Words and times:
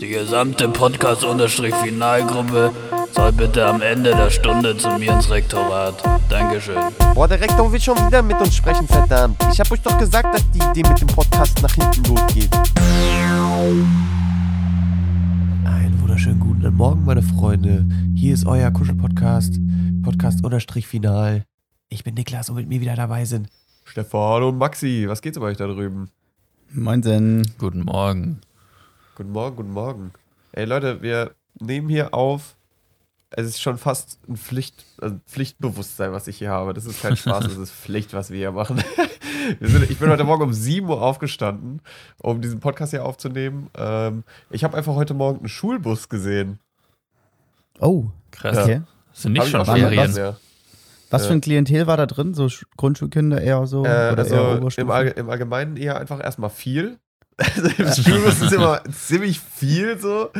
Die 0.00 0.08
gesamte 0.08 0.68
Podcast-Finalgruppe 0.68 2.72
soll 3.12 3.32
bitte 3.32 3.66
am 3.66 3.82
Ende 3.82 4.10
der 4.10 4.30
Stunde 4.30 4.76
zu 4.76 4.88
mir 4.98 5.12
ins 5.12 5.30
Rektorat. 5.30 5.94
Dankeschön. 6.28 6.76
Boah, 7.14 7.28
der 7.28 7.40
Rektor 7.40 7.70
will 7.72 7.80
schon 7.80 7.96
wieder 8.06 8.22
mit 8.22 8.40
uns 8.40 8.56
sprechen, 8.56 8.86
verdammt. 8.86 9.36
Ich 9.52 9.60
hab 9.60 9.70
euch 9.70 9.80
doch 9.80 9.98
gesagt, 9.98 10.34
dass 10.34 10.50
die 10.50 10.58
Idee 10.58 10.88
mit 10.88 11.00
dem 11.00 11.08
Podcast 11.08 11.60
nach 11.62 11.74
hinten 11.74 12.04
losgeht. 12.04 12.50
Einen 15.64 16.00
wunderschönen 16.00 16.40
guten 16.40 16.74
Morgen, 16.74 17.04
meine 17.04 17.22
Freunde. 17.22 17.86
Hier 18.14 18.34
ist 18.34 18.46
euer 18.46 18.70
Kuschel-Podcast, 18.70 19.58
Podcast-Final. 20.02 21.44
Ich 21.88 22.04
bin 22.04 22.14
Niklas 22.14 22.50
und 22.50 22.56
mit 22.56 22.68
mir 22.68 22.80
wieder 22.80 22.96
dabei 22.96 23.24
sind 23.24 23.48
Stefan 23.84 24.42
und 24.42 24.58
Maxi. 24.58 25.06
Was 25.08 25.22
geht's 25.22 25.38
bei 25.38 25.46
euch 25.46 25.56
da 25.56 25.66
drüben? 25.66 26.10
Moin, 26.70 27.46
Guten 27.56 27.82
Morgen. 27.84 28.40
Guten 29.14 29.32
Morgen, 29.32 29.56
guten 29.56 29.72
Morgen. 29.72 30.12
Ey 30.52 30.66
Leute, 30.66 31.00
wir 31.00 31.34
nehmen 31.58 31.88
hier 31.88 32.12
auf. 32.12 32.56
Es 33.30 33.46
ist 33.46 33.62
schon 33.62 33.78
fast 33.78 34.18
ein 34.28 34.36
Pflicht, 34.36 34.84
also 35.00 35.18
Pflichtbewusstsein, 35.26 36.12
was 36.12 36.28
ich 36.28 36.36
hier 36.38 36.50
habe. 36.50 36.74
Das 36.74 36.84
ist 36.84 37.00
kein 37.00 37.16
Spaß, 37.16 37.44
das 37.44 37.56
ist 37.56 37.72
Pflicht, 37.72 38.12
was 38.12 38.30
wir 38.30 38.36
hier 38.36 38.52
machen. 38.52 38.82
Wir 39.60 39.68
sind, 39.70 39.90
ich 39.90 39.98
bin 39.98 40.10
heute 40.10 40.24
Morgen 40.24 40.42
um 40.42 40.52
7 40.52 40.86
Uhr 40.86 41.00
aufgestanden, 41.00 41.80
um 42.18 42.42
diesen 42.42 42.60
Podcast 42.60 42.90
hier 42.90 43.06
aufzunehmen. 43.06 43.70
Ähm, 43.74 44.22
ich 44.50 44.62
habe 44.62 44.76
einfach 44.76 44.94
heute 44.94 45.14
Morgen 45.14 45.38
einen 45.38 45.48
Schulbus 45.48 46.10
gesehen. 46.10 46.58
Oh, 47.80 48.08
Krass. 48.30 48.58
okay. 48.58 48.82
Das 49.10 49.22
sind 49.22 49.32
nicht 49.32 49.48
schon 49.48 49.64
Ferien. 49.64 50.36
Was 51.10 51.26
für 51.26 51.32
ein 51.32 51.40
Klientel 51.40 51.86
war 51.86 51.96
da 51.96 52.06
drin? 52.06 52.34
So 52.34 52.44
Sch- 52.46 52.64
Grundschulkinder 52.76 53.40
eher 53.40 53.66
so? 53.66 53.84
Äh, 53.84 53.88
oder 53.88 53.88
eher 53.88 54.18
also 54.18 54.34
im, 54.36 54.58
Oberstufe? 54.58 54.92
Allge 54.92 55.10
im 55.10 55.30
Allgemeinen 55.30 55.76
eher 55.76 55.98
einfach 55.98 56.22
erstmal 56.22 56.50
viel. 56.50 56.98
Also 57.38 57.68
im 57.68 57.92
Schulbus 57.92 58.42
ist 58.42 58.52
immer 58.52 58.82
ziemlich 58.92 59.38
viel 59.38 59.96
so. 60.00 60.30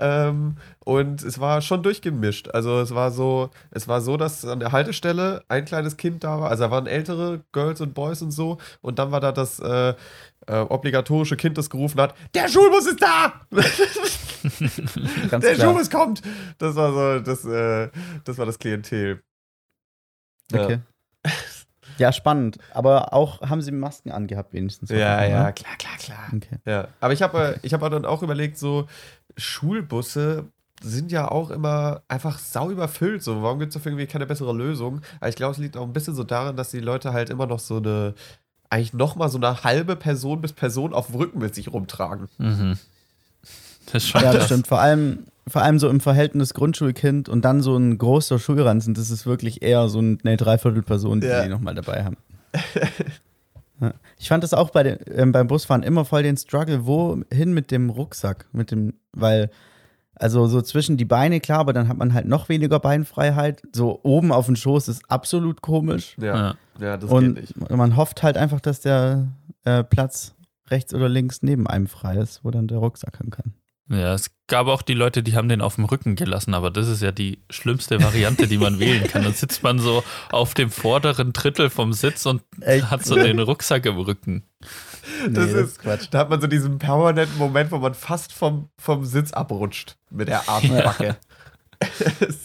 Ähm, 0.00 0.56
und 0.84 1.22
es 1.22 1.38
war 1.38 1.60
schon 1.62 1.84
durchgemischt. 1.84 2.48
Also 2.52 2.80
es 2.80 2.92
war 2.92 3.12
so, 3.12 3.50
es 3.70 3.86
war 3.86 4.00
so, 4.00 4.16
dass 4.16 4.44
an 4.44 4.58
der 4.58 4.72
Haltestelle 4.72 5.44
ein 5.46 5.64
kleines 5.64 5.96
Kind 5.96 6.24
da 6.24 6.40
war. 6.40 6.50
Also 6.50 6.64
da 6.64 6.70
waren 6.72 6.88
ältere 6.88 7.44
Girls 7.52 7.80
und 7.80 7.94
Boys 7.94 8.20
und 8.20 8.32
so. 8.32 8.58
Und 8.80 8.98
dann 8.98 9.12
war 9.12 9.20
da 9.20 9.30
das 9.30 9.60
äh, 9.60 9.90
äh, 10.48 10.58
obligatorische 10.68 11.36
Kind, 11.36 11.56
das 11.56 11.70
gerufen 11.70 12.00
hat: 12.00 12.16
Der 12.34 12.48
Schulbus 12.48 12.86
ist 12.86 13.00
da! 13.00 13.32
Der 15.30 15.38
klar. 15.54 15.54
Schulbus 15.54 15.90
kommt! 15.90 16.20
Das 16.58 16.74
war 16.74 16.92
so, 16.92 17.20
das, 17.20 17.44
äh, 17.44 17.90
das 18.24 18.38
war 18.38 18.46
das 18.46 18.58
Klientel. 18.58 19.22
Ja. 20.54 20.64
Okay. 20.64 20.78
Ja, 21.98 22.12
spannend. 22.12 22.58
Aber 22.72 23.12
auch 23.12 23.40
haben 23.42 23.62
sie 23.62 23.70
Masken 23.70 24.10
angehabt, 24.10 24.52
wenigstens. 24.52 24.90
Ja, 24.90 25.16
oder? 25.16 25.28
ja, 25.28 25.52
klar, 25.52 25.76
klar, 25.76 25.96
klar. 25.98 26.32
Okay. 26.34 26.58
Ja, 26.64 26.88
aber 27.00 27.12
ich 27.12 27.22
habe 27.22 27.58
ich 27.62 27.72
hab 27.72 27.80
dann 27.82 28.04
auch 28.04 28.22
überlegt, 28.22 28.58
so 28.58 28.88
Schulbusse 29.36 30.46
sind 30.82 31.12
ja 31.12 31.30
auch 31.30 31.50
immer 31.50 32.02
einfach 32.08 32.38
sau 32.38 32.70
überfüllt. 32.70 33.22
So, 33.22 33.42
warum 33.42 33.58
gibt 33.58 33.70
es 33.70 33.74
dafür 33.74 33.92
irgendwie 33.92 34.06
keine 34.06 34.26
bessere 34.26 34.52
Lösung? 34.52 35.00
Aber 35.20 35.28
ich 35.28 35.36
glaube, 35.36 35.52
es 35.52 35.58
liegt 35.58 35.76
auch 35.76 35.84
ein 35.84 35.92
bisschen 35.92 36.14
so 36.14 36.24
daran, 36.24 36.56
dass 36.56 36.70
die 36.70 36.80
Leute 36.80 37.12
halt 37.12 37.30
immer 37.30 37.46
noch 37.46 37.60
so 37.60 37.76
eine, 37.76 38.14
eigentlich 38.70 38.92
nochmal 38.92 39.28
so 39.28 39.38
eine 39.38 39.62
halbe 39.62 39.96
Person 39.96 40.40
bis 40.40 40.52
Person 40.52 40.92
auf 40.92 41.06
dem 41.06 41.16
Rücken 41.16 41.38
mit 41.38 41.54
sich 41.54 41.72
rumtragen. 41.72 42.28
Mhm. 42.38 42.78
Das 43.92 44.12
Ja, 44.12 44.32
das 44.32 44.46
stimmt. 44.46 44.66
Vor 44.66 44.80
allem, 44.80 45.26
vor 45.46 45.62
allem 45.62 45.78
so 45.78 45.88
im 45.88 46.00
Verhältnis 46.00 46.54
Grundschulkind 46.54 47.28
und 47.28 47.44
dann 47.44 47.60
so 47.62 47.76
ein 47.76 47.98
großer 47.98 48.38
Schulranzen, 48.38 48.94
das 48.94 49.10
ist 49.10 49.26
wirklich 49.26 49.62
eher 49.62 49.88
so 49.88 49.98
eine 49.98 50.36
Dreiviertelperson, 50.36 51.20
die 51.20 51.26
Ja. 51.26 51.42
die 51.42 51.48
nochmal 51.50 51.74
dabei 51.74 52.04
haben. 52.04 52.16
Ich 54.18 54.28
fand 54.28 54.42
das 54.44 54.54
auch 54.54 54.70
bei 54.70 54.82
den, 54.84 54.98
ähm, 55.14 55.32
beim 55.32 55.46
Busfahren 55.48 55.82
immer 55.82 56.04
voll 56.04 56.22
den 56.22 56.36
Struggle, 56.36 56.86
wohin 56.86 57.52
mit 57.52 57.70
dem 57.70 57.90
Rucksack, 57.90 58.46
mit 58.52 58.70
dem, 58.70 58.94
weil, 59.12 59.50
also 60.14 60.46
so 60.46 60.62
zwischen 60.62 60.96
die 60.96 61.04
Beine, 61.04 61.40
klar, 61.40 61.58
aber 61.58 61.72
dann 61.72 61.88
hat 61.88 61.98
man 61.98 62.14
halt 62.14 62.26
noch 62.26 62.48
weniger 62.48 62.78
Beinfreiheit. 62.78 63.62
So 63.74 64.00
oben 64.04 64.32
auf 64.32 64.46
dem 64.46 64.56
Schoß 64.56 64.88
ist 64.88 65.02
absolut 65.10 65.60
komisch. 65.60 66.16
Ja, 66.18 66.34
Ja. 66.36 66.54
ja, 66.80 66.96
das 66.96 67.10
und 67.10 67.34
geht 67.34 67.56
nicht. 67.58 67.70
man 67.70 67.96
hofft 67.96 68.22
halt 68.22 68.38
einfach, 68.38 68.60
dass 68.60 68.80
der 68.80 69.26
äh, 69.64 69.82
Platz 69.82 70.34
rechts 70.70 70.94
oder 70.94 71.08
links 71.08 71.42
neben 71.42 71.66
einem 71.66 71.88
frei 71.88 72.16
ist, 72.16 72.44
wo 72.44 72.50
dann 72.52 72.68
der 72.68 72.78
Rucksack 72.78 73.18
hin 73.18 73.30
kann. 73.30 73.52
Ja, 73.88 74.14
es 74.14 74.30
gab 74.46 74.66
auch 74.66 74.80
die 74.80 74.94
Leute, 74.94 75.22
die 75.22 75.36
haben 75.36 75.48
den 75.48 75.60
auf 75.60 75.74
dem 75.74 75.84
Rücken 75.84 76.16
gelassen, 76.16 76.54
aber 76.54 76.70
das 76.70 76.88
ist 76.88 77.02
ja 77.02 77.12
die 77.12 77.42
schlimmste 77.50 78.02
Variante, 78.02 78.46
die 78.46 78.56
man 78.56 78.78
wählen 78.78 79.06
kann. 79.06 79.22
Dann 79.24 79.34
sitzt 79.34 79.62
man 79.62 79.78
so 79.78 80.02
auf 80.30 80.54
dem 80.54 80.70
vorderen 80.70 81.34
Drittel 81.34 81.68
vom 81.68 81.92
Sitz 81.92 82.24
und 82.24 82.42
Echt? 82.60 82.90
hat 82.90 83.04
so 83.04 83.14
den 83.14 83.38
Rucksack 83.38 83.84
im 83.84 83.98
Rücken. 83.98 84.44
Das 85.28 85.52
Nee, 85.52 85.60
ist 85.60 85.80
Quatsch. 85.80 86.08
Da 86.10 86.20
hat 86.20 86.30
man 86.30 86.40
so 86.40 86.46
diesen 86.46 86.78
permanenten 86.78 87.36
Moment, 87.36 87.70
wo 87.72 87.78
man 87.78 87.92
fast 87.92 88.32
vom, 88.32 88.70
vom 88.78 89.04
Sitz 89.04 89.32
abrutscht 89.32 89.96
mit 90.10 90.28
der 90.28 90.48
Arschbacke. 90.48 91.16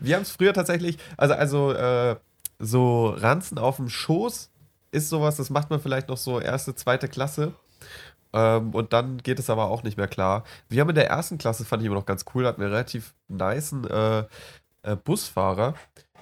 Wir 0.00 0.14
haben 0.14 0.22
es 0.22 0.30
früher 0.30 0.52
tatsächlich, 0.54 0.96
also, 1.16 1.34
also 1.34 1.72
äh, 1.72 2.16
so 2.60 3.08
Ranzen 3.08 3.58
auf 3.58 3.76
dem 3.76 3.88
Schoß 3.88 4.50
ist 4.92 5.08
sowas, 5.08 5.36
das 5.36 5.50
macht 5.50 5.70
man 5.70 5.80
vielleicht 5.80 6.08
noch 6.08 6.16
so 6.16 6.40
erste, 6.40 6.74
zweite 6.74 7.08
Klasse. 7.08 7.52
Ähm, 8.32 8.70
und 8.74 8.92
dann 8.92 9.18
geht 9.18 9.38
es 9.38 9.50
aber 9.50 9.66
auch 9.70 9.82
nicht 9.82 9.96
mehr 9.96 10.08
klar. 10.08 10.44
Wir 10.68 10.80
haben 10.80 10.88
in 10.90 10.94
der 10.94 11.08
ersten 11.08 11.38
Klasse, 11.38 11.64
fand 11.64 11.82
ich 11.82 11.86
immer 11.86 11.96
noch 11.96 12.06
ganz 12.06 12.24
cool, 12.34 12.46
hatten 12.46 12.60
wir 12.60 12.68
relativ 12.70 13.14
nicen 13.28 13.84
äh, 13.88 14.24
äh, 14.82 14.96
Busfahrer. 14.96 15.74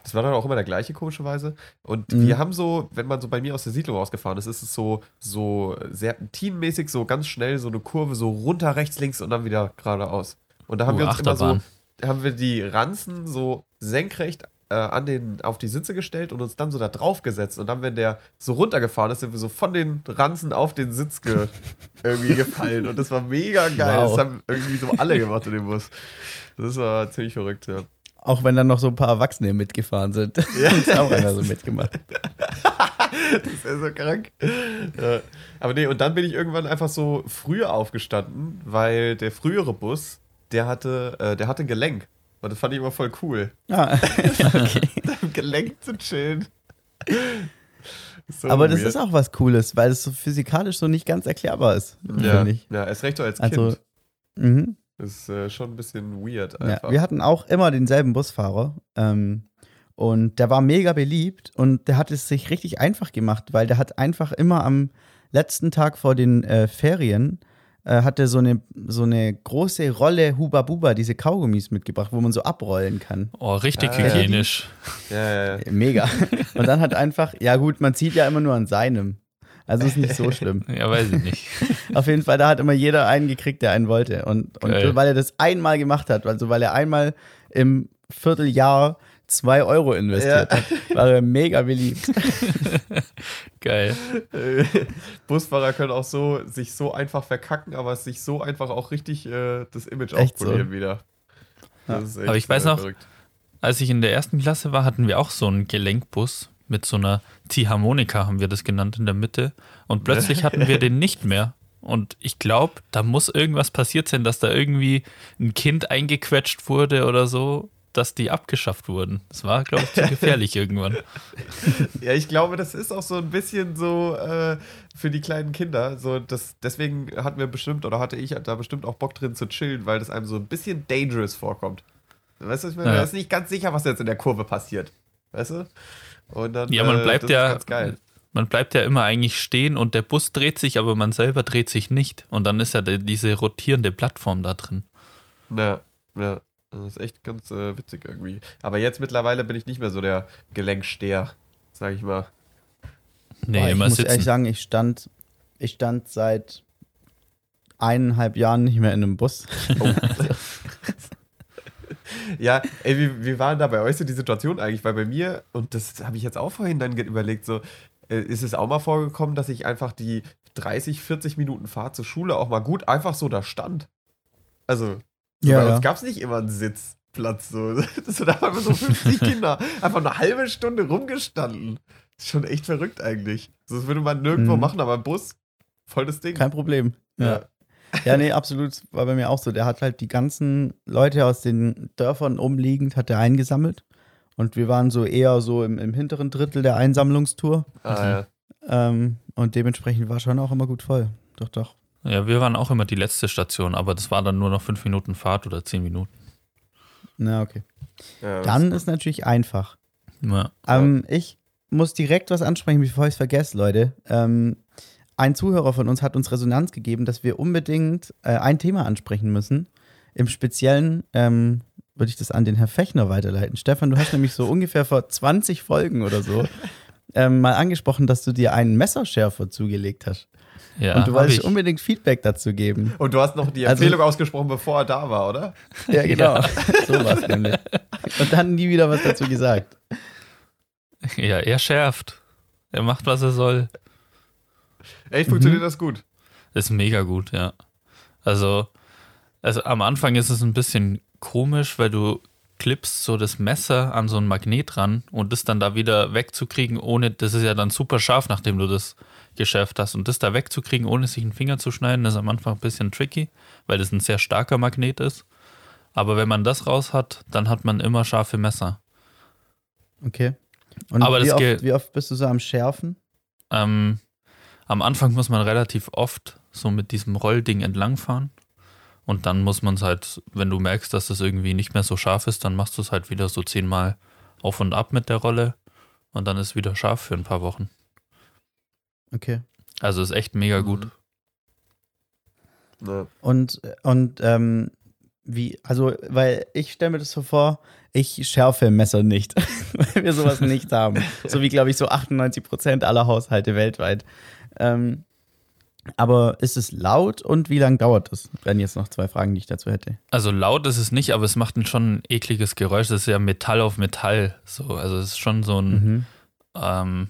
Das 0.02 0.14
war 0.14 0.22
dann 0.22 0.34
auch 0.34 0.44
immer 0.44 0.54
der 0.54 0.64
gleiche, 0.64 0.92
komischerweise. 0.92 1.56
Und 1.82 2.12
Mhm. 2.12 2.20
wir 2.20 2.38
haben 2.38 2.52
so, 2.52 2.88
wenn 2.92 3.06
man 3.06 3.20
so 3.20 3.28
bei 3.28 3.40
mir 3.40 3.54
aus 3.54 3.64
der 3.64 3.72
Siedlung 3.72 3.96
rausgefahren 3.96 4.38
ist, 4.38 4.46
ist 4.46 4.62
es 4.62 4.72
so, 4.72 5.02
so 5.18 5.76
serpentinmäßig, 5.90 6.90
so 6.90 7.04
ganz 7.06 7.26
schnell 7.26 7.58
so 7.58 7.68
eine 7.68 7.80
Kurve, 7.80 8.14
so 8.14 8.30
runter, 8.30 8.76
rechts, 8.76 8.98
links 9.00 9.20
und 9.20 9.30
dann 9.30 9.44
wieder 9.44 9.72
geradeaus. 9.76 10.38
Und 10.68 10.80
da 10.80 10.86
haben 10.86 10.96
Uh, 10.96 10.98
wir 10.98 11.06
uns 11.06 11.18
immer 11.18 11.34
Achterbahn. 11.34 11.36
so, 11.36 11.62
haben 12.04 12.22
wir 12.22 12.32
die 12.32 12.62
Ranzen 12.62 13.26
so 13.26 13.64
senkrecht 13.80 14.44
äh, 14.68 14.74
an 14.74 15.06
den, 15.06 15.40
auf 15.42 15.58
die 15.58 15.68
Sitze 15.68 15.94
gestellt 15.94 16.32
und 16.32 16.42
uns 16.42 16.56
dann 16.56 16.70
so 16.70 16.78
da 16.78 16.88
drauf 16.88 17.22
gesetzt. 17.22 17.58
Und 17.58 17.68
dann, 17.68 17.82
wenn 17.82 17.94
der 17.94 18.18
so 18.38 18.54
runtergefahren 18.54 19.10
ist, 19.12 19.20
sind 19.20 19.32
wir 19.32 19.38
so 19.38 19.48
von 19.48 19.72
den 19.72 20.02
Ranzen 20.06 20.52
auf 20.52 20.74
den 20.74 20.92
Sitz 20.92 21.20
ge 21.20 21.48
irgendwie 22.02 22.34
gefallen. 22.34 22.86
Und 22.86 22.98
das 22.98 23.10
war 23.10 23.20
mega 23.20 23.68
geil. 23.68 23.98
Wow. 23.98 24.16
Das 24.16 24.26
haben 24.26 24.42
irgendwie 24.48 24.76
so 24.76 24.90
alle 24.96 25.18
gemacht 25.18 25.46
in 25.46 25.52
dem 25.52 25.66
Bus. 25.66 25.90
Das 26.56 26.76
war 26.76 27.10
ziemlich 27.10 27.34
verrückt, 27.34 27.66
ja. 27.66 27.82
Auch 28.16 28.42
wenn 28.42 28.56
dann 28.56 28.66
noch 28.66 28.80
so 28.80 28.88
ein 28.88 28.96
paar 28.96 29.08
Erwachsene 29.08 29.54
mitgefahren 29.54 30.12
sind. 30.12 30.36
Ja. 30.60 30.70
ist 30.76 30.98
auch 30.98 31.10
einer 31.10 31.34
so 31.34 31.42
mitgemacht. 31.42 31.90
Das 33.32 33.52
ist 33.52 33.64
ja 33.64 33.78
so 33.78 33.90
krank. 33.94 34.30
Ja. 34.40 35.20
Aber 35.60 35.74
nee, 35.74 35.86
und 35.86 36.00
dann 36.00 36.14
bin 36.14 36.24
ich 36.24 36.32
irgendwann 36.32 36.66
einfach 36.66 36.88
so 36.88 37.24
früher 37.26 37.72
aufgestanden, 37.72 38.60
weil 38.64 39.16
der 39.16 39.32
frühere 39.32 39.72
Bus, 39.72 40.20
der 40.52 40.66
hatte, 40.66 41.16
äh, 41.18 41.36
der 41.36 41.48
hatte 41.48 41.62
ein 41.62 41.66
Gelenk. 41.66 42.08
Und 42.46 42.50
das 42.52 42.58
fand 42.60 42.72
ich 42.74 42.78
immer 42.78 42.92
voll 42.92 43.10
cool. 43.22 43.50
Ah, 43.70 43.98
ja, 44.38 44.46
okay. 44.54 44.88
Im 45.22 45.32
Gelenk 45.32 45.82
zu 45.82 45.96
chillen. 45.96 46.46
So 48.28 48.48
Aber 48.48 48.68
das 48.68 48.78
weird. 48.80 48.88
ist 48.88 48.96
auch 48.96 49.12
was 49.12 49.32
Cooles, 49.32 49.76
weil 49.76 49.90
es 49.90 50.02
so 50.02 50.10
physikalisch 50.12 50.78
so 50.78 50.88
nicht 50.88 51.06
ganz 51.06 51.26
erklärbar 51.26 51.76
ist, 51.76 51.98
ja, 52.20 52.36
finde 52.38 52.50
ich. 52.52 52.66
ja, 52.70 52.84
erst 52.84 53.02
recht 53.02 53.20
als 53.20 53.40
Also, 53.40 53.68
Kind. 53.68 53.80
mhm. 54.36 54.76
Das 54.98 55.10
ist 55.10 55.28
äh, 55.28 55.50
schon 55.50 55.72
ein 55.72 55.76
bisschen 55.76 56.20
weird 56.26 56.52
ja, 56.54 56.58
einfach. 56.60 56.90
wir 56.90 57.00
hatten 57.02 57.20
auch 57.20 57.46
immer 57.48 57.70
denselben 57.70 58.12
Busfahrer. 58.12 58.76
Ähm, 58.96 59.48
und 59.96 60.38
der 60.38 60.50
war 60.50 60.60
mega 60.60 60.92
beliebt 60.92 61.50
und 61.56 61.88
der 61.88 61.96
hat 61.96 62.10
es 62.10 62.28
sich 62.28 62.50
richtig 62.50 62.80
einfach 62.80 63.12
gemacht, 63.12 63.46
weil 63.52 63.66
der 63.66 63.78
hat 63.78 63.98
einfach 63.98 64.30
immer 64.32 64.64
am 64.64 64.90
letzten 65.32 65.70
Tag 65.72 65.98
vor 65.98 66.14
den 66.14 66.44
äh, 66.44 66.68
Ferien 66.68 67.40
äh, 67.86 68.02
hat 68.02 68.18
er 68.18 68.26
so 68.26 68.38
eine, 68.38 68.60
so 68.86 69.04
eine 69.04 69.32
große 69.32 69.90
Rolle 69.90 70.36
Huba 70.36 70.60
Buba, 70.62 70.92
diese 70.92 71.14
Kaugummis 71.14 71.70
mitgebracht, 71.70 72.10
wo 72.12 72.20
man 72.20 72.32
so 72.32 72.42
abrollen 72.42 72.98
kann. 72.98 73.30
Oh, 73.38 73.54
richtig 73.56 73.90
Ah, 73.92 73.98
hygienisch. 73.98 74.68
ja, 75.08 75.16
ja, 75.16 75.44
ja. 75.46 75.54
Äh, 75.56 75.70
Mega. 75.70 76.08
Und 76.54 76.66
dann 76.68 76.80
hat 76.80 76.92
einfach, 76.94 77.32
ja 77.40 77.56
gut, 77.56 77.80
man 77.80 77.94
zieht 77.94 78.14
ja 78.14 78.26
immer 78.26 78.40
nur 78.40 78.54
an 78.54 78.66
seinem. 78.66 79.16
Also 79.68 79.84
ist 79.86 79.96
nicht 79.96 80.14
so 80.14 80.30
schlimm. 80.30 80.62
Ja, 80.68 80.88
weiß 80.90 81.10
ich 81.10 81.22
nicht. 81.24 81.46
Auf 81.94 82.06
jeden 82.06 82.22
Fall, 82.22 82.38
da 82.38 82.48
hat 82.48 82.60
immer 82.60 82.72
jeder 82.72 83.08
einen 83.08 83.26
gekriegt, 83.26 83.62
der 83.62 83.72
einen 83.72 83.88
wollte. 83.88 84.24
Und, 84.24 84.62
und 84.62 84.70
Geil. 84.70 84.94
weil 84.94 85.08
er 85.08 85.14
das 85.14 85.34
einmal 85.38 85.78
gemacht 85.78 86.08
hat, 86.10 86.24
also 86.26 86.48
weil 86.48 86.62
er 86.62 86.72
einmal 86.72 87.14
im 87.50 87.88
Vierteljahr 88.10 88.98
zwei 89.26 89.62
Euro 89.64 89.92
investiert 89.94 90.50
Ja. 90.52 90.56
hat, 90.58 90.64
war 90.94 91.08
er 91.10 91.22
mega 91.22 91.62
beliebt. 91.62 92.10
Geil. 93.60 93.96
Busfahrer 95.26 95.72
können 95.72 95.90
auch 95.90 96.04
so 96.04 96.46
sich 96.46 96.72
so 96.74 96.92
einfach 96.92 97.24
verkacken, 97.24 97.74
aber 97.74 97.96
sich 97.96 98.22
so 98.22 98.40
einfach 98.40 98.70
auch 98.70 98.90
richtig 98.90 99.26
äh, 99.26 99.66
das 99.72 99.86
Image 99.86 100.12
Echt 100.12 100.38
so. 100.38 100.44
aufpolieren 100.46 100.70
wieder. 100.70 101.00
Das 101.86 102.04
ist 102.04 102.16
echt, 102.16 102.28
Aber 102.28 102.36
ich 102.36 102.48
weiß 102.48 102.64
noch- 102.64 102.78
verrückt. 102.78 103.06
Als 103.62 103.80
ich 103.80 103.90
in 103.90 104.00
der 104.02 104.12
ersten 104.12 104.38
Klasse 104.38 104.70
war, 104.70 104.84
hatten 104.84 105.08
wir 105.08 105.18
auch 105.18 105.30
so 105.30 105.46
einen 105.46 105.66
Gelenkbus 105.66 106.50
mit 106.68 106.84
so 106.84 106.96
einer 106.96 107.22
Ziehharmonika, 107.48 108.26
haben 108.26 108.38
wir 108.38 108.48
das 108.48 108.64
genannt, 108.64 108.98
in 108.98 109.06
der 109.06 109.14
Mitte. 109.14 109.52
Und 109.88 110.04
plötzlich 110.04 110.44
hatten 110.44 110.68
wir 110.68 110.78
den 110.78 110.98
nicht 110.98 111.24
mehr. 111.24 111.54
Und 111.80 112.16
ich 112.20 112.38
glaube, 112.38 112.74
da 112.90 113.02
muss 113.02 113.28
irgendwas 113.28 113.70
passiert 113.70 114.08
sein, 114.08 114.24
dass 114.24 114.38
da 114.40 114.50
irgendwie 114.52 115.04
ein 115.40 115.54
Kind 115.54 115.90
eingequetscht 115.90 116.68
wurde 116.68 117.06
oder 117.06 117.26
so. 117.26 117.70
Dass 117.96 118.14
die 118.14 118.30
abgeschafft 118.30 118.88
wurden. 118.88 119.20
Das 119.28 119.44
war, 119.44 119.64
glaube 119.64 119.84
ich, 119.84 119.92
zu 119.92 120.08
gefährlich 120.08 120.54
irgendwann. 120.56 120.96
Ja, 122.00 122.12
ich 122.12 122.28
glaube, 122.28 122.56
das 122.56 122.74
ist 122.74 122.92
auch 122.92 123.02
so 123.02 123.16
ein 123.16 123.30
bisschen 123.30 123.76
so 123.76 124.14
äh, 124.16 124.56
für 124.94 125.10
die 125.10 125.20
kleinen 125.20 125.52
Kinder. 125.52 125.98
So, 125.98 126.18
das, 126.18 126.56
deswegen 126.62 127.08
hatten 127.16 127.38
wir 127.38 127.46
bestimmt, 127.46 127.84
oder 127.84 127.98
hatte 127.98 128.16
ich 128.16 128.30
da 128.42 128.54
bestimmt 128.54 128.84
auch 128.84 128.94
Bock 128.94 129.14
drin 129.14 129.34
zu 129.34 129.46
chillen, 129.46 129.86
weil 129.86 129.98
das 129.98 130.10
einem 130.10 130.26
so 130.26 130.36
ein 130.36 130.46
bisschen 130.46 130.84
dangerous 130.88 131.34
vorkommt. 131.34 131.82
Weißt 132.38 132.64
du, 132.64 132.68
ich 132.68 132.76
meine, 132.76 132.90
Ja. 132.90 132.94
man 132.96 133.04
ist 133.04 133.12
nicht 133.14 133.30
ganz 133.30 133.48
sicher, 133.48 133.72
was 133.72 133.84
jetzt 133.84 134.00
in 134.00 134.06
der 134.06 134.16
Kurve 134.16 134.44
passiert. 134.44 134.92
Weißt 135.32 135.50
du? 135.52 135.66
Und 136.28 136.52
dann, 136.52 136.72
Ja, 136.72 136.84
man 136.84 137.00
äh, 137.00 137.02
bleibt 137.02 137.24
das 137.24 137.30
ja- 137.30 137.46
Ist 137.46 137.52
ganz 137.52 137.66
geil. 137.66 137.96
Man 138.32 138.48
bleibt 138.48 138.74
ja 138.74 138.82
immer 138.82 139.02
eigentlich 139.02 139.40
stehen 139.40 139.78
und 139.78 139.94
der 139.94 140.02
Bus 140.02 140.30
dreht 140.32 140.58
sich, 140.58 140.78
aber 140.78 140.94
man 140.94 141.12
selber 141.12 141.42
dreht 141.42 141.70
sich 141.70 141.88
nicht. 141.88 142.26
Und 142.28 142.44
dann 142.44 142.60
ist 142.60 142.74
ja 142.74 142.82
die- 142.82 142.98
diese 142.98 143.32
rotierende 143.32 143.90
Plattform 143.92 144.42
da 144.42 144.52
drin. 144.52 144.82
Ja, 145.56 145.80
ja. 146.14 146.40
Das 146.70 146.86
ist 146.86 147.00
echt 147.00 147.22
ganz 147.22 147.50
äh, 147.50 147.78
witzig 147.78 148.04
irgendwie. 148.06 148.40
Aber 148.62 148.78
jetzt 148.78 149.00
mittlerweile 149.00 149.44
bin 149.44 149.56
ich 149.56 149.66
nicht 149.66 149.78
mehr 149.78 149.90
so 149.90 150.00
der 150.00 150.26
Gelenksteher, 150.52 151.32
sag 151.72 151.94
ich 151.94 152.02
mal. 152.02 152.26
Nee, 153.46 153.60
Boah, 153.60 153.68
ich 153.68 153.76
muss 153.76 153.98
ehrlich 153.98 154.24
sagen, 154.24 154.46
ich 154.46 154.60
stand, 154.60 155.08
ich 155.58 155.72
stand 155.72 156.08
seit 156.08 156.64
eineinhalb 157.78 158.36
Jahren 158.36 158.64
nicht 158.64 158.80
mehr 158.80 158.92
in 158.92 159.02
einem 159.02 159.16
Bus. 159.16 159.46
Oh. 159.80 159.88
ja, 162.38 162.62
ey, 162.82 162.98
wie, 162.98 163.24
wie 163.24 163.38
war 163.38 163.50
denn 163.50 163.58
da 163.58 163.66
bei 163.66 163.80
euch 163.80 163.96
so 163.96 164.04
die 164.04 164.12
Situation 164.12 164.60
eigentlich? 164.60 164.84
Weil 164.84 164.94
bei 164.94 165.04
mir, 165.04 165.44
und 165.52 165.74
das 165.74 166.04
habe 166.04 166.16
ich 166.16 166.22
jetzt 166.22 166.38
auch 166.38 166.50
vorhin 166.50 166.78
dann 166.78 166.96
überlegt, 166.96 167.44
so, 167.44 167.60
äh, 168.08 168.20
ist 168.20 168.42
es 168.42 168.54
auch 168.54 168.68
mal 168.68 168.78
vorgekommen, 168.78 169.34
dass 169.34 169.48
ich 169.48 169.66
einfach 169.66 169.92
die 169.92 170.22
30, 170.54 171.00
40 171.00 171.36
Minuten 171.36 171.66
Fahrt 171.66 171.96
zur 171.96 172.04
Schule 172.04 172.36
auch 172.36 172.48
mal 172.48 172.60
gut 172.60 172.88
einfach 172.88 173.14
so 173.14 173.28
da 173.28 173.42
stand. 173.42 173.88
Also, 174.66 174.98
so 175.42 175.50
Ja, 175.50 175.60
bei 175.60 175.66
ja. 175.68 175.74
uns 175.74 175.82
gab 175.82 175.96
es 175.96 176.02
nicht 176.02 176.20
immer 176.20 176.36
einen 176.38 176.48
Sitzplatz. 176.48 177.48
So. 177.50 177.74
Das 178.06 178.16
sind 178.16 178.28
einfach 178.28 178.54
so 178.56 178.74
50 178.74 179.20
Kinder, 179.20 179.58
einfach 179.80 179.98
eine 180.00 180.18
halbe 180.18 180.48
Stunde 180.48 180.86
rumgestanden. 180.88 181.78
ist 182.18 182.28
schon 182.28 182.44
echt 182.44 182.66
verrückt 182.66 183.00
eigentlich. 183.00 183.50
So, 183.66 183.76
Das 183.76 183.86
würde 183.86 184.00
man 184.00 184.22
nirgendwo 184.22 184.54
Mhm. 184.54 184.60
machen, 184.60 184.80
aber 184.80 184.94
im 184.94 185.02
Bus, 185.02 185.30
voll 185.86 186.06
das 186.06 186.20
Ding. 186.20 186.34
Kein 186.34 186.50
Problem. 186.50 186.94
ja. 187.18 187.26
Ja. 187.26 188.00
ja, 188.04 188.16
nee, 188.16 188.32
absolut. 188.32 188.82
War 188.90 189.06
bei 189.06 189.14
mir 189.14 189.30
auch 189.30 189.38
so. 189.38 189.52
Der 189.52 189.64
hat 189.64 189.80
halt 189.80 190.00
die 190.00 190.08
ganzen 190.08 190.74
Leute 190.86 191.24
aus 191.24 191.40
den 191.40 191.90
Dörfern 191.96 192.38
umliegend, 192.38 192.96
hat 192.96 193.08
er 193.10 193.18
eingesammelt. 193.18 193.84
Und 194.36 194.54
wir 194.56 194.68
waren 194.68 194.90
so 194.90 195.04
eher 195.06 195.40
so 195.40 195.62
im, 195.64 195.78
im 195.78 195.94
hinteren 195.94 196.28
Drittel 196.30 196.62
der 196.62 196.76
Einsammlungstour. 196.76 197.64
Ah, 197.84 198.04
ja. 198.08 198.26
Ähm, 198.88 199.16
und 199.34 199.54
dementsprechend 199.54 200.08
war 200.10 200.20
schon 200.20 200.38
auch 200.38 200.50
immer 200.52 200.66
gut 200.66 200.82
voll. 200.82 201.08
Doch, 201.36 201.48
doch. 201.48 201.76
Ja, 202.06 202.26
wir 202.26 202.40
waren 202.40 202.56
auch 202.56 202.70
immer 202.70 202.84
die 202.84 202.94
letzte 202.94 203.28
Station, 203.28 203.74
aber 203.74 203.94
das 203.94 204.10
war 204.10 204.22
dann 204.22 204.38
nur 204.38 204.50
noch 204.50 204.62
fünf 204.62 204.84
Minuten 204.84 205.14
Fahrt 205.14 205.46
oder 205.46 205.64
zehn 205.64 205.82
Minuten. 205.82 206.12
Na, 207.16 207.42
okay. 207.42 207.62
Ja, 208.22 208.42
Dann 208.42 208.72
ist 208.72 208.86
natürlich 208.86 209.26
einfach. 209.26 209.76
Ja. 210.20 210.52
Ähm, 210.68 211.04
ich 211.08 211.38
muss 211.70 211.94
direkt 211.94 212.30
was 212.30 212.42
ansprechen, 212.42 212.80
bevor 212.80 213.06
ich 213.06 213.14
es 213.14 213.16
vergesse, 213.16 213.56
Leute. 213.56 213.92
Ähm, 214.06 214.56
ein 215.16 215.34
Zuhörer 215.34 215.72
von 215.72 215.88
uns 215.88 216.02
hat 216.02 216.14
uns 216.14 216.30
Resonanz 216.30 216.72
gegeben, 216.72 217.06
dass 217.06 217.24
wir 217.24 217.38
unbedingt 217.38 218.14
äh, 218.22 218.36
ein 218.36 218.58
Thema 218.58 218.84
ansprechen 218.84 219.32
müssen. 219.32 219.66
Im 220.14 220.28
Speziellen 220.28 221.04
ähm, 221.12 221.62
würde 221.94 222.10
ich 222.10 222.16
das 222.16 222.30
an 222.30 222.44
den 222.44 222.54
Herr 222.54 222.68
Fechner 222.68 223.08
weiterleiten. 223.08 223.56
Stefan, 223.56 223.90
du 223.90 223.96
hast 223.96 224.12
nämlich 224.12 224.34
so 224.34 224.46
ungefähr 224.50 224.84
vor 224.84 225.08
20 225.08 225.62
Folgen 225.62 226.02
oder 226.02 226.22
so 226.22 226.46
ähm, 227.14 227.40
mal 227.40 227.54
angesprochen, 227.54 228.06
dass 228.06 228.22
du 228.22 228.32
dir 228.32 228.52
einen 228.52 228.76
Messerschärfer 228.76 229.48
zugelegt 229.50 230.06
hast. 230.06 230.28
Ja 230.78 230.96
Und 230.96 231.08
du 231.08 231.12
wolltest 231.12 231.40
unbedingt 231.44 231.80
Feedback 231.80 232.22
dazu 232.22 232.52
geben. 232.52 232.94
Und 232.98 233.14
du 233.14 233.20
hast 233.20 233.36
noch 233.36 233.50
die 233.50 233.66
Also- 233.66 233.82
Empfehlung 233.82 234.00
ausgesprochen, 234.06 234.48
bevor 234.48 234.80
er 234.80 234.84
da 234.84 235.08
war, 235.10 235.28
oder? 235.28 235.54
Ja, 235.88 236.02
genau. 236.06 236.40
so 236.86 236.94
war 237.04 237.18
es 237.22 237.28
nämlich. 237.28 237.56
Und 238.18 238.32
dann 238.32 238.54
nie 238.54 238.68
wieder 238.68 238.88
was 238.90 239.02
dazu 239.02 239.28
gesagt. 239.28 239.76
Ja, 241.16 241.38
er 241.38 241.58
schärft. 241.60 242.20
Er 242.72 242.82
macht, 242.82 243.06
was 243.06 243.22
er 243.22 243.30
soll. 243.30 243.68
Echt, 245.10 245.28
funktioniert 245.30 245.60
Mhm. 245.60 245.64
das 245.64 245.78
gut? 245.78 246.02
Ist 246.54 246.70
mega 246.70 247.02
gut, 247.02 247.30
ja. 247.32 247.52
Also, 248.24 248.66
also 249.42 249.62
am 249.64 249.82
Anfang 249.82 250.16
ist 250.16 250.30
es 250.30 250.42
ein 250.42 250.52
bisschen 250.54 251.00
komisch, 251.20 251.78
weil 251.78 251.90
du 251.90 252.20
klippst 252.58 253.04
so 253.04 253.16
das 253.16 253.38
Messer 253.38 253.94
an 253.94 254.08
so 254.08 254.16
ein 254.16 254.26
Magnet 254.26 254.76
ran 254.78 255.04
und 255.12 255.32
das 255.32 255.44
dann 255.44 255.60
da 255.60 255.74
wieder 255.74 256.12
wegzukriegen, 256.14 256.78
ohne, 256.78 257.10
das 257.10 257.34
ist 257.34 257.42
ja 257.44 257.54
dann 257.54 257.70
super 257.70 258.00
scharf, 258.00 258.28
nachdem 258.28 258.58
du 258.58 258.66
das 258.66 258.96
geschärft 259.36 259.78
hast. 259.78 259.94
Und 259.94 260.08
das 260.08 260.18
da 260.18 260.34
wegzukriegen, 260.34 260.86
ohne 260.86 261.06
sich 261.06 261.22
einen 261.22 261.32
Finger 261.32 261.58
zu 261.58 261.70
schneiden, 261.70 262.04
ist 262.04 262.16
am 262.16 262.28
Anfang 262.28 262.54
ein 262.54 262.60
bisschen 262.60 262.90
tricky, 262.90 263.28
weil 263.66 263.78
das 263.78 263.92
ein 263.92 264.00
sehr 264.00 264.18
starker 264.18 264.58
Magnet 264.58 265.00
ist. 265.00 265.24
Aber 265.92 266.16
wenn 266.16 266.28
man 266.28 266.44
das 266.44 266.66
raus 266.66 266.92
hat, 266.92 267.24
dann 267.30 267.48
hat 267.48 267.64
man 267.64 267.80
immer 267.80 268.04
scharfe 268.04 268.36
Messer. 268.36 268.80
Okay. 270.04 270.34
Und 270.90 271.02
Aber 271.02 271.22
wie, 271.22 271.26
das 271.26 271.34
oft, 271.34 271.62
wie 271.62 271.72
oft 271.72 271.92
bist 271.92 272.10
du 272.10 272.14
so 272.14 272.26
am 272.26 272.38
Schärfen? 272.38 272.96
Ähm, 273.50 274.00
am 274.66 274.82
Anfang 274.82 275.12
muss 275.12 275.28
man 275.28 275.42
relativ 275.42 275.88
oft 275.92 276.38
so 276.50 276.70
mit 276.70 276.90
diesem 276.90 277.16
Rollding 277.16 277.62
entlangfahren. 277.62 278.30
Und 279.06 279.24
dann 279.24 279.42
muss 279.42 279.62
man 279.62 279.74
es 279.74 279.82
halt, 279.82 280.20
wenn 280.32 280.50
du 280.50 280.58
merkst, 280.58 280.92
dass 280.92 281.06
das 281.06 281.20
irgendwie 281.20 281.54
nicht 281.54 281.74
mehr 281.74 281.84
so 281.84 281.96
scharf 281.96 282.26
ist, 282.26 282.44
dann 282.44 282.56
machst 282.56 282.76
du 282.76 282.82
es 282.82 282.90
halt 282.90 283.08
wieder 283.08 283.28
so 283.28 283.42
zehnmal 283.42 283.96
auf 284.42 284.60
und 284.60 284.74
ab 284.74 284.92
mit 284.92 285.08
der 285.08 285.16
Rolle. 285.16 285.54
Und 286.12 286.26
dann 286.26 286.36
ist 286.36 286.48
es 286.48 286.56
wieder 286.56 286.74
scharf 286.74 287.00
für 287.00 287.14
ein 287.14 287.24
paar 287.24 287.40
Wochen. 287.40 287.70
Okay. 289.14 289.40
Also 289.80 290.02
ist 290.02 290.10
echt 290.10 290.34
mega 290.34 290.60
gut. 290.60 290.88
Ne. 292.80 293.06
Und, 293.20 293.60
und 293.82 294.20
ähm, 294.22 294.70
wie, 295.24 295.58
also, 295.62 295.94
weil 296.08 296.46
ich 296.54 296.72
stelle 296.72 296.90
mir 296.90 296.98
das 296.98 297.10
so 297.10 297.22
vor, 297.22 297.58
ich 297.92 298.28
schärfe 298.28 298.70
Messer 298.70 299.02
nicht, 299.02 299.34
weil 299.94 300.04
wir 300.04 300.12
sowas 300.12 300.40
nicht 300.42 300.70
haben. 300.72 301.02
So 301.26 301.40
wie, 301.40 301.48
glaube 301.48 301.70
ich, 301.70 301.76
so 301.76 301.88
98 301.88 302.42
Prozent 302.42 302.84
aller 302.84 303.06
Haushalte 303.06 303.54
weltweit. 303.54 304.04
Ähm, 304.58 305.04
aber 305.96 306.38
ist 306.40 306.56
es 306.56 306.72
laut 306.72 307.22
und 307.22 307.48
wie 307.48 307.60
lange 307.60 307.76
dauert 307.78 308.10
das? 308.10 308.28
Wären 308.42 308.58
jetzt 308.58 308.74
noch 308.74 308.88
zwei 308.88 309.06
Fragen, 309.06 309.34
die 309.34 309.38
ich 309.38 309.46
dazu 309.46 309.70
hätte. 309.70 309.98
Also 310.10 310.32
laut 310.32 310.66
ist 310.66 310.78
es 310.78 310.90
nicht, 310.90 311.12
aber 311.14 311.24
es 311.24 311.36
macht 311.36 311.56
ein 311.56 311.64
schon 311.64 311.94
ein 311.96 312.02
ekliges 312.08 312.56
Geräusch. 312.56 312.88
Das 312.88 313.02
ist 313.02 313.06
ja 313.06 313.20
Metall 313.20 313.60
auf 313.60 313.78
Metall. 313.78 314.34
So, 314.44 314.64
also 314.74 314.96
es 314.98 315.10
ist 315.10 315.18
schon 315.18 315.44
so 315.44 315.60
ein 315.60 315.70
Mhm. 315.70 316.06
ähm, 316.60 317.08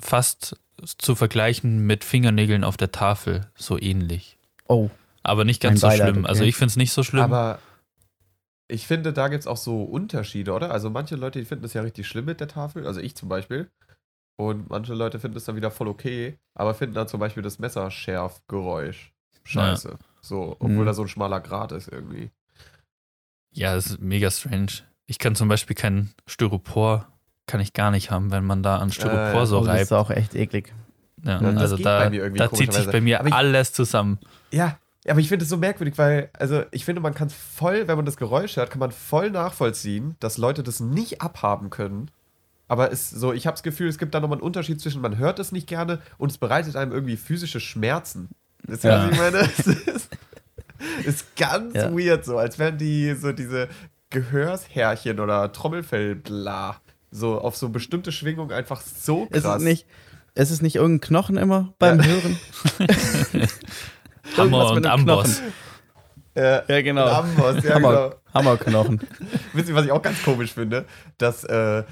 fast 0.00 0.56
zu 0.84 1.14
vergleichen 1.14 1.86
mit 1.86 2.04
Fingernägeln 2.04 2.64
auf 2.64 2.76
der 2.76 2.92
Tafel, 2.92 3.46
so 3.54 3.78
ähnlich. 3.78 4.38
Oh, 4.68 4.88
Aber 5.22 5.44
nicht 5.44 5.60
ganz 5.60 5.80
so 5.80 5.90
schlimm. 5.90 6.24
Also 6.26 6.42
okay. 6.42 6.48
ich 6.50 6.56
finde 6.56 6.70
es 6.70 6.76
nicht 6.76 6.92
so 6.92 7.02
schlimm. 7.02 7.22
Aber 7.22 7.58
ich 8.68 8.86
finde, 8.86 9.12
da 9.12 9.28
gibt 9.28 9.40
es 9.40 9.46
auch 9.46 9.56
so 9.56 9.82
Unterschiede, 9.82 10.52
oder? 10.52 10.70
Also 10.70 10.90
manche 10.90 11.16
Leute, 11.16 11.38
die 11.40 11.44
finden 11.44 11.62
das 11.62 11.74
ja 11.74 11.82
richtig 11.82 12.06
schlimm 12.06 12.24
mit 12.26 12.40
der 12.40 12.48
Tafel, 12.48 12.86
also 12.86 13.00
ich 13.00 13.16
zum 13.16 13.28
Beispiel. 13.28 13.68
Und 14.36 14.70
manche 14.70 14.94
Leute 14.94 15.18
finden 15.18 15.36
es 15.36 15.44
dann 15.44 15.56
wieder 15.56 15.70
voll 15.70 15.88
okay, 15.88 16.38
aber 16.54 16.72
finden 16.74 16.94
dann 16.94 17.08
zum 17.08 17.20
Beispiel 17.20 17.42
das 17.42 17.58
Messerschärfgeräusch 17.58 19.12
scheiße. 19.44 19.98
So, 20.22 20.52
obwohl 20.60 20.70
Mhm. 20.82 20.86
da 20.86 20.94
so 20.94 21.02
ein 21.02 21.08
schmaler 21.08 21.40
Grat 21.40 21.72
ist 21.72 21.88
irgendwie. 21.88 22.30
Ja, 23.52 23.74
das 23.74 23.86
ist 23.86 24.00
mega 24.00 24.30
strange. 24.30 24.72
Ich 25.06 25.18
kann 25.18 25.34
zum 25.34 25.48
Beispiel 25.48 25.74
kein 25.74 26.10
Styropor, 26.26 27.08
kann 27.50 27.60
ich 27.60 27.72
gar 27.72 27.90
nicht 27.90 28.10
haben, 28.10 28.30
wenn 28.30 28.44
man 28.44 28.62
da 28.62 28.76
an 28.76 28.90
Styropor 28.92 29.42
Äh, 29.42 29.46
so 29.46 29.58
oh, 29.58 29.60
das 29.64 29.68
reibt. 29.68 29.82
ist 29.82 29.92
auch 29.92 30.10
echt 30.10 30.34
eklig. 30.34 30.72
Ja, 31.24 31.40
Ja, 31.40 31.52
das 31.52 31.60
also 31.62 31.76
da, 31.76 32.08
da 32.08 32.52
zieht 32.52 32.72
sich 32.72 32.86
bei 32.90 33.00
mir 33.00 33.22
ich- 33.26 33.32
alles 33.32 33.72
zusammen. 33.72 34.18
Ja, 34.52 34.78
aber 35.08 35.20
ich 35.20 35.28
finde 35.28 35.42
es 35.44 35.48
so 35.48 35.56
merkwürdig, 35.56 35.98
weil, 35.98 36.30
also 36.38 36.62
ich 36.70 36.84
finde, 36.84 37.00
man 37.00 37.14
kann 37.14 37.28
es 37.28 37.34
voll, 37.34 37.88
wenn 37.88 37.96
man 37.96 38.04
das 38.06 38.16
Geräusch 38.16 38.56
hört, 38.56 38.70
kann 38.70 38.78
man 38.80 38.90
voll 38.92 39.30
nachvollziehen, 39.30 40.16
dass 40.20 40.38
Leute 40.38 40.62
das 40.62 40.80
nicht 40.80 41.20
abhaben 41.22 41.70
können. 41.70 42.10
Aber 42.68 42.92
es 42.92 43.10
so, 43.10 43.32
ich 43.32 43.46
habe 43.46 43.54
das 43.54 43.62
Gefühl, 43.62 43.88
es 43.88 43.98
gibt 43.98 44.14
da 44.14 44.20
nochmal 44.20 44.36
einen 44.38 44.44
Unterschied 44.44 44.80
zwischen, 44.80 45.02
man 45.02 45.18
hört 45.18 45.38
es 45.40 45.50
nicht 45.52 45.66
gerne 45.66 46.00
und 46.18 46.30
es 46.30 46.38
bereitet 46.38 46.76
einem 46.76 46.92
irgendwie 46.92 47.16
physische 47.16 47.58
Schmerzen. 47.60 48.28
Ihr, 48.68 48.76
Ja. 48.82 49.06
was 49.06 49.12
ich 49.12 49.18
meine? 49.18 49.38
Es 49.58 49.66
ist, 49.66 50.08
ist 51.04 51.36
ganz 51.36 51.74
Ja. 51.74 51.90
weird 51.92 52.24
so, 52.24 52.38
als 52.38 52.58
wären 52.58 52.78
die 52.78 53.14
so 53.14 53.32
diese 53.32 53.68
Gehörshärchen 54.10 55.20
oder 55.20 55.52
Trommelfell 55.52 56.14
bla 56.14 56.76
so 57.10 57.40
auf 57.40 57.56
so 57.56 57.68
bestimmte 57.70 58.12
Schwingungen 58.12 58.52
einfach 58.52 58.80
so 58.80 59.26
krass. 59.26 59.38
Ist 59.38 59.44
es 59.44 59.62
nicht, 59.62 59.86
ist 60.34 60.50
es 60.50 60.62
nicht 60.62 60.76
irgendein 60.76 61.00
Knochen 61.06 61.36
immer 61.36 61.74
beim 61.78 61.98
Ja. 62.00 62.06
Hören? 62.06 62.38
Hammer 64.36 64.58
Irgendwas 64.58 64.70
und 64.72 64.86
Amboss. 64.86 65.38
Knochen. 65.38 65.52
Äh, 66.34 66.62
Ja, 66.74 66.82
genau. 66.82 67.06
Amboss, 67.08 67.64
ja, 67.64 67.74
Hammer, 67.74 67.92
genau. 67.92 68.14
Hammerknochen. 68.34 69.00
Wisst 69.52 69.68
ihr, 69.68 69.74
was 69.74 69.84
ich 69.84 69.92
auch 69.92 70.02
ganz 70.02 70.22
komisch 70.22 70.52
finde? 70.54 70.84
Dass 71.18 71.44
äh, 71.44 71.82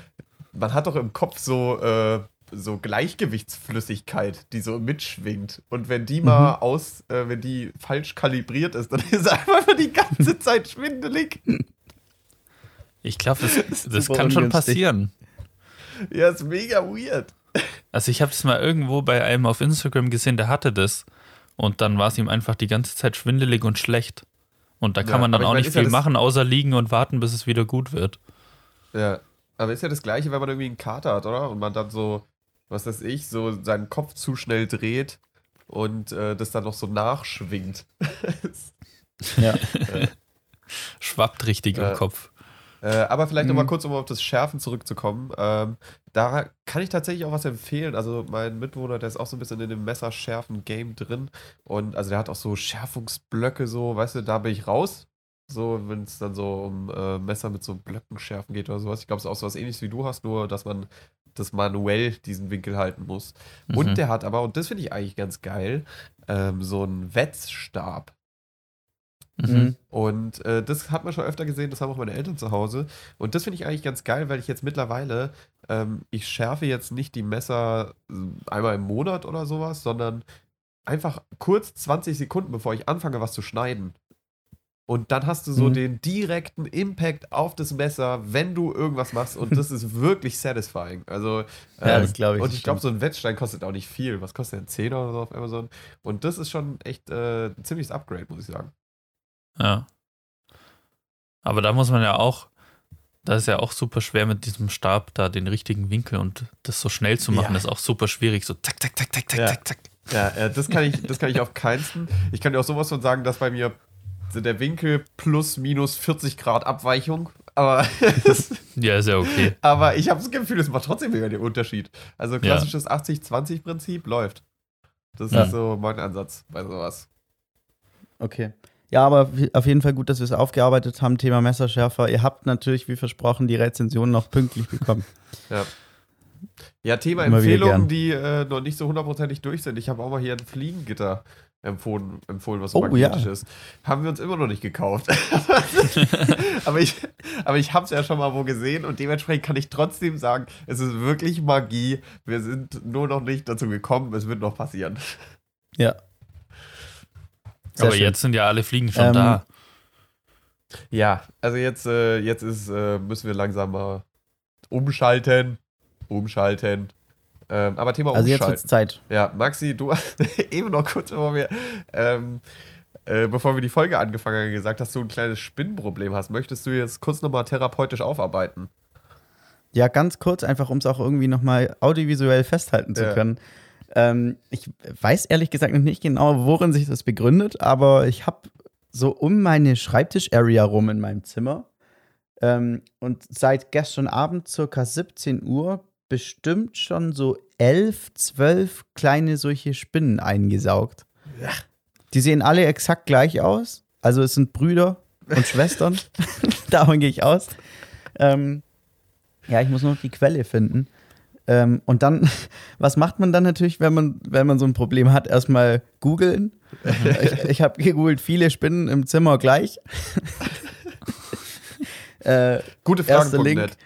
man 0.53 0.73
hat 0.75 0.87
doch 0.87 0.95
im 0.97 1.13
Kopf 1.13 1.39
so, 1.39 1.81
äh, 1.83 2.21
so 2.53 2.79
Gleichgewichtsflüssigkeit, 2.79 4.47
die 4.53 4.61
so 4.61 4.79
mitschwingt. 4.79 5.63
Und 5.69 5.89
wenn 5.89 6.07
die 6.07 6.21
mal 6.21 6.55
aus, 6.57 7.03
äh, 7.09 7.29
wenn 7.29 7.41
die 7.41 7.73
falsch 7.79 8.15
kalibriert 8.15 8.75
ist, 8.75 8.93
dann 8.93 9.03
ist 9.11 9.29
einfach 9.31 9.67
die 9.79 9.93
ganze 9.93 10.39
Zeit 10.39 10.69
schwindelig. 10.69 11.43
Ich 13.09 13.19
glaube, 13.19 13.41
das, 13.43 13.85
das 13.89 14.05
Super 14.07 14.19
kann 14.19 14.31
schon 14.31 14.49
passieren. 14.51 15.13
Ja, 16.13 16.29
ist 16.29 16.45
mega 16.45 16.83
weird. 16.85 17.33
Also 17.91 18.11
ich 18.11 18.23
habe 18.23 18.31
es 18.33 18.45
mal 18.45 18.61
irgendwo 18.61 19.03
bei 19.03 19.25
einem 19.25 19.47
auf 19.47 19.61
Instagram 19.61 20.11
gesehen, 20.11 20.37
der 20.37 20.49
hatte 20.49 20.73
das. 20.73 21.05
Und 21.57 21.81
dann 21.81 21.99
war 21.99 22.09
es 22.09 22.19
ihm 22.19 22.29
einfach 22.29 22.55
die 22.55 22.67
ganze 22.69 22.95
Zeit 22.95 23.17
schwindelig 23.17 23.65
und 23.65 23.79
schlecht. 23.79 24.25
Und 24.79 24.97
da 24.97 25.03
kann 25.03 25.13
Ja, 25.15 25.19
man 25.19 25.33
dann 25.33 25.43
auch 25.43 25.49
mein, 25.55 25.57
nicht 25.63 25.67
ja 25.67 25.73
viel 25.73 25.85
das- 25.85 25.91
machen, 25.93 26.15
außer 26.15 26.45
liegen 26.45 26.73
und 26.75 26.91
warten, 26.93 27.19
bis 27.19 27.33
es 27.33 27.47
wieder 27.49 27.65
gut 27.65 27.93
wird. 27.93 28.21
Ja. 28.93 29.21
Aber 29.57 29.73
ist 29.73 29.83
ja 29.83 29.89
das 29.89 30.03
gleiche, 30.03 30.31
wenn 30.31 30.39
man 30.39 30.49
irgendwie 30.51 30.67
einen 30.67 30.77
Kater 30.79 31.15
hat, 31.17 31.27
oder? 31.27 31.51
Und 31.51 31.59
man 31.59 31.73
dann 31.73 31.91
so, 31.91 32.23
was 32.69 32.87
weiß 32.87 33.01
ich, 33.01 33.27
so 33.27 33.61
seinen 33.65 33.89
Kopf 33.89 34.15
zu 34.15 34.37
schnell 34.37 34.69
dreht 34.69 35.19
und 35.67 36.13
äh, 36.13 36.37
das 36.37 36.53
dann 36.53 36.63
noch 36.63 36.75
so 36.75 36.87
nachschwingt. 36.87 37.85
Ja. 39.37 39.55
Schwappt 41.01 41.47
richtig 41.47 41.77
Ja. 41.79 41.91
im 41.91 41.97
Kopf. 41.97 42.31
Äh, 42.83 42.89
aber 43.09 43.27
vielleicht 43.27 43.47
Mhm. 43.47 43.51
nochmal 43.55 43.67
kurz, 43.67 43.85
um 43.85 43.93
auf 43.93 44.05
das 44.05 44.23
Schärfen 44.23 44.61
zurückzukommen. 44.61 45.31
Ähm, 45.37 45.77
da 46.13 46.47
kann 46.65 46.83
ich 46.83 46.89
tatsächlich 46.89 47.25
auch 47.25 47.33
was 47.33 47.45
empfehlen. 47.45 47.95
Also 47.95 48.25
mein 48.31 48.59
Mitbewohner, 48.59 48.99
der 48.99 49.09
ist 49.09 49.19
auch 49.19 49.27
so 49.27 49.37
ein 49.37 49.39
bisschen 49.41 49.61
in 49.61 49.69
dem 49.71 49.85
Messerschärfen-Game 49.85 50.95
drin. 50.97 51.31
Und 51.65 51.97
also 51.97 52.11
der 52.11 52.19
hat 52.19 52.29
auch 52.29 52.35
so 52.37 52.57
Schärfungsblöcke, 52.57 53.67
so, 53.67 53.97
weißt 53.97 54.17
du, 54.17 54.23
da 54.23 54.39
bin 54.39 54.53
ich 54.53 54.67
raus. 54.67 55.07
So, 55.51 55.81
wenn 55.89 56.03
es 56.03 56.19
dann 56.19 56.35
so 56.35 56.65
um 56.65 56.91
äh, 56.91 57.19
Messer 57.19 57.49
mit 57.49 57.65
so 57.65 57.75
Blöcken 57.77 58.19
schärfen 58.19 58.53
geht 58.55 58.69
oder 58.69 58.81
sowas. 58.81 59.01
Ich 59.01 59.07
glaube, 59.07 59.19
es 59.19 59.25
ist 59.25 59.31
auch 59.31 59.37
so 59.37 59.47
was 59.47 59.57
ähnliches 59.57 59.81
wie 59.81 59.89
du 59.89 60.05
hast, 60.05 60.23
nur 60.25 60.47
dass 60.47 60.65
man 60.67 60.87
das 61.35 61.53
manuell 61.53 62.11
diesen 62.13 62.51
Winkel 62.51 62.77
halten 62.77 63.07
muss. 63.07 63.33
Mhm. 63.69 63.77
Und 63.79 63.99
der 63.99 64.09
hat 64.09 64.25
aber, 64.25 64.43
und 64.43 64.57
das 64.59 64.69
finde 64.69 64.83
ich 64.83 64.93
eigentlich 64.93 65.17
ganz 65.17 65.41
geil, 65.41 65.85
ähm, 66.27 66.63
so 66.63 66.83
einen 66.83 67.15
Wetzstab. 67.15 68.13
Mhm. 69.41 69.77
Und 69.89 70.45
äh, 70.45 70.63
das 70.63 70.91
hat 70.91 71.05
man 71.05 71.13
schon 71.13 71.25
öfter 71.25 71.45
gesehen, 71.45 71.71
das 71.71 71.81
haben 71.81 71.91
auch 71.93 71.97
meine 71.97 72.13
Eltern 72.13 72.37
zu 72.37 72.51
Hause. 72.51 72.87
Und 73.19 73.35
das 73.35 73.45
finde 73.45 73.55
ich 73.57 73.67
eigentlich 73.67 73.83
ganz 73.83 74.05
geil, 74.05 74.29
weil 74.29 74.39
ich 74.41 74.49
jetzt 74.49 74.63
mittlerweile, 74.63 75.33
ähm, 75.69 76.03
ich 76.11 76.27
schärfe 76.27 76.67
jetzt 76.67 76.91
nicht 76.93 77.15
die 77.15 77.23
Messer 77.23 77.95
äh, 78.11 78.15
einmal 78.51 78.75
im 78.75 78.83
Monat 78.83 79.25
oder 79.27 79.47
sowas, 79.47 79.83
sondern 79.83 80.25
einfach 80.85 81.23
kurz 81.39 81.75
20 81.75 82.17
Sekunden, 82.19 82.51
bevor 82.53 82.75
ich 82.75 82.89
anfange, 82.89 83.21
was 83.21 83.33
zu 83.33 83.43
schneiden. 83.43 83.95
Und 84.91 85.13
dann 85.13 85.27
hast 85.27 85.47
du 85.47 85.53
so 85.53 85.69
Mhm. 85.69 85.75
den 85.75 86.01
direkten 86.01 86.65
Impact 86.65 87.31
auf 87.31 87.55
das 87.55 87.73
Messer, 87.75 88.23
wenn 88.33 88.55
du 88.55 88.73
irgendwas 88.73 89.13
machst. 89.13 89.37
Und 89.37 89.55
das 89.55 89.71
ist 89.71 89.95
wirklich 90.01 90.39
satisfying. 90.39 91.03
Also, 91.07 91.41
Ja, 91.85 91.99
äh, 91.99 92.01
das 92.01 92.15
glaube 92.15 92.39
ich, 92.39 92.43
Und 92.43 92.55
ich 92.55 92.63
glaube, 92.63 92.81
so 92.81 92.89
ein 92.89 93.03
Wettstein 93.03 93.37
kostet 93.37 93.65
auch 93.65 93.73
nicht 93.73 93.87
viel. 93.87 94.23
Was 94.23 94.33
kostet 94.33 94.55
der? 94.55 94.61
Ein 94.63 94.69
10 94.69 94.95
oder 94.95 95.13
so 95.13 95.19
auf 95.21 95.35
Amazon? 95.35 95.69
Und 96.03 96.25
das 96.25 96.39
ist 96.39 96.49
schon 96.51 96.81
echt 96.81 97.11
äh, 97.11 97.49
ein 97.51 97.65
ziemliches 97.65 97.91
Upgrade, 97.93 98.25
muss 98.31 98.41
ich 98.41 98.47
sagen. 98.47 98.73
Ja. 99.61 99.87
Aber 101.43 101.63
da 101.63 101.73
muss 101.73 101.91
man 101.91 102.03
ja 102.03 102.15
auch, 102.17 102.49
da 103.25 103.37
ist 103.37 103.47
ja 103.47 103.59
auch 103.59 103.73
super 103.73 104.01
schwer 104.01 104.27
mit 104.27 104.45
diesem 104.47 104.69
Stab 104.69 105.13
da 105.15 105.29
den 105.29 105.47
richtigen 105.47 105.91
Winkel 105.91 106.19
und 106.19 106.45
das 106.63 106.81
so 106.81 106.89
schnell 106.89 107.19
zu 107.19 107.33
machen, 107.33 107.53
Ja. 107.53 107.59
ist 107.59 107.67
auch 107.67 107.79
super 107.79 108.09
schwierig. 108.09 108.45
So 108.45 108.55
zack, 108.55 108.81
zack, 108.83 108.99
zack, 108.99 109.15
zack, 109.15 109.31
zack, 109.31 109.39
Ja. 109.41 109.47
zack, 109.47 109.69
zack. 109.69 109.79
Ja, 110.11 110.49
das 110.49 110.69
kann 110.71 110.85
ich, 110.85 111.03
das 111.03 111.19
kann 111.19 111.31
ich 111.31 111.39
auf 111.41 111.53
keinsten. 111.55 112.09
Ich 112.33 112.41
kann 112.41 112.53
dir 112.53 112.61
auch 112.61 112.65
sowas 112.65 112.89
von 112.89 113.03
sagen, 113.03 113.25
dass 113.25 113.39
bei 113.39 113.51
mir 113.51 113.73
so 114.31 114.41
der 114.41 114.59
Winkel 114.59 115.05
plus 115.17 115.57
minus 115.59 115.97
40 115.97 116.37
Grad 116.39 116.67
Abweichung. 116.67 117.31
Aber, 117.55 117.87
Ja, 118.77 118.97
ist 118.99 119.09
ja 119.09 119.19
okay. 119.19 119.57
aber 119.61 119.97
ich 119.97 120.09
habe 120.09 120.21
das 120.21 120.31
Gefühl, 120.31 120.61
es 120.61 120.69
macht 120.69 120.85
trotzdem 120.85 121.13
wieder 121.13 121.29
den 121.29 121.41
Unterschied. 121.41 121.91
Also 122.17 122.39
klassisches 122.39 122.87
80-20-Prinzip 122.87 124.07
läuft. 124.07 124.43
Das 125.17 125.33
Ja. 125.33 125.43
ist 125.43 125.51
so 125.51 125.77
mein 125.81 125.99
Ansatz 125.99 126.45
bei 126.51 126.63
sowas. 126.63 127.09
Okay. 128.19 128.53
Ja, 128.91 129.05
aber 129.05 129.31
auf 129.53 129.67
jeden 129.67 129.83
Fall 129.83 129.93
gut, 129.93 130.09
dass 130.09 130.19
wir 130.19 130.25
es 130.25 130.33
aufgearbeitet 130.33 131.03
haben, 131.03 131.19
Thema 131.19 131.41
Messerschärfer. 131.41 132.09
Ihr 132.09 132.23
habt 132.23 132.47
natürlich, 132.47 132.89
wie 132.89 132.97
versprochen, 132.97 133.47
die 133.47 133.57
Rezension 133.57 134.11
noch 134.11 134.31
pünktlich 134.31 134.69
bekommen. 134.69 135.05
Ja. 135.51 135.65
Ja, 136.83 136.97
Thema 136.99 137.25
Immer 137.25 137.39
Empfehlungen, 137.39 137.89
die 137.89 138.11
äh, 138.11 138.45
noch 138.45 138.61
nicht 138.61 138.79
so 138.79 138.87
hundertprozentig 138.87 139.41
durch 139.41 139.63
sind. 139.63 139.79
Ich 139.79 139.89
habe 139.89 140.03
auch 140.03 140.11
mal 140.11 140.21
hier 140.21 140.35
ein 140.35 140.39
Fliegengitter 140.39 141.25
empfohlen, 141.63 142.21
empfohlen 142.29 142.63
was 142.63 142.73
so 142.73 142.79
Oh, 142.79 142.83
magnetisch 142.83 143.25
ja. 143.25 143.33
ist. 143.33 143.47
Haben 143.83 144.05
wir 144.05 144.11
uns 144.11 144.21
immer 144.21 144.37
noch 144.37 144.47
nicht 144.47 144.63
gekauft. 144.63 145.09
aber 146.65 146.81
ich, 146.81 146.95
aber 147.45 147.59
ich 147.59 147.73
habe 147.73 147.85
es 147.85 147.91
ja 147.91 148.05
schon 148.05 148.19
mal 148.19 148.35
wo 148.35 148.45
gesehen 148.45 148.85
und 148.85 149.01
dementsprechend 149.01 149.45
kann 149.45 149.57
ich 149.57 149.69
trotzdem 149.69 150.17
sagen, 150.19 150.47
es 150.67 150.81
ist 150.81 151.01
wirklich 151.01 151.43
Magie. 151.43 152.01
Wir 152.25 152.41
sind 152.41 152.87
nur 152.87 153.09
noch 153.09 153.21
nicht 153.21 153.49
dazu 153.49 153.69
gekommen. 153.69 154.15
Es 154.15 154.29
wird 154.29 154.41
noch 154.41 154.57
passieren. 154.57 154.99
Ja. 155.77 155.97
Sehr 157.79 157.87
Aber 157.89 157.97
schön. 157.97 158.05
jetzt 158.05 158.21
sind 158.21 158.35
ja 158.35 158.47
alle 158.47 158.63
Fliegen 158.63 158.93
schon 158.93 159.07
Ähm, 159.07 159.13
da. 159.13 159.45
Ja, 160.91 161.23
also 161.41 161.57
jetzt, 161.57 161.87
äh, 161.87 162.19
jetzt 162.19 162.43
ist, 162.43 162.69
äh, 162.69 162.99
müssen 162.99 163.27
wir 163.27 163.35
langsam 163.35 163.71
mal 163.73 164.03
umschalten. 164.69 165.59
Umschalten. 166.09 166.89
Ähm, 167.49 167.79
aber 167.79 167.95
Thema 167.95 168.15
Also 168.15 168.29
jetzt 168.29 168.41
umschalten. 168.41 168.53
wird's 168.61 168.67
Zeit. 168.69 169.01
Ja, 169.09 169.33
Maxi, 169.37 169.75
du 169.75 169.93
hast 169.93 170.17
eben 170.53 170.71
noch 170.71 170.85
kurz 170.85 171.11
bevor 171.11 171.35
wir, 171.35 171.49
ähm, 171.95 172.41
äh, 173.07 173.27
bevor 173.29 173.55
wir 173.55 173.63
die 173.63 173.71
Folge 173.71 173.99
angefangen 173.99 174.45
haben, 174.47 174.53
gesagt, 174.53 174.81
dass 174.81 174.93
du 174.93 175.01
ein 175.01 175.09
kleines 175.09 175.39
Spinnenproblem 175.39 176.15
hast. 176.15 176.31
Möchtest 176.31 176.67
du 176.67 176.71
jetzt 176.71 177.01
kurz 177.01 177.23
nochmal 177.23 177.45
therapeutisch 177.45 178.03
aufarbeiten? 178.03 178.69
Ja, 179.73 179.89
ganz 179.89 180.19
kurz, 180.19 180.45
einfach 180.45 180.69
um 180.71 180.79
es 180.79 180.87
auch 180.87 180.99
irgendwie 181.01 181.29
nochmal 181.29 181.75
audiovisuell 181.81 182.45
festhalten 182.45 182.95
zu 182.95 183.05
Ja. 183.05 183.13
können. 183.15 183.39
Ähm, 183.95 184.37
ich 184.51 184.71
weiß 185.01 185.27
ehrlich 185.27 185.51
gesagt 185.51 185.73
noch 185.73 185.81
nicht 185.81 186.03
genau, 186.03 186.45
worin 186.45 186.73
sich 186.73 186.87
das 186.87 187.03
begründet, 187.03 187.61
aber 187.61 188.07
ich 188.07 188.27
habe 188.27 188.49
so 188.91 189.11
um 189.11 189.43
meine 189.43 189.77
Schreibtisch-Area 189.77 190.65
rum 190.65 190.91
in 190.91 191.01
meinem 191.01 191.25
Zimmer 191.25 191.67
ähm, 192.41 192.83
und 192.99 193.25
seit 193.29 193.73
gestern 193.73 194.07
Abend 194.07 194.49
circa 194.49 194.85
17 194.85 195.43
Uhr 195.43 195.85
bestimmt 196.09 196.77
schon 196.77 197.13
so 197.13 197.37
elf, 197.59 198.13
zwölf 198.15 198.85
kleine 198.95 199.37
solche 199.37 199.75
Spinnen 199.75 200.21
eingesaugt. 200.21 201.05
Die 202.15 202.21
sehen 202.21 202.43
alle 202.43 202.65
exakt 202.65 203.07
gleich 203.07 203.41
aus. 203.41 203.85
Also 204.01 204.23
es 204.23 204.35
sind 204.35 204.53
Brüder 204.53 205.03
und 205.27 205.47
Schwestern. 205.47 205.99
Davon 206.71 207.01
gehe 207.01 207.11
ich 207.11 207.23
aus. 207.23 207.49
Ähm, 208.19 208.63
ja, 209.49 209.61
ich 209.61 209.69
muss 209.69 209.83
noch 209.83 209.97
die 209.97 210.11
Quelle 210.11 210.45
finden. 210.45 210.89
Ähm, 211.49 211.81
und 211.87 212.03
dann, 212.03 212.29
was 212.79 212.97
macht 212.97 213.19
man 213.19 213.33
dann 213.33 213.43
natürlich, 213.43 213.81
wenn 213.81 213.95
man, 213.95 214.21
wenn 214.29 214.47
man 214.47 214.59
so 214.59 214.67
ein 214.67 214.75
Problem 214.75 215.13
hat? 215.13 215.27
Erstmal 215.27 215.83
googeln. 215.99 216.53
ich 216.85 217.45
ich 217.45 217.63
habe 217.63 217.83
gegoogelt, 217.83 218.21
viele 218.21 218.51
Spinnen 218.51 218.89
im 218.89 219.07
Zimmer 219.07 219.39
gleich. 219.39 219.79
äh, 222.21 222.59
Gute 222.85 223.03
Erster 223.07 223.31
Fragen. 223.31 223.45
Link. 223.45 223.61
Net. 223.61 223.77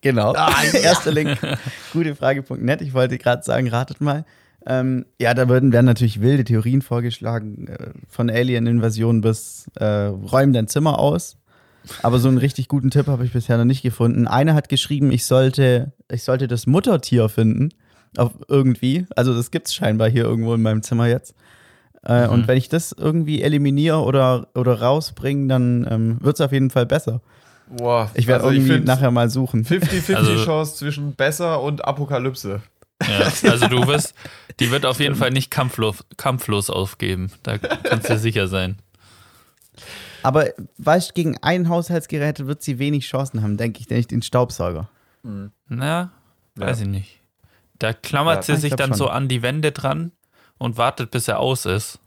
Genau. 0.00 0.32
Ah, 0.34 0.54
ja. 0.72 0.78
Erster 0.80 1.12
Link. 1.12 1.38
Gutefrage.net. 1.92 2.80
Ich 2.80 2.94
wollte 2.94 3.18
gerade 3.18 3.42
sagen, 3.42 3.68
ratet 3.68 4.00
mal. 4.00 4.24
Ähm, 4.66 5.04
ja, 5.20 5.34
da 5.34 5.46
würden, 5.48 5.72
werden 5.72 5.84
natürlich 5.84 6.22
wilde 6.22 6.44
Theorien 6.44 6.80
vorgeschlagen, 6.80 7.68
äh, 7.68 7.90
von 8.08 8.30
Alien-Invasion 8.30 9.20
bis 9.20 9.66
äh, 9.74 9.84
räum 9.84 10.54
dein 10.54 10.68
Zimmer 10.68 10.98
aus. 10.98 11.36
Aber 12.02 12.18
so 12.18 12.28
einen 12.28 12.38
richtig 12.38 12.68
guten 12.68 12.90
Tipp 12.90 13.06
habe 13.08 13.24
ich 13.24 13.32
bisher 13.32 13.58
noch 13.58 13.64
nicht 13.64 13.82
gefunden. 13.82 14.26
Einer 14.26 14.54
hat 14.54 14.68
geschrieben, 14.68 15.10
ich 15.12 15.26
sollte, 15.26 15.92
ich 16.10 16.22
sollte 16.22 16.48
das 16.48 16.66
Muttertier 16.66 17.28
finden. 17.28 17.70
Auf 18.16 18.30
irgendwie. 18.48 19.06
Also 19.16 19.34
das 19.34 19.50
gibt 19.50 19.66
es 19.66 19.74
scheinbar 19.74 20.08
hier 20.08 20.24
irgendwo 20.24 20.54
in 20.54 20.62
meinem 20.62 20.82
Zimmer 20.82 21.08
jetzt. 21.08 21.34
Äh, 22.06 22.26
Mhm. 22.26 22.32
Und 22.32 22.48
wenn 22.48 22.58
ich 22.58 22.68
das 22.68 22.92
irgendwie 22.92 23.42
eliminiere 23.42 24.02
oder, 24.02 24.48
oder 24.54 24.80
rausbringe, 24.80 25.48
dann 25.48 25.86
ähm, 25.90 26.18
wird 26.20 26.36
es 26.36 26.40
auf 26.40 26.52
jeden 26.52 26.70
Fall 26.70 26.86
besser. 26.86 27.20
Boah, 27.66 28.10
Ich 28.14 28.26
werde 28.26 28.44
also 28.44 28.54
irgendwie 28.56 28.78
nachher 28.84 29.10
mal 29.10 29.28
suchen. 29.30 29.64
50-50 29.64 30.14
Also- 30.14 30.44
Chance 30.44 30.76
zwischen 30.76 31.14
besser 31.14 31.60
und 31.62 31.84
Apokalypse. 31.84 32.60
Ja, 33.02 33.50
also 33.50 33.66
du 33.68 33.86
wirst, 33.88 34.14
die 34.60 34.70
wird 34.70 34.86
auf 34.86 35.00
jeden 35.00 35.16
Fall 35.16 35.30
nicht 35.30 35.50
kampflos, 35.50 36.04
kampflos 36.16 36.70
aufgeben. 36.70 37.30
Da 37.42 37.58
kannst 37.58 38.08
du 38.08 38.18
sicher 38.18 38.46
sein. 38.48 38.76
Aber 40.24 40.46
weißt 40.78 41.10
du, 41.10 41.12
gegen 41.14 41.36
ein 41.42 41.68
Haushaltsgerät 41.68 42.46
wird 42.46 42.62
sie 42.62 42.78
wenig 42.78 43.06
Chancen 43.06 43.42
haben, 43.42 43.56
denke 43.56 43.80
ich, 43.80 43.88
nämlich 43.88 44.06
den 44.06 44.22
Staubsauger. 44.22 44.88
Na, 45.68 46.10
weiß 46.56 46.78
Ja. 46.80 46.84
ich 46.86 46.90
nicht. 46.90 47.20
Da 47.78 47.92
klammert 47.92 48.36
Ja, 48.36 48.42
sie 48.42 48.52
ich 48.54 48.60
sich 48.60 48.74
dann 48.76 48.90
schon. 48.90 48.96
so 48.98 49.08
an 49.08 49.28
die 49.28 49.42
Wände 49.42 49.72
dran 49.72 50.12
und 50.58 50.78
wartet, 50.78 51.10
bis 51.10 51.28
er 51.28 51.40
aus 51.40 51.66
ist. 51.66 51.98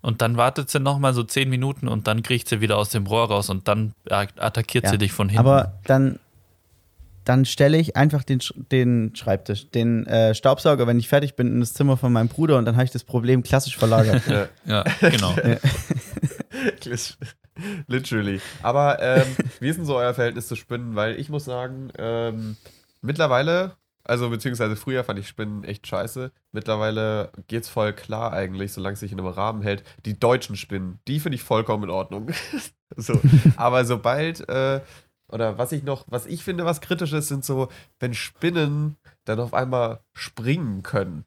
Und 0.00 0.20
dann 0.22 0.36
wartet 0.36 0.70
sie 0.70 0.80
nochmal 0.80 1.14
so 1.14 1.22
zehn 1.22 1.48
Minuten 1.48 1.88
und 1.88 2.06
dann 2.06 2.22
kriegt 2.22 2.48
sie 2.48 2.60
wieder 2.60 2.76
aus 2.76 2.88
dem 2.88 3.06
Rohr 3.06 3.28
raus 3.28 3.50
und 3.50 3.68
dann 3.68 3.92
attackiert 4.10 4.84
Ja, 4.84 4.90
sie 4.90 4.98
dich 4.98 5.12
von 5.12 5.28
hinten. 5.28 5.38
Aber 5.46 5.74
dann, 5.84 6.18
dann 7.24 7.44
stelle 7.44 7.76
ich 7.78 7.96
einfach 7.96 8.24
den, 8.24 8.40
den 8.72 9.14
Schreibtisch, 9.14 9.70
den 9.70 10.06
äh, 10.06 10.34
Staubsauger, 10.34 10.86
wenn 10.86 10.98
ich 10.98 11.08
fertig 11.08 11.36
bin, 11.36 11.48
in 11.48 11.60
das 11.60 11.72
Zimmer 11.74 11.96
von 11.96 12.12
meinem 12.12 12.28
Bruder 12.28 12.58
und 12.58 12.64
dann 12.64 12.74
habe 12.76 12.84
ich 12.84 12.90
das 12.90 13.04
Problem 13.04 13.42
klassisch 13.42 13.76
verlagert. 13.76 14.22
Ja. 14.64 14.84
ja, 15.00 15.08
genau. 15.10 15.34
Literally. 17.86 18.40
Aber 18.62 19.00
ähm, 19.00 19.26
wie 19.60 19.68
ist 19.68 19.76
denn 19.76 19.84
so 19.86 19.96
euer 19.96 20.14
Verhältnis 20.14 20.48
zu 20.48 20.56
Spinnen? 20.56 20.94
Weil 20.96 21.18
ich 21.18 21.28
muss 21.28 21.44
sagen, 21.44 21.90
ähm, 21.98 22.56
mittlerweile, 23.00 23.76
also 24.04 24.30
beziehungsweise 24.30 24.76
früher 24.76 25.04
fand 25.04 25.18
ich 25.18 25.28
Spinnen 25.28 25.64
echt 25.64 25.86
scheiße. 25.86 26.32
Mittlerweile 26.52 27.30
geht's 27.46 27.68
voll 27.68 27.92
klar 27.92 28.32
eigentlich, 28.32 28.72
solange 28.72 28.94
es 28.94 29.00
sich 29.00 29.12
in 29.12 29.18
einem 29.20 29.28
Rahmen 29.28 29.62
hält. 29.62 29.84
Die 30.06 30.18
deutschen 30.18 30.56
Spinnen, 30.56 30.98
die 31.08 31.20
finde 31.20 31.36
ich 31.36 31.42
vollkommen 31.42 31.84
in 31.84 31.90
Ordnung. 31.90 32.30
so. 32.96 33.20
Aber 33.56 33.84
sobald, 33.84 34.48
äh, 34.48 34.80
oder 35.28 35.56
was 35.58 35.72
ich 35.72 35.82
noch, 35.82 36.04
was 36.08 36.26
ich 36.26 36.44
finde, 36.44 36.64
was 36.64 36.80
kritisch 36.80 37.12
ist, 37.12 37.28
sind 37.28 37.44
so, 37.44 37.68
wenn 38.00 38.12
Spinnen 38.14 38.96
dann 39.24 39.40
auf 39.40 39.54
einmal 39.54 40.00
springen 40.14 40.82
können. 40.82 41.24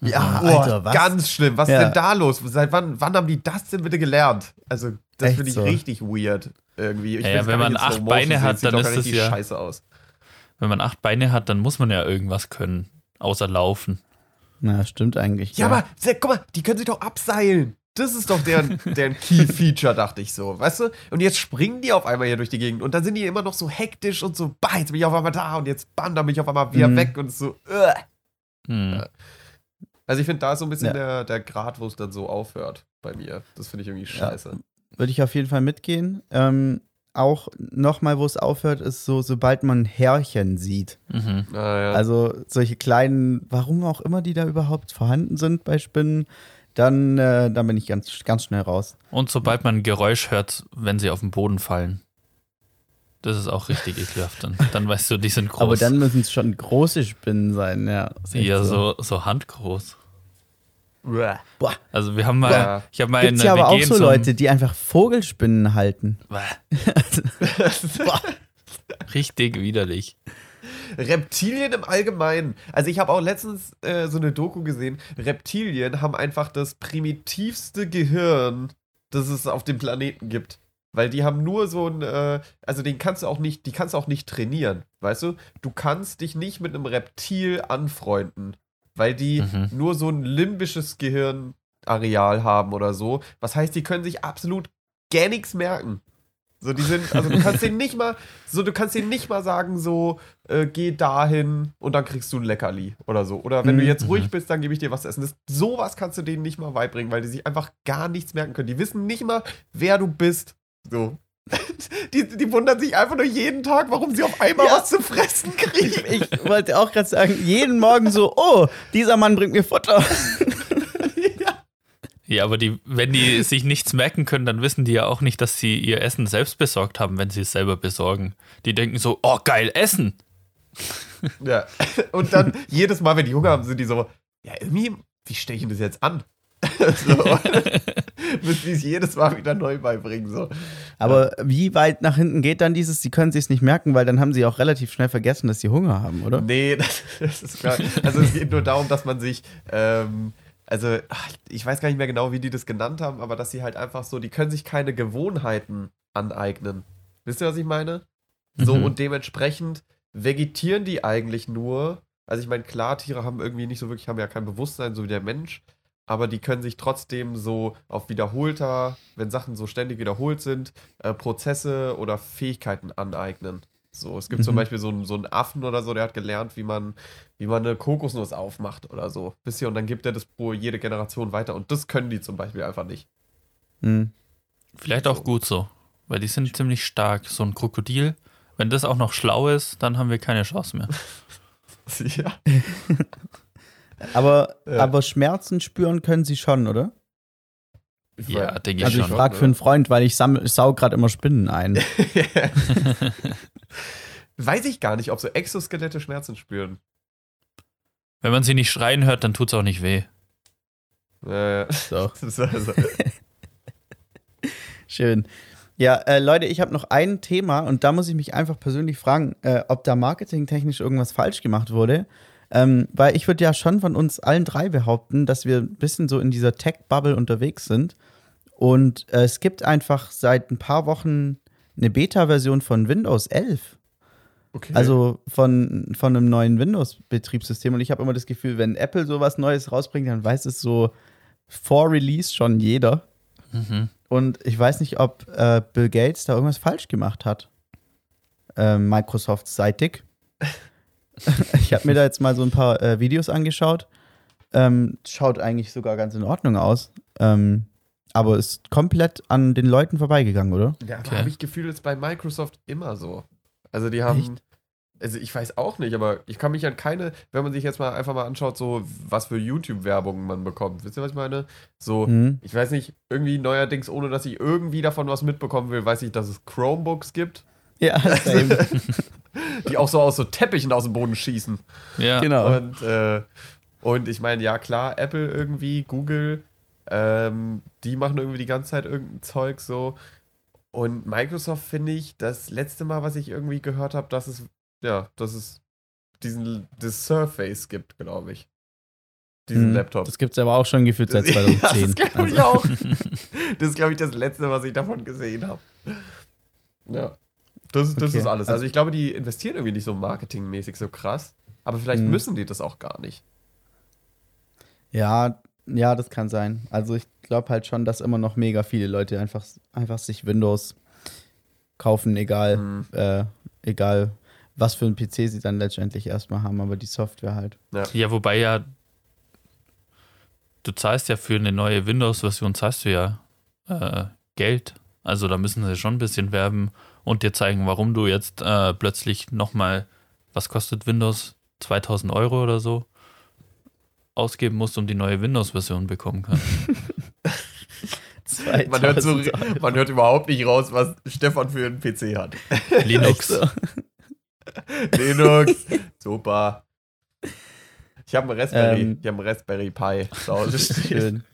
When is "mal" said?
16.30-16.44, 62.40-62.52, 63.12-63.20, 97.96-98.16, 99.28-99.42, 106.58-106.70, 109.22-109.42, 133.00-133.16, 139.16-139.36, 252.20-252.34, 267.78-267.92, 268.14-268.24, 292.84-293.02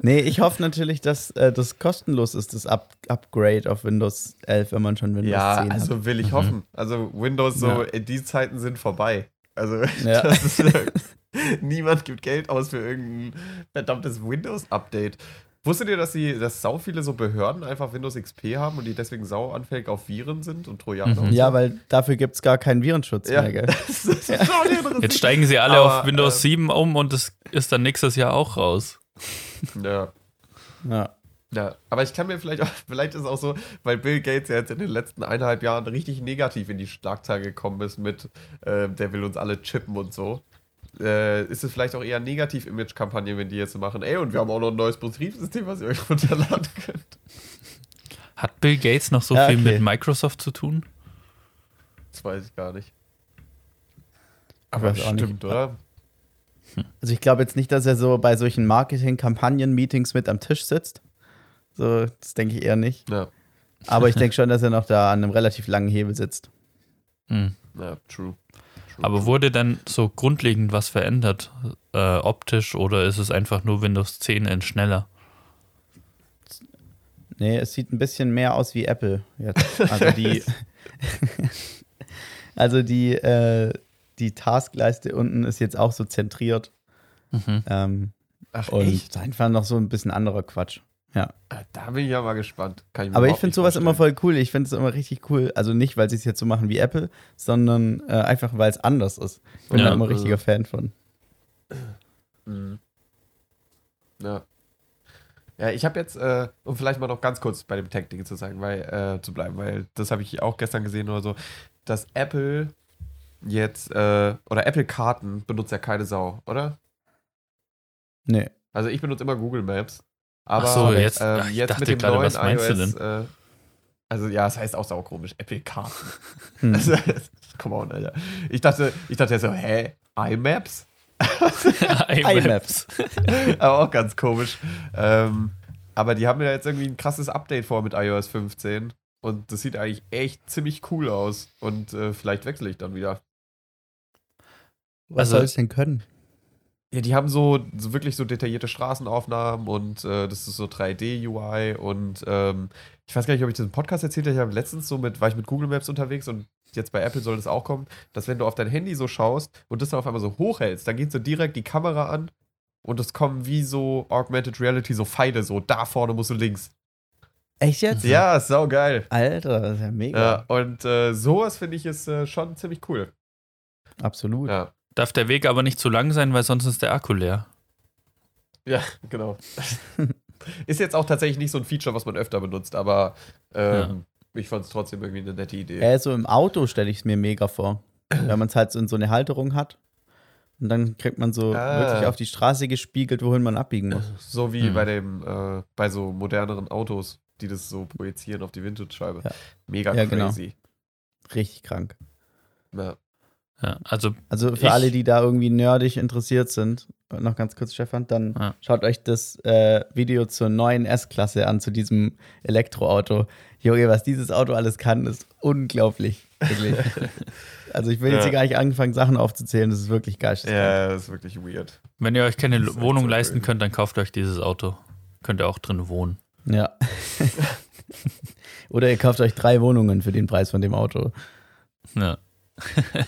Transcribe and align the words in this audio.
Nee, 0.00 0.20
ich 0.20 0.40
hoffe 0.40 0.62
natürlich, 0.62 1.00
dass 1.00 1.30
äh, 1.32 1.52
das 1.52 1.78
kostenlos 1.78 2.34
ist, 2.34 2.54
das 2.54 2.66
Up 2.66 2.94
Upgrade 3.08 3.70
auf 3.70 3.84
Windows 3.84 4.36
11, 4.46 4.72
wenn 4.72 4.82
man 4.82 4.96
schon 4.96 5.14
Windows 5.14 5.30
Ja, 5.32 5.56
10 5.62 5.64
hat. 5.64 5.80
also 5.80 6.04
will 6.04 6.18
ich 6.20 6.28
Mhm. 6.28 6.32
hoffen. 6.32 6.62
Also 6.72 7.10
Windows 7.14 7.56
so, 7.56 7.68
Ja. 7.68 7.82
in 7.82 8.04
die 8.04 8.24
Zeiten 8.24 8.58
sind 8.58 8.78
vorbei. 8.78 9.28
Also 9.54 9.76
Ja. 10.04 10.22
das 10.22 10.44
ist, 10.44 10.64
niemand 11.60 12.04
gibt 12.04 12.22
Geld 12.22 12.48
aus 12.48 12.70
für 12.70 12.78
irgendein 12.78 13.32
verdammtes 13.72 14.22
Windows-Update. 14.22 15.18
Wusstet 15.64 15.88
ihr, 15.90 15.96
dass 15.96 16.12
sie, 16.12 16.36
dass 16.40 16.60
sau 16.60 16.78
viele 16.78 17.04
so 17.04 17.12
Behörden 17.12 17.62
einfach 17.62 17.92
Windows 17.92 18.16
XP 18.16 18.56
haben 18.56 18.78
und 18.78 18.84
die 18.84 18.94
deswegen 18.94 19.24
sau 19.24 19.52
anfällig 19.52 19.86
auf 19.88 20.08
Viren 20.08 20.42
sind 20.42 20.66
und 20.66 20.80
Trojaner? 20.82 21.14
Mhm. 21.20 21.28
und 21.28 21.32
Ja, 21.32 21.48
so? 21.48 21.52
weil 21.52 21.78
dafür 21.88 22.16
gibt 22.16 22.34
es 22.34 22.42
gar 22.42 22.58
keinen 22.58 22.82
Virenschutz 22.82 23.28
ja. 23.30 23.42
mehr, 23.42 23.52
gell? 23.52 23.66
Das 23.86 24.04
ist 24.04 24.26
schon 24.26 24.66
interessant. 24.70 25.02
Jetzt 25.02 25.18
steigen 25.18 25.46
sie 25.46 25.58
alle 25.60 25.74
Aber, 25.76 26.00
auf 26.00 26.06
Windows 26.06 26.38
äh, 26.38 26.48
7 26.48 26.70
um 26.70 26.96
und 26.96 27.12
es 27.12 27.32
ist 27.52 27.70
dann 27.70 27.82
nächstes 27.82 28.16
Jahr 28.16 28.32
auch 28.34 28.56
raus. 28.56 28.98
Ja. 29.82 30.12
Ja. 30.88 31.16
Ja, 31.54 31.76
aber 31.90 32.02
ich 32.02 32.14
kann 32.14 32.28
mir 32.28 32.38
vielleicht 32.38 32.62
auch, 32.62 32.68
vielleicht 32.88 33.14
ist 33.14 33.20
es 33.20 33.26
auch 33.26 33.36
so, 33.36 33.54
weil 33.82 33.98
Bill 33.98 34.22
Gates 34.22 34.48
ja 34.48 34.56
jetzt 34.56 34.70
in 34.70 34.78
den 34.78 34.88
letzten 34.88 35.22
eineinhalb 35.22 35.62
Jahren 35.62 35.86
richtig 35.86 36.22
negativ 36.22 36.70
in 36.70 36.78
die 36.78 36.86
Schlagzeile 36.86 37.42
gekommen 37.42 37.78
ist 37.82 37.98
mit, 37.98 38.30
äh, 38.62 38.88
der 38.88 39.12
will 39.12 39.22
uns 39.22 39.36
alle 39.36 39.60
chippen 39.60 39.96
und 39.98 40.14
so. 40.14 40.42
Äh, 40.98 41.44
ist 41.44 41.62
es 41.62 41.70
vielleicht 41.72 41.94
auch 41.94 42.02
eher 42.02 42.20
Negativ-Image-Kampagne, 42.20 43.36
wenn 43.36 43.50
die 43.50 43.56
jetzt 43.56 43.72
so 43.72 43.78
machen, 43.78 44.02
ey, 44.02 44.16
und 44.16 44.32
wir 44.32 44.40
haben 44.40 44.50
auch 44.50 44.60
noch 44.60 44.70
ein 44.70 44.76
neues 44.76 44.96
Betriebssystem, 44.96 45.66
was 45.66 45.82
ihr 45.82 45.88
euch 45.88 46.08
runterladen 46.10 46.68
könnt. 46.86 47.18
Hat 48.36 48.58
Bill 48.60 48.78
Gates 48.78 49.10
noch 49.10 49.22
so 49.22 49.34
Ja, 49.34 49.46
viel 49.48 49.60
okay. 49.60 49.72
mit 49.74 49.82
Microsoft 49.82 50.40
zu 50.40 50.52
tun? 50.52 50.86
Das 52.12 52.24
weiß 52.24 52.46
ich 52.46 52.56
gar 52.56 52.72
nicht. 52.72 52.88
Ich 52.88 54.54
Aber 54.70 54.88
weiß 54.96 55.02
auch 55.02 55.12
nicht. 55.12 55.22
stimmt, 55.24 55.44
oder? 55.44 55.76
Also 57.00 57.12
ich 57.12 57.20
glaube 57.20 57.42
jetzt 57.42 57.56
nicht, 57.56 57.72
dass 57.72 57.86
er 57.86 57.96
so 57.96 58.18
bei 58.18 58.36
solchen 58.36 58.66
Marketing-Kampagnen-Meetings 58.66 60.14
mit 60.14 60.28
am 60.28 60.40
Tisch 60.40 60.64
sitzt. 60.64 61.02
So, 61.74 62.06
das 62.20 62.34
denke 62.34 62.56
ich 62.56 62.64
eher 62.64 62.76
nicht. 62.76 63.08
Ja, 63.10 63.28
Aber 63.86 64.08
ich 64.08 64.14
denke 64.14 64.34
schon, 64.34 64.48
dass 64.48 64.62
er 64.62 64.70
noch 64.70 64.86
da 64.86 65.12
an 65.12 65.22
einem 65.22 65.32
relativ 65.32 65.66
langen 65.66 65.88
Hebel 65.88 66.14
sitzt. 66.14 66.50
Hm. 67.28 67.56
ja, 67.78 67.96
true. 68.08 68.34
true 68.94 69.04
Aber 69.04 69.26
wurde 69.26 69.50
denn 69.50 69.78
so 69.88 70.08
grundlegend 70.08 70.72
was 70.72 70.88
verändert, 70.88 71.50
äh, 71.92 72.16
optisch, 72.16 72.74
oder 72.74 73.04
ist 73.04 73.18
es 73.18 73.30
einfach 73.30 73.64
nur 73.64 73.80
Windows 73.82 74.18
10 74.18 74.46
in 74.46 74.60
schneller? 74.62 75.08
Nee, 77.38 77.58
es 77.58 77.72
sieht 77.72 77.92
ein 77.92 77.98
bisschen 77.98 78.32
mehr 78.32 78.54
aus 78.54 78.74
wie 78.74 78.84
Apple 78.84 79.24
jetzt. 79.38 79.80
Also 79.80 80.10
die, 80.12 80.42
also 82.54 82.82
die, 82.82 83.14
äh, 83.14 83.72
die 84.18 84.34
Taskleiste 84.34 85.14
unten 85.14 85.44
ist 85.44 85.58
jetzt 85.58 85.78
auch 85.78 85.92
so 85.92 86.04
zentriert. 86.04 86.72
Mhm. 87.30 87.62
Ähm, 87.66 88.12
Ach, 88.52 88.68
und 88.68 88.82
echt? 88.82 89.16
einfach 89.16 89.48
noch 89.48 89.64
so 89.64 89.76
ein 89.76 89.88
bisschen 89.88 90.10
anderer 90.10 90.42
Quatsch. 90.42 90.80
Ja. 91.14 91.28
Ah, 91.50 91.62
Da 91.72 91.90
bin 91.90 92.04
ich 92.04 92.10
ja 92.10 92.22
mal 92.22 92.32
gespannt. 92.34 92.84
Mir 92.96 93.14
Aber 93.14 93.28
ich 93.28 93.36
finde 93.36 93.54
sowas 93.54 93.76
immer 93.76 93.94
vorstellen. 93.94 94.16
voll 94.16 94.30
cool. 94.30 94.36
Ich 94.38 94.50
finde 94.50 94.66
es 94.66 94.72
immer 94.72 94.94
richtig 94.94 95.28
cool. 95.30 95.52
Also 95.54 95.74
nicht, 95.74 95.96
weil 95.96 96.08
sie 96.08 96.16
es 96.16 96.24
jetzt 96.24 96.40
so 96.40 96.46
machen 96.46 96.68
wie 96.70 96.78
Apple, 96.78 97.10
sondern 97.36 98.02
äh, 98.08 98.12
einfach, 98.12 98.56
weil 98.56 98.70
es 98.70 98.78
anders 98.78 99.18
ist. 99.18 99.42
Ich 99.64 99.68
bin 99.68 99.78
Ja. 99.80 99.86
da 99.88 99.92
immer 99.94 100.08
richtiger 100.08 100.38
Fan 100.38 100.64
von. 100.64 100.92
Mhm. 102.46 102.78
Ja. 104.22 104.42
Ja, 105.58 105.70
ich 105.70 105.84
habe 105.84 106.00
jetzt, 106.00 106.16
äh, 106.16 106.48
um 106.64 106.76
vielleicht 106.76 106.98
mal 106.98 107.06
noch 107.06 107.20
ganz 107.20 107.40
kurz 107.40 107.62
bei 107.64 107.76
dem 107.76 107.88
Tech-Ding 107.90 108.24
zu 108.24 108.34
sagen, 108.34 108.60
weil, 108.60 108.80
äh, 108.80 109.20
zu 109.22 109.32
bleiben, 109.34 109.56
weil 109.58 109.86
das 109.94 110.10
habe 110.10 110.22
ich 110.22 110.42
auch 110.42 110.56
gestern 110.56 110.82
gesehen 110.82 111.08
oder 111.08 111.20
so, 111.20 111.36
dass 111.84 112.06
Apple 112.14 112.68
jetzt, 113.46 113.90
äh, 113.92 114.36
oder 114.50 114.66
Apple-Karten 114.66 115.44
benutzt 115.46 115.72
ja 115.72 115.78
keine 115.78 116.04
Sau, 116.04 116.40
oder? 116.46 116.78
Nee. 118.24 118.50
Also 118.72 118.88
ich 118.88 119.00
benutze 119.00 119.24
immer 119.24 119.36
Google 119.36 119.62
Maps. 119.62 120.02
Aber 120.44 120.64
Ach 120.66 120.74
so, 120.74 120.92
jetzt- 120.92 121.20
ähm, 121.20 121.42
ich 121.50 121.56
jetzt 121.56 121.70
dachte 121.70 121.80
mit 121.80 121.88
dem 121.88 121.98
gerade, 121.98 122.14
neuen 122.14 122.26
was 122.26 122.34
meinst 122.34 122.68
du 122.68 122.72
iOS, 122.74 122.94
Äh, 122.94 123.24
also 124.08 124.28
ja, 124.28 124.46
es 124.46 124.58
heißt 124.58 124.76
auch 124.76 124.84
saukomisch, 124.84 125.34
Apple-Karten. 125.38 125.92
Hm. 126.60 126.74
Also, 126.74 126.96
come 127.58 127.76
on, 127.76 127.92
Alter. 127.92 128.12
Ich 128.50 128.60
dachte, 128.60 128.92
ich 129.08 129.16
dachte 129.16 129.38
so, 129.38 129.52
hä, 129.52 129.94
iMaps? 130.16 130.86
iMaps. 132.08 132.86
aber 133.58 133.78
auch 133.78 133.90
ganz 133.90 134.16
komisch. 134.16 134.58
Ähm, 134.94 135.52
aber 135.94 136.14
die 136.14 136.26
haben 136.26 136.40
ja 136.40 136.50
jetzt 136.50 136.66
irgendwie 136.66 136.86
ein 136.86 136.96
krasses 136.96 137.28
Update 137.28 137.64
vor 137.64 137.82
mit 137.82 137.94
iOS 137.94 138.26
15. 138.28 138.92
Und 139.20 139.52
das 139.52 139.62
sieht 139.62 139.76
eigentlich 139.76 140.02
echt 140.10 140.50
ziemlich 140.50 140.90
cool 140.90 141.08
aus. 141.08 141.48
Und 141.60 141.92
äh, 141.92 142.12
vielleicht 142.12 142.44
wechsle 142.44 142.70
ich 142.70 142.76
dann 142.78 142.94
wieder. 142.94 143.20
Was 145.14 145.28
Also- 145.28 145.36
soll 145.36 145.44
es 145.44 145.54
denn 145.54 145.68
können? 145.68 146.02
Ja, 146.94 147.00
die 147.00 147.14
haben 147.14 147.28
so, 147.28 147.58
so 147.78 147.94
wirklich 147.94 148.16
so 148.16 148.26
detaillierte 148.26 148.68
Straßenaufnahmen 148.68 149.66
und 149.66 150.04
äh, 150.04 150.28
das 150.28 150.46
ist 150.46 150.56
so 150.56 150.66
3D-UI 150.66 151.74
und 151.78 152.22
ähm, 152.26 152.68
ich 153.06 153.16
weiß 153.16 153.26
gar 153.26 153.32
nicht, 153.32 153.42
ob 153.42 153.48
ich 153.48 153.58
im 153.58 153.70
Podcast 153.70 154.04
erzählt 154.04 154.26
habe. 154.26 154.34
Ich 154.34 154.40
habe 154.40 154.52
letztens 154.52 154.88
so 154.88 154.98
mit, 154.98 155.18
war 155.18 155.28
ich 155.28 155.34
mit 155.36 155.46
Google 155.46 155.68
Maps 155.68 155.88
unterwegs 155.88 156.28
und 156.28 156.46
jetzt 156.74 156.92
bei 156.92 157.00
Apple 157.00 157.22
soll 157.22 157.36
das 157.36 157.46
auch 157.46 157.64
kommen, 157.64 157.86
dass 158.12 158.28
wenn 158.28 158.38
du 158.38 158.44
auf 158.46 158.54
dein 158.54 158.68
Handy 158.68 158.94
so 158.94 159.08
schaust 159.08 159.64
und 159.68 159.80
das 159.80 159.88
dann 159.88 160.00
auf 160.00 160.06
einmal 160.06 160.20
so 160.20 160.36
hochhältst, 160.36 160.86
dann 160.86 160.96
geht 160.96 161.12
so 161.12 161.18
direkt 161.18 161.56
die 161.56 161.62
Kamera 161.62 162.10
an 162.10 162.30
und 162.82 163.00
es 163.00 163.14
kommen 163.14 163.46
wie 163.46 163.62
so 163.62 164.04
Augmented 164.10 164.60
Reality, 164.60 164.92
so 164.92 165.06
Pfeile, 165.06 165.42
so 165.44 165.60
da 165.60 165.86
vorne 165.86 166.12
musst 166.12 166.28
du 166.28 166.34
links. 166.34 166.68
Echt 167.58 167.80
jetzt? 167.80 168.04
Ja, 168.04 168.36
ist 168.36 168.48
sau 168.48 168.68
geil. 168.68 169.06
Alter, 169.08 169.60
das 169.60 169.74
ist 169.76 169.80
ja 169.80 169.90
mega. 169.92 170.18
Ja, 170.18 170.44
und 170.48 170.84
äh, 170.84 171.14
sowas 171.14 171.56
finde 171.56 171.76
ich 171.78 171.86
ist 171.86 172.06
äh, 172.06 172.26
schon 172.26 172.54
ziemlich 172.56 172.86
cool. 172.90 173.12
Absolut. 174.02 174.50
Ja, 174.50 174.72
Darf 174.94 175.12
der 175.12 175.28
Weg 175.28 175.46
aber 175.46 175.62
nicht 175.62 175.78
zu 175.78 175.88
lang 175.88 176.12
sein, 176.12 176.32
weil 176.34 176.42
sonst 176.42 176.66
ist 176.66 176.82
der 176.82 176.92
Akku 176.92 177.12
leer. 177.14 177.46
ja 178.66 178.82
genau. 179.08 179.36
ist 180.66 180.80
jetzt 180.80 180.94
auch 180.94 181.04
tatsächlich 181.06 181.38
nicht 181.38 181.50
so 181.50 181.58
ein 181.58 181.64
Feature, 181.64 181.94
was 181.94 182.04
man 182.04 182.16
öfter 182.16 182.40
benutzt, 182.40 182.74
aber 182.74 183.14
ähm, 183.54 184.04
ich 184.34 184.48
fand 184.48 184.64
es 184.64 184.70
trotzdem 184.70 185.02
irgendwie 185.02 185.20
eine 185.22 185.34
nette 185.34 185.56
Idee. 185.56 185.80
Äh, 185.80 185.98
so 185.98 186.12
im 186.12 186.26
Auto 186.26 186.66
stelle 186.66 186.90
ich 186.90 186.98
es 186.98 187.04
mir 187.04 187.16
mega 187.16 187.48
vor. 187.48 187.82
Wenn 188.10 188.38
man 188.38 188.48
es 188.48 188.56
halt 188.56 188.70
so 188.72 188.78
in 188.78 188.88
so 188.88 188.96
eine 188.96 189.08
Halterung 189.08 189.54
hat. 189.54 189.78
Und 190.60 190.68
dann 190.68 190.96
kriegt 190.98 191.18
man 191.18 191.32
so 191.32 191.54
Ah. 191.54 191.80
wirklich 191.80 192.06
auf 192.06 192.14
die 192.16 192.26
Straße 192.26 192.68
gespiegelt, 192.68 193.22
wohin 193.22 193.42
man 193.42 193.56
abbiegen 193.56 193.88
muss. 193.88 194.12
So 194.18 194.52
wie 194.52 194.62
Hm. 194.68 194.74
bei 194.74 194.84
dem, 194.84 195.26
äh, 195.26 195.62
bei 195.74 195.88
so 195.88 196.12
moderneren 196.12 196.68
Autos, 196.68 197.20
die 197.40 197.48
das 197.48 197.68
so 197.68 197.86
projizieren 197.86 198.42
auf 198.42 198.52
die 198.52 198.62
Windschutzscheibe. 198.62 199.22
Ja. 199.24 199.30
Mega 199.66 199.94
Ja, 199.94 200.04
genau. 200.04 200.26
crazy. 200.26 200.54
Richtig 201.34 201.62
krank. 201.62 201.96
Ja. 202.76 202.96
Ja, 203.62 203.78
also 203.84 204.14
Also 204.28 204.48
für 204.56 204.66
Ich- 204.66 204.70
alle, 204.72 204.90
die 204.90 205.04
da 205.04 205.20
irgendwie 205.22 205.50
nerdig 205.50 205.96
interessiert 205.96 206.50
sind, 206.50 206.88
noch 207.16 207.36
ganz 207.36 207.54
kurz, 207.54 207.74
Stefan, 207.74 208.06
dann 208.06 208.34
Ja. 208.38 208.54
schaut 208.60 208.82
euch 208.84 209.02
das 209.02 209.36
äh, 209.44 209.84
Video 209.94 210.24
zur 210.26 210.48
neuen 210.48 210.86
S-Klasse 210.86 211.46
an, 211.46 211.60
zu 211.60 211.70
diesem 211.70 212.16
Elektroauto. 212.42 213.26
Junge, 213.60 213.86
was 213.88 214.02
dieses 214.02 214.30
Auto 214.30 214.54
alles 214.54 214.78
kann, 214.78 215.06
ist 215.06 215.26
unglaublich. 215.40 216.26
Wirklich. 216.40 216.74
also 217.72 217.90
ich 217.90 218.00
will 218.00 218.10
jetzt 218.12 218.20
Ja. 218.20 218.30
hier 218.30 218.32
gar 218.32 218.42
nicht 218.42 218.56
anfangen, 218.56 218.94
Sachen 218.94 219.16
aufzuzählen, 219.16 219.70
das 219.70 219.78
ist 219.80 219.88
wirklich 219.90 220.18
geisteskrank. 220.18 220.58
ja, 220.64 220.88
das 220.88 221.02
ist 221.04 221.08
wirklich 221.10 221.36
weird. 221.36 221.80
wenn 221.98 222.14
ihr 222.16 222.24
euch 222.24 222.36
keine 222.38 222.66
Wohnung 222.80 223.04
so 223.04 223.08
leisten 223.10 223.42
könnt, 223.42 223.62
dann 223.62 223.70
kauft 223.70 223.98
euch 223.98 224.10
dieses 224.10 224.38
Auto. 224.40 224.76
Könnt 225.22 225.40
ihr 225.40 225.46
auch 225.46 225.58
drin 225.60 225.86
wohnen. 225.88 226.18
Ja. 226.46 226.70
Oder 228.70 228.90
ihr 228.90 228.96
kauft 228.96 229.20
euch 229.20 229.34
drei 229.34 229.60
Wohnungen 229.60 230.02
für 230.02 230.10
den 230.12 230.26
Preis 230.26 230.50
von 230.50 230.60
dem 230.62 230.74
Auto. 230.74 231.12
Ja. 231.94 232.18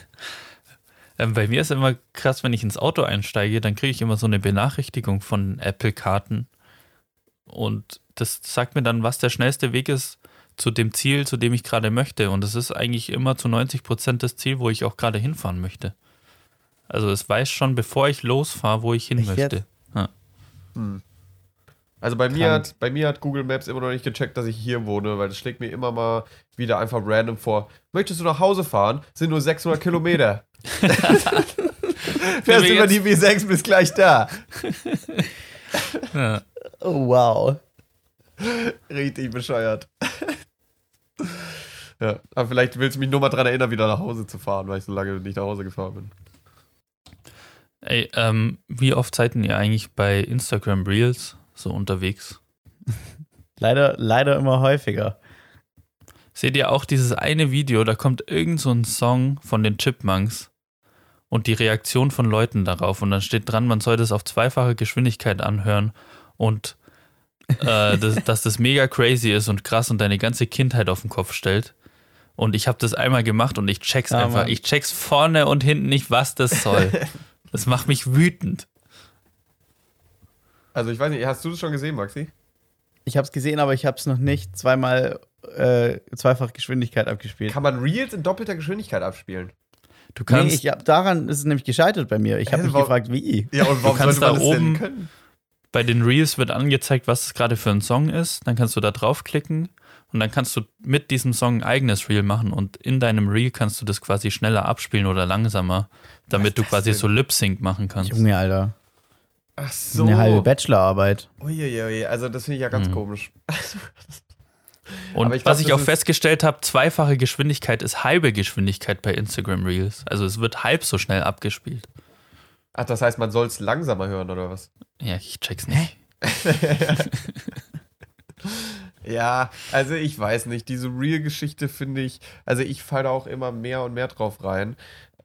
Ähm, 1.19 1.35
bei 1.35 1.47
mir 1.47 1.61
ist 1.61 1.71
immer 1.71 1.95
krass, 2.13 2.43
wenn 2.43 2.53
ich 2.53 2.63
ins 2.63 2.77
Auto 2.77 3.03
einsteige, 3.03 3.61
dann 3.61 3.75
kriege 3.75 3.91
ich 3.91 4.03
immer 4.03 4.17
so 4.17 4.27
eine 4.27 4.39
Benachrichtigung 4.39 5.21
von 5.21 5.59
Apple-Karten. 5.59 6.49
Und 7.45 8.01
das 8.15 8.41
sagt 8.43 8.75
mir 8.75 8.83
dann, 8.83 9.03
was 9.03 9.19
der 9.19 9.31
schnellste 9.31 9.73
Weg 9.73 9.89
ist 9.89 10.19
zu 10.57 10.71
dem 10.71 10.93
Ziel, 10.93 11.27
zu 11.27 11.37
dem 11.37 11.53
ich 11.53 11.63
gerade 11.63 11.91
möchte. 11.91 12.31
Und 12.31 12.43
das 12.43 12.55
ist 12.55 12.73
eigentlich 12.73 13.11
immer 13.11 13.37
zu 13.37 13.49
90 13.49 13.83
Prozent 13.83 14.23
das 14.23 14.37
Ziel, 14.37 14.59
wo 14.59 14.71
ich 14.71 14.85
auch 14.85 14.97
gerade 14.97 15.19
hinfahren 15.19 15.61
möchte. 15.61 15.95
Also 16.89 17.11
es 17.11 17.29
weiß 17.29 17.51
schon, 17.51 17.75
bevor 17.75 18.09
ich 18.09 18.23
losfahre, 18.23 18.83
wo 18.83 18.95
ich 18.95 19.07
hin 19.07 19.19
Echt 19.19 19.29
möchte. 19.29 19.67
Ja. 19.95 20.09
Hm. 20.75 21.03
Also 22.05 22.19
bei 22.19 22.29
mir, 22.29 22.51
hat, 22.51 22.79
bei 22.81 22.91
mir 22.91 23.09
hat 23.09 23.21
Google 23.21 23.45
Maps 23.45 23.67
immer 23.67 23.81
noch 23.81 23.89
nicht 23.89 24.05
gecheckt, 24.05 24.37
dass 24.37 24.45
ich 24.45 24.59
hier 24.59 24.85
wohne, 24.85 25.17
weil 25.17 25.29
das 25.29 25.39
schlägt 25.39 25.61
mir 25.61 25.71
immer 25.71 25.91
mal 25.91 26.25
wieder 26.55 26.79
einfach 26.79 27.01
random 27.03 27.39
vor. 27.39 27.71
Möchtest 27.93 28.21
du 28.21 28.25
nach 28.25 28.41
Hause 28.41 28.63
fahren? 28.63 29.01
Sind 29.15 29.31
nur 29.31 29.41
600 29.41 29.81
Kilometer. 29.81 30.45
Fährst 32.43 32.67
wir 32.67 32.75
über 32.75 32.87
die 32.87 33.01
W6 33.01 33.47
bis 33.47 33.63
gleich 33.63 33.95
da. 33.95 34.29
Ja. 36.13 36.43
Oh, 36.81 37.07
wow. 37.07 37.57
Richtig 38.91 39.31
bescheuert. 39.31 39.89
ja, 42.01 42.21
aber 42.35 42.49
vielleicht 42.49 42.79
willst 42.79 42.97
du 42.97 43.01
mich 43.01 43.09
nur 43.09 43.21
mal 43.21 43.31
dran 43.31 43.47
erinnern, 43.47 43.71
wieder 43.71 43.87
nach 43.87 44.01
Hause 44.01 44.27
zu 44.27 44.39
fahren, 44.39 44.69
weil 44.69 44.77
ich 44.77 44.85
so 44.85 44.93
lange 44.93 45.21
nicht 45.21 45.37
nach 45.37 45.45
Hause 45.45 45.65
gefahren 45.65 45.95
bin. 45.95 46.11
Ey, 47.81 48.11
ähm, 48.13 48.59
wie 48.69 48.93
oft 48.93 49.15
seid 49.15 49.35
ihr 49.37 49.57
eigentlich 49.57 49.93
bei 49.93 50.21
Instagram 50.21 50.83
Reels 50.83 51.39
so 51.55 51.71
unterwegs? 51.71 52.41
Leider, 53.61 53.95
leider 53.99 54.37
immer 54.37 54.61
häufiger. 54.61 55.19
Seht 56.33 56.57
ihr 56.57 56.73
auch 56.73 56.85
dieses 56.85 57.13
eine 57.13 57.53
Video, 57.53 57.85
da 57.85 57.95
kommt 57.95 58.29
irgend 58.29 58.61
so 58.61 58.73
ein 58.73 58.85
Song 58.85 59.39
von 59.43 59.63
den 59.63 59.79
Chipmunks 59.79 60.51
und 61.29 61.47
die 61.47 61.53
Reaktion 61.53 62.11
von 62.11 62.27
Leuten 62.27 62.65
darauf 62.65 63.01
und 63.01 63.13
dann 63.13 63.21
steht 63.21 63.51
dran, 63.51 63.69
man 63.69 63.81
soll 63.81 63.97
das 63.97 64.11
auf 64.11 64.25
zweifache 64.25 64.75
Geschwindigkeit 64.75 65.41
anhören 65.41 65.93
und 66.37 66.77
äh, 67.61 67.97
das, 67.99 68.17
dass 68.25 68.43
das 68.43 68.59
mega 68.59 68.89
crazy 68.89 69.31
ist 69.31 69.49
und 69.49 69.65
krass 69.65 69.91
und 69.91 69.99
deine 69.99 70.19
ganze 70.19 70.47
Kindheit 70.49 70.89
auf 70.89 71.03
den 71.03 71.11
Kopf 71.11 71.33
stellt. 71.33 71.75
Und 72.37 72.57
ich 72.57 72.67
habe 72.67 72.79
das 72.81 72.95
einmal 72.95 73.23
gemacht 73.23 73.59
und 73.59 73.69
ich 73.69 73.79
check's 73.79 74.11
Ja, 74.11 74.25
einfach. 74.25 74.41
Mann. 74.41 74.49
Ich 74.49 74.63
check's 74.63 74.91
vorne 74.91 75.47
und 75.47 75.63
hinten 75.63 75.89
nicht, 75.89 76.11
was 76.11 76.35
das 76.35 76.65
soll. 76.65 76.91
das 77.53 77.67
macht 77.67 77.87
mich 77.87 78.13
wütend. 78.13 78.67
Also 80.75 80.91
ich 80.91 80.99
weiß 80.99 81.11
nicht, 81.11 81.25
hast 81.25 81.43
du 81.45 81.51
das 81.51 81.59
schon 81.59 81.73
gesehen, 81.73 81.95
Maxi? 81.95 82.29
Ich 83.05 83.17
habe 83.17 83.25
es 83.25 83.33
gesehen, 83.33 83.59
aber 83.61 83.73
ich 83.75 83.87
habe 83.87 83.97
es 83.97 84.05
noch 84.07 84.19
nicht 84.19 84.57
zweimal 84.57 85.21
äh, 85.57 85.99
zweifach 86.17 86.53
Geschwindigkeit 86.53 87.07
abgespielt. 87.09 87.53
Kann 87.53 87.63
man 87.63 87.79
Reels 87.79 88.13
in 88.13 88.23
doppelter 88.23 88.55
Geschwindigkeit 88.57 89.03
abspielen? 89.03 89.53
Du 90.15 90.23
Nee, 90.23 90.27
kannst, 90.27 90.55
ich 90.65 90.69
hab, 90.71 90.85
daran 90.85 91.29
ist 91.29 91.39
es 91.39 91.45
nämlich 91.45 91.65
gescheitert 91.65 92.09
bei 92.09 92.19
mir. 92.19 92.39
Ich 92.39 92.53
habe 92.53 92.63
mich 92.63 92.73
warum- 92.73 92.85
gefragt, 92.87 93.11
wie. 93.11 93.49
Ja, 93.53 93.65
und 93.65 93.83
warum 93.83 93.97
kannst 93.97 94.21
sollte 94.21 94.35
man 94.35 94.41
da 94.41 94.47
das 94.47 94.57
denn 94.59 94.67
oben- 94.69 94.79
können? 94.79 95.09
bei 95.73 95.83
den 95.83 96.03
Reels 96.03 96.39
wird 96.39 96.53
angezeigt, 96.53 97.09
was 97.09 97.27
es 97.27 97.35
gerade 97.35 97.57
für 97.57 97.71
ein 97.71 97.81
Song 97.81 98.09
ist. 98.09 98.47
Dann 98.47 98.55
kannst 98.55 98.77
du 98.77 98.81
da 98.81 98.93
draufklicken 98.93 99.69
und 100.13 100.21
dann 100.21 100.31
kannst 100.31 100.57
du 100.57 100.61
mit 100.79 101.11
diesem 101.11 101.33
Song 101.33 101.57
ein 101.57 101.63
eigenes 101.65 102.09
Reel 102.09 102.23
machen 102.23 102.53
und 102.53 102.77
in 102.77 103.01
deinem 103.01 103.29
Reel 103.29 103.51
kannst 103.51 103.81
du 103.81 103.85
das 103.85 104.01
quasi 104.01 104.31
schneller 104.31 104.67
abspielen 104.67 105.07
oder 105.07 105.27
langsamer, 105.27 105.89
damit 106.29 106.59
du 106.59 106.63
quasi 106.63 106.91
denn? 106.91 106.99
so 106.99 107.09
Lip-Sync 107.09 107.61
machen 107.61 107.89
kannst. 107.89 108.11
Junge, 108.11 108.37
Alter. 108.37 108.75
Ach 109.57 109.71
so. 109.73 110.03
eine 110.05 110.17
halbe 110.17 110.43
Bachelorarbeit. 110.43 111.29
Uiuiui, 111.41 112.07
also 112.07 112.29
das 112.29 112.45
finde 112.45 112.57
ich 112.57 112.63
ja 112.63 112.69
ganz 112.69 112.89
Mhm. 112.89 112.93
komisch. 112.93 113.31
Und 115.15 115.33
ich 115.33 115.43
glaub, 115.45 115.55
was 115.55 115.61
ich 115.61 115.73
auch 115.73 115.81
festgestellt 115.81 116.43
habe, 116.43 116.59
zweifache 116.61 117.17
Geschwindigkeit 117.17 117.83
ist 117.83 118.05
halbe 118.05 118.33
Geschwindigkeit 118.33 119.01
bei 119.01 119.15
Instagram 119.15 119.65
Reels. 119.65 120.05
Also 120.09 120.25
es 120.27 120.41
wird 120.41 120.63
halb 120.65 120.85
so 120.85 120.99
schnell 120.99 121.23
abgespielt. 121.23 121.87
Ach, 122.75 122.85
das 122.85 123.01
heißt, 123.01 123.19
man 123.19 123.31
soll 123.31 123.47
es 123.47 123.61
langsamer 123.61 124.09
hören, 124.09 124.29
oder 124.31 124.51
was? 124.51 124.71
Ja, 125.01 125.17
ich 125.17 125.41
check's 125.41 125.67
nicht. 125.69 125.97
Ja, 129.07 129.51
also 129.71 129.95
ich 129.95 130.19
weiß 130.19 130.47
nicht. 130.47 130.69
Diese 130.69 130.89
Real-Geschichte 130.89 131.69
finde 131.69 132.01
ich, 132.01 132.21
also 132.47 132.63
ich 132.63 132.83
falle 132.83 133.05
da 133.05 133.11
auch 133.11 133.27
immer 133.27 133.53
mehr 133.53 133.83
und 133.83 133.93
mehr 133.93 134.09
drauf 134.09 134.43
rein. 134.43 134.77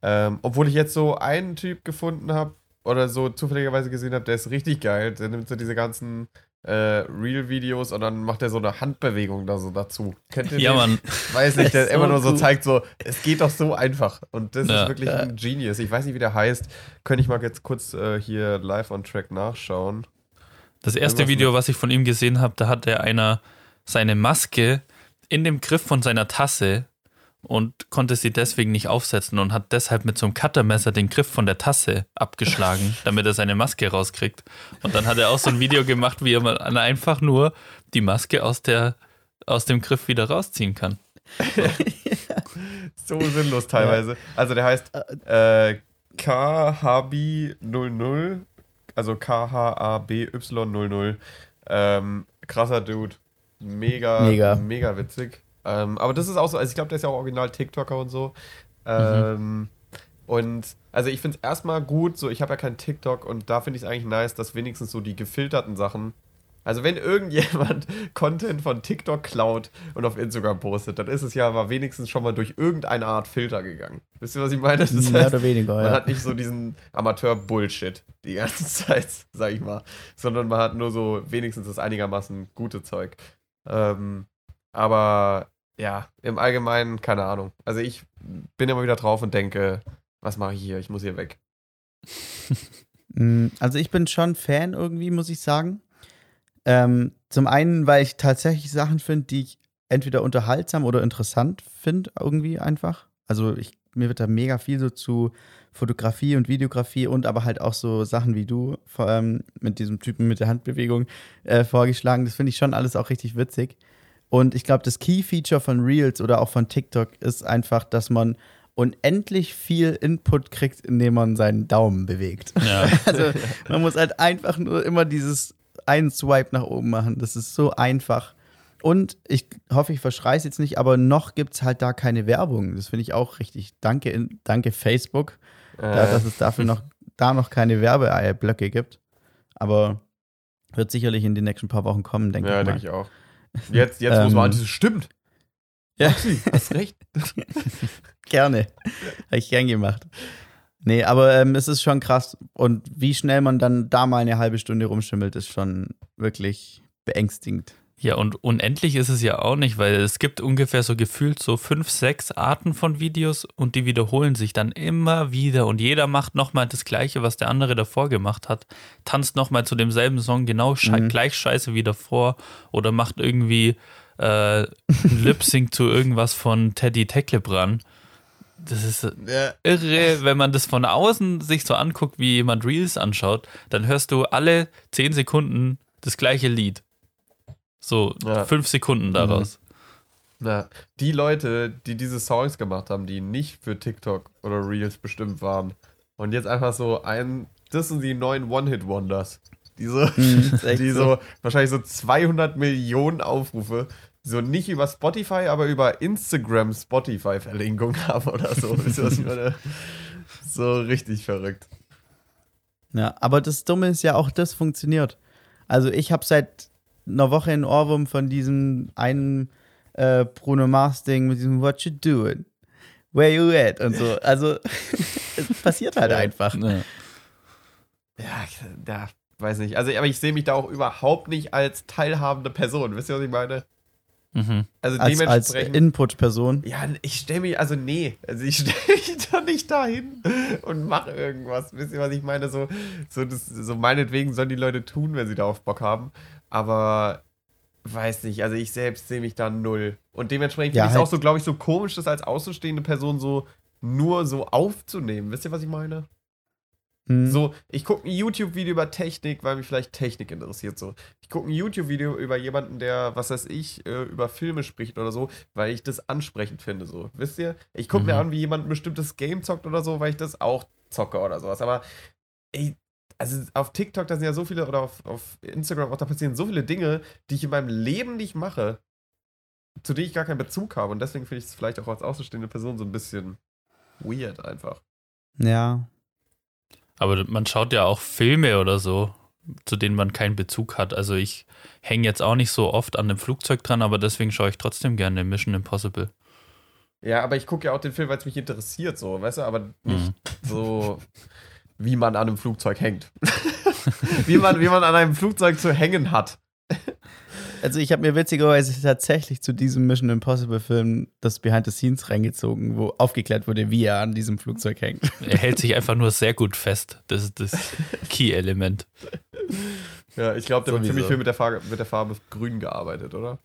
Ähm, 0.02 0.40
obwohl 0.42 0.68
ich 0.68 0.74
jetzt 0.74 0.94
so 0.94 1.16
einen 1.16 1.56
Typ 1.56 1.86
gefunden 1.86 2.34
habe 2.34 2.56
oder 2.84 3.10
so 3.10 3.30
zufälligerweise 3.30 3.90
gesehen 3.90 4.14
habe, 4.14 4.26
der 4.26 4.36
ist 4.36 4.50
richtig 4.50 4.80
geil. 4.82 5.14
Der 5.14 5.30
nimmt 5.30 5.48
so 5.50 5.56
diese 5.56 5.76
ganzen 5.76 6.28
äh, 6.64 6.72
Real-Videos 6.72 7.92
und 7.94 8.02
dann 8.02 8.24
macht 8.24 8.42
er 8.42 8.50
so 8.50 8.58
eine 8.58 8.82
Handbewegung 8.82 9.46
da 9.48 9.58
so 9.58 9.70
dazu. 9.72 10.16
Kennt 10.32 10.52
ihr 10.52 10.60
Ja, 10.60 10.72
den? 10.72 10.78
Mann. 10.78 11.00
Weiß 11.34 11.56
nicht, 11.56 11.74
der 11.74 11.84
Ist 11.88 11.94
immer 11.94 12.06
so 12.08 12.12
nur 12.14 12.22
so 12.22 12.30
gut. 12.32 12.40
zeigt, 12.40 12.64
so, 12.64 12.82
es 12.98 13.22
geht 13.22 13.42
doch 13.42 13.50
so 13.50 13.74
einfach. 13.76 14.22
Und 14.32 14.56
das 14.56 14.68
Ja. 14.68 14.84
ist 14.84 14.90
wirklich 14.90 15.10
ein 15.10 15.36
Genius. 15.36 15.80
Ich 15.80 15.90
weiß 15.90 16.06
nicht, 16.06 16.16
wie 16.16 16.20
der 16.20 16.34
heißt. 16.34 16.66
Könnte 17.04 17.22
ich 17.22 17.28
mal 17.30 17.42
jetzt 17.42 17.64
kurz 17.64 17.94
äh, 17.94 18.20
hier 18.20 18.58
live 18.60 18.92
on 18.92 19.04
track 19.04 19.32
nachschauen. 19.32 20.06
Das 20.82 20.96
erste 20.96 21.28
Video, 21.28 21.54
was 21.54 21.70
ich 21.70 21.76
von 21.78 21.92
ihm 21.92 22.04
gesehen 22.06 22.40
habe, 22.40 22.54
da 22.58 22.68
hat 22.68 22.88
er 22.88 23.02
einer 23.04 23.42
seine 23.86 24.16
Maske 24.16 24.82
in 25.30 25.44
dem 25.44 25.62
Griff 25.62 25.82
von 25.82 26.02
seiner 26.02 26.28
Tasse 26.28 26.86
und 27.42 27.90
konnte 27.90 28.16
sie 28.16 28.32
deswegen 28.32 28.72
nicht 28.72 28.88
aufsetzen 28.88 29.40
und 29.40 29.54
hat 29.54 29.72
deshalb 29.72 30.06
mit 30.06 30.18
so 30.18 30.26
einem 30.26 30.34
Cuttermesser 30.34 30.92
den 30.92 31.10
Griff 31.10 31.28
von 31.28 31.46
der 31.46 31.58
Tasse 31.58 32.06
abgeschlagen, 32.16 32.98
damit 33.06 33.26
er 33.26 33.34
seine 33.34 33.56
Maske 33.56 33.90
rauskriegt. 33.90 34.44
Und 34.84 34.94
dann 34.94 35.06
hat 35.06 35.18
er 35.18 35.30
auch 35.30 35.40
so 35.40 35.50
ein 35.50 35.60
Video 35.60 35.86
gemacht, 35.86 36.24
wie 36.24 36.34
er 36.34 36.42
mal 36.42 36.58
einfach 36.58 37.22
nur 37.22 37.54
die 37.94 38.02
Maske 38.02 38.44
aus, 38.44 38.62
der, 38.62 38.96
aus 39.46 39.66
dem 39.66 39.82
Griff 39.82 40.08
wieder 40.08 40.30
rausziehen 40.30 40.76
kann. 40.76 41.00
So 43.06 43.20
sinnlos 43.22 43.68
teilweise. 43.68 44.18
Also 44.36 44.56
der 44.56 44.66
heißt 44.66 44.92
äh, 45.26 45.76
KHB00, 46.18 48.40
also 48.96 49.14
KHABY00. 49.14 51.16
Ähm, 51.68 52.26
krasser 52.48 52.82
Dude. 52.82 53.16
Mega, 53.60 54.22
Mega. 54.22 54.56
mega 54.56 54.98
witzig. 54.98 55.44
Ähm, 55.66 55.98
aber 55.98 56.14
das 56.14 56.28
ist 56.28 56.38
auch 56.38 56.48
so, 56.50 56.58
also 56.58 56.70
ich 56.70 56.76
glaube, 56.76 56.90
der 56.90 56.98
ist 56.98 57.04
ja 57.04 57.10
auch 57.10 57.16
original 57.16 57.50
TikToker 57.50 57.98
und 57.98 58.10
so. 58.10 58.34
Ähm, 58.86 59.70
Und 60.26 60.76
also 60.92 61.10
ich 61.10 61.22
finde 61.22 61.38
es 61.38 61.44
erstmal 61.44 61.82
gut, 61.82 62.18
so 62.18 62.30
ich 62.30 62.44
habe 62.44 62.54
ja 62.54 62.58
kein 62.58 62.78
TikTok 62.78 63.26
und 63.26 63.50
da 63.50 63.62
finde 63.62 63.78
ich 63.78 63.84
es 63.84 63.90
eigentlich 63.90 64.06
nice, 64.06 64.36
dass 64.36 64.54
wenigstens 64.54 64.92
so 64.92 65.02
die 65.02 65.16
gefilterten 65.16 65.76
Sachen. 65.76 66.14
Also 66.64 66.84
wenn 66.84 66.98
irgendjemand 66.98 67.88
Content 68.14 68.62
von 68.62 68.84
TikTok 68.84 69.24
klaut 69.24 69.72
und 69.96 70.06
auf 70.06 70.20
Instagram 70.20 70.60
postet, 70.60 71.00
dann 71.00 71.08
ist 71.08 71.24
es 71.24 71.34
ja 71.34 71.48
aber 71.48 71.70
wenigstens 71.70 72.10
schon 72.12 72.22
mal 72.22 72.34
durch 72.34 72.54
irgendeine 72.58 73.08
Art 73.08 73.28
Filter 73.28 73.64
gegangen. 73.64 74.02
Wisst 74.20 74.36
ihr, 74.36 74.44
was 74.44 74.52
ich 74.52 74.60
meine? 74.60 74.78
Das 74.86 74.92
Mehr 75.10 75.24
heißt, 75.24 75.34
oder 75.34 75.42
weniger, 75.42 75.76
man 75.82 75.86
ja. 75.86 75.92
hat 75.92 76.06
nicht 76.08 76.22
so 76.22 76.34
diesen 76.36 76.76
Amateur-Bullshit 76.94 78.04
die 78.24 78.36
ganze 78.36 78.66
Zeit, 78.86 79.08
sag 79.34 79.52
ich 79.54 79.62
mal, 79.62 79.84
sondern 80.16 80.48
man 80.48 80.60
hat 80.60 80.76
nur 80.76 80.92
so 80.92 81.24
wenigstens 81.28 81.66
das 81.66 81.80
einigermaßen 81.80 82.50
gute 82.54 82.84
Zeug. 82.84 83.18
Ähm, 83.68 84.28
aber 84.72 85.50
ja, 85.80 86.10
im 86.22 86.38
Allgemeinen, 86.38 87.02
keine 87.02 87.24
Ahnung. 87.24 87.52
Also 87.66 87.80
ich 87.80 88.04
bin 88.58 88.70
immer 88.70 88.84
wieder 88.84 88.96
drauf 88.98 89.22
und 89.22 89.34
denke, 89.34 89.82
was 90.22 90.38
mache 90.38 90.54
ich 90.54 90.62
hier? 90.62 90.78
Ich 90.80 90.90
muss 90.90 91.02
hier 91.02 91.18
weg. 91.18 91.40
Mm, 93.16 93.48
Also 93.60 93.80
ich 93.80 93.90
bin 93.90 94.06
schon 94.06 94.36
Fan 94.36 94.74
irgendwie, 94.74 95.10
muss 95.10 95.30
ich 95.30 95.40
sagen. 95.40 95.82
Ähm, 96.64 97.14
zum 97.30 97.48
einen, 97.48 97.88
weil 97.88 98.04
ich 98.04 98.18
tatsächlich 98.18 98.72
Sachen 98.72 99.00
finde, 99.00 99.26
die 99.26 99.42
ich 99.42 99.58
entweder 99.90 100.22
unterhaltsam 100.22 100.86
oder 100.86 101.02
interessant 101.02 101.64
finde, 101.82 102.12
irgendwie 102.20 102.60
einfach. 102.60 103.08
Also 103.28 103.58
ich, 103.58 103.72
mir 103.96 104.10
wird 104.10 104.20
da 104.20 104.28
mega 104.28 104.60
viel 104.60 104.78
so 104.80 104.92
zu 104.92 105.32
Fotografie 105.72 106.36
und 106.36 106.48
Videografie 106.48 107.08
und 107.08 107.26
aber 107.26 107.46
halt 107.46 107.62
auch 107.62 107.74
so 107.74 108.04
Sachen 108.04 108.36
wie 108.36 108.46
du, 108.46 108.78
allem 108.98 109.44
mit 109.60 109.80
diesem 109.80 110.00
Typen 110.00 110.28
mit 110.28 110.40
der 110.40 110.48
Handbewegung 110.48 111.08
äh, 111.44 111.64
vorgeschlagen. 111.64 112.26
Das 112.26 112.36
finde 112.36 112.52
ich 112.52 112.58
schon 112.58 112.76
alles 112.76 112.96
auch 112.96 113.10
richtig 113.10 113.36
witzig. 113.36 113.76
Und 114.30 114.54
ich 114.56 114.64
glaube, 114.64 114.84
das 114.84 115.00
Key-Feature 115.00 115.60
von 115.60 115.80
Reels 115.80 116.22
oder 116.22 116.42
auch 116.42 116.50
von 116.50 116.68
TikTok 116.68 117.10
ist 117.20 117.44
einfach, 117.44 117.84
dass 117.84 118.10
man 118.10 118.38
unendlich 118.76 119.56
viel 119.56 119.98
Input 120.00 120.52
kriegt, 120.52 120.82
indem 120.82 121.16
man 121.16 121.36
seinen 121.36 121.68
Daumen 121.68 122.06
bewegt. 122.06 122.54
Ja. 122.64 122.88
Also 123.06 123.32
man 123.68 123.82
muss 123.82 123.96
halt 123.96 124.20
einfach 124.20 124.58
nur 124.58 124.86
immer 124.86 125.04
dieses 125.06 125.56
einen 125.86 126.12
Swipe 126.12 126.50
nach 126.52 126.64
oben 126.64 126.90
machen. 126.90 127.18
Das 127.18 127.36
ist 127.36 127.56
so 127.56 127.72
einfach. 127.72 128.36
Und 128.82 129.18
ich 129.28 129.48
hoffe, 129.74 129.92
ich 129.92 130.00
verschreie 130.00 130.38
es 130.38 130.44
jetzt 130.46 130.60
nicht, 130.60 130.78
aber 130.78 130.96
noch 130.96 131.36
gibt 131.36 131.56
es 131.56 131.64
halt 131.64 131.82
da 131.82 131.92
keine 131.92 132.28
Werbung. 132.28 132.76
Das 132.76 132.90
finde 132.90 133.02
ich 133.02 133.14
auch 133.14 133.40
richtig. 133.40 133.74
Danke, 133.82 134.30
danke 134.44 134.72
Facebook, 134.72 135.38
Äh, 135.78 135.82
dass 135.82 136.24
es 136.24 136.38
dafür 136.38 136.64
noch, 136.64 136.84
da 137.18 137.34
noch 137.34 137.50
keine 137.50 137.82
Werbeblöcke 137.82 138.70
gibt. 138.70 139.00
Aber 139.56 140.02
wird 140.74 140.92
sicherlich 140.92 141.26
in 141.26 141.36
den 141.36 141.44
nächsten 141.44 141.68
paar 141.68 141.84
Wochen 141.84 142.04
kommen, 142.04 142.32
denke 142.32 142.50
ja, 142.50 142.62
ich 142.62 142.66
mal. 142.66 142.72
denke 142.72 142.88
ich 142.88 142.90
auch. 142.94 143.10
Jetzt, 143.72 144.02
jetzt 144.02 144.24
muss 144.24 144.34
man, 144.34 144.52
das 144.52 144.66
stimmt. 144.68 145.10
Ja. 145.98 146.10
Maxi, 146.10 146.40
hast 146.52 146.74
recht. 146.74 146.98
Gerne. 148.26 148.68
Habe 149.28 149.38
ich 149.38 149.50
gern 149.50 149.68
gemacht. 149.68 150.08
Nee, 150.80 151.04
aber 151.04 151.36
ähm, 151.36 151.56
es 151.56 151.68
ist 151.68 151.82
schon 151.82 152.00
krass. 152.00 152.38
Und 152.54 152.88
wie 152.96 153.14
schnell 153.14 153.42
man 153.42 153.60
dann 153.60 153.90
da 153.90 154.06
mal 154.06 154.20
eine 154.20 154.38
halbe 154.38 154.58
Stunde 154.58 154.86
rumschimmelt, 154.86 155.36
ist 155.36 155.50
schon 155.50 155.90
wirklich 156.16 156.82
beängstigend. 157.06 157.74
Ja, 158.02 158.16
und 158.16 158.42
unendlich 158.44 158.96
ist 158.96 159.10
es 159.10 159.22
ja 159.22 159.40
auch 159.40 159.58
nicht, 159.58 159.78
weil 159.78 159.96
es 159.96 160.20
gibt 160.20 160.40
ungefähr 160.40 160.84
so 160.84 160.96
gefühlt 160.96 161.42
so 161.44 161.58
fünf, 161.58 161.90
sechs 161.90 162.32
Arten 162.32 162.74
von 162.74 163.02
Videos 163.02 163.46
und 163.56 163.76
die 163.76 163.86
wiederholen 163.86 164.36
sich 164.36 164.54
dann 164.54 164.72
immer 164.72 165.34
wieder 165.34 165.68
und 165.68 165.82
jeder 165.82 166.08
macht 166.08 166.34
nochmal 166.34 166.66
das 166.68 166.86
Gleiche, 166.86 167.22
was 167.24 167.36
der 167.36 167.50
andere 167.50 167.76
davor 167.76 168.08
gemacht 168.08 168.48
hat, 168.48 168.66
tanzt 169.04 169.36
nochmal 169.36 169.66
zu 169.66 169.76
demselben 169.76 170.22
Song 170.22 170.46
genau 170.46 170.76
sche 170.76 170.92
Mhm. 170.94 171.10
gleich 171.10 171.36
scheiße 171.36 171.74
wie 171.74 171.84
davor 171.84 172.38
oder 172.72 172.92
macht 172.94 173.16
irgendwie 173.18 173.76
äh, 174.18 174.66
Lip-Sync 175.04 175.74
zu 175.74 175.84
irgendwas 175.90 176.34
von 176.34 176.76
Teddy 176.76 177.06
Tecklebrand. 177.06 177.84
Das 178.66 178.84
ist 178.84 179.04
Ja. 179.04 179.54
irre, 179.64 180.24
wenn 180.24 180.38
man 180.38 180.52
das 180.52 180.66
von 180.66 180.84
außen 180.86 181.42
sich 181.42 181.66
so 181.66 181.74
anguckt, 181.76 182.20
wie 182.20 182.36
jemand 182.36 182.66
Reels 182.66 182.98
anschaut, 182.98 183.48
dann 183.70 183.88
hörst 183.88 184.12
du 184.12 184.24
alle 184.24 184.68
zehn 184.92 185.12
Sekunden 185.14 185.80
das 186.02 186.18
gleiche 186.18 186.48
Lied. 186.50 186.82
So 187.80 188.16
Ja. 188.24 188.46
fünf 188.46 188.68
Sekunden 188.68 189.14
daraus. 189.14 189.60
Na, 190.40 190.70
die 191.00 191.12
Leute, 191.12 191.70
die 191.70 191.96
diese 191.96 192.20
Songs 192.20 192.58
gemacht 192.58 192.90
haben, 192.90 193.06
die 193.06 193.20
nicht 193.22 193.62
für 193.62 193.78
TikTok 193.80 194.30
oder 194.42 194.66
Reels 194.68 194.98
bestimmt 194.98 195.42
waren 195.42 195.74
und 196.16 196.32
jetzt 196.34 196.48
einfach 196.48 196.74
so 196.74 197.04
ein, 197.04 197.48
das 197.72 197.90
sind 197.90 198.02
die 198.02 198.14
neuen 198.14 198.50
One-Hit-Wonders. 198.50 199.42
Die 199.78 199.86
so, 199.88 200.00
Mhm, 200.18 200.60
die 200.78 200.92
so. 200.92 201.18
wahrscheinlich 201.42 201.70
so 201.70 201.80
200 201.80 202.56
Millionen 202.58 203.22
Aufrufe, 203.22 203.88
so 204.24 204.40
nicht 204.42 204.70
über 204.70 204.88
Spotify, 204.88 205.48
aber 205.48 205.66
über 205.68 206.02
Instagram 206.02 206.74
Spotify-Verlinkung 206.74 207.96
haben 208.08 208.30
oder 208.30 208.54
so. 208.56 208.76
So 210.46 210.80
richtig 210.82 211.26
verrückt. 211.26 211.68
Ja, 212.94 213.16
aber 213.20 213.40
das 213.42 213.64
Dumme 213.66 213.88
ist 213.90 214.02
ja 214.04 214.16
auch, 214.16 214.32
das 214.32 214.54
funktioniert. 214.54 215.18
Also 215.68 215.90
ich 215.92 216.12
habe 216.12 216.26
seit 216.26 216.69
einer 217.10 217.32
Woche 217.32 217.52
einen 217.52 217.66
Ohrwurm 217.66 218.08
von 218.08 218.30
diesem 218.30 218.90
einen 218.96 219.50
äh, 219.94 220.26
Bruno 220.26 220.68
Mars 220.68 221.04
Ding 221.04 221.28
mit 221.28 221.38
diesem 221.40 221.62
What 221.62 221.82
you 221.82 221.92
doing? 221.92 222.46
Where 223.12 223.34
you 223.34 223.52
at? 223.52 223.80
Und 223.82 223.96
so. 223.96 224.20
Also 224.22 224.58
es 225.36 225.62
passiert 225.64 225.96
halt 225.98 226.12
Ja. 226.12 226.18
einfach. 226.18 226.54
Ja. 226.56 226.82
Ja, 228.20 228.46
ja, 228.88 229.10
weiß 229.38 229.60
nicht. 229.60 229.78
Also, 229.78 229.92
aber 229.96 230.06
ich 230.08 230.20
sehe 230.20 230.34
mich 230.34 230.44
da 230.44 230.54
auch 230.54 230.70
überhaupt 230.70 231.28
nicht 231.30 231.54
als 231.54 231.86
teilhabende 231.88 232.50
Person. 232.50 232.96
Wisst 232.96 233.10
ihr, 233.10 233.16
was 233.16 233.24
ich 233.24 233.30
meine? 233.30 233.64
Mhm. 234.34 234.66
Also 234.82 235.00
Als, 235.00 235.10
als 235.10 235.18
dementsprechend. 235.48 235.76
Input-Person. 235.76 236.64
Ja, 236.66 236.88
ich 237.02 237.16
stelle 237.16 237.40
mich, 237.40 237.60
also 237.60 237.76
nee, 237.76 238.18
also 238.28 238.44
ich 238.44 238.58
stelle 238.60 238.76
mich 238.88 239.18
da 239.32 239.42
nicht 239.42 239.72
dahin 239.72 240.22
und 240.62 240.86
mache 240.88 241.12
irgendwas. 241.12 241.74
Wisst 241.74 241.94
ihr, 241.94 242.00
was 242.00 242.12
ich 242.12 242.22
meine? 242.22 242.50
So, 242.50 242.68
so, 243.10 243.26
das, 243.26 243.48
so 243.48 243.76
meinetwegen 243.76 244.34
sollen 244.34 244.50
die 244.50 244.56
Leute 244.56 244.86
tun, 244.86 245.16
wenn 245.16 245.28
sie 245.28 245.34
darauf 245.36 245.62
Bock 245.62 245.82
haben. 245.82 246.12
Aber 246.50 247.24
weiß 247.84 248.24
nicht, 248.24 248.44
also 248.44 248.56
ich 248.56 248.72
selbst 248.72 249.08
sehe 249.08 249.22
mich 249.22 249.36
da 249.36 249.50
null. 249.50 249.98
Und 250.12 250.32
dementsprechend 250.32 250.76
Ja, 250.76 250.84
finde 250.84 250.90
ich 250.90 250.96
es 250.96 250.98
halt- 251.00 251.08
auch 251.08 251.12
so, 251.12 251.20
glaube 251.20 251.38
ich, 251.38 251.44
so 251.44 251.54
komisch, 251.54 251.96
das 251.96 252.08
als 252.08 252.24
außenstehende 252.24 252.82
Person 252.82 253.20
so 253.20 253.48
nur 253.82 254.26
so 254.26 254.46
aufzunehmen. 254.48 255.32
Wisst 255.32 255.46
ihr, 255.46 255.52
was 255.52 255.62
ich 255.64 255.70
meine? 255.70 256.08
Hm. 257.08 257.32
So, 257.32 257.56
ich 257.70 257.86
gucke 257.86 258.08
ein 258.08 258.12
YouTube-Video 258.12 258.74
über 258.74 258.92
Technik, 258.92 259.44
weil 259.44 259.56
mich 259.56 259.66
vielleicht 259.66 259.94
Technik 259.94 260.30
interessiert. 260.32 260.78
So, 260.78 260.94
ich 261.22 261.30
gucke 261.30 261.48
ein 261.50 261.54
YouTube-Video 261.54 262.16
über 262.18 262.38
jemanden, 262.38 262.78
der, 262.78 263.16
was 263.16 263.32
weiß 263.32 263.46
ich, 263.46 263.84
äh, 263.88 264.04
über 264.04 264.30
Filme 264.30 264.62
spricht 264.64 264.98
oder 265.00 265.12
so, 265.12 265.30
weil 265.56 265.72
ich 265.74 265.82
das 265.82 266.08
ansprechend 266.10 266.62
finde. 266.62 266.86
So, 266.86 267.10
wisst 267.14 267.40
ihr? 267.40 267.56
Ich 267.74 267.90
gucke 267.90 268.04
mir 268.06 268.14
Mhm. 268.14 268.20
an, 268.20 268.32
wie 268.32 268.40
jemand 268.40 268.66
ein 268.66 268.70
bestimmtes 268.70 269.16
Game 269.16 269.42
zockt 269.42 269.66
oder 269.66 269.82
so, 269.82 270.00
weil 270.00 270.12
ich 270.12 270.18
das 270.18 270.40
auch 270.40 270.66
zocke 270.92 271.20
oder 271.20 271.40
sowas. 271.40 271.62
Aber 271.64 271.82
ey, 272.52 272.76
also 273.20 273.44
auf 273.54 273.74
TikTok, 273.74 274.08
da 274.08 274.16
sind 274.16 274.24
ja 274.24 274.34
so 274.34 274.46
viele, 274.46 274.68
oder 274.68 274.82
auf, 274.82 275.06
auf 275.06 275.38
Instagram 275.42 275.92
auch, 275.92 275.98
da 275.98 276.06
passieren 276.06 276.36
so 276.36 276.46
viele 276.46 276.64
Dinge, 276.64 277.02
die 277.30 277.36
ich 277.36 277.44
in 277.44 277.50
meinem 277.50 277.68
Leben 277.68 278.16
nicht 278.18 278.34
mache, 278.34 278.80
zu 279.84 279.94
denen 279.94 280.08
ich 280.08 280.14
gar 280.14 280.26
keinen 280.26 280.38
Bezug 280.38 280.76
habe. 280.78 280.92
Und 280.92 281.00
deswegen 281.00 281.26
finde 281.26 281.40
ich 281.40 281.46
es 281.46 281.56
vielleicht 281.56 281.80
auch 281.80 281.88
als 281.88 282.02
außenstehende 282.02 282.48
Person 282.48 282.78
so 282.78 282.86
ein 282.86 282.92
bisschen 282.92 283.38
weird 284.00 284.44
einfach. 284.44 284.82
Ja. 285.38 285.88
Aber 286.98 287.24
man 287.30 287.46
schaut 287.46 287.72
ja 287.74 287.84
auch 287.86 288.00
Filme 288.00 288.60
oder 288.60 288.80
so, 288.80 289.14
zu 289.66 289.76
denen 289.76 289.96
man 289.96 290.14
keinen 290.14 290.36
Bezug 290.36 290.78
hat. 290.78 290.94
Also 290.94 291.16
ich 291.16 291.46
hänge 291.82 292.04
jetzt 292.04 292.22
auch 292.22 292.36
nicht 292.36 292.52
so 292.52 292.74
oft 292.74 292.98
an 292.98 293.08
dem 293.08 293.18
Flugzeug 293.18 293.64
dran, 293.64 293.82
aber 293.82 293.98
deswegen 293.98 294.32
schaue 294.32 294.50
ich 294.50 294.58
trotzdem 294.58 294.98
gerne 294.98 295.24
Mission 295.24 295.54
Impossible. 295.54 296.10
Ja, 297.02 297.24
aber 297.24 297.38
ich 297.38 297.46
gucke 297.48 297.68
ja 297.68 297.74
auch 297.74 297.80
den 297.80 297.94
Film, 297.94 298.10
weil 298.10 298.18
es 298.18 298.26
mich 298.26 298.36
interessiert, 298.36 298.98
so, 298.98 299.22
weißt 299.22 299.38
du, 299.38 299.42
aber 299.44 299.74
nicht 299.84 300.08
Mhm. 300.08 300.14
so, 300.44 301.00
wie 301.80 301.96
man 301.96 302.16
an 302.16 302.28
einem 302.28 302.38
Flugzeug 302.38 302.80
hängt. 302.80 303.12
wie, 304.28 304.38
man, 304.38 304.60
wie 304.60 304.68
man 304.68 304.84
an 304.84 304.94
einem 304.96 305.16
Flugzeug 305.16 305.60
zu 305.60 305.74
hängen 305.74 306.12
hat. 306.12 306.38
Also 307.62 307.80
ich 307.80 307.92
habe 307.92 308.04
mir 308.04 308.16
witzigerweise 308.16 308.80
tatsächlich 308.82 309.42
zu 309.42 309.54
diesem 309.54 309.86
Mission 309.88 310.10
Impossible 310.10 310.60
Film 310.60 311.08
das 311.20 311.40
Behind 311.40 311.66
the 311.66 311.72
Scenes 311.72 312.10
reingezogen, 312.10 312.78
wo 312.78 312.94
aufgeklärt 312.98 313.48
wurde, 313.48 313.70
wie 313.70 313.84
er 313.84 314.00
an 314.00 314.14
diesem 314.14 314.38
Flugzeug 314.38 314.80
hängt. 314.82 315.12
Er 315.22 315.38
hält 315.38 315.60
sich 315.60 315.76
einfach 315.76 315.96
nur 315.96 316.12
sehr 316.12 316.34
gut 316.34 316.56
fest. 316.56 317.02
Das 317.08 317.24
ist 317.24 317.40
das 317.40 317.52
Key-Element. 318.10 318.86
Ja, 320.16 320.36
ich 320.36 320.46
glaube, 320.46 320.66
der 320.70 320.80
hat 320.80 320.86
ziemlich 320.86 321.06
viel 321.06 321.18
mit 321.18 321.28
der, 321.28 321.34
Farbe, 321.34 321.62
mit 321.70 321.80
der 321.80 321.86
Farbe 321.86 322.16
grün 322.30 322.60
gearbeitet, 322.60 323.14
oder? 323.14 323.40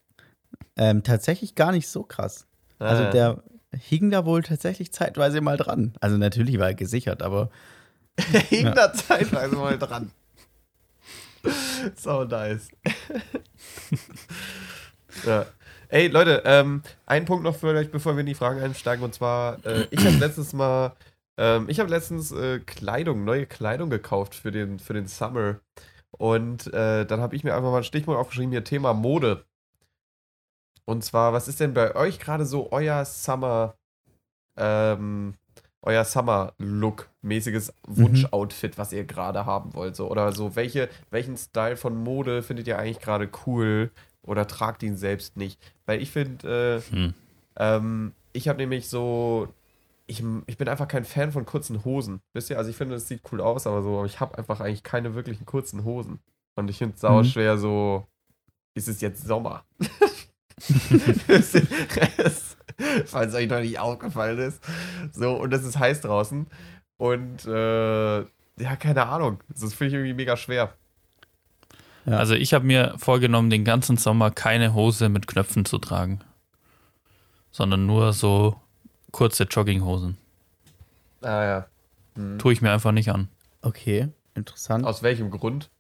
Ähm, 0.77 1.03
tatsächlich 1.03 1.55
gar 1.55 1.73
nicht 1.73 1.89
so 1.89 2.03
krass. 2.03 2.47
Also 2.79 3.05
Ah. 3.05 3.11
der 3.11 3.43
hing 3.73 4.11
da 4.11 4.25
wohl 4.25 4.43
tatsächlich 4.43 4.93
zeitweise 4.93 5.41
mal 5.41 5.57
dran. 5.57 5.95
Also 6.01 6.17
natürlich 6.19 6.59
war 6.59 6.69
er 6.69 6.75
gesichert, 6.75 7.23
aber 7.23 7.51
Der 8.33 8.41
hing 8.41 8.67
Ja. 8.67 8.73
da 8.73 8.93
zeitweise 8.93 9.57
mal 9.57 9.79
dran. 9.79 10.11
So 11.97 12.25
nice. 12.25 12.69
ja. 15.27 15.45
Ey, 15.89 16.09
Leute, 16.09 16.43
ähm, 16.47 16.83
ein 17.05 17.27
Punkt 17.27 17.45
noch 17.45 17.55
für 17.55 17.67
euch, 17.69 17.91
bevor 17.91 18.17
wir 18.17 18.21
in 18.21 18.27
die 18.27 18.35
Fragen 18.35 18.61
einsteigen. 18.63 19.05
Und 19.05 19.15
zwar, 19.15 19.65
äh, 19.67 19.87
ich 19.91 20.05
habe 20.07 20.17
letztens 20.17 20.55
mal, 20.55 20.97
ähm, 21.37 21.69
ich 21.69 21.79
habe 21.81 21.91
letztens 21.91 22.33
äh, 22.33 22.61
Kleidung, 22.61 23.25
neue 23.25 23.47
Kleidung 23.47 23.91
gekauft 23.91 24.35
für 24.35 24.51
den, 24.51 24.79
für 24.79 24.95
den 24.95 25.07
Summer. 25.07 25.61
Und 26.13 26.73
äh, 26.73 27.05
dann 27.05 27.21
habe 27.21 27.37
ich 27.37 27.45
mir 27.45 27.55
einfach 27.55 27.71
mal 27.71 27.79
ein 27.79 27.85
Stichwort 27.85 28.19
aufgeschrieben, 28.19 28.51
hier 28.51 28.65
Thema 28.65 28.95
Mode. 28.95 29.45
Und 30.87 31.05
zwar, 31.05 31.33
was 31.33 31.49
ist 31.49 31.61
denn 31.61 31.75
bei 31.75 31.95
euch 31.95 32.19
gerade 32.19 32.47
so 32.47 32.73
euer 32.73 33.05
Summer, 33.05 33.77
ähm, 34.57 35.35
euer 35.85 36.05
Summer-Look-mäßiges 36.05 37.73
Wunsch-Outfit, 37.87 38.79
was 38.79 38.93
ihr 38.93 39.05
gerade 39.05 39.47
haben 39.47 39.75
wollt? 39.75 39.97
So, 39.97 40.11
oder 40.11 40.33
so, 40.33 40.57
welche, 40.57 40.89
welchen 41.11 41.37
Style 41.37 41.77
von 41.77 41.97
Mode 41.97 42.43
findet 42.43 42.67
ihr 42.67 42.79
eigentlich 42.79 43.01
gerade 43.01 43.29
cool 43.47 43.91
oder 44.23 44.47
tragt 44.47 44.83
ihn 44.83 44.97
selbst 44.97 45.37
nicht? 45.37 45.61
Weil 45.87 46.01
ich 46.03 46.11
finde, 46.11 46.83
äh, 46.91 46.93
Hm. 46.95 47.15
ähm, 47.57 48.13
ich 48.33 48.49
habe 48.49 48.59
nämlich 48.59 48.89
so, 48.89 49.49
ich, 50.07 50.23
ich 50.47 50.57
bin 50.59 50.69
einfach 50.69 50.89
kein 50.89 51.05
Fan 51.05 51.33
von 51.33 51.47
kurzen 51.47 51.85
Hosen. 51.85 52.21
Wisst 52.33 52.51
ihr, 52.51 52.59
also 52.59 52.71
ich 52.71 52.77
finde, 52.77 52.97
es 52.97 53.07
sieht 53.09 53.23
cool 53.33 53.41
aus, 53.41 53.67
aber 53.67 53.83
so, 53.83 53.99
aber 53.99 54.07
ich 54.07 54.21
habe 54.21 54.37
einfach 54.39 54.61
eigentlich 54.61 54.83
keine 54.83 55.15
wirklichen 55.15 55.47
kurzen 55.47 55.85
Hosen. 55.85 56.19
Und 56.57 56.69
ich 56.71 56.79
finde 56.79 56.95
es 56.95 57.01
sau 57.01 57.19
Mhm. 57.21 57.25
schwer 57.25 57.59
so, 57.59 58.07
ist 58.75 58.89
es 58.89 59.01
jetzt 59.01 59.25
Sommer? 59.27 59.65
Falls 63.07 63.35
euch 63.35 63.49
noch 63.49 63.61
nicht 63.61 63.79
aufgefallen 63.79 64.39
ist. 64.39 64.63
So, 65.13 65.35
und 65.35 65.53
es 65.53 65.65
ist 65.65 65.79
heiß 65.79 66.01
draußen. 66.03 66.47
Und 66.97 67.45
äh, 67.47 68.19
ja, 68.21 68.77
keine 68.79 69.07
Ahnung. 69.07 69.41
Das 69.49 69.75
finde 69.75 69.89
ich 69.89 69.95
irgendwie 69.95 70.15
mega 70.15 70.37
schwer. 70.37 70.75
Ja. 72.07 72.19
Also 72.19 72.35
ich 72.35 72.53
habe 72.53 72.67
mir 72.67 72.95
vorgenommen, 72.99 73.51
den 73.51 73.65
ganzen 73.65 73.97
Sommer 73.97 74.31
keine 74.31 74.75
Hose 74.75 75.09
mit 75.09 75.27
Knöpfen 75.27 75.65
zu 75.65 75.79
tragen. 75.79 76.21
Sondern 77.51 77.87
nur 77.87 78.13
so 78.13 78.61
kurze 79.11 79.45
Jogginghosen. 79.45 80.19
Ah 81.23 81.45
ja. 81.45 81.67
Hm. 82.17 82.39
Tue 82.39 82.53
ich 82.53 82.63
mir 82.63 82.73
einfach 82.73 82.93
nicht 82.93 83.11
an. 83.11 83.29
okay, 83.63 84.09
interessant. 84.35 84.85
Aus 84.85 85.03
welchem 85.03 85.31
Grund? 85.31 85.71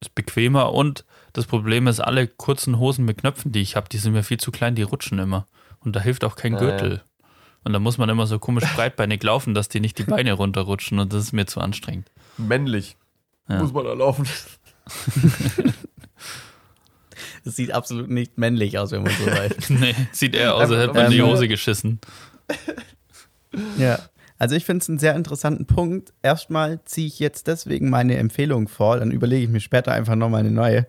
Ist 0.00 0.14
bequemer 0.14 0.72
und 0.72 1.04
das 1.32 1.46
Problem 1.46 1.88
ist, 1.88 2.00
alle 2.00 2.28
kurzen 2.28 2.78
Hosen 2.78 3.04
mit 3.04 3.18
Knöpfen, 3.18 3.50
die 3.50 3.60
ich 3.60 3.74
habe, 3.74 3.88
die 3.88 3.98
sind 3.98 4.12
mir 4.12 4.22
viel 4.22 4.38
zu 4.38 4.52
klein, 4.52 4.76
die 4.76 4.82
rutschen 4.82 5.18
immer. 5.18 5.46
Und 5.80 5.94
da 5.96 6.00
hilft 6.00 6.24
auch 6.24 6.36
kein 6.36 6.54
Ah, 6.54 6.58
Gürtel. 6.58 7.02
Und 7.64 7.72
da 7.72 7.78
muss 7.78 7.98
man 7.98 8.08
immer 8.08 8.26
so 8.26 8.38
komisch 8.38 8.64
breitbeinig 8.74 9.22
laufen, 9.22 9.54
dass 9.54 9.68
die 9.68 9.80
nicht 9.80 9.98
die 9.98 10.04
Beine 10.04 10.32
runterrutschen 10.32 10.98
und 10.98 11.12
das 11.12 11.24
ist 11.24 11.32
mir 11.32 11.46
zu 11.46 11.60
anstrengend. 11.60 12.10
Männlich. 12.36 12.96
Ja. 13.48 13.60
Muss 13.60 13.72
man 13.72 13.84
da 13.84 13.92
laufen. 13.94 14.26
Das 17.44 17.56
sieht 17.56 17.72
absolut 17.72 18.10
nicht 18.10 18.36
männlich 18.36 18.78
aus, 18.78 18.92
wenn 18.92 19.02
man 19.02 19.12
so 19.12 19.26
weiß. 19.26 19.70
nee, 19.70 19.94
sieht 20.12 20.34
eher 20.34 20.54
aus, 20.54 20.70
als 20.70 20.82
hätte 20.82 20.92
man 20.92 21.06
in 21.06 21.12
die 21.12 21.22
Hose 21.22 21.48
geschissen. 21.48 21.98
ja. 23.78 23.98
Also 24.38 24.54
ich 24.54 24.64
finde 24.66 24.82
es 24.82 24.88
einen 24.88 24.98
sehr 24.98 25.16
interessanten 25.16 25.64
Punkt. 25.66 26.12
Erstmal 26.22 26.84
ziehe 26.84 27.06
ich 27.06 27.18
jetzt 27.18 27.46
deswegen 27.46 27.88
meine 27.88 28.18
Empfehlung 28.18 28.68
vor, 28.68 28.98
dann 28.98 29.10
überlege 29.10 29.44
ich 29.44 29.50
mir 29.50 29.60
später 29.60 29.92
einfach 29.92 30.14
nochmal 30.14 30.40
eine 30.40 30.50
neue. 30.50 30.86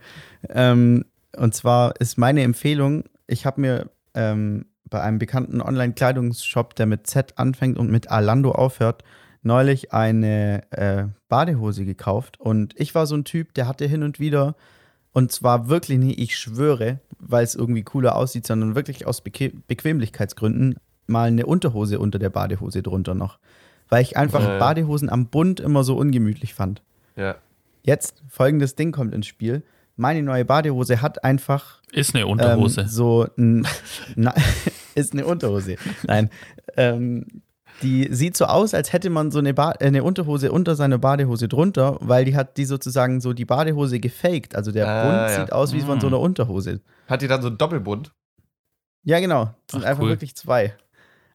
Ähm, 0.50 1.06
und 1.36 1.56
zwar 1.56 2.00
ist 2.00 2.18
meine 2.18 2.44
Empfehlung, 2.44 3.06
ich 3.26 3.46
habe 3.46 3.62
mir 3.62 3.90
ähm, 4.14 4.66
bei 4.90 5.02
einem 5.02 5.20
bekannten 5.20 5.62
Online-Kleidungsshop, 5.62 6.76
der 6.76 6.86
mit 6.86 7.08
Z 7.08 7.38
anfängt 7.38 7.78
und 7.78 7.92
mit 7.92 8.10
Alando 8.10 8.52
aufhört, 8.52 9.04
neulich 9.42 9.94
eine 9.94 10.64
äh, 10.72 11.06
Badehose 11.28 11.86
gekauft. 11.86 12.40
Und 12.40 12.74
ich 12.80 12.96
war 12.96 13.06
so 13.06 13.16
ein 13.16 13.24
Typ, 13.24 13.54
der 13.54 13.68
hatte 13.68 13.86
hin 13.86 14.04
und 14.04 14.20
wieder, 14.20 14.56
und 15.12 15.32
zwar 15.32 15.70
wirklich 15.70 15.98
nie, 15.98 16.14
ich 16.14 16.38
schwöre, 16.38 17.00
weil 17.18 17.44
es 17.44 17.56
irgendwie 17.56 17.84
cooler 17.84 18.16
aussieht, 18.16 18.46
sondern 18.46 18.76
wirklich 18.76 19.08
aus 19.08 19.22
Beque 19.22 19.52
Bequemlichkeitsgründen 19.68 20.76
mal 21.08 21.28
eine 21.28 21.46
Unterhose 21.46 22.00
unter 22.00 22.20
der 22.20 22.30
Badehose 22.30 22.84
drunter 22.84 23.16
noch. 23.16 23.40
Weil 23.90 24.04
ich 24.04 24.18
einfach 24.18 24.44
Ja, 24.44 24.54
ja. 24.54 24.60
Badehosen 24.60 25.10
am 25.10 25.28
Bund 25.28 25.60
immer 25.60 25.84
so 25.84 25.98
ungemütlich 25.98 26.54
fand. 26.54 26.84
Ja. 27.16 27.36
Jetzt 27.82 28.22
folgendes 28.28 28.76
Ding 28.76 28.92
kommt 28.92 29.16
ins 29.16 29.26
Spiel. 29.26 29.64
Meine 30.00 30.24
neue 30.24 30.46
Badehose 30.46 31.02
hat 31.02 31.24
einfach 31.26 31.82
Ist 31.92 32.16
eine 32.16 32.26
Unterhose. 32.26 32.82
ähm, 32.82 32.88
so 32.88 33.28
ein. 33.38 33.68
Na, 34.16 34.34
ist 34.96 35.12
eine 35.14 35.26
Unterhose. 35.26 35.76
Nein. 36.08 36.30
Ähm, 36.78 37.26
die 37.82 38.08
sieht 38.12 38.36
so 38.38 38.46
aus, 38.46 38.74
als 38.74 38.92
hätte 38.94 39.10
man 39.10 39.30
so 39.32 39.40
eine, 39.40 39.54
ba 39.54 39.72
äh, 39.80 39.88
eine 39.88 40.04
Unterhose 40.04 40.52
unter 40.52 40.76
seiner 40.76 40.98
Badehose 40.98 41.48
drunter, 41.48 41.98
weil 42.02 42.26
die 42.26 42.36
hat 42.36 42.58
die 42.58 42.66
sozusagen 42.66 43.20
so 43.22 43.34
die 43.34 43.46
Badehose 43.46 44.00
gefaked. 44.00 44.56
Also 44.56 44.72
der 44.72 44.88
Ah, 44.88 45.04
Bund 45.04 45.16
ja. 45.32 45.40
sieht 45.42 45.52
aus 45.54 45.74
wie 45.74 45.82
von 45.82 46.00
so 46.00 46.08
einer 46.08 46.20
Unterhose. 46.20 46.80
Hat 47.08 47.22
die 47.22 47.28
dann 47.28 47.42
so 47.42 47.48
einen 47.50 47.58
Doppelbund? 47.58 48.12
Ja, 49.04 49.20
genau. 49.20 49.46
Das 49.68 49.74
sind 49.74 49.84
Ach, 49.84 49.90
einfach 49.90 50.04
cool. 50.04 50.10
wirklich 50.10 50.36
zwei. 50.36 50.74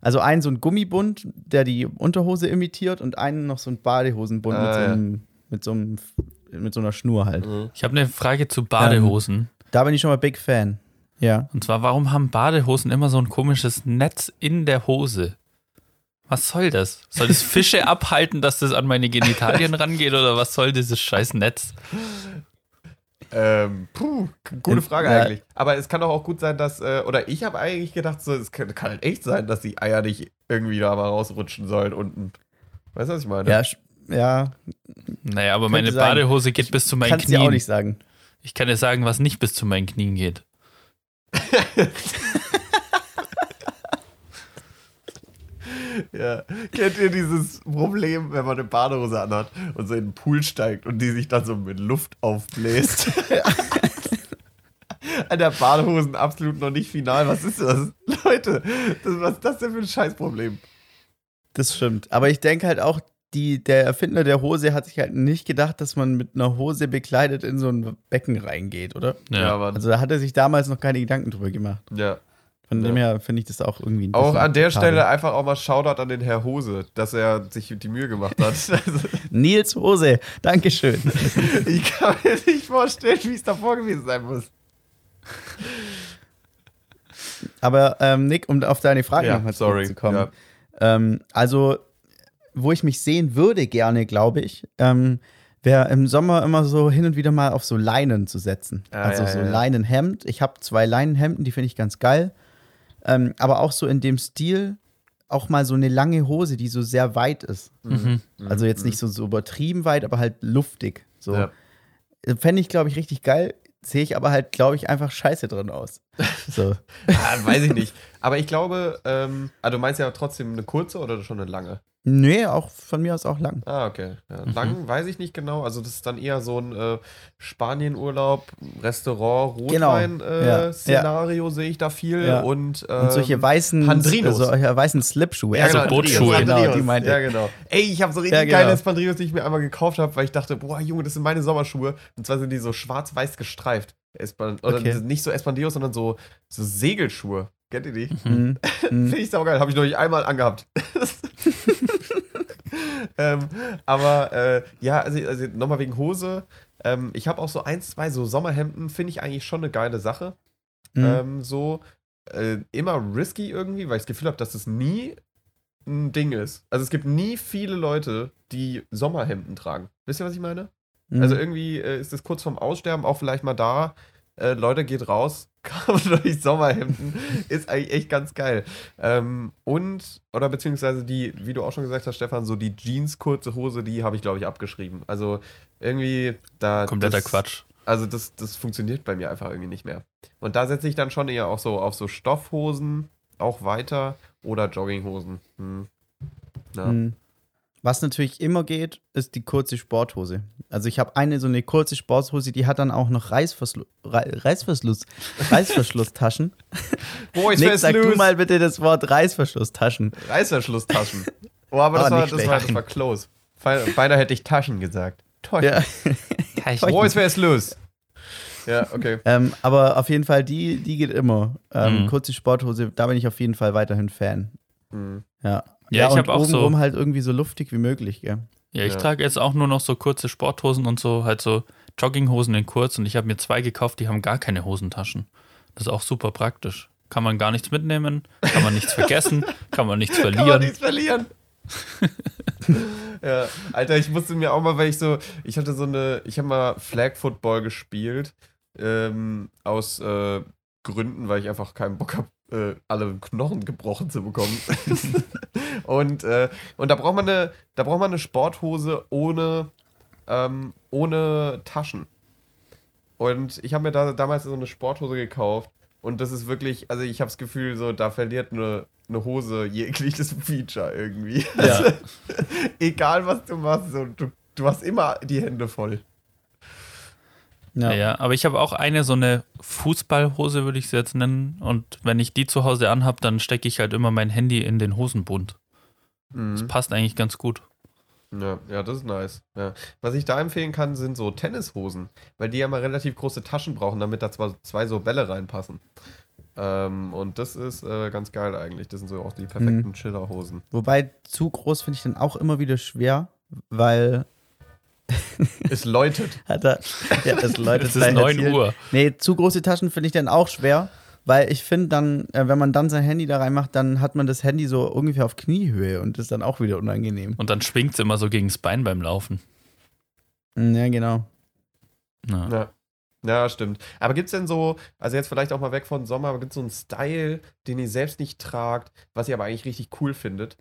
Also 0.00 0.20
ein 0.20 0.42
so 0.42 0.50
ein 0.50 0.60
Gummibund, 0.60 1.26
der 1.34 1.64
die 1.64 1.86
Unterhose 1.86 2.46
imitiert 2.48 3.00
und 3.00 3.16
einen 3.18 3.46
noch 3.46 3.58
so 3.58 3.70
ein 3.70 3.80
Badehosenbund 3.80 4.56
mit, 4.58 4.66
Ah, 4.68 4.74
so 4.74 4.80
ja. 4.80 4.92
einem, 4.92 5.22
mit, 5.48 5.64
so 5.64 5.70
einem, 5.72 5.96
mit 6.60 6.74
so 6.74 6.80
einer 6.80 6.92
Schnur 6.92 7.26
halt. 7.26 7.46
Ich 7.74 7.84
habe 7.84 7.96
eine 7.96 8.08
Frage 8.08 8.48
zu 8.48 8.64
Badehosen. 8.64 9.50
Da 9.70 9.84
bin 9.84 9.94
ich 9.94 10.00
schon 10.00 10.10
mal 10.10 10.18
Big 10.18 10.38
Fan. 10.38 10.78
Ja. 11.18 11.48
Und 11.52 11.64
zwar, 11.64 11.82
warum 11.82 12.12
haben 12.12 12.30
Badehosen 12.30 12.90
immer 12.90 13.08
so 13.08 13.18
ein 13.18 13.28
komisches 13.28 13.84
Netz 13.84 14.32
in 14.40 14.66
der 14.66 14.86
Hose? 14.86 15.36
Was 16.28 16.48
soll 16.48 16.70
das? 16.70 17.02
Soll 17.10 17.28
das 17.28 17.42
Fische 17.42 17.86
abhalten, 17.86 18.40
dass 18.40 18.58
das 18.58 18.72
an 18.72 18.86
meine 18.86 19.08
Genitalien 19.08 19.74
rangeht 19.74 20.12
oder 20.12 20.36
was 20.36 20.54
soll 20.54 20.72
dieses 20.72 21.00
scheiß 21.00 21.34
Netz? 21.34 21.74
Ähm, 23.30 23.88
puh, 23.92 24.28
gute 24.62 24.80
Frage 24.82 25.08
ja. 25.08 25.22
eigentlich. 25.22 25.42
Aber 25.54 25.76
es 25.76 25.88
kann 25.88 26.00
doch 26.00 26.08
auch 26.08 26.24
gut 26.24 26.40
sein, 26.40 26.56
dass, 26.56 26.80
äh, 26.80 27.02
oder 27.06 27.28
ich 27.28 27.42
habe 27.42 27.58
eigentlich 27.58 27.92
gedacht, 27.92 28.22
so, 28.22 28.32
es 28.32 28.52
kann, 28.52 28.74
kann 28.74 28.90
halt 28.90 29.04
echt 29.04 29.24
sein, 29.24 29.46
dass 29.46 29.60
die 29.60 29.80
Eier 29.80 30.02
nicht 30.02 30.30
irgendwie 30.48 30.78
da 30.78 30.94
mal 30.94 31.08
rausrutschen 31.08 31.66
sollen 31.66 31.92
unten. 31.92 32.32
Weißt 32.94 33.10
du, 33.10 33.14
was 33.14 33.22
ich 33.22 33.28
meine? 33.28 33.50
Ja, 33.50 33.62
ja 34.08 34.52
Naja, 35.22 35.54
aber 35.54 35.68
meine 35.68 35.92
sein. 35.92 36.00
Badehose 36.00 36.52
geht 36.52 36.70
bis 36.70 36.86
zu 36.86 36.96
meinen 36.96 37.10
kannst 37.10 37.28
dir 37.28 37.38
auch 37.38 37.42
Knien. 37.44 37.54
nicht 37.54 37.64
sagen. 37.64 37.98
Ich 38.42 38.54
kann 38.54 38.68
dir 38.68 38.76
sagen, 38.76 39.04
was 39.04 39.20
nicht 39.20 39.38
bis 39.38 39.54
zu 39.54 39.66
meinen 39.66 39.86
Knien 39.86 40.14
geht. 40.14 40.44
Ja. 46.12 46.42
Kennt 46.72 46.98
ihr 46.98 47.10
dieses 47.10 47.60
Problem, 47.60 48.32
wenn 48.32 48.44
man 48.44 48.58
eine 48.58 48.64
Badehose 48.64 49.20
anhat 49.20 49.50
und 49.74 49.86
so 49.86 49.94
in 49.94 50.06
den 50.06 50.14
Pool 50.14 50.42
steigt 50.42 50.86
und 50.86 50.98
die 50.98 51.10
sich 51.10 51.28
dann 51.28 51.44
so 51.44 51.56
mit 51.56 51.78
Luft 51.78 52.16
aufbläst? 52.20 53.10
An 55.28 55.38
der 55.38 55.50
Badehosen 55.52 56.16
absolut 56.16 56.58
noch 56.58 56.70
nicht 56.70 56.90
final. 56.90 57.28
Was 57.28 57.44
ist 57.44 57.60
das? 57.60 57.92
Leute, 58.24 58.62
das, 59.04 59.20
was 59.20 59.34
ist 59.34 59.44
das 59.44 59.58
denn 59.58 59.72
für 59.72 59.78
ein 59.78 59.86
Scheißproblem? 59.86 60.58
Das 61.52 61.76
stimmt. 61.76 62.10
Aber 62.10 62.30
ich 62.30 62.40
denke 62.40 62.66
halt 62.66 62.80
auch, 62.80 63.00
die, 63.34 63.62
der 63.62 63.84
Erfinder 63.84 64.24
der 64.24 64.40
Hose 64.40 64.72
hat 64.72 64.86
sich 64.86 64.98
halt 64.98 65.12
nicht 65.14 65.46
gedacht, 65.46 65.80
dass 65.80 65.96
man 65.96 66.14
mit 66.14 66.30
einer 66.34 66.56
Hose 66.56 66.88
bekleidet 66.88 67.44
in 67.44 67.58
so 67.58 67.68
ein 67.68 67.96
Becken 68.10 68.38
reingeht, 68.38 68.94
oder? 68.96 69.16
Ja. 69.30 69.56
Mann. 69.58 69.74
Also 69.74 69.88
da 69.88 70.00
hat 70.00 70.10
er 70.10 70.18
sich 70.18 70.32
damals 70.32 70.68
noch 70.68 70.78
keine 70.80 71.00
Gedanken 71.00 71.30
drüber 71.30 71.50
gemacht. 71.50 71.82
ja. 71.94 72.18
Von 72.66 72.80
Ja. 72.80 72.86
dem 72.88 72.96
her 72.96 73.20
finde 73.20 73.40
ich 73.40 73.44
das 73.46 73.60
auch 73.60 73.78
irgendwie 73.78 74.08
ein 74.08 74.14
Auch 74.14 74.34
an 74.36 74.54
der. 74.54 74.70
Stelle 74.70 75.06
einfach 75.06 75.34
auch 75.34 75.44
mal 75.44 75.54
Shoutout 75.54 76.00
an 76.00 76.08
den 76.08 76.22
Herr 76.22 76.44
Hose, 76.44 76.86
dass 76.94 77.12
er 77.12 77.44
sich 77.50 77.74
die 77.78 77.88
Mühe 77.90 78.08
gemacht 78.08 78.36
hat. 78.40 78.54
Also, 78.86 79.06
Nils 79.30 79.76
Hose, 79.76 80.18
Dankeschön. 80.40 80.98
ich 81.66 81.84
kann 81.84 82.16
mir 82.24 82.38
nicht 82.46 82.64
vorstellen, 82.64 83.18
wie 83.24 83.34
es 83.34 83.42
davor 83.42 83.76
gewesen 83.76 84.06
sein 84.06 84.22
muss. 84.22 84.44
Aber 87.60 87.96
ähm, 88.00 88.26
Nick, 88.28 88.48
um 88.48 88.62
auf 88.62 88.80
deine 88.80 89.02
Frage 89.04 89.26
Ja, 89.28 89.34
nochmal 89.36 89.52
sorry, 89.52 89.84
zurückzukommen. 89.84 90.28
Ähm, 90.80 91.20
also, 91.32 91.76
wo 92.54 92.72
ich 92.72 92.82
mich 92.82 93.00
sehen 93.00 93.34
würde 93.34 93.66
gerne, 93.66 94.06
glaube 94.06 94.40
ich, 94.40 94.66
ähm, 94.78 95.20
wäre 95.62 95.90
im 95.90 96.06
Sommer 96.06 96.42
immer 96.42 96.64
so 96.64 96.90
hin 96.90 97.06
und 97.06 97.16
wieder 97.16 97.32
mal 97.32 97.52
auf 97.52 97.64
so 97.64 97.76
Leinen 97.76 98.26
zu 98.26 98.38
setzen. 98.38 98.84
Ah, 98.90 99.02
also 99.02 99.22
ja, 99.22 99.28
so 99.28 99.38
ja. 99.38 99.50
Leinenhemd. 99.50 100.24
Ich 100.26 100.42
habe 100.42 100.60
zwei 100.60 100.86
Leinenhemden, 100.86 101.44
die 101.44 101.52
finde 101.52 101.66
ich 101.66 101.76
ganz 101.76 101.98
geil. 101.98 102.32
Ähm, 103.04 103.34
aber 103.38 103.60
auch 103.60 103.72
so 103.72 103.86
in 103.86 104.00
dem 104.00 104.18
Stil, 104.18 104.76
auch 105.28 105.48
mal 105.48 105.64
so 105.64 105.74
eine 105.74 105.88
lange 105.88 106.28
Hose, 106.28 106.56
die 106.56 106.68
so 106.68 106.82
sehr 106.82 107.14
weit 107.14 107.42
ist. 107.44 107.72
Mhm. 107.82 108.20
Also 108.48 108.66
jetzt 108.66 108.84
nicht 108.84 108.98
so, 108.98 109.06
so 109.06 109.24
übertrieben 109.24 109.84
weit, 109.84 110.04
aber 110.04 110.18
halt 110.18 110.36
luftig. 110.42 111.06
So. 111.18 111.34
Ja. 111.34 111.50
Fände 112.38 112.60
ich, 112.60 112.68
glaube 112.68 112.88
ich, 112.88 112.96
richtig 112.96 113.22
geil. 113.22 113.54
Sehe 113.82 114.02
ich 114.02 114.16
aber 114.16 114.30
halt, 114.30 114.52
glaube 114.52 114.76
ich, 114.76 114.88
einfach 114.88 115.10
scheiße 115.10 115.48
drin 115.48 115.70
aus. 115.70 116.00
So. 116.50 116.74
Ah, 117.08 117.36
weiß 117.44 117.62
ich 117.64 117.74
nicht. 117.74 117.94
Aber 118.20 118.38
ich 118.38 118.46
glaube, 118.46 119.00
ähm, 119.04 119.50
ah, 119.62 119.70
du 119.70 119.78
meinst 119.78 119.98
ja 120.00 120.10
trotzdem 120.12 120.52
eine 120.52 120.62
kurze 120.62 120.98
oder 120.98 121.22
schon 121.22 121.40
eine 121.40 121.50
lange? 121.50 121.80
nee, 122.06 122.44
auch 122.44 122.68
von 122.68 123.00
mir 123.00 123.14
aus 123.14 123.24
auch 123.24 123.38
lang. 123.40 123.62
Ah, 123.64 123.86
okay. 123.86 124.16
Ja, 124.28 124.44
lang 124.54 124.86
weiß 124.86 125.06
ich 125.06 125.18
nicht 125.18 125.32
genau. 125.32 125.62
Also, 125.64 125.80
das 125.80 125.88
ist 125.94 126.04
dann 126.06 126.18
eher 126.18 126.42
so 126.42 126.58
ein 126.60 126.76
äh, 126.76 126.98
Spanienurlaub, 127.38 128.46
Restaurant, 128.82 129.56
Genau. 129.70 129.90
Rotwein-Szenario, 129.92 131.44
Ja, 131.44 131.50
sehe 131.50 131.70
ich 131.70 131.78
da 131.78 131.88
viel. 131.88 132.26
Ja. 132.26 132.40
Und, 132.40 132.84
ähm, 132.90 133.00
Und 133.04 133.12
solche 133.12 133.40
weißen, 133.40 133.86
Pandrinos. 133.86 134.38
äh, 134.38 134.44
solche 134.44 134.76
weißen 134.76 135.02
Slipschuhe. 135.02 135.56
Ja, 135.58 135.64
Also 135.64 135.78
genau, 135.78 135.88
Bootschuhe. 135.90 136.34
Pandrinos, 136.34 136.62
Genau, 136.62 136.76
die 136.76 136.82
meinte 136.82 137.08
Ja, 137.08 137.18
genau. 137.20 137.48
Ey, 137.70 137.80
ich 137.80 138.02
habe 138.02 138.12
so 138.12 138.20
richtig 138.20 138.38
Ja, 138.38 138.44
genau. 138.44 138.58
geile 138.58 138.76
Pandrinos, 138.76 139.16
die 139.16 139.24
ich 139.24 139.32
mir 139.32 139.42
einmal 139.44 139.60
gekauft 139.62 139.98
habe, 139.98 140.14
weil 140.14 140.26
ich 140.26 140.32
dachte, 140.32 140.56
boah, 140.56 140.80
Junge, 140.80 141.04
das 141.04 141.14
sind 141.14 141.22
meine 141.22 141.42
Sommerschuhe. 141.42 141.94
Und 142.18 142.26
zwar 142.26 142.38
sind 142.38 142.50
die 142.50 142.58
so 142.58 142.72
schwarz-weiß 142.74 143.38
gestreift. 143.38 143.94
Espan 144.14 144.58
oder 144.62 144.76
Okay. 144.76 145.00
nicht 145.00 145.22
so 145.22 145.30
Espandios, 145.30 145.74
sondern 145.74 145.92
so, 145.92 146.16
so 146.48 146.62
Segelschuhe. 146.62 147.48
Kennt 147.70 147.86
ihr 147.86 147.92
die? 147.92 148.10
Mhm. 148.24 148.34
Mhm. 148.34 148.58
Finde 149.10 149.18
ich 149.18 149.30
saugeil. 149.30 149.60
Habe 149.60 149.70
ich 149.70 149.76
noch 149.76 149.84
nicht 149.84 149.96
einmal 149.96 150.24
angehabt. 150.24 150.66
ähm, 153.18 153.48
aber 153.86 154.32
äh, 154.32 154.62
ja, 154.80 155.00
also, 155.00 155.18
also 155.26 155.46
nochmal 155.48 155.78
wegen 155.78 155.96
Hose. 155.96 156.44
Ähm, 156.84 157.10
ich 157.14 157.28
habe 157.28 157.40
auch 157.40 157.48
so 157.48 157.64
ein, 157.64 157.80
zwei 157.82 158.10
so 158.10 158.24
Sommerhemden, 158.24 158.90
finde 158.90 159.10
ich 159.10 159.22
eigentlich 159.22 159.44
schon 159.44 159.60
eine 159.60 159.70
geile 159.70 159.98
Sache. 159.98 160.36
Mhm. 160.94 161.04
Ähm, 161.04 161.42
so 161.42 161.80
äh, 162.30 162.58
immer 162.72 163.02
risky 163.14 163.50
irgendwie, 163.50 163.88
weil 163.88 163.96
ich 163.96 164.02
das 164.02 164.06
Gefühl 164.06 164.28
habe, 164.28 164.36
dass 164.36 164.54
es 164.54 164.66
nie 164.66 165.16
ein 165.86 166.12
Ding 166.12 166.32
ist. 166.32 166.64
Also 166.70 166.82
es 166.82 166.90
gibt 166.90 167.04
nie 167.04 167.36
viele 167.36 167.74
Leute, 167.74 168.30
die 168.52 168.82
Sommerhemden 168.90 169.56
tragen. 169.56 169.88
Wisst 170.06 170.20
ihr, 170.20 170.26
was 170.26 170.34
ich 170.34 170.40
meine? 170.40 170.68
Mhm. 171.08 171.22
Also 171.22 171.36
irgendwie 171.36 171.78
äh, 171.78 172.00
ist 172.00 172.12
es 172.12 172.22
kurz 172.22 172.42
vorm 172.42 172.58
Aussterben 172.58 173.04
auch 173.04 173.18
vielleicht 173.18 173.44
mal 173.44 173.54
da. 173.54 173.94
Äh, 174.36 174.54
Leute, 174.54 174.84
geht 174.84 175.06
raus, 175.08 175.48
kauft 175.62 176.10
euch 176.10 176.42
Sommerhemden. 176.42 177.14
ist 177.48 177.68
eigentlich 177.68 177.92
echt 177.92 178.08
ganz 178.08 178.34
geil. 178.34 178.64
Ähm, 178.98 179.52
und, 179.64 180.22
oder 180.32 180.48
beziehungsweise 180.48 181.04
die, 181.04 181.32
wie 181.36 181.54
du 181.54 181.62
auch 181.62 181.72
schon 181.72 181.84
gesagt 181.84 182.06
hast, 182.06 182.16
Stefan, 182.16 182.44
so 182.44 182.56
die 182.56 182.74
Jeans, 182.74 183.18
kurze 183.18 183.54
Hose, 183.54 183.84
die 183.84 184.02
habe 184.02 184.16
ich, 184.16 184.22
glaube 184.22 184.38
ich, 184.38 184.46
abgeschrieben. 184.46 185.02
Also 185.06 185.40
irgendwie 185.78 186.34
da. 186.58 186.86
Kompletter 186.86 187.18
das, 187.18 187.24
Quatsch. 187.24 187.62
Also 187.86 188.06
das, 188.06 188.34
das 188.34 188.56
funktioniert 188.56 189.04
bei 189.04 189.14
mir 189.14 189.30
einfach 189.30 189.50
irgendwie 189.50 189.68
nicht 189.68 189.84
mehr. 189.84 190.04
Und 190.40 190.56
da 190.56 190.66
setze 190.66 190.88
ich 190.88 190.94
dann 190.94 191.10
schon 191.10 191.28
eher 191.28 191.46
auch 191.46 191.58
so 191.58 191.78
auf 191.78 191.94
so 191.94 192.08
Stoffhosen, 192.08 193.08
auch 193.38 193.62
weiter, 193.62 194.16
oder 194.42 194.68
Jogginghosen. 194.68 195.40
Hm. 195.58 195.88
Ja. 196.74 196.86
Mhm. 196.86 197.14
Was 197.84 198.00
natürlich 198.00 198.40
immer 198.40 198.64
geht, 198.64 199.02
ist 199.12 199.34
die 199.34 199.44
kurze 199.44 199.76
Sporthose. 199.76 200.42
Also 200.70 200.88
ich 200.88 200.98
habe 200.98 201.16
eine 201.16 201.38
so 201.38 201.46
eine 201.46 201.62
kurze 201.62 201.96
Sporthose, 201.96 202.50
die 202.50 202.64
hat 202.66 202.78
dann 202.78 202.90
auch 202.90 203.10
noch 203.10 203.30
Reißverschluss, 203.30 203.86
Reißverschluss, 204.04 205.02
Reißverschlusstaschen. 205.50 206.52
Boys, 207.34 207.60
Nick, 207.60 207.78
sag 207.78 207.92
du 207.92 208.00
los? 208.02 208.16
mal 208.16 208.36
bitte 208.36 208.58
das 208.58 208.80
Wort 208.80 209.10
Reißverschlusstaschen. 209.10 210.12
Reißverschlusstaschen. 210.28 211.24
Oh, 211.70 211.80
aber 211.80 211.98
das, 211.98 212.06
Ah, 212.06 212.10
war, 212.12 212.26
das, 212.28 212.46
war, 212.46 212.60
das 212.60 212.72
war 212.74 212.82
close. 212.84 213.26
Beinahe 213.96 214.16
hätte 214.16 214.32
ich 214.32 214.44
Taschen 214.44 214.78
gesagt. 214.78 215.24
Taschen. 215.42 215.64
Ja. 215.64 216.86
Boys, 216.88 217.16
wer 217.16 217.26
ist 217.26 217.36
los? 217.36 217.76
Ja, 218.66 218.86
okay. 218.92 219.18
Ähm, 219.24 219.52
aber 219.60 219.96
auf 219.96 220.08
jeden 220.08 220.22
Fall, 220.22 220.44
die, 220.44 220.76
die 220.76 220.96
geht 220.96 221.10
immer. 221.10 221.56
Ähm, 221.72 222.02
Mhm. 222.04 222.06
Kurze 222.06 222.32
Sporthose, 222.32 222.92
da 222.94 223.08
bin 223.08 223.16
ich 223.16 223.26
auf 223.26 223.40
jeden 223.40 223.54
Fall 223.54 223.74
weiterhin 223.74 224.08
Fan. 224.08 224.52
Hm. 224.92 225.24
Ja. 225.42 225.64
Ja, 225.90 226.06
ich 226.06 226.12
und 226.12 226.18
hab 226.18 226.28
auch 226.28 226.44
so- 226.44 226.56
obenrum 226.58 226.78
halt 226.78 226.94
irgendwie 226.94 227.20
so 227.20 227.32
luftig 227.32 227.72
wie 227.72 227.78
möglich, 227.78 228.20
gell? 228.22 228.38
Ja, 228.72 228.84
ich 228.84 228.94
Ja. 228.94 228.98
trage 229.00 229.22
jetzt 229.22 229.38
auch 229.38 229.54
nur 229.54 229.68
noch 229.68 229.80
so 229.80 229.94
kurze 229.94 230.28
Sporthosen 230.28 230.86
und 230.86 230.98
so, 230.98 231.24
halt 231.24 231.40
so 231.40 231.62
Jogginghosen 231.98 232.54
in 232.54 232.66
kurz 232.66 232.98
und 232.98 233.06
ich 233.06 233.14
habe 233.16 233.26
mir 233.26 233.36
zwei 233.36 233.60
gekauft, 233.62 234.00
die 234.00 234.08
haben 234.08 234.20
gar 234.22 234.38
keine 234.38 234.64
Hosentaschen. 234.64 235.26
Das 235.74 235.82
ist 235.86 235.92
auch 235.92 236.00
super 236.02 236.32
praktisch. 236.32 236.88
Kann 237.10 237.22
man 237.22 237.38
gar 237.38 237.50
nichts 237.52 237.70
mitnehmen, 237.70 238.22
kann 238.40 238.64
man 238.64 238.74
nichts 238.74 238.92
vergessen, 238.94 239.44
kann 239.70 239.86
man 239.86 239.98
nichts 240.00 240.16
Kann 240.16 240.24
man 240.24 240.34
verlieren. 240.34 240.60
nichts 240.62 240.78
verlieren. 240.78 241.26
ja, 243.22 243.46
Alter, 243.72 243.96
ich 243.96 244.08
musste 244.10 244.34
mir 244.34 244.52
auch 244.52 244.60
mal, 244.62 244.76
weil 244.76 244.88
ich 244.88 244.98
so, 244.98 245.18
ich 245.44 245.56
hatte 245.58 245.74
so 245.74 245.84
eine, 245.84 246.22
ich 246.24 246.38
habe 246.38 246.48
mal 246.48 246.74
Flag 246.78 247.16
Football 247.16 247.62
gespielt, 247.62 248.34
ähm, 248.78 249.50
aus 249.62 250.00
äh, 250.00 250.40
Gründen, 250.82 251.28
weil 251.28 251.40
ich 251.40 251.48
einfach 251.48 251.74
keinen 251.74 251.96
Bock 251.98 252.16
habe, 252.16 252.28
äh, 252.50 252.74
alle 252.88 253.14
Knochen 253.20 253.64
gebrochen 253.64 254.10
zu 254.10 254.22
bekommen. 254.22 254.56
und, 255.84 256.24
äh, 256.24 256.48
und 256.76 256.90
da 256.90 256.94
braucht 256.94 257.14
man 257.14 257.28
eine, 257.28 257.52
da 257.74 257.82
braucht 257.82 258.00
man 258.00 258.10
eine 258.10 258.18
Sporthose 258.18 259.04
ohne, 259.10 259.70
ähm, 260.26 260.74
ohne 260.90 261.62
Taschen. 261.64 262.06
Und 263.16 263.60
ich 263.62 263.74
habe 263.74 263.84
mir 263.84 263.92
da 263.92 264.12
damals 264.12 264.44
so 264.44 264.52
eine 264.52 264.66
Sporthose 264.66 265.14
gekauft. 265.14 265.70
Und 266.00 266.20
das 266.20 266.32
ist 266.32 266.46
wirklich, 266.46 266.90
also 266.90 267.02
ich 267.02 267.20
habe 267.20 267.28
das 267.28 267.38
Gefühl, 267.38 267.76
so 267.76 267.92
da 267.92 268.10
verliert 268.10 268.52
eine, 268.52 268.86
eine 269.08 269.24
Hose 269.24 269.64
jegliches 269.64 270.32
Feature 270.40 270.92
irgendwie. 270.94 271.46
Ja. 271.56 271.62
Also, 271.62 271.92
egal 272.78 273.26
was 273.26 273.44
du 273.46 273.56
machst, 273.56 273.92
so, 273.92 274.04
du, 274.04 274.30
du 274.54 274.66
hast 274.66 274.82
immer 274.82 275.18
die 275.22 275.40
Hände 275.40 275.66
voll. 275.66 276.00
Ja. 277.74 277.92
ja, 277.92 278.20
aber 278.20 278.34
ich 278.34 278.44
habe 278.44 278.60
auch 278.60 278.72
eine 278.72 279.02
so 279.04 279.14
eine 279.14 279.42
Fußballhose, 279.60 280.64
würde 280.64 280.78
ich 280.78 280.88
sie 280.88 280.96
jetzt 280.96 281.14
nennen. 281.14 281.56
Und 281.60 281.84
wenn 282.04 282.18
ich 282.20 282.32
die 282.32 282.46
zu 282.46 282.62
Hause 282.64 282.88
anhab, 282.90 283.20
dann 283.20 283.40
stecke 283.40 283.66
ich 283.66 283.80
halt 283.80 283.92
immer 283.92 284.10
mein 284.12 284.30
Handy 284.30 284.60
in 284.62 284.78
den 284.78 284.96
Hosenbund. 284.96 285.56
Das 286.30 286.62
Mhm. 286.62 286.68
passt 286.68 286.92
eigentlich 286.92 287.16
ganz 287.16 287.36
gut. 287.38 287.62
Ja, 288.36 288.58
ja, 288.68 288.82
das 288.82 288.98
ist 288.98 289.04
nice. 289.04 289.42
Ja. 289.56 289.74
Was 290.00 290.14
ich 290.14 290.24
da 290.24 290.40
empfehlen 290.40 290.72
kann, 290.72 290.96
sind 290.96 291.16
so 291.16 291.30
Tennishosen, 291.30 292.08
weil 292.38 292.48
die 292.48 292.58
ja 292.58 292.66
mal 292.68 292.80
relativ 292.80 293.14
große 293.14 293.44
Taschen 293.44 293.74
brauchen, 293.74 294.00
damit 294.00 294.22
da 294.22 294.32
zwar 294.32 294.54
zwei 294.62 294.86
so 294.86 294.98
Bälle 295.00 295.28
reinpassen. 295.28 295.78
Ähm, 296.56 297.12
und 297.14 297.38
das 297.38 297.56
ist 297.56 297.82
äh, 297.82 298.10
ganz 298.10 298.30
geil 298.32 298.54
eigentlich. 298.56 298.88
Das 298.88 299.00
sind 299.00 299.08
so 299.08 299.22
auch 299.22 299.32
die 299.32 299.46
perfekten 299.46 299.92
Chillerhosen. 299.92 300.62
Wobei 300.70 301.10
zu 301.24 301.50
groß 301.50 301.82
finde 301.82 301.96
ich 301.96 302.02
dann 302.02 302.16
auch 302.16 302.36
immer 302.36 302.58
wieder 302.58 302.76
schwer, 302.76 303.28
weil 303.70 304.26
Es 305.70 305.84
läutet. 305.84 306.40
hat 306.46 306.64
er, 306.64 306.80
ja, 307.24 307.34
das 307.36 307.56
läutet 307.58 307.88
Es 307.88 307.96
ist 307.96 308.02
gleich 308.02 308.14
9 308.14 308.36
erzählt. 308.38 308.54
Uhr. 308.54 308.74
Nee, 308.92 309.14
zu 309.16 309.34
große 309.34 309.62
Taschen 309.62 309.90
finde 309.90 310.06
ich 310.08 310.12
dann 310.12 310.28
auch 310.28 310.48
schwer, 310.48 310.88
weil 311.24 311.50
ich 311.50 311.64
finde 311.64 311.88
dann, 311.88 312.28
äh, 312.32 312.46
wenn 312.48 312.58
man 312.58 312.72
dann 312.72 312.90
sein 312.90 313.02
Handy 313.02 313.26
da 313.26 313.38
reinmacht, 313.38 313.74
dann 313.74 314.00
hat 314.00 314.14
man 314.14 314.26
das 314.26 314.42
Handy 314.44 314.66
so 314.66 314.90
ungefähr 314.90 315.24
auf 315.24 315.36
Kniehöhe 315.36 316.00
und 316.02 316.18
das 316.18 316.24
ist 316.24 316.32
dann 316.32 316.42
auch 316.42 316.60
wieder 316.60 316.76
unangenehm. 316.78 317.34
Und 317.38 317.50
dann 317.50 317.62
schwingt 317.62 317.94
es 317.94 317.98
immer 317.98 318.18
so 318.18 318.28
gegen 318.28 318.48
das 318.48 318.58
Bein 318.58 318.84
beim 318.84 319.00
Laufen. 319.02 319.40
Mm, 320.54 320.74
Ja, 320.74 320.88
genau. 320.88 321.24
Ja. 322.28 322.48
Ja. 322.50 322.70
Ja, 323.26 323.48
stimmt. 323.48 323.78
Aber 324.00 324.12
gibt 324.12 324.26
es 324.26 324.32
denn 324.32 324.46
so, 324.46 324.76
also 324.98 325.16
jetzt 325.16 325.28
vielleicht 325.28 325.50
auch 325.54 325.60
mal 325.60 325.72
weg 325.72 325.86
von 325.86 326.04
Sommer, 326.04 326.28
aber 326.28 326.40
gibt 326.40 326.52
es 326.52 326.56
so 326.56 326.60
einen 326.60 326.68
Style, 326.68 327.40
den 327.66 327.78
ihr 327.78 327.88
selbst 327.88 328.20
nicht 328.20 328.38
tragt, 328.38 328.92
was 329.14 329.28
ihr 329.28 329.34
aber 329.34 329.44
eigentlich 329.44 329.64
richtig 329.64 329.88
cool 330.02 330.12
findet? 330.12 330.58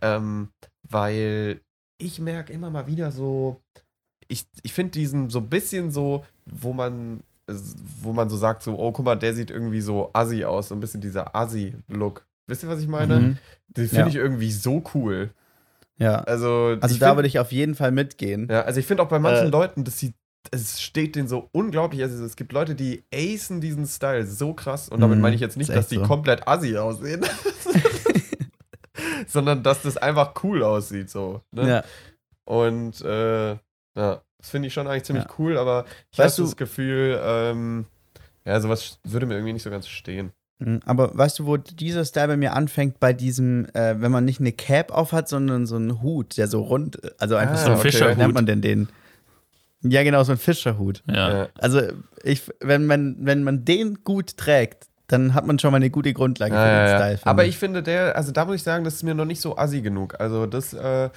Ähm, 0.00 0.50
weil 0.88 1.60
ich 1.98 2.20
merke 2.20 2.52
immer 2.52 2.70
mal 2.70 2.86
wieder 2.86 3.10
so, 3.10 3.60
ich, 4.34 4.46
ich 4.62 4.72
finde 4.72 4.92
diesen 4.92 5.30
so 5.30 5.38
ein 5.38 5.48
bisschen 5.48 5.90
so, 5.90 6.24
wo 6.46 6.72
man, 6.72 7.20
wo 8.02 8.12
man 8.12 8.28
so 8.28 8.36
sagt, 8.36 8.62
so, 8.62 8.78
oh, 8.78 8.92
guck 8.92 9.04
mal, 9.04 9.16
der 9.16 9.34
sieht 9.34 9.50
irgendwie 9.50 9.80
so 9.80 10.10
assi 10.12 10.44
aus, 10.44 10.68
so 10.68 10.74
ein 10.74 10.80
bisschen 10.80 11.00
dieser 11.00 11.34
assi-Look. 11.36 12.26
Wisst 12.46 12.62
ihr, 12.64 12.68
was 12.68 12.80
ich 12.80 12.88
meine? 12.88 13.20
Mhm. 13.20 13.38
Den 13.68 13.88
finde 13.88 14.02
Ja. 14.02 14.06
ich 14.08 14.16
irgendwie 14.16 14.50
so 14.50 14.82
cool. 14.94 15.30
Ja. 15.96 16.16
Also, 16.24 16.76
Also 16.80 16.98
da 16.98 17.06
find- 17.06 17.16
würde 17.18 17.28
ich 17.28 17.38
auf 17.38 17.52
jeden 17.52 17.74
Fall 17.74 17.92
mitgehen. 17.92 18.48
ja, 18.50 18.62
also 18.62 18.80
ich 18.80 18.86
finde 18.86 19.02
auch 19.02 19.08
bei 19.08 19.18
manchen 19.18 19.46
Äh. 19.46 19.50
Leuten, 19.50 19.84
das 19.84 19.98
sieht, 20.00 20.14
es 20.50 20.82
steht 20.82 21.16
denen 21.16 21.28
so 21.28 21.48
unglaublich. 21.52 22.02
Also 22.02 22.22
es 22.24 22.36
gibt 22.36 22.52
Leute, 22.52 22.74
die 22.74 23.04
acen 23.14 23.60
diesen 23.62 23.86
Style 23.86 24.26
so 24.26 24.52
krass. 24.52 24.88
Und 24.88 25.00
damit 25.00 25.16
Mhm, 25.16 25.22
meine 25.22 25.34
ich 25.36 25.40
jetzt 25.40 25.56
nicht, 25.56 25.70
dass 25.70 25.88
die 25.88 25.96
so. 25.96 26.02
komplett 26.02 26.46
assi 26.48 26.76
aussehen. 26.76 27.24
sondern 29.26 29.62
dass 29.62 29.82
das 29.82 29.96
einfach 29.96 30.34
cool 30.42 30.62
aussieht. 30.62 31.10
So, 31.10 31.40
ne? 31.50 31.68
Ja. 31.68 31.84
Und 32.44 33.00
äh, 33.02 33.56
ja, 33.96 34.20
das 34.38 34.50
finde 34.50 34.68
ich 34.68 34.74
schon 34.74 34.86
eigentlich 34.86 35.04
ziemlich 35.04 35.24
Ja. 35.24 35.30
cool, 35.38 35.56
aber 35.58 35.84
ich 36.12 36.18
habe 36.18 36.30
das 36.36 36.56
Gefühl, 36.56 37.20
ähm, 37.22 37.86
ja, 38.44 38.60
sowas 38.60 38.98
würde 39.04 39.26
mir 39.26 39.34
irgendwie 39.34 39.54
nicht 39.54 39.62
so 39.62 39.70
ganz 39.70 39.88
stehen. 39.88 40.32
Mhm, 40.58 40.80
Aber 40.86 41.16
weißt 41.16 41.38
du, 41.40 41.46
wo 41.46 41.56
dieser 41.56 42.04
Style 42.04 42.28
bei 42.28 42.36
mir 42.36 42.52
anfängt? 42.52 43.00
Bei 43.00 43.12
diesem, 43.12 43.66
äh, 43.74 44.00
wenn 44.00 44.12
man 44.12 44.24
nicht 44.24 44.38
eine 44.40 44.52
Cap 44.52 44.92
auf 44.92 45.12
hat, 45.12 45.28
sondern 45.28 45.66
so 45.66 45.76
einen 45.76 46.02
Hut, 46.02 46.36
der 46.36 46.46
so 46.46 46.62
rund, 46.62 46.98
also 47.20 47.36
einfach 47.36 47.54
Ah, 47.54 47.58
so 47.58 47.64
So 47.66 47.70
ein 47.72 47.78
okay. 47.78 47.88
Wie 47.88 47.90
Fischerhut. 47.92 48.18
nennt 48.18 48.34
man 48.34 48.46
denn 48.46 48.60
den? 48.62 48.88
Ja, 49.82 50.02
genau, 50.02 50.22
so 50.22 50.32
ein 50.32 50.38
Fischerhut. 50.38 51.02
Ja. 51.08 51.36
Ja. 51.38 51.48
Also, 51.58 51.80
ich, 52.22 52.42
wenn, 52.60 52.86
man, 52.86 53.16
wenn 53.20 53.42
man 53.42 53.64
den 53.64 54.02
gut 54.04 54.36
trägt, 54.36 54.86
dann 55.08 55.34
hat 55.34 55.46
man 55.46 55.58
schon 55.58 55.72
mal 55.72 55.76
eine 55.76 55.90
gute 55.90 56.12
Grundlage 56.14 56.54
Ja, 56.54 56.62
für 56.62 56.68
den 56.70 56.86
ja. 56.88 56.96
Style. 57.16 57.18
Aber 57.30 57.44
ich 57.44 57.58
finde, 57.58 57.82
der, 57.82 58.16
also 58.16 58.32
da 58.32 58.44
muss 58.46 58.54
ich 58.56 58.62
sagen, 58.62 58.84
das 58.84 58.94
ist 58.94 59.02
mir 59.02 59.14
noch 59.14 59.26
nicht 59.26 59.40
so 59.40 59.58
assi 59.58 59.82
genug. 59.82 60.18
Also 60.20 60.46
das, 60.46 60.72
äh, 60.72 61.10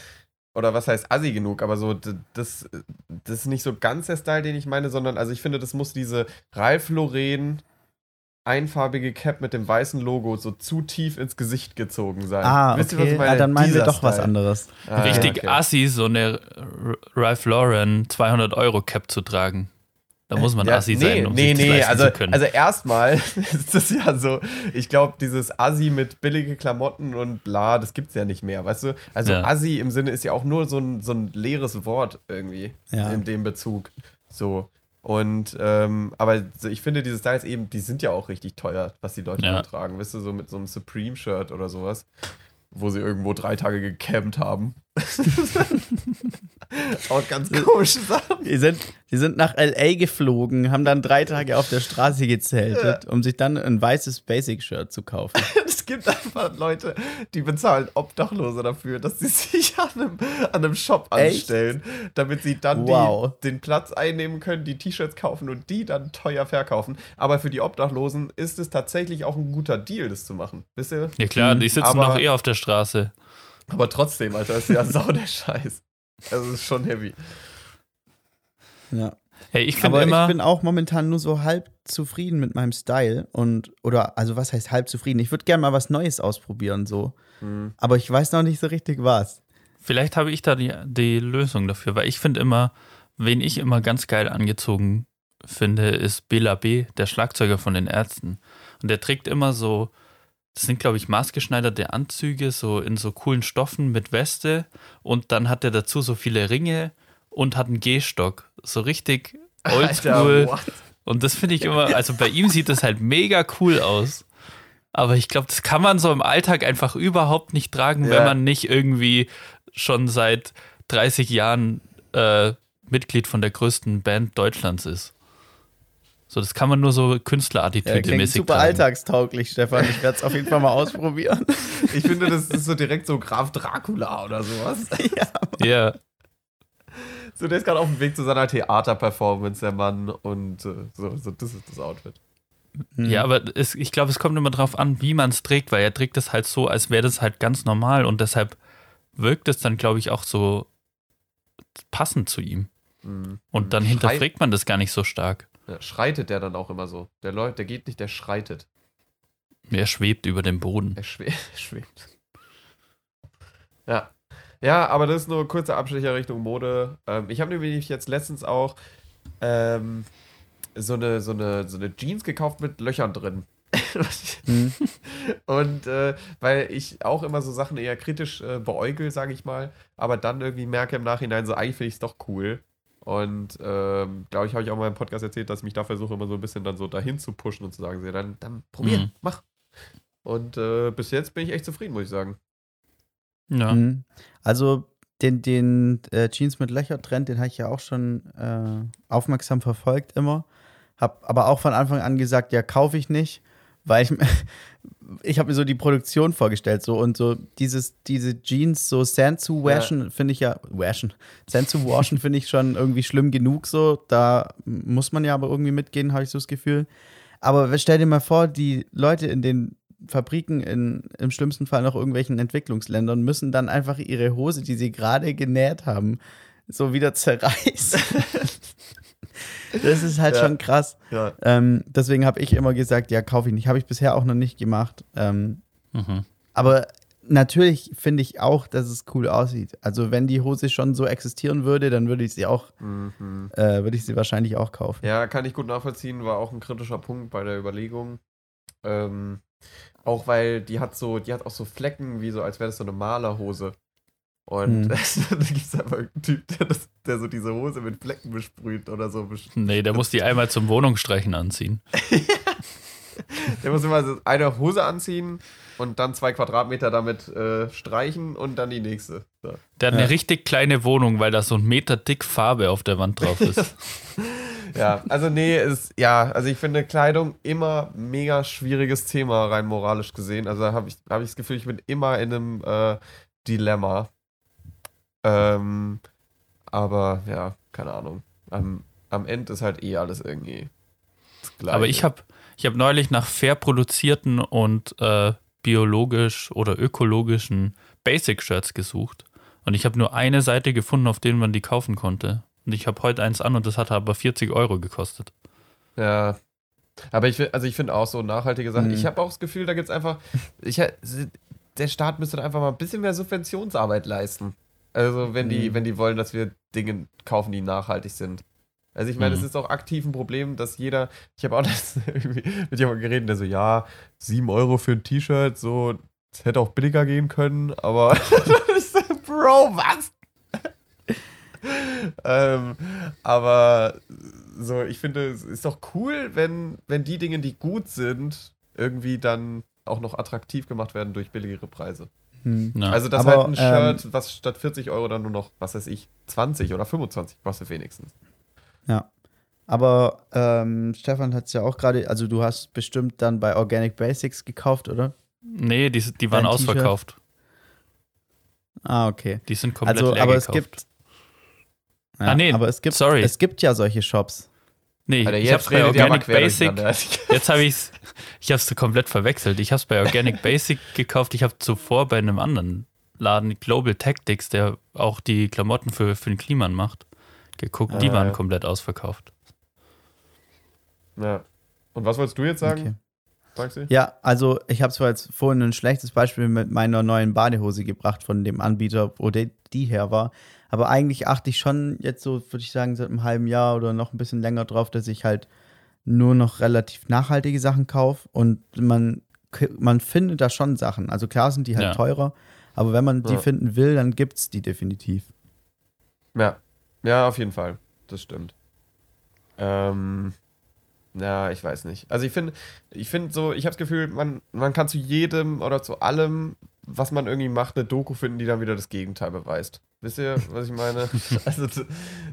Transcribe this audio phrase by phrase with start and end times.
[0.58, 2.68] oder was heißt assi genug, aber so, das,
[3.24, 5.76] das ist nicht so ganz der Style, den ich meine, sondern, also ich finde, das
[5.76, 7.62] muss diese Ralph Lauren
[8.44, 12.44] einfarbige Cap mit dem weißen Logo so zu tief ins Gesicht gezogen sein.
[12.46, 13.12] Ah, Wisst ihr, was okay.
[13.14, 13.32] ich meine?
[13.32, 14.24] ah, dann meinen wir Dieser doch was Style.
[14.26, 14.68] anderes.
[14.90, 15.48] Ah, Richtig okay.
[15.48, 16.40] assi, so eine
[17.16, 19.70] Ralph Lauren 200 Euro Cap zu tragen.
[20.30, 22.12] Da muss man Ja, assi nee, sein, um nee, sich das nee, leisten also, zu
[22.12, 22.34] können.
[22.34, 24.42] also erstmal ist das ja so,
[24.74, 28.84] ich glaube, dieses Assi mit billige Klamotten und bla, das gibt's ja nicht mehr, weißt
[28.84, 28.96] du?
[29.14, 29.44] Also Ja.
[29.46, 33.12] Assi im Sinne ist ja auch nur so ein, so ein leeres Wort irgendwie Ja.
[33.12, 33.90] in dem Bezug.
[34.30, 34.70] So.
[35.02, 39.14] Und, ähm, aber ich finde, diese Styles eben, die sind ja auch richtig teuer, was
[39.14, 39.62] die Leute ja.
[39.62, 42.06] tragen, weißt du, so mit so einem Supreme-Shirt oder sowas,
[42.80, 44.76] wo sie irgendwo drei Tage gecampt haben.
[47.10, 48.44] auch ganz komische Sachen.
[48.44, 48.80] Die sind,
[49.12, 49.96] die sind nach L.A.
[49.96, 54.92] geflogen, haben dann drei Tage auf der Straße gezeltet, um sich dann ein weißes Basic-Shirt
[54.92, 55.42] zu kaufen.
[55.90, 56.96] Es gibt einfach Leute,
[57.34, 60.18] die bezahlen Obdachlose dafür, dass sie sich an einem,
[60.52, 61.36] an einem Shop Echt?
[61.36, 61.82] anstellen,
[62.14, 63.32] damit sie dann Wow.
[63.42, 66.98] die, den Platz einnehmen können, die T-Shirts kaufen und die dann teuer verkaufen.
[67.16, 70.66] Aber für die Obdachlosen ist es tatsächlich auch ein guter Deal, das zu machen.
[70.76, 71.10] Wisst ihr?
[71.18, 73.14] ja klar, die sitzen aber- doch eh auf der Straße.
[73.70, 75.82] Aber trotzdem, Alter, ist ja sau der Scheiß.
[76.32, 77.14] Also es ist schon heavy.
[78.92, 79.16] Ja.
[79.52, 82.72] Hey, ich finde Aber immer, ich bin auch momentan nur so halb zufrieden mit meinem
[82.74, 85.20] Style und oder also was heißt halb zufrieden?
[85.20, 87.74] Ich würde gerne mal was Neues ausprobieren so, Hm.
[87.78, 89.42] aber ich weiß noch nicht so richtig was.
[89.80, 92.74] vielleicht habe ich da die, die Lösung dafür, weil ich finde immer,
[93.18, 95.06] wen ich immer ganz geil angezogen
[95.46, 98.40] finde, ist Bela B., der Schlagzeuger von den Ärzten.
[98.82, 99.92] Und der trägt immer so,
[100.56, 104.66] das sind glaube ich maßgeschneiderte Anzüge, so in so coolen Stoffen mit Weste
[105.04, 106.92] und dann hat er dazu so viele Ringe
[107.38, 108.50] und hat einen Gehstock.
[108.64, 110.50] So richtig oldschool.
[111.04, 114.26] Und das finde ich immer, also bei ihm sieht das halt mega cool aus.
[114.92, 118.10] Aber ich glaube, das kann man so im Alltag einfach überhaupt nicht tragen, Ja.
[118.12, 119.30] wenn man nicht irgendwie
[119.72, 120.54] schon seit
[120.88, 121.82] 30 Jahren
[122.14, 122.54] äh,
[122.90, 125.14] Mitglied von der größten Band Deutschlands ist.
[126.30, 128.66] So, das kann man nur so Ja, Künstlerattitüde klingt mäßig super tragen.
[128.68, 129.86] alltagstauglich, Stefan.
[129.90, 131.46] Ich werde es auf jeden Fall mal ausprobieren.
[131.94, 134.80] Ich finde, das ist so direkt so Graf Dracula oder sowas.
[135.64, 135.94] Ja,
[137.38, 140.10] So, der ist gerade auf dem Weg zu seiner Theaterperformance, der Mann.
[140.10, 142.16] Und äh, so, so, das ist das Outfit.
[142.98, 145.84] ja, aber es, ich glaube, es kommt immer drauf an, wie man es trägt, weil
[145.84, 148.58] er trägt das halt so, als wäre das halt ganz normal und deshalb
[149.14, 150.68] wirkt es dann, glaube ich, auch so
[151.92, 152.70] passend zu ihm.
[153.04, 153.40] Mhm.
[153.52, 155.48] Und dann Schrei- hinterfragt man das gar nicht so stark.
[155.68, 157.10] Ja, schreitet der dann auch immer so.
[157.24, 158.68] Der läuft, der geht nicht, der schreitet.
[159.70, 160.96] Er schwebt über dem Boden.
[160.96, 162.10] Er schwe er schwebt.
[163.86, 164.10] Ja.
[164.62, 166.98] Ja, aber das ist nur ein kurzer Abstecher Richtung Mode.
[167.08, 168.76] Ähm, ich habe nämlich jetzt letztens auch
[169.42, 170.06] ähm,
[170.76, 173.44] so, eine, so, eine, so eine Jeans gekauft mit Löchern drin.
[174.46, 174.74] mhm.
[175.46, 179.72] Und äh, weil ich auch immer so Sachen eher kritisch äh, beäugel, sage ich mal,
[179.98, 182.64] aber dann irgendwie merke im Nachhinein, so eigentlich finde ich es doch cool.
[183.02, 185.84] Und ähm, glaube ich, habe ich auch mal im Podcast erzählt, dass ich mich da
[185.84, 188.64] versuche, immer so ein bisschen dann so dahin zu pushen und zu sagen, dann, dann
[188.72, 189.12] probier, mhm.
[189.22, 189.44] mach.
[190.24, 192.38] Und äh, bis jetzt bin ich echt zufrieden, muss ich sagen.
[193.50, 193.74] Ja.
[193.74, 194.04] Mhm.
[194.44, 194.86] Also
[195.22, 200.16] den, den äh, Jeans mit Löcher-Trend, den habe ich ja auch schon äh, aufmerksam verfolgt
[200.16, 200.46] immer.
[200.98, 203.42] Hab aber auch von Anfang an gesagt, ja, kaufe ich nicht,
[203.84, 204.14] weil ich,
[205.24, 209.40] ich habe mir so die Produktion vorgestellt so und so dieses, diese Jeans so Sand
[209.40, 210.10] zu waschen, ja.
[210.10, 211.14] finde ich ja, waschen,
[211.50, 214.04] Sand zu waschen finde ich schon irgendwie schlimm genug so.
[214.08, 216.86] Da muss man ja aber irgendwie mitgehen, habe ich so das Gefühl.
[217.40, 219.76] Aber stell dir mal vor, die Leute in den
[220.08, 224.92] Fabriken in, im schlimmsten Fall noch irgendwelchen Entwicklungsländern müssen dann einfach ihre Hose, die sie
[224.92, 226.20] gerade genäht haben,
[226.68, 228.00] so wieder zerreißen.
[229.84, 230.42] das ist halt ja.
[230.42, 230.98] schon krass.
[231.12, 231.34] Ja.
[231.42, 233.68] Ähm, deswegen habe ich immer gesagt, ja, kaufe ich nicht.
[233.68, 235.04] Habe ich bisher auch noch nicht gemacht.
[235.16, 235.62] Ähm,
[235.94, 236.26] mhm.
[236.54, 236.88] Aber
[237.24, 239.78] natürlich finde ich auch, dass es cool aussieht.
[239.82, 243.52] Also wenn die Hose schon so existieren würde, dann würde ich sie auch, mhm.
[243.54, 245.06] äh, würde ich sie wahrscheinlich auch kaufen.
[245.06, 248.20] Ja, kann ich gut nachvollziehen, war auch ein kritischer Punkt bei der Überlegung.
[248.84, 249.40] Ähm,
[250.04, 252.78] auch weil die hat so, die hat auch so Flecken, wie so, als wäre das
[252.78, 253.74] so eine Malerhose.
[254.46, 254.90] Und hm.
[255.30, 258.88] da gibt es einfach einen Typ, der, das, der, so diese Hose mit Flecken besprüht
[258.88, 259.30] oder so.
[259.56, 261.82] Nee, der muss die einmal zum Wohnungsstreichen anziehen.
[263.64, 265.40] der muss immer so eine Hose anziehen
[265.78, 269.26] und dann zwei Quadratmeter damit äh, streichen und dann die nächste.
[269.42, 269.54] So.
[269.82, 270.00] Der hat ja.
[270.00, 273.42] eine richtig kleine Wohnung, weil da so ein Meter dick Farbe auf der Wand drauf
[273.42, 273.76] ist.
[274.76, 280.14] ja, also nee, ist, ja, also ich finde Kleidung immer mega schwieriges Thema, rein moralisch
[280.14, 280.48] gesehen.
[280.48, 282.98] Also da habe ich, hab ich das Gefühl, ich bin immer in einem äh,
[283.48, 284.10] Dilemma.
[285.24, 286.00] Ähm,
[286.66, 288.24] aber ja, keine Ahnung.
[288.50, 290.70] Am, am Ende ist halt eh alles irgendwie.
[291.66, 292.24] Aber ich habe
[292.58, 299.26] ich hab neulich nach fair produzierten und äh, biologisch oder ökologischen Basic-Shirts gesucht.
[299.66, 302.44] Und ich habe nur eine Seite gefunden, auf denen man die kaufen konnte.
[302.68, 305.32] Und ich habe heute eins an und das hat aber 40 Euro gekostet.
[305.96, 306.38] Ja.
[307.12, 308.90] Aber ich, also ich finde auch so nachhaltige Sachen.
[308.90, 308.94] Mhm.
[308.94, 310.20] Ich habe auch das Gefühl, da gibt es einfach.
[310.62, 310.82] Ich,
[311.78, 314.56] der Staat müsste einfach mal ein bisschen mehr Subventionsarbeit leisten.
[314.94, 315.74] Also, wenn die, mhm.
[315.76, 318.44] wenn die wollen, dass wir Dinge kaufen, die nachhaltig sind.
[318.94, 319.46] Also ich meine, es mhm.
[319.46, 323.36] ist auch aktiv ein Problem, dass jeder, ich habe auch das mit jemandem geredet, der
[323.36, 323.86] so, ja,
[324.18, 326.00] 7 Euro für ein T-Shirt, so,
[326.34, 328.16] es hätte auch billiger gehen können, aber
[329.26, 330.12] Bro, was?
[332.24, 332.76] Ähm,
[333.24, 334.00] aber
[334.58, 339.18] so, ich finde, es ist doch cool, wenn, wenn die Dinge, die gut sind, irgendwie
[339.18, 342.10] dann auch noch attraktiv gemacht werden durch billigere Preise.
[342.44, 342.74] Hm.
[342.76, 342.92] Ja.
[342.92, 345.76] Also, dass aber, halt ein Shirt, ähm, was statt 40 Euro dann nur noch, was
[345.76, 348.14] weiß ich, 20 oder 25 kostet wenigstens.
[348.88, 349.12] Ja.
[349.66, 353.98] Aber ähm, Stefan hat es ja auch gerade, also du hast bestimmt dann bei Organic
[353.98, 355.14] Basics gekauft, oder?
[355.42, 357.18] Nee, die, die waren ausverkauft.
[358.84, 359.42] Ah, okay.
[359.50, 360.48] Die sind komplett also, leer aber gekauft.
[360.50, 360.87] es gibt.
[362.20, 363.22] Ja, ah, nee, aber es gibt, sorry.
[363.22, 364.50] es gibt ja solche Shops.
[365.06, 366.72] Nee, Alter, ich hab's bei Organic Basic.
[367.30, 367.92] Jetzt habe ich's,
[368.42, 369.60] ich hab's komplett verwechselt.
[369.60, 371.34] Ich hab's bei Organic Basic gekauft.
[371.34, 372.88] Ich habe zuvor bei einem anderen
[373.18, 377.06] Laden, Global Tactics, der auch die Klamotten für, für den Kliman macht,
[377.58, 377.94] geguckt.
[377.96, 378.34] Ah, die waren ja.
[378.34, 379.32] komplett ausverkauft.
[381.16, 381.44] Ja.
[381.94, 383.00] Und was wolltest du jetzt sagen?
[383.56, 383.88] Okay.
[383.90, 388.24] Ja, also ich habe zwar jetzt vorhin ein schlechtes Beispiel mit meiner neuen Badehose gebracht
[388.24, 390.32] von dem Anbieter, wo die, die her war.
[390.70, 393.94] Aber eigentlich achte ich schon jetzt so, würde ich sagen, seit einem halben Jahr oder
[393.94, 395.48] noch ein bisschen länger drauf, dass ich halt
[396.06, 399.22] nur noch relativ nachhaltige Sachen kaufe und man,
[399.78, 401.10] man findet da schon Sachen.
[401.10, 401.94] Also klar sind die halt ja.
[401.94, 402.34] teurer,
[402.74, 403.40] aber wenn man die ja.
[403.40, 405.24] finden will, dann gibt es die definitiv.
[406.36, 406.58] Ja,
[407.04, 407.78] ja, auf jeden Fall.
[408.08, 408.54] Das stimmt.
[409.58, 410.34] Ähm,
[411.14, 412.10] ja, ich weiß nicht.
[412.10, 412.54] Also ich finde,
[412.92, 416.56] ich finde so, ich habe das Gefühl, man, man kann zu jedem oder zu allem,
[416.88, 419.82] was man irgendwie macht, eine Doku finden, die dann wieder das Gegenteil beweist.
[420.02, 421.10] Wisst ihr, was ich meine?
[421.46, 421.68] also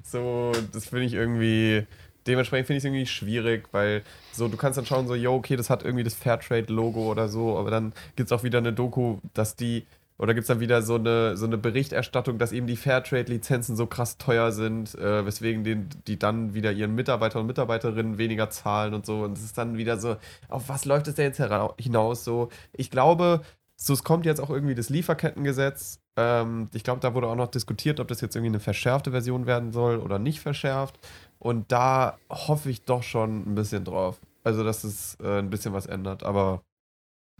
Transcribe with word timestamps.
so, 0.02 0.52
das 0.72 0.88
finde 0.88 1.06
ich 1.06 1.14
irgendwie, 1.14 1.86
dementsprechend 2.26 2.68
finde 2.68 2.78
ich 2.78 2.82
es 2.82 2.86
irgendwie 2.86 3.06
schwierig, 3.06 3.68
weil 3.72 4.02
so, 4.32 4.48
du 4.48 4.56
kannst 4.56 4.78
dann 4.78 4.86
schauen, 4.86 5.08
so, 5.08 5.14
yo, 5.14 5.34
okay, 5.34 5.56
das 5.56 5.70
hat 5.70 5.84
irgendwie 5.84 6.04
das 6.04 6.14
Fairtrade-Logo 6.14 7.10
oder 7.10 7.28
so, 7.28 7.58
aber 7.58 7.70
dann 7.70 7.92
gibt 8.16 8.30
es 8.30 8.32
auch 8.32 8.44
wieder 8.44 8.58
eine 8.58 8.72
Doku, 8.72 9.18
dass 9.34 9.56
die 9.56 9.84
oder 10.16 10.32
gibt 10.32 10.42
es 10.42 10.48
dann 10.48 10.60
wieder 10.60 10.80
so 10.82 10.94
eine, 10.94 11.36
so 11.36 11.44
eine 11.44 11.58
Berichterstattung, 11.58 12.38
dass 12.38 12.52
eben 12.52 12.68
die 12.68 12.76
Fairtrade-Lizenzen 12.76 13.74
so 13.74 13.86
krass 13.86 14.16
teuer 14.16 14.52
sind, 14.52 14.94
äh, 14.94 15.26
weswegen 15.26 15.64
den, 15.64 15.88
die 16.06 16.18
dann 16.18 16.54
wieder 16.54 16.70
ihren 16.70 16.94
Mitarbeiter 16.94 17.40
und 17.40 17.46
Mitarbeiterinnen 17.46 18.16
weniger 18.16 18.48
zahlen 18.48 18.94
und 18.94 19.04
so. 19.04 19.22
Und 19.22 19.36
es 19.36 19.44
ist 19.44 19.58
dann 19.58 19.76
wieder 19.76 19.98
so, 19.98 20.16
auf 20.48 20.68
was 20.68 20.84
läuft 20.84 21.08
es 21.08 21.16
denn 21.16 21.32
jetzt 21.32 21.42
hinaus? 21.78 22.22
So, 22.24 22.48
ich 22.72 22.92
glaube, 22.92 23.40
so 23.76 23.92
es 23.92 24.04
kommt 24.04 24.26
jetzt 24.26 24.40
auch 24.40 24.50
irgendwie 24.50 24.74
das 24.74 24.88
Lieferkettengesetz. 24.88 26.00
Ähm, 26.16 26.68
ich 26.72 26.84
glaube, 26.84 27.00
da 27.00 27.14
wurde 27.14 27.28
auch 27.28 27.34
noch 27.34 27.48
diskutiert, 27.48 28.00
ob 28.00 28.08
das 28.08 28.20
jetzt 28.20 28.36
irgendwie 28.36 28.50
eine 28.50 28.60
verschärfte 28.60 29.10
Version 29.10 29.46
werden 29.46 29.72
soll 29.72 29.98
oder 29.98 30.18
nicht 30.18 30.40
verschärft. 30.40 30.98
Und 31.38 31.72
da 31.72 32.18
hoffe 32.30 32.70
ich 32.70 32.84
doch 32.84 33.02
schon 33.02 33.50
ein 33.50 33.54
bisschen 33.54 33.84
drauf. 33.84 34.20
Also, 34.44 34.62
dass 34.62 34.84
es 34.84 35.16
äh, 35.20 35.38
ein 35.38 35.50
bisschen 35.50 35.72
was 35.72 35.86
ändert. 35.86 36.22
Aber 36.22 36.62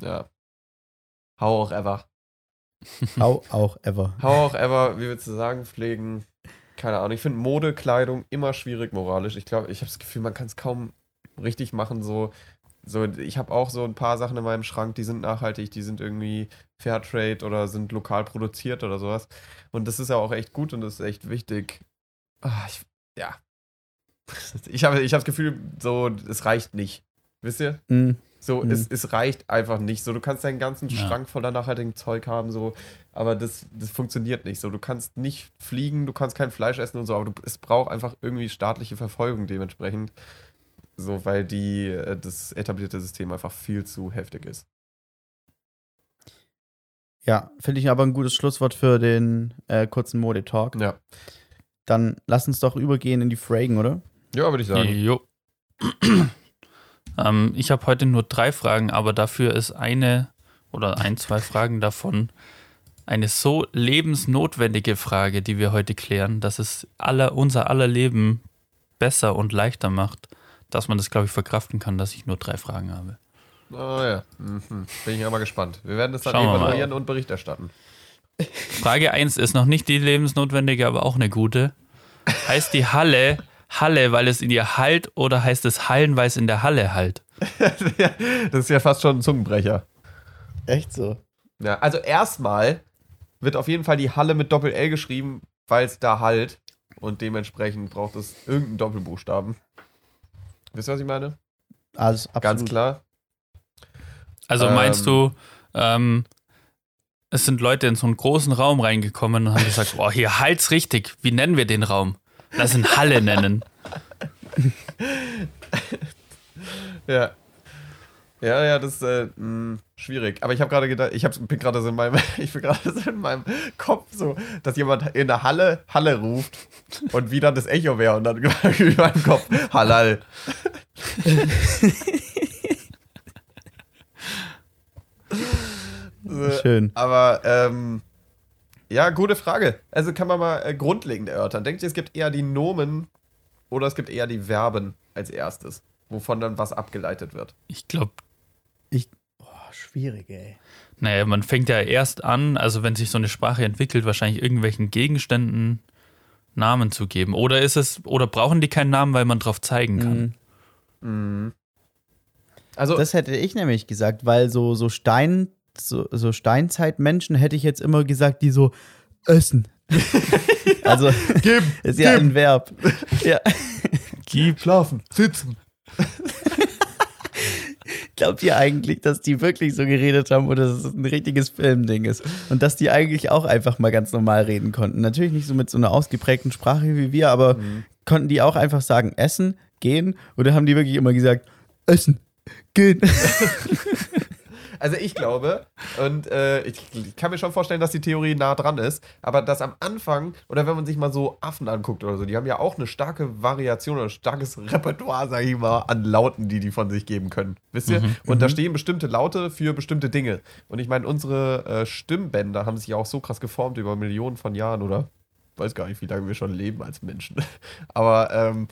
ja. 0.01 0.29
How 1.41 1.69
auch 1.69 1.73
ever. 1.73 2.05
How 3.19 3.53
auch 3.53 3.77
ever. 3.83 4.15
How 4.23 4.53
auch 4.53 4.55
ever, 4.55 4.99
wie 4.99 5.09
wir 5.09 5.19
zu 5.19 5.35
sagen 5.35 5.65
pflegen. 5.65 6.27
Keine 6.77 6.99
Ahnung. 6.99 7.13
Ich 7.13 7.21
finde 7.21 7.39
Mode, 7.39 7.75
Kleidung 7.75 8.25
immer 8.31 8.53
schwierig 8.53 8.93
moralisch. 8.93 9.37
Ich 9.37 9.45
glaube, 9.45 9.71
ich 9.71 9.79
habe 9.79 9.87
das 9.87 9.99
Gefühl, 9.99 10.23
man 10.23 10.35
kann 10.35 10.47
es 10.47 10.57
kaum 10.57 10.93
richtig 11.41 11.73
machen. 11.73 12.03
So, 12.03 12.33
So, 12.87 13.05
ich 13.05 13.39
habe 13.39 13.53
auch 13.53 13.71
so 13.71 13.85
ein 13.85 13.95
paar 13.95 14.19
Sachen 14.19 14.37
in 14.37 14.45
meinem 14.45 14.63
Schrank, 14.63 14.95
die 14.95 15.05
sind 15.05 15.21
nachhaltig, 15.23 15.71
die 15.71 15.83
sind 15.83 16.01
irgendwie 16.01 16.49
Fairtrade 16.79 17.45
oder 17.45 17.67
sind 17.69 17.93
lokal 17.93 18.25
produziert 18.25 18.83
oder 18.85 18.99
sowas. 18.99 19.27
Und 19.71 19.89
das 19.89 19.99
ist 20.01 20.11
ja 20.11 20.17
auch 20.17 20.33
echt 20.33 20.53
gut 20.53 20.73
und 20.73 20.81
das 20.83 20.95
ist 20.95 21.01
echt 21.01 21.29
wichtig. 21.31 21.81
Ah, 22.43 22.65
ich, 22.69 22.83
ja. 23.19 23.35
Ich 24.69 24.85
habe 24.85 25.01
ich 25.01 25.13
hab 25.15 25.21
das 25.21 25.25
Gefühl, 25.25 25.59
so, 25.81 26.11
es 26.29 26.45
reicht 26.45 26.75
nicht. 26.75 27.03
Wisst 27.43 27.61
ihr? 27.61 27.79
Mhm. 27.89 28.17
So, 28.39 28.63
Mhm. 28.63 28.71
es, 28.71 28.87
es 28.89 29.13
reicht 29.15 29.49
einfach 29.49 29.79
nicht. 29.79 30.05
So, 30.05 30.13
du 30.13 30.21
kannst 30.21 30.45
deinen 30.45 30.59
ganzen 30.59 30.89
Ja. 30.91 30.99
Schrank 30.99 31.29
voller 31.31 31.51
nachhaltigem 31.51 31.95
Zeug 31.95 32.27
haben, 32.27 32.51
so, 32.53 32.75
aber 33.13 33.37
das, 33.37 33.67
das 33.73 33.91
funktioniert 33.91 34.45
nicht. 34.45 34.61
So, 34.61 34.69
du 34.69 34.79
kannst 34.79 35.17
nicht 35.17 35.51
fliegen, 35.59 36.05
du 36.05 36.13
kannst 36.13 36.37
kein 36.37 36.51
Fleisch 36.51 36.79
essen 36.79 36.99
und 36.99 37.07
so, 37.07 37.15
aber 37.15 37.25
du, 37.27 37.33
es 37.45 37.57
braucht 37.57 37.91
einfach 37.91 38.15
irgendwie 38.21 38.51
staatliche 38.51 38.97
Verfolgung 38.99 39.47
dementsprechend. 39.47 40.13
So, 40.97 41.25
weil 41.25 41.45
die, 41.45 41.89
äh, 41.89 42.17
das 42.17 42.53
etablierte 42.53 43.01
System 43.01 43.33
einfach 43.33 43.53
viel 43.53 43.85
zu 43.85 44.13
heftig 44.13 44.47
ist. 44.47 44.67
Ja, 47.27 47.51
finde 47.59 47.81
ich 47.81 47.89
aber 47.89 48.03
ein 48.03 48.13
gutes 48.13 48.35
Schlusswort 48.35 48.75
für 48.75 48.99
den 48.99 49.55
äh, 49.67 49.87
kurzen 49.87 50.21
Mode-Talk. 50.21 50.79
Ja. 50.81 50.99
Dann 51.87 52.17
lass 52.27 52.47
uns 52.47 52.61
doch 52.61 52.77
übergehen 52.77 53.23
in 53.23 53.31
die 53.31 53.37
Fragen, 53.37 53.79
oder? 53.79 54.03
Ja, 54.35 54.51
würde 54.51 54.63
ich 54.63 54.69
sagen. 54.69 54.89
Jo. 54.91 55.27
ähm, 57.19 57.53
ich 57.57 57.71
habe 57.71 57.87
heute 57.87 58.07
nur 58.07 58.23
drei 58.23 58.53
Fragen, 58.53 58.91
aber 58.91 59.13
dafür 59.13 59.55
ist 59.55 59.73
eine 59.73 60.33
oder 60.71 60.99
ein, 60.99 61.17
zwei 61.17 61.41
Fragen 61.41 61.81
davon 61.81 62.31
eine 63.07 63.29
so 63.29 63.67
lebensnotwendige 63.73 64.97
Frage, 64.97 65.43
die 65.43 65.59
wir 65.59 65.73
heute 65.73 65.95
klären, 65.95 66.41
dass 66.41 66.59
es 66.59 66.87
aller, 66.99 67.35
unser 67.37 67.69
aller 67.69 67.87
Leben 67.87 68.43
besser 68.99 69.37
und 69.37 69.53
leichter 69.53 69.91
macht, 69.91 70.29
dass 70.71 70.89
man 70.89 70.99
das, 70.99 71.11
glaube 71.11 71.27
ich, 71.27 71.33
verkraften 71.33 71.79
kann, 71.79 71.99
dass 71.99 72.15
ich 72.15 72.27
nur 72.27 72.37
drei 72.37 72.57
Fragen 72.57 72.93
habe. 72.93 73.19
Oh 73.71 74.03
ja. 74.03 74.25
Mhm. 74.39 74.87
Bin 75.05 75.15
ich 75.15 75.21
ja 75.21 75.31
mal 75.31 75.39
gespannt. 75.39 75.81
Wir 75.85 75.97
werden 75.97 76.13
das 76.13 76.23
dann 76.23 76.35
Schauen 76.35 76.61
evaluieren 76.61 76.93
und 76.93 77.07
Bericht 77.07 77.31
erstatten. 77.31 77.71
Frage 78.83 79.13
1 79.13 79.37
ist 79.37 79.55
noch 79.55 79.65
nicht 79.65 79.89
die 79.89 79.99
lebensnotwendige, 79.99 80.87
aber 80.87 81.05
auch 81.05 81.15
eine 81.15 81.29
gute. 81.29 81.73
Heißt 82.49 82.73
die 82.73 82.87
Halle 82.87 83.39
Halle, 83.81 84.13
weil 84.13 84.29
es 84.29 84.41
in 84.41 84.51
ihr 84.51 84.77
halt 84.77 85.11
oder 85.15 85.43
heißt 85.43 85.65
es 85.65 85.89
Hallen, 85.89 86.17
weil 86.17 86.27
es 86.27 86.37
in 86.37 86.47
der 86.47 86.63
Halle 86.63 86.95
halt? 86.95 87.23
das 87.59 87.81
ist 88.53 88.71
ja 88.71 88.81
fast 88.81 89.03
schon 89.03 89.19
ein 89.19 89.23
Zungenbrecher. 89.23 89.87
Echt 90.67 90.93
so? 90.93 91.17
Ja, 91.61 91.79
also 91.81 91.99
erstmal 91.99 92.81
wird 93.41 93.57
auf 93.57 93.69
jeden 93.69 93.85
Fall 93.85 93.97
die 93.97 94.11
Halle 94.11 94.35
mit 94.35 94.53
Doppel-L 94.53 94.91
geschrieben, 94.91 95.43
weil 95.67 95.87
es 95.87 95.99
da 95.99 96.21
halt 96.21 96.61
und 97.01 97.21
dementsprechend 97.21 97.91
braucht 97.91 98.17
es 98.17 98.35
irgendeinen 98.47 98.79
Doppelbuchstaben. 98.79 99.57
Wisst 100.75 100.89
ihr, 100.89 100.93
was 100.95 101.01
ich 101.01 101.07
meine? 101.07 101.39
Also 101.97 102.29
absolut. 102.31 102.43
Ganz 102.43 102.65
klar. 102.69 103.05
Also 104.49 104.69
meinst 104.71 105.01
Ähm. 105.01 105.05
du, 105.07 105.31
ähm, 105.75 106.25
es 107.31 107.45
sind 107.47 107.61
Leute 107.61 107.87
in 107.87 107.97
so 107.97 108.07
einen 108.07 108.17
großen 108.17 108.53
Raum 108.53 108.81
reingekommen 108.81 109.47
und 109.47 109.55
haben 109.55 109.65
gesagt, 109.65 109.97
boah, 109.97 110.13
hier 110.13 110.39
halt's 110.39 110.71
richtig. 110.71 111.15
Wie 111.23 111.33
nennen 111.33 111.57
wir 111.57 111.67
den 111.67 111.83
Raum? 111.83 112.17
Lass 112.53 112.75
ihn 112.75 112.87
Halle 112.97 113.23
nennen. 113.23 113.65
Ja. 117.07 117.33
Ja, 118.45 118.63
ja, 118.63 118.79
das 118.79 118.97
ist 118.97 119.03
äh, 119.03 119.29
mh, 119.37 119.79
schwierig. 119.97 120.43
Aber 120.43 120.53
ich 120.53 120.61
habe 120.61 120.69
gerade 120.69 120.87
gedacht, 120.87 121.15
ich 121.15 121.25
hab, 121.25 121.33
bin 121.49 121.59
gerade 121.59 121.81
so 121.81 121.89
in 121.89 121.95
meinem, 121.95 122.21
ich 122.37 122.53
bin 122.53 122.61
gerade 122.61 122.93
so 122.93 123.09
in 123.09 123.17
meinem 123.17 123.43
Kopf 123.79 124.09
so, 124.13 124.37
dass 124.63 124.77
jemand 124.77 125.17
in 125.17 125.29
der 125.29 125.43
Halle 125.43 125.83
Halle 125.89 126.19
ruft 126.19 126.59
und 127.13 127.31
wie 127.31 127.41
dann 127.41 127.55
das 127.55 127.67
Echo 127.67 127.99
wäre 127.99 128.17
und 128.17 128.25
dann 128.25 128.37
in 128.37 128.97
meinem 128.97 129.23
Kopf 129.23 129.49
Halal. 129.73 130.21
Schön. 136.63 136.93
Aber 136.95 137.41
ähm, 137.45 138.03
ja, 138.91 139.09
gute 139.09 139.37
Frage. 139.37 139.81
Also 139.91 140.13
kann 140.13 140.29
man 140.29 140.39
mal 140.39 140.59
äh, 140.67 140.75
grundlegend 140.75 141.31
erörtern. 141.31 141.65
Denkt 141.65 141.83
ihr, 141.83 141.87
es 141.87 141.95
gibt 141.95 142.15
eher 142.15 142.31
die 142.31 142.43
Nomen 142.43 143.07
oder 143.71 143.87
es 143.87 143.95
gibt 143.95 144.11
eher 144.11 144.27
die 144.27 144.41
Verben 144.41 144.93
als 145.15 145.31
erstes, 145.31 145.83
wovon 146.11 146.41
dann 146.41 146.59
was 146.59 146.75
abgeleitet 146.75 147.33
wird? 147.33 147.55
Ich 147.69 147.89
glaube, 147.89 148.13
Boah, 149.39 149.69
schwierig, 149.73 150.31
ey. 150.31 150.57
naja, 150.99 151.25
man 151.25 151.43
fängt 151.43 151.69
ja 151.69 151.81
erst 151.81 152.25
an, 152.25 152.57
also 152.57 152.83
wenn 152.83 152.95
sich 152.97 153.11
so 153.11 153.19
eine 153.19 153.29
Sprache 153.29 153.65
entwickelt, 153.65 154.05
wahrscheinlich 154.05 154.43
irgendwelchen 154.43 154.91
Gegenständen 154.91 155.81
Namen 156.55 156.93
zu 156.93 157.07
geben. 157.07 157.35
Oder 157.35 157.61
ist 157.63 157.77
es, 157.77 158.01
oder 158.05 158.27
brauchen 158.27 158.61
die 158.61 158.69
keinen 158.69 158.91
Namen, 158.91 159.13
weil 159.13 159.25
man 159.25 159.39
drauf 159.39 159.61
zeigen 159.61 159.99
kann? 159.99 160.35
Mhm. 161.01 161.53
Also, 162.77 162.97
Das 162.97 163.15
hätte 163.15 163.37
ich 163.37 163.55
nämlich 163.55 163.87
gesagt, 163.87 164.25
weil 164.25 164.51
so, 164.51 164.75
so 164.75 164.89
Stein, 164.89 165.49
so, 165.79 166.09
so 166.11 166.33
Steinzeitmenschen 166.33 167.37
hätte 167.37 167.57
ich 167.57 167.63
jetzt 167.63 167.81
immer 167.81 168.05
gesagt, 168.05 168.43
die 168.43 168.51
so 168.51 168.73
essen. 169.27 169.69
also 170.85 171.11
geben, 171.43 171.73
ist 171.83 171.99
ja 171.99 172.13
ein 172.13 172.35
Verb. 172.35 172.73
ja. 173.23 173.41
Gib. 174.27 174.61
schlafen, 174.61 175.03
sitzen. 175.13 175.57
Glaubt 178.17 178.43
ihr 178.43 178.57
eigentlich, 178.57 179.01
dass 179.01 179.21
die 179.21 179.41
wirklich 179.41 179.75
so 179.75 179.85
geredet 179.85 180.31
haben 180.31 180.49
oder 180.49 180.69
dass 180.69 180.85
es 180.85 180.95
ein 180.95 181.05
richtiges 181.05 181.49
Filmding 181.49 182.05
ist? 182.05 182.23
Und 182.49 182.63
dass 182.63 182.77
die 182.77 182.91
eigentlich 182.91 183.31
auch 183.31 183.45
einfach 183.45 183.79
mal 183.79 183.91
ganz 183.91 184.13
normal 184.13 184.45
reden 184.45 184.71
konnten? 184.71 185.01
Natürlich 185.01 185.33
nicht 185.33 185.47
so 185.47 185.55
mit 185.55 185.69
so 185.69 185.79
einer 185.79 185.91
ausgeprägten 185.91 186.53
Sprache 186.53 186.97
wie 186.97 187.13
wir, 187.13 187.31
aber 187.31 187.57
konnten 188.05 188.29
die 188.29 188.41
auch 188.41 188.57
einfach 188.57 188.83
sagen, 188.83 189.13
essen, 189.17 189.57
gehen? 189.81 190.17
Oder 190.37 190.55
haben 190.55 190.67
die 190.67 190.77
wirklich 190.77 190.97
immer 190.97 191.13
gesagt, 191.13 191.49
essen, 191.87 192.19
gehen? 192.73 193.01
Also 194.79 194.97
ich 194.97 195.15
glaube, 195.15 195.67
und 195.99 196.27
äh, 196.31 196.63
ich, 196.63 196.81
ich 196.93 197.17
kann 197.17 197.31
mir 197.31 197.39
schon 197.39 197.53
vorstellen, 197.53 197.81
dass 197.81 197.91
die 197.91 198.01
Theorie 198.01 198.35
nah 198.35 198.55
dran 198.55 198.79
ist, 198.79 199.05
aber 199.23 199.43
dass 199.43 199.63
am 199.63 199.75
Anfang, 199.81 200.35
oder 200.49 200.67
wenn 200.67 200.77
man 200.77 200.87
sich 200.87 200.97
mal 200.97 201.13
so 201.13 201.39
Affen 201.41 201.69
anguckt 201.69 202.05
oder 202.05 202.17
so, 202.17 202.25
die 202.25 202.37
haben 202.37 202.47
ja 202.47 202.59
auch 202.59 202.77
eine 202.77 202.87
starke 202.87 203.43
Variation 203.43 203.97
oder 203.97 204.07
ein 204.07 204.11
starkes 204.11 204.59
Repertoire, 204.59 205.29
sag 205.29 205.45
ich 205.45 205.57
mal, 205.57 205.81
an 205.89 206.05
Lauten, 206.05 206.49
die 206.49 206.61
die 206.61 206.71
von 206.71 206.91
sich 206.91 207.07
geben 207.07 207.31
können. 207.31 207.57
Wisst 207.73 207.91
ihr? 207.91 208.03
Und 208.27 208.43
da 208.43 208.49
stehen 208.49 208.73
bestimmte 208.73 209.07
Laute 209.07 209.51
für 209.51 209.73
bestimmte 209.73 210.11
Dinge. 210.11 210.41
Und 210.69 210.79
ich 210.79 210.89
meine, 210.89 211.07
unsere 211.07 211.65
äh, 211.67 211.87
Stimmbänder 211.87 212.67
haben 212.67 212.77
sich 212.77 212.89
ja 212.89 212.97
auch 212.97 213.07
so 213.07 213.21
krass 213.21 213.41
geformt 213.41 213.79
über 213.79 213.97
Millionen 213.97 214.37
von 214.37 214.55
Jahren, 214.55 214.83
oder? 214.83 215.09
weiß 215.57 215.75
gar 215.75 215.87
nicht, 215.87 216.01
wie 216.01 216.07
lange 216.07 216.27
wir 216.27 216.35
schon 216.35 216.53
leben 216.53 216.83
als 216.83 217.03
Menschen. 217.03 217.37
Aber 217.95 218.31
ähm, 218.33 218.69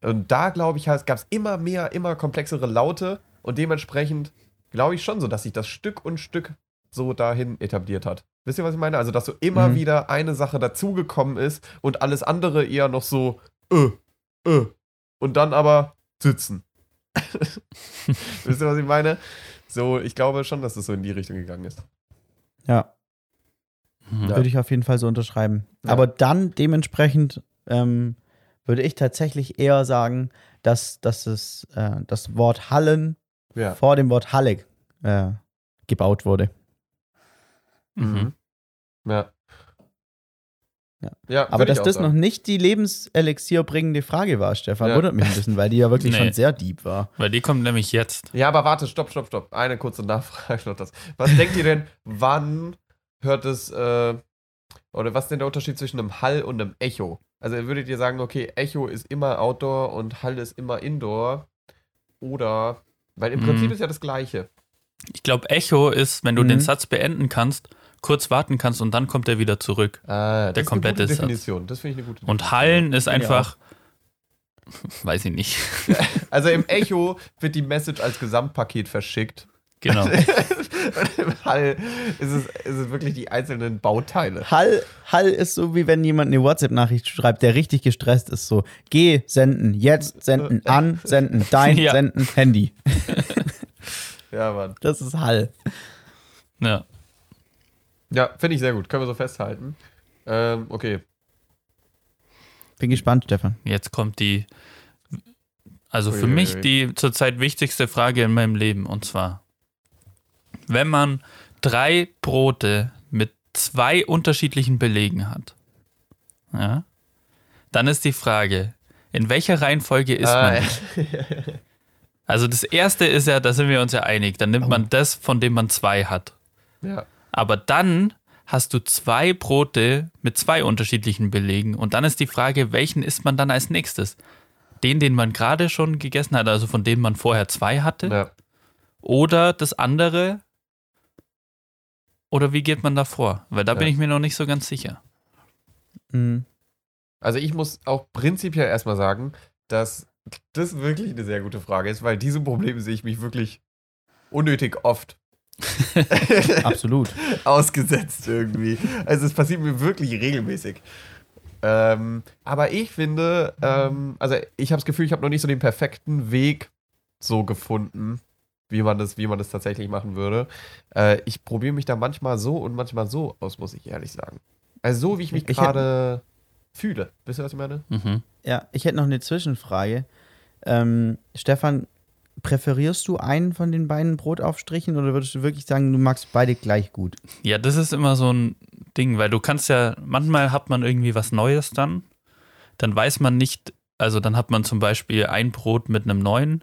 und 0.00 0.30
da 0.30 0.50
glaube 0.50 0.78
ich, 0.78 0.84
gab 0.86 1.10
es 1.10 1.26
immer 1.30 1.58
mehr, 1.58 1.92
immer 1.92 2.14
komplexere 2.14 2.66
Laute 2.66 3.20
und 3.42 3.58
dementsprechend 3.58 4.32
glaube 4.70 4.94
ich 4.94 5.04
schon 5.04 5.20
so, 5.20 5.28
dass 5.28 5.42
sich 5.44 5.52
das 5.52 5.66
Stück 5.66 6.04
und 6.04 6.18
Stück 6.18 6.54
so 6.90 7.12
dahin 7.12 7.60
etabliert 7.60 8.06
hat. 8.06 8.24
Wisst 8.44 8.58
ihr, 8.58 8.64
was 8.64 8.74
ich 8.74 8.80
meine? 8.80 8.96
Also, 8.98 9.10
dass 9.10 9.26
so 9.26 9.34
immer 9.40 9.68
Mhm. 9.68 9.74
wieder 9.74 10.10
eine 10.10 10.34
Sache 10.34 10.58
dazugekommen 10.58 11.36
ist 11.36 11.66
und 11.82 12.00
alles 12.02 12.22
andere 12.22 12.64
eher 12.64 12.88
noch 12.88 13.02
so, 13.02 13.40
äh, 13.70 13.90
äh, 14.48 14.66
und 15.18 15.36
dann 15.36 15.52
aber 15.52 15.96
sitzen. 16.22 16.64
Wisst 18.44 18.60
ihr, 18.60 18.66
was 18.66 18.78
ich 18.78 18.84
meine? 18.86 19.18
So, 19.68 20.00
ich 20.00 20.14
glaube 20.14 20.44
schon, 20.44 20.62
dass 20.62 20.76
es 20.76 20.86
so 20.86 20.92
in 20.92 21.02
die 21.02 21.10
Richtung 21.10 21.36
gegangen 21.36 21.64
ist. 21.64 21.82
Ja, 22.66 22.94
Mhm. 24.10 24.28
würde 24.30 24.48
ich 24.48 24.56
auf 24.56 24.70
jeden 24.70 24.82
Fall 24.84 24.98
so 24.98 25.06
unterschreiben. 25.06 25.66
Ja. 25.84 25.92
Aber 25.92 26.06
dann 26.06 26.52
dementsprechend 26.52 27.42
ähm, 27.66 28.16
würde 28.64 28.80
ich 28.80 28.94
tatsächlich 28.94 29.58
eher 29.58 29.84
sagen, 29.84 30.30
dass, 30.62 31.00
dass 31.02 31.26
es, 31.26 31.66
äh, 31.74 31.96
das 32.06 32.34
Wort 32.34 32.70
Hallen 32.70 33.16
Ja. 33.58 33.74
vor 33.74 33.96
dem 33.96 34.08
Wort 34.10 34.32
Halle 34.32 34.64
äh, 35.02 35.32
gebaut 35.86 36.24
wurde. 36.24 36.50
Mhm. 37.94 38.32
Ja. 39.04 39.30
Ja. 41.00 41.10
ja 41.28 41.52
Aber 41.52 41.64
dass 41.64 41.82
das 41.82 41.94
sagen. 41.94 42.06
noch 42.06 42.12
nicht 42.12 42.46
die 42.46 42.58
Lebenselixier 42.58 43.62
bringende 43.62 44.02
Frage 44.02 44.40
war, 44.40 44.54
Stefan, 44.54 44.88
Ja. 44.90 44.96
wundert 44.96 45.14
mich 45.14 45.26
ein 45.26 45.34
bisschen, 45.34 45.56
weil 45.56 45.70
die 45.70 45.76
ja 45.78 45.90
wirklich 45.90 46.12
Nee. 46.12 46.18
schon 46.18 46.32
sehr 46.32 46.52
deep 46.52 46.84
war. 46.84 47.10
Weil 47.16 47.30
die 47.30 47.40
kommt 47.40 47.62
nämlich 47.62 47.92
jetzt. 47.92 48.30
Ja, 48.32 48.48
aber 48.48 48.64
warte, 48.64 48.86
stopp, 48.86 49.10
stopp, 49.10 49.26
stopp. 49.28 49.52
Eine 49.52 49.78
kurze 49.78 50.02
Nachfrage 50.02 50.68
noch 50.68 50.76
das. 50.76 50.92
Was 51.16 51.34
denkt 51.36 51.56
ihr 51.56 51.64
denn, 51.64 51.86
wann 52.04 52.76
hört 53.20 53.44
es, 53.44 53.70
äh, 53.70 54.14
oder 54.92 55.14
was 55.14 55.24
ist 55.26 55.30
denn 55.30 55.38
der 55.38 55.46
Unterschied 55.46 55.78
zwischen 55.78 55.98
einem 56.00 56.20
Hall 56.20 56.42
und 56.42 56.60
einem 56.60 56.74
Echo? 56.78 57.20
Also 57.40 57.56
würdet 57.66 57.88
ihr 57.88 57.98
sagen, 57.98 58.18
okay, 58.20 58.52
Echo 58.56 58.86
ist 58.88 59.06
immer 59.06 59.40
Outdoor 59.40 59.92
und 59.92 60.22
Hall 60.24 60.38
ist 60.38 60.58
immer 60.58 60.82
Indoor? 60.82 61.46
Oder, 62.20 62.82
weil 63.20 63.32
im 63.32 63.40
Mhm. 63.40 63.44
Prinzip 63.44 63.70
ist 63.70 63.80
ja 63.80 63.86
das 63.86 64.00
Gleiche. 64.00 64.48
Ich 65.14 65.22
glaube, 65.22 65.48
Echo 65.50 65.90
ist, 65.90 66.24
wenn 66.24 66.36
du 66.36 66.42
Mhm. 66.44 66.48
den 66.48 66.60
Satz 66.60 66.86
beenden 66.86 67.28
kannst, 67.28 67.68
kurz 68.00 68.30
warten 68.30 68.58
kannst 68.58 68.80
und 68.80 68.92
dann 68.92 69.06
kommt 69.06 69.28
er 69.28 69.38
wieder 69.38 69.58
zurück. 69.60 70.00
Ah, 70.06 70.46
das 70.46 70.54
Der 70.54 70.62
ist 70.64 70.68
komplette 70.68 71.02
eine 71.02 71.06
gute 71.06 71.14
Satz. 71.14 71.20
Definition. 71.26 71.66
Das 71.66 71.80
finde 71.80 72.00
ich 72.00 72.06
eine 72.06 72.14
gute 72.14 72.26
Und 72.26 72.50
Hallen 72.50 72.92
ist 72.92 73.06
Ja. 73.06 73.12
einfach, 73.12 73.56
weiß 75.02 75.24
ich 75.26 75.32
nicht. 75.32 75.56
Also 76.30 76.50
im 76.50 76.66
Echo 76.66 77.18
wird 77.40 77.54
die 77.54 77.62
Message 77.62 78.00
als 78.00 78.18
Gesamtpaket 78.20 78.88
verschickt. 78.88 79.48
Genau. 79.80 80.04
und 80.04 80.12
im 81.18 81.44
Hall 81.44 81.76
ist 82.18 82.30
es, 82.32 82.46
ist 82.46 82.66
es 82.66 82.90
wirklich 82.90 83.14
die 83.14 83.30
einzelnen 83.30 83.78
Bauteile. 83.80 84.50
Hall, 84.50 84.82
Hall 85.06 85.28
ist 85.28 85.54
so, 85.54 85.74
wie 85.74 85.86
wenn 85.86 86.02
jemand 86.02 86.28
eine 86.28 86.42
WhatsApp-Nachricht 86.42 87.08
schreibt, 87.08 87.42
der 87.42 87.54
richtig 87.54 87.82
gestresst 87.82 88.28
ist. 88.30 88.48
So, 88.48 88.64
geh, 88.90 89.22
senden, 89.26 89.74
jetzt, 89.74 90.24
senden, 90.24 90.66
an, 90.66 91.00
senden, 91.04 91.46
dein, 91.50 91.76
Ja. 91.78 91.92
senden, 91.92 92.26
Handy. 92.34 92.72
Ja, 94.30 94.52
Mann. 94.52 94.74
Das 94.82 95.00
ist 95.00 95.14
Hall. 95.14 95.50
Ja. 96.60 96.84
Ja, 98.10 98.28
finde 98.36 98.54
ich 98.56 98.60
sehr 98.60 98.74
gut. 98.74 98.88
Können 98.90 99.02
wir 99.02 99.06
so 99.06 99.14
festhalten. 99.14 99.74
Ähm, 100.26 100.66
okay. 100.68 101.00
Bin 102.78 102.90
gespannt, 102.90 103.24
Stefan. 103.24 103.56
Jetzt 103.64 103.90
kommt 103.90 104.18
die, 104.18 104.44
also 105.88 106.12
für 106.12 106.24
Uiuiui. 106.26 106.34
mich 106.34 106.60
die 106.60 106.94
zurzeit 106.94 107.40
wichtigste 107.40 107.88
Frage 107.88 108.22
in 108.22 108.32
meinem 108.34 108.54
Leben. 108.54 108.84
Und 108.84 109.06
zwar, 109.06 109.42
wenn 110.72 110.88
man 110.88 111.22
drei 111.60 112.08
Brote 112.22 112.92
mit 113.10 113.32
zwei 113.52 114.04
unterschiedlichen 114.06 114.78
Belegen 114.78 115.30
hat, 115.30 115.54
ja, 116.52 116.84
dann 117.72 117.86
ist 117.88 118.04
die 118.04 118.12
Frage, 118.12 118.74
in 119.12 119.28
welcher 119.28 119.60
Reihenfolge 119.60 120.14
ist 120.14 120.28
Ah, 120.28 120.52
man? 120.52 120.62
Also 122.26 122.46
das 122.46 122.62
erste 122.62 123.06
ist 123.06 123.26
ja, 123.26 123.40
da 123.40 123.52
sind 123.54 123.68
wir 123.68 123.80
uns 123.80 123.92
ja 123.92 124.02
einig, 124.02 124.36
dann 124.38 124.50
nimmt 124.50 124.66
Oh. 124.66 124.68
man 124.68 124.88
das, 124.90 125.14
von 125.14 125.40
dem 125.40 125.54
man 125.54 125.68
zwei 125.70 126.04
hat. 126.04 126.34
ja. 126.82 127.04
Aber 127.32 127.56
dann 127.58 128.14
hast 128.46 128.72
du 128.72 128.78
zwei 128.82 129.32
Brote 129.34 130.10
mit 130.22 130.38
zwei 130.38 130.64
unterschiedlichen 130.64 131.30
Belegen 131.30 131.74
und 131.74 131.92
dann 131.94 132.04
ist 132.04 132.20
die 132.20 132.26
Frage, 132.26 132.72
welchen 132.72 133.02
isst 133.02 133.24
man 133.24 133.36
dann 133.36 133.50
als 133.50 133.68
nächstes? 133.70 134.16
Den, 134.82 134.98
den 135.00 135.12
man 135.14 135.32
gerade 135.32 135.68
schon 135.68 135.98
gegessen 135.98 136.36
hat, 136.36 136.48
also 136.48 136.66
von 136.66 136.84
dem 136.84 137.00
man 137.00 137.16
vorher 137.16 137.48
zwei 137.48 137.80
hatte? 137.82 138.06
ja. 138.08 138.30
Oder 139.00 139.52
das 139.52 139.72
andere? 139.74 140.40
Oder 142.30 142.52
wie 142.52 142.62
geht 142.62 142.82
man 142.82 142.94
da 142.94 143.04
vor? 143.04 143.46
Weil 143.50 143.64
da 143.64 143.74
bin 143.74 143.86
Ja. 143.86 143.92
ich 143.92 143.98
mir 143.98 144.06
noch 144.06 144.18
nicht 144.18 144.36
so 144.36 144.46
ganz 144.46 144.68
sicher. 144.68 145.02
Mhm. 146.12 146.44
Also 147.20 147.38
ich 147.38 147.54
muss 147.54 147.80
auch 147.84 148.06
prinzipiell 148.12 148.66
erstmal 148.68 148.96
sagen, 148.96 149.32
dass 149.68 150.06
das 150.52 150.76
wirklich 150.76 151.10
eine 151.10 151.24
sehr 151.24 151.40
gute 151.40 151.60
Frage 151.60 151.90
ist, 151.90 152.02
weil 152.02 152.16
diese 152.16 152.40
Probleme 152.40 152.80
sehe 152.80 152.94
ich 152.94 153.02
mich 153.04 153.20
wirklich 153.20 153.60
unnötig 154.30 154.84
oft 154.84 155.16
Absolut. 156.64 157.08
ausgesetzt 157.44 158.28
irgendwie. 158.28 158.78
Also 159.06 159.26
es 159.26 159.32
passiert 159.32 159.60
mir 159.60 159.80
wirklich 159.80 160.12
regelmäßig. 160.12 160.82
Ähm, 161.62 162.22
aber 162.44 162.70
ich 162.72 162.90
finde, 162.90 163.54
ähm, 163.62 164.14
also 164.20 164.36
ich 164.56 164.70
habe 164.70 164.78
das 164.78 164.84
Gefühl, 164.84 165.06
ich 165.06 165.12
habe 165.12 165.22
noch 165.22 165.28
nicht 165.28 165.40
so 165.40 165.48
den 165.48 165.58
perfekten 165.58 166.30
Weg 166.30 166.70
so 167.20 167.42
gefunden, 167.42 168.20
wie 168.68 168.82
man 168.82 168.98
das, 168.98 169.16
wie 169.16 169.26
man 169.26 169.38
das 169.38 169.50
tatsächlich 169.50 169.88
machen 169.88 170.14
würde. 170.14 170.46
Äh, 170.94 171.20
ich 171.24 171.44
probiere 171.44 171.72
mich 171.72 171.84
da 171.84 171.96
manchmal 171.96 172.38
so 172.38 172.56
und 172.56 172.74
manchmal 172.74 173.06
so 173.06 173.36
aus, 173.40 173.58
muss 173.58 173.74
ich 173.74 173.86
ehrlich 173.86 174.12
sagen. 174.12 174.38
Also 174.82 175.00
so, 175.00 175.18
wie 175.18 175.24
ich 175.24 175.32
mich 175.32 175.46
gerade 175.46 176.22
fühle. 176.72 177.10
Wisst 177.24 177.40
ihr, 177.40 177.44
was 177.44 177.52
ich 177.52 177.58
meine? 177.58 177.82
Mhm. 177.88 178.22
Ja, 178.44 178.68
ich 178.72 178.84
hätte 178.84 178.96
noch 178.96 179.04
eine 179.04 179.20
Zwischenfrage. 179.20 180.04
Ähm, 180.64 181.18
Stefan, 181.34 181.86
präferierst 182.42 183.06
du 183.08 183.16
einen 183.16 183.52
von 183.52 183.72
den 183.72 183.88
beiden 183.88 184.16
Brotaufstrichen 184.16 184.96
oder 184.96 185.12
würdest 185.12 185.34
du 185.34 185.42
wirklich 185.42 185.66
sagen, 185.66 185.92
du 185.92 185.98
magst 185.98 186.28
beide 186.32 186.54
gleich 186.54 186.92
gut? 186.92 187.16
Ja, 187.42 187.58
das 187.58 187.76
ist 187.76 187.92
immer 187.92 188.16
so 188.16 188.32
ein 188.32 188.56
Ding, 188.96 189.18
weil 189.18 189.30
du 189.30 189.40
kannst 189.40 189.68
ja, 189.68 189.96
manchmal 190.04 190.52
hat 190.52 190.70
man 190.70 190.82
irgendwie 190.82 191.14
was 191.14 191.32
Neues 191.32 191.70
dann, 191.70 192.02
dann 192.76 192.94
weiß 192.94 193.20
man 193.20 193.36
nicht, 193.36 193.72
also 193.98 194.20
dann 194.20 194.36
hat 194.36 194.50
man 194.50 194.64
zum 194.64 194.78
Beispiel 194.78 195.26
ein 195.26 195.50
Brot 195.50 195.88
mit 195.88 196.04
einem 196.04 196.20
neuen 196.20 196.62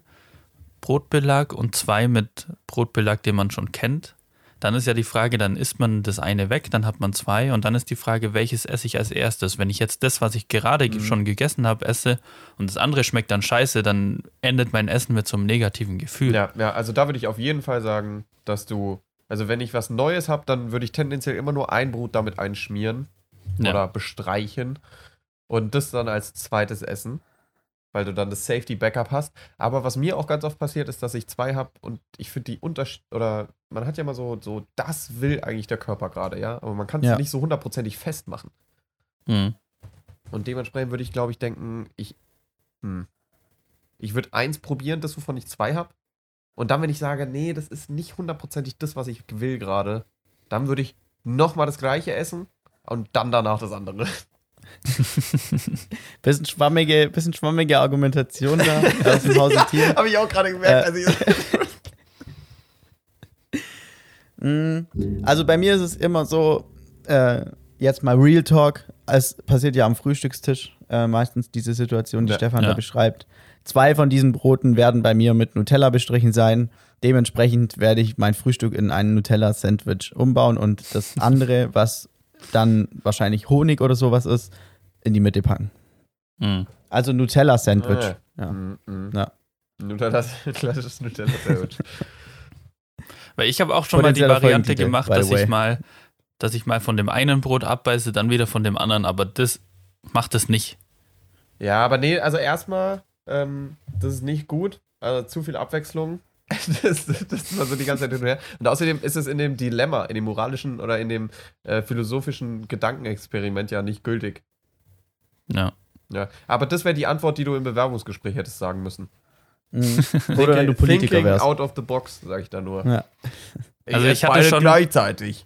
Brotbelag 0.85 1.51
und 1.51 1.75
zwei 1.75 2.07
mit 2.07 2.45
Brotbelag, 2.67 3.23
den 3.23 3.33
man 3.35 3.49
schon 3.49 3.71
kennt. 3.71 4.15
Dann 4.59 4.75
ist 4.75 4.85
ja 4.85 4.93
die 4.93 5.03
Frage, 5.03 5.39
dann 5.39 5.57
isst 5.57 5.79
man 5.79 6.03
das 6.03 6.19
eine 6.19 6.51
weg, 6.51 6.69
dann 6.69 6.85
hat 6.85 6.99
man 6.99 7.11
zwei 7.11 7.51
und 7.53 7.65
dann 7.65 7.73
ist 7.73 7.89
die 7.89 7.95
Frage, 7.95 8.35
welches 8.35 8.65
esse 8.65 8.85
ich 8.85 8.97
als 8.99 9.09
erstes? 9.09 9.57
Wenn 9.57 9.71
ich 9.71 9.79
jetzt 9.79 10.03
das, 10.03 10.21
was 10.21 10.35
ich 10.35 10.47
gerade 10.47 10.87
ge- 10.89 11.01
schon 11.01 11.25
gegessen 11.25 11.65
habe, 11.65 11.85
esse 11.85 12.19
und 12.59 12.69
das 12.69 12.77
andere 12.77 13.03
schmeckt 13.03 13.31
dann 13.31 13.41
scheiße, 13.41 13.81
dann 13.81 14.21
endet 14.41 14.73
mein 14.73 14.87
Essen 14.87 15.13
mit 15.15 15.27
so 15.27 15.37
einem 15.37 15.47
negativen 15.47 15.97
Gefühl. 15.97 16.33
Ja, 16.35 16.51
ja, 16.55 16.71
also 16.71 16.93
da 16.93 17.07
würde 17.07 17.17
ich 17.17 17.25
auf 17.27 17.39
jeden 17.39 17.63
Fall 17.63 17.81
sagen, 17.81 18.25
dass 18.45 18.67
du, 18.67 19.01
also 19.27 19.47
wenn 19.47 19.61
ich 19.61 19.73
was 19.73 19.89
Neues 19.89 20.29
habe, 20.29 20.43
dann 20.45 20.71
würde 20.71 20.85
ich 20.85 20.91
tendenziell 20.91 21.35
immer 21.35 21.51
nur 21.51 21.71
ein 21.73 21.91
Brot 21.91 22.13
damit 22.13 22.37
einschmieren 22.39 23.07
Ja. 23.57 23.71
oder 23.71 23.87
bestreichen 23.87 24.77
und 25.47 25.73
das 25.75 25.89
dann 25.91 26.07
als 26.07 26.33
zweites 26.35 26.81
essen, 26.83 27.21
weil 27.95 28.03
du 28.03 28.13
dann 28.13 28.29
das 28.29 28.45
Safety 28.45 28.75
Backup 28.75 29.11
hast. 29.11 29.33
Aber 29.57 29.85
was 29.85 29.95
mir 29.95 30.17
auch 30.17 30.27
ganz 30.27 30.43
oft 30.43 30.59
passiert, 30.59 30.89
ist, 30.89 31.01
dass 31.01 31.13
ich 31.13 31.27
zwei 31.27 31.55
habe 31.55 31.71
und 31.79 32.01
ich 32.17 32.29
finde 32.29 32.51
die 32.51 32.59
Unterschied 32.59 33.05
oder 33.09 33.47
man 33.69 33.87
hat 33.87 33.97
ja 33.97 34.03
mal 34.03 34.13
so, 34.13 34.37
so, 34.41 34.67
das 34.75 35.21
will 35.21 35.39
eigentlich 35.41 35.67
der 35.67 35.77
Körper 35.77 36.09
gerade, 36.09 36.37
ja, 36.37 36.57
aber 36.57 36.73
man 36.73 36.87
kann 36.87 36.99
es 36.99 37.07
Ja. 37.07 37.17
nicht 37.17 37.29
so 37.29 37.39
hundertprozentig 37.39 37.97
festmachen. 37.97 38.51
Mhm. 39.27 39.55
Und 40.29 40.45
dementsprechend 40.45 40.91
würde 40.91 41.03
ich, 41.03 41.13
glaube 41.13 41.31
ich, 41.31 41.39
denken, 41.39 41.87
ich, 41.95 42.17
hm, 42.81 43.07
ich 43.97 44.13
würde 44.13 44.33
eins 44.33 44.59
probieren, 44.59 44.99
das, 44.99 45.15
wovon 45.15 45.37
ich 45.37 45.47
zwei 45.47 45.73
habe. 45.75 45.93
Und 46.53 46.71
dann, 46.71 46.81
wenn 46.81 46.89
ich 46.89 46.99
sage, 46.99 47.25
nee, 47.25 47.53
das 47.53 47.69
ist 47.69 47.89
nicht 47.89 48.17
hundertprozentig 48.17 48.77
das, 48.77 48.97
was 48.97 49.07
ich 49.07 49.23
will 49.31 49.57
gerade, 49.57 50.03
dann 50.49 50.67
würde 50.67 50.81
ich 50.81 50.97
nochmal 51.23 51.65
das 51.65 51.77
gleiche 51.77 52.13
essen 52.13 52.47
und 52.83 53.07
dann 53.13 53.31
danach 53.31 53.59
das 53.59 53.71
andere. 53.71 54.05
Bisschen 56.21 56.45
schwammige, 56.45 57.09
bisschen 57.09 57.33
schwammige 57.33 57.79
Argumentation 57.79 58.59
da 58.59 59.11
aus 59.13 59.23
dem 59.23 59.35
Hause 59.39 59.57
Tier. 59.69 59.89
Habe 59.95 60.07
ich 60.09 60.17
auch 60.17 60.27
gerade 60.29 60.51
gemerkt. 60.51 60.87
Äh, 60.87 60.89
als 60.89 60.97
ich, 60.97 61.25
Mm, 64.37 64.79
Also 65.23 65.45
bei 65.45 65.57
mir 65.57 65.75
ist 65.75 65.81
es 65.81 65.95
immer 65.95 66.25
so, 66.25 66.65
äh, 67.07 67.45
jetzt 67.79 68.03
mal 68.03 68.15
Real 68.17 68.43
Talk, 68.43 68.83
es 69.05 69.33
passiert 69.45 69.75
ja 69.77 69.85
am 69.85 69.95
Frühstückstisch 69.95 70.75
äh, 70.89 71.07
meistens 71.07 71.49
diese 71.51 71.73
Situation, 71.73 72.25
die 72.25 72.31
Ja. 72.33 72.37
Stefan 72.37 72.63
Ja. 72.63 72.69
da 72.69 72.73
beschreibt. 72.75 73.25
Zwei 73.63 73.95
von 73.95 74.09
diesen 74.09 74.33
Broten 74.33 74.75
werden 74.77 75.01
bei 75.01 75.13
mir 75.13 75.33
mit 75.33 75.55
Nutella 75.55 75.89
bestrichen 75.89 76.33
sein. 76.33 76.69
Dementsprechend 77.03 77.77
werde 77.79 78.01
ich 78.01 78.17
mein 78.17 78.33
Frühstück 78.33 78.73
in 78.75 78.91
ein 78.91 79.15
Nutella-Sandwich 79.15 80.13
umbauen 80.15 80.57
und 80.57 80.83
das 80.93 81.17
andere, 81.17 81.69
was 81.73 82.09
dann 82.51 82.87
wahrscheinlich 83.03 83.49
Honig 83.49 83.81
oder 83.81 83.95
sowas 83.95 84.25
ist, 84.25 84.53
in 85.01 85.13
die 85.13 85.19
Mitte 85.19 85.41
packen. 85.41 85.71
Mhm. 86.37 86.67
Also 86.89 87.13
Nutella-Sandwich. 87.13 88.05
Ah, 88.05 88.15
Ja. 88.37 88.51
mm, 88.51 88.79
mm. 88.85 89.09
Ja. 89.13 89.31
Nutella, 89.81 90.23
klassisches 90.53 91.01
Nutella-Sandwich. 91.01 91.77
Weil 93.35 93.49
ich 93.49 93.59
habe 93.61 93.75
auch 93.75 93.85
schon 93.85 94.01
mal 94.01 94.13
die 94.13 94.21
Variante 94.21 94.75
gemacht, 94.75 95.09
dass 95.09 95.29
ich 95.29 95.47
mal, 95.47 95.79
dass 96.39 96.53
ich 96.53 96.65
mal 96.65 96.79
von 96.79 96.97
dem 96.97 97.09
einen 97.09 97.41
Brot 97.41 97.63
abbeiße, 97.63 98.11
dann 98.11 98.29
wieder 98.29 98.47
von 98.47 98.63
dem 98.63 98.77
anderen, 98.77 99.05
aber 99.05 99.25
das 99.25 99.59
macht 100.13 100.35
es 100.35 100.47
nicht. 100.49 100.77
ja, 101.59 101.83
aber 101.83 101.97
nee, 101.97 102.19
also 102.19 102.37
erstmal, 102.37 103.03
ähm, 103.27 103.75
das 103.99 104.15
ist 104.15 104.21
nicht 104.23 104.47
gut. 104.47 104.79
Also 105.01 105.27
zu 105.27 105.43
viel 105.43 105.55
Abwechslung. 105.57 106.19
Das, 106.83 107.05
das 107.27 107.57
war 107.57 107.65
so 107.65 107.75
die 107.75 107.85
ganze 107.85 108.03
Zeit 108.03 108.11
hin 108.11 108.21
und 108.21 108.27
her. 108.27 108.39
Und 108.59 108.67
außerdem 108.67 108.99
ist 109.01 109.15
es 109.15 109.25
in 109.27 109.37
dem 109.39 109.57
Dilemma, 109.57 110.05
in 110.05 110.15
dem 110.15 110.25
moralischen 110.25 110.79
oder 110.79 110.99
in 110.99 111.09
dem 111.09 111.29
äh, 111.63 111.81
philosophischen 111.81 112.67
Gedankenexperiment 112.67 113.71
ja 113.71 113.81
nicht 113.81 114.03
gültig. 114.03 114.43
Ja. 115.51 115.73
Ja, 116.13 116.29
aber 116.45 116.67
das 116.67 116.85
wäre 116.85 116.93
die 116.93 117.07
Antwort, 117.07 117.39
die 117.39 117.43
du 117.45 117.55
im 117.55 117.63
Bewerbungsgespräch 117.63 118.35
hättest 118.35 118.59
sagen 118.59 118.83
müssen. 118.83 119.09
Mhm. 119.71 120.05
Oder 120.37 120.55
wenn 120.57 120.67
du 120.67 120.73
Politiker 120.75 121.15
Thinking 121.15 121.25
wärst. 121.25 121.43
out 121.43 121.59
of 121.59 121.73
the 121.75 121.81
box, 121.81 122.21
sag 122.23 122.41
ich 122.43 122.49
da 122.51 122.61
nur. 122.61 122.85
Ja. 122.85 123.03
Also 123.91 124.05
ich 124.07 124.23
hatte 124.23 124.43
schon- 124.43 124.59
gleichzeitig. 124.61 125.45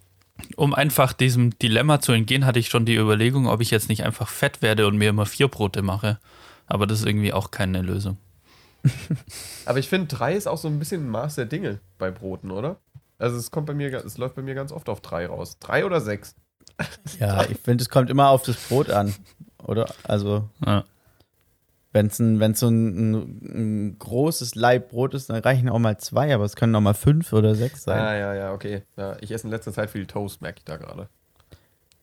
Um 0.58 0.74
einfach 0.74 1.14
diesem 1.14 1.58
Dilemma 1.60 2.00
zu 2.02 2.12
entgehen, 2.12 2.46
hatte 2.46 2.60
ich 2.60 2.68
schon 2.70 2.86
die 2.86 2.96
Überlegung, 2.96 3.48
ob 3.48 3.62
ich 3.62 3.72
jetzt 3.72 3.90
nicht 3.90 4.04
einfach 4.04 4.28
fett 4.30 4.62
werde 4.62 4.88
und 4.88 4.98
mir 4.98 5.10
immer 5.10 5.26
vier 5.26 5.48
Brote 5.48 5.82
mache. 5.82 6.20
Aber 6.68 6.88
das 6.88 7.00
ist 7.00 7.06
irgendwie 7.08 7.34
auch 7.34 7.52
keine 7.52 7.82
Lösung. 7.82 8.18
Aber 9.66 9.80
ich 9.80 9.90
finde, 9.90 10.08
drei 10.08 10.34
ist 10.34 10.48
auch 10.48 10.58
so 10.58 10.68
ein 10.68 10.80
bisschen 10.80 11.06
ein 11.06 11.10
Maß 11.10 11.36
der 11.36 11.46
Dinge 11.46 11.80
bei 11.98 12.12
Broten, 12.12 12.52
oder? 12.52 12.78
Also 13.18 13.38
es 13.38 13.52
kommt 13.52 13.68
bei 13.68 13.74
mir, 13.74 13.94
es 13.94 14.18
läuft 14.18 14.36
bei 14.36 14.42
mir 14.42 14.56
ganz 14.56 14.72
oft 14.72 14.88
auf 14.90 15.02
drei 15.02 15.26
raus. 15.28 15.58
Drei 15.60 15.86
oder 15.86 16.00
sechs? 16.02 16.36
Ja, 17.20 17.44
ich 17.44 17.58
finde, 17.60 17.82
es 17.82 17.90
kommt 17.90 18.10
immer 18.10 18.30
auf 18.30 18.44
das 18.44 18.56
Brot 18.56 18.90
an, 18.90 19.14
oder? 19.62 19.90
Also, 20.04 20.50
Ja. 20.66 20.86
wenn 21.92 22.08
es 22.08 22.20
ein, 22.20 22.40
wenn's 22.40 22.62
so 22.62 22.70
ein, 22.70 23.12
ein, 23.12 23.24
ein 23.90 24.00
großes 24.00 24.56
Laib 24.56 24.90
Brot 24.90 25.14
ist, 25.14 25.30
dann 25.30 25.42
reichen 25.42 25.68
auch 25.68 25.80
mal 25.80 25.98
zwei, 25.98 26.34
aber 26.34 26.46
es 26.46 26.56
können 26.56 26.74
auch 26.76 26.82
mal 26.82 26.94
fünf 26.94 27.34
oder 27.34 27.56
sechs 27.56 27.84
sein. 27.84 28.00
Ah, 28.00 28.16
ja, 28.18 28.34
ja, 28.34 28.54
okay. 28.54 28.84
Ja, 28.96 29.18
ich 29.20 29.32
esse 29.32 29.48
in 29.48 29.52
letzter 29.52 29.74
Zeit 29.74 29.90
viel 29.90 30.06
Toast, 30.06 30.42
merke 30.42 30.60
ich 30.60 30.66
da 30.66 30.78
gerade. 30.78 31.10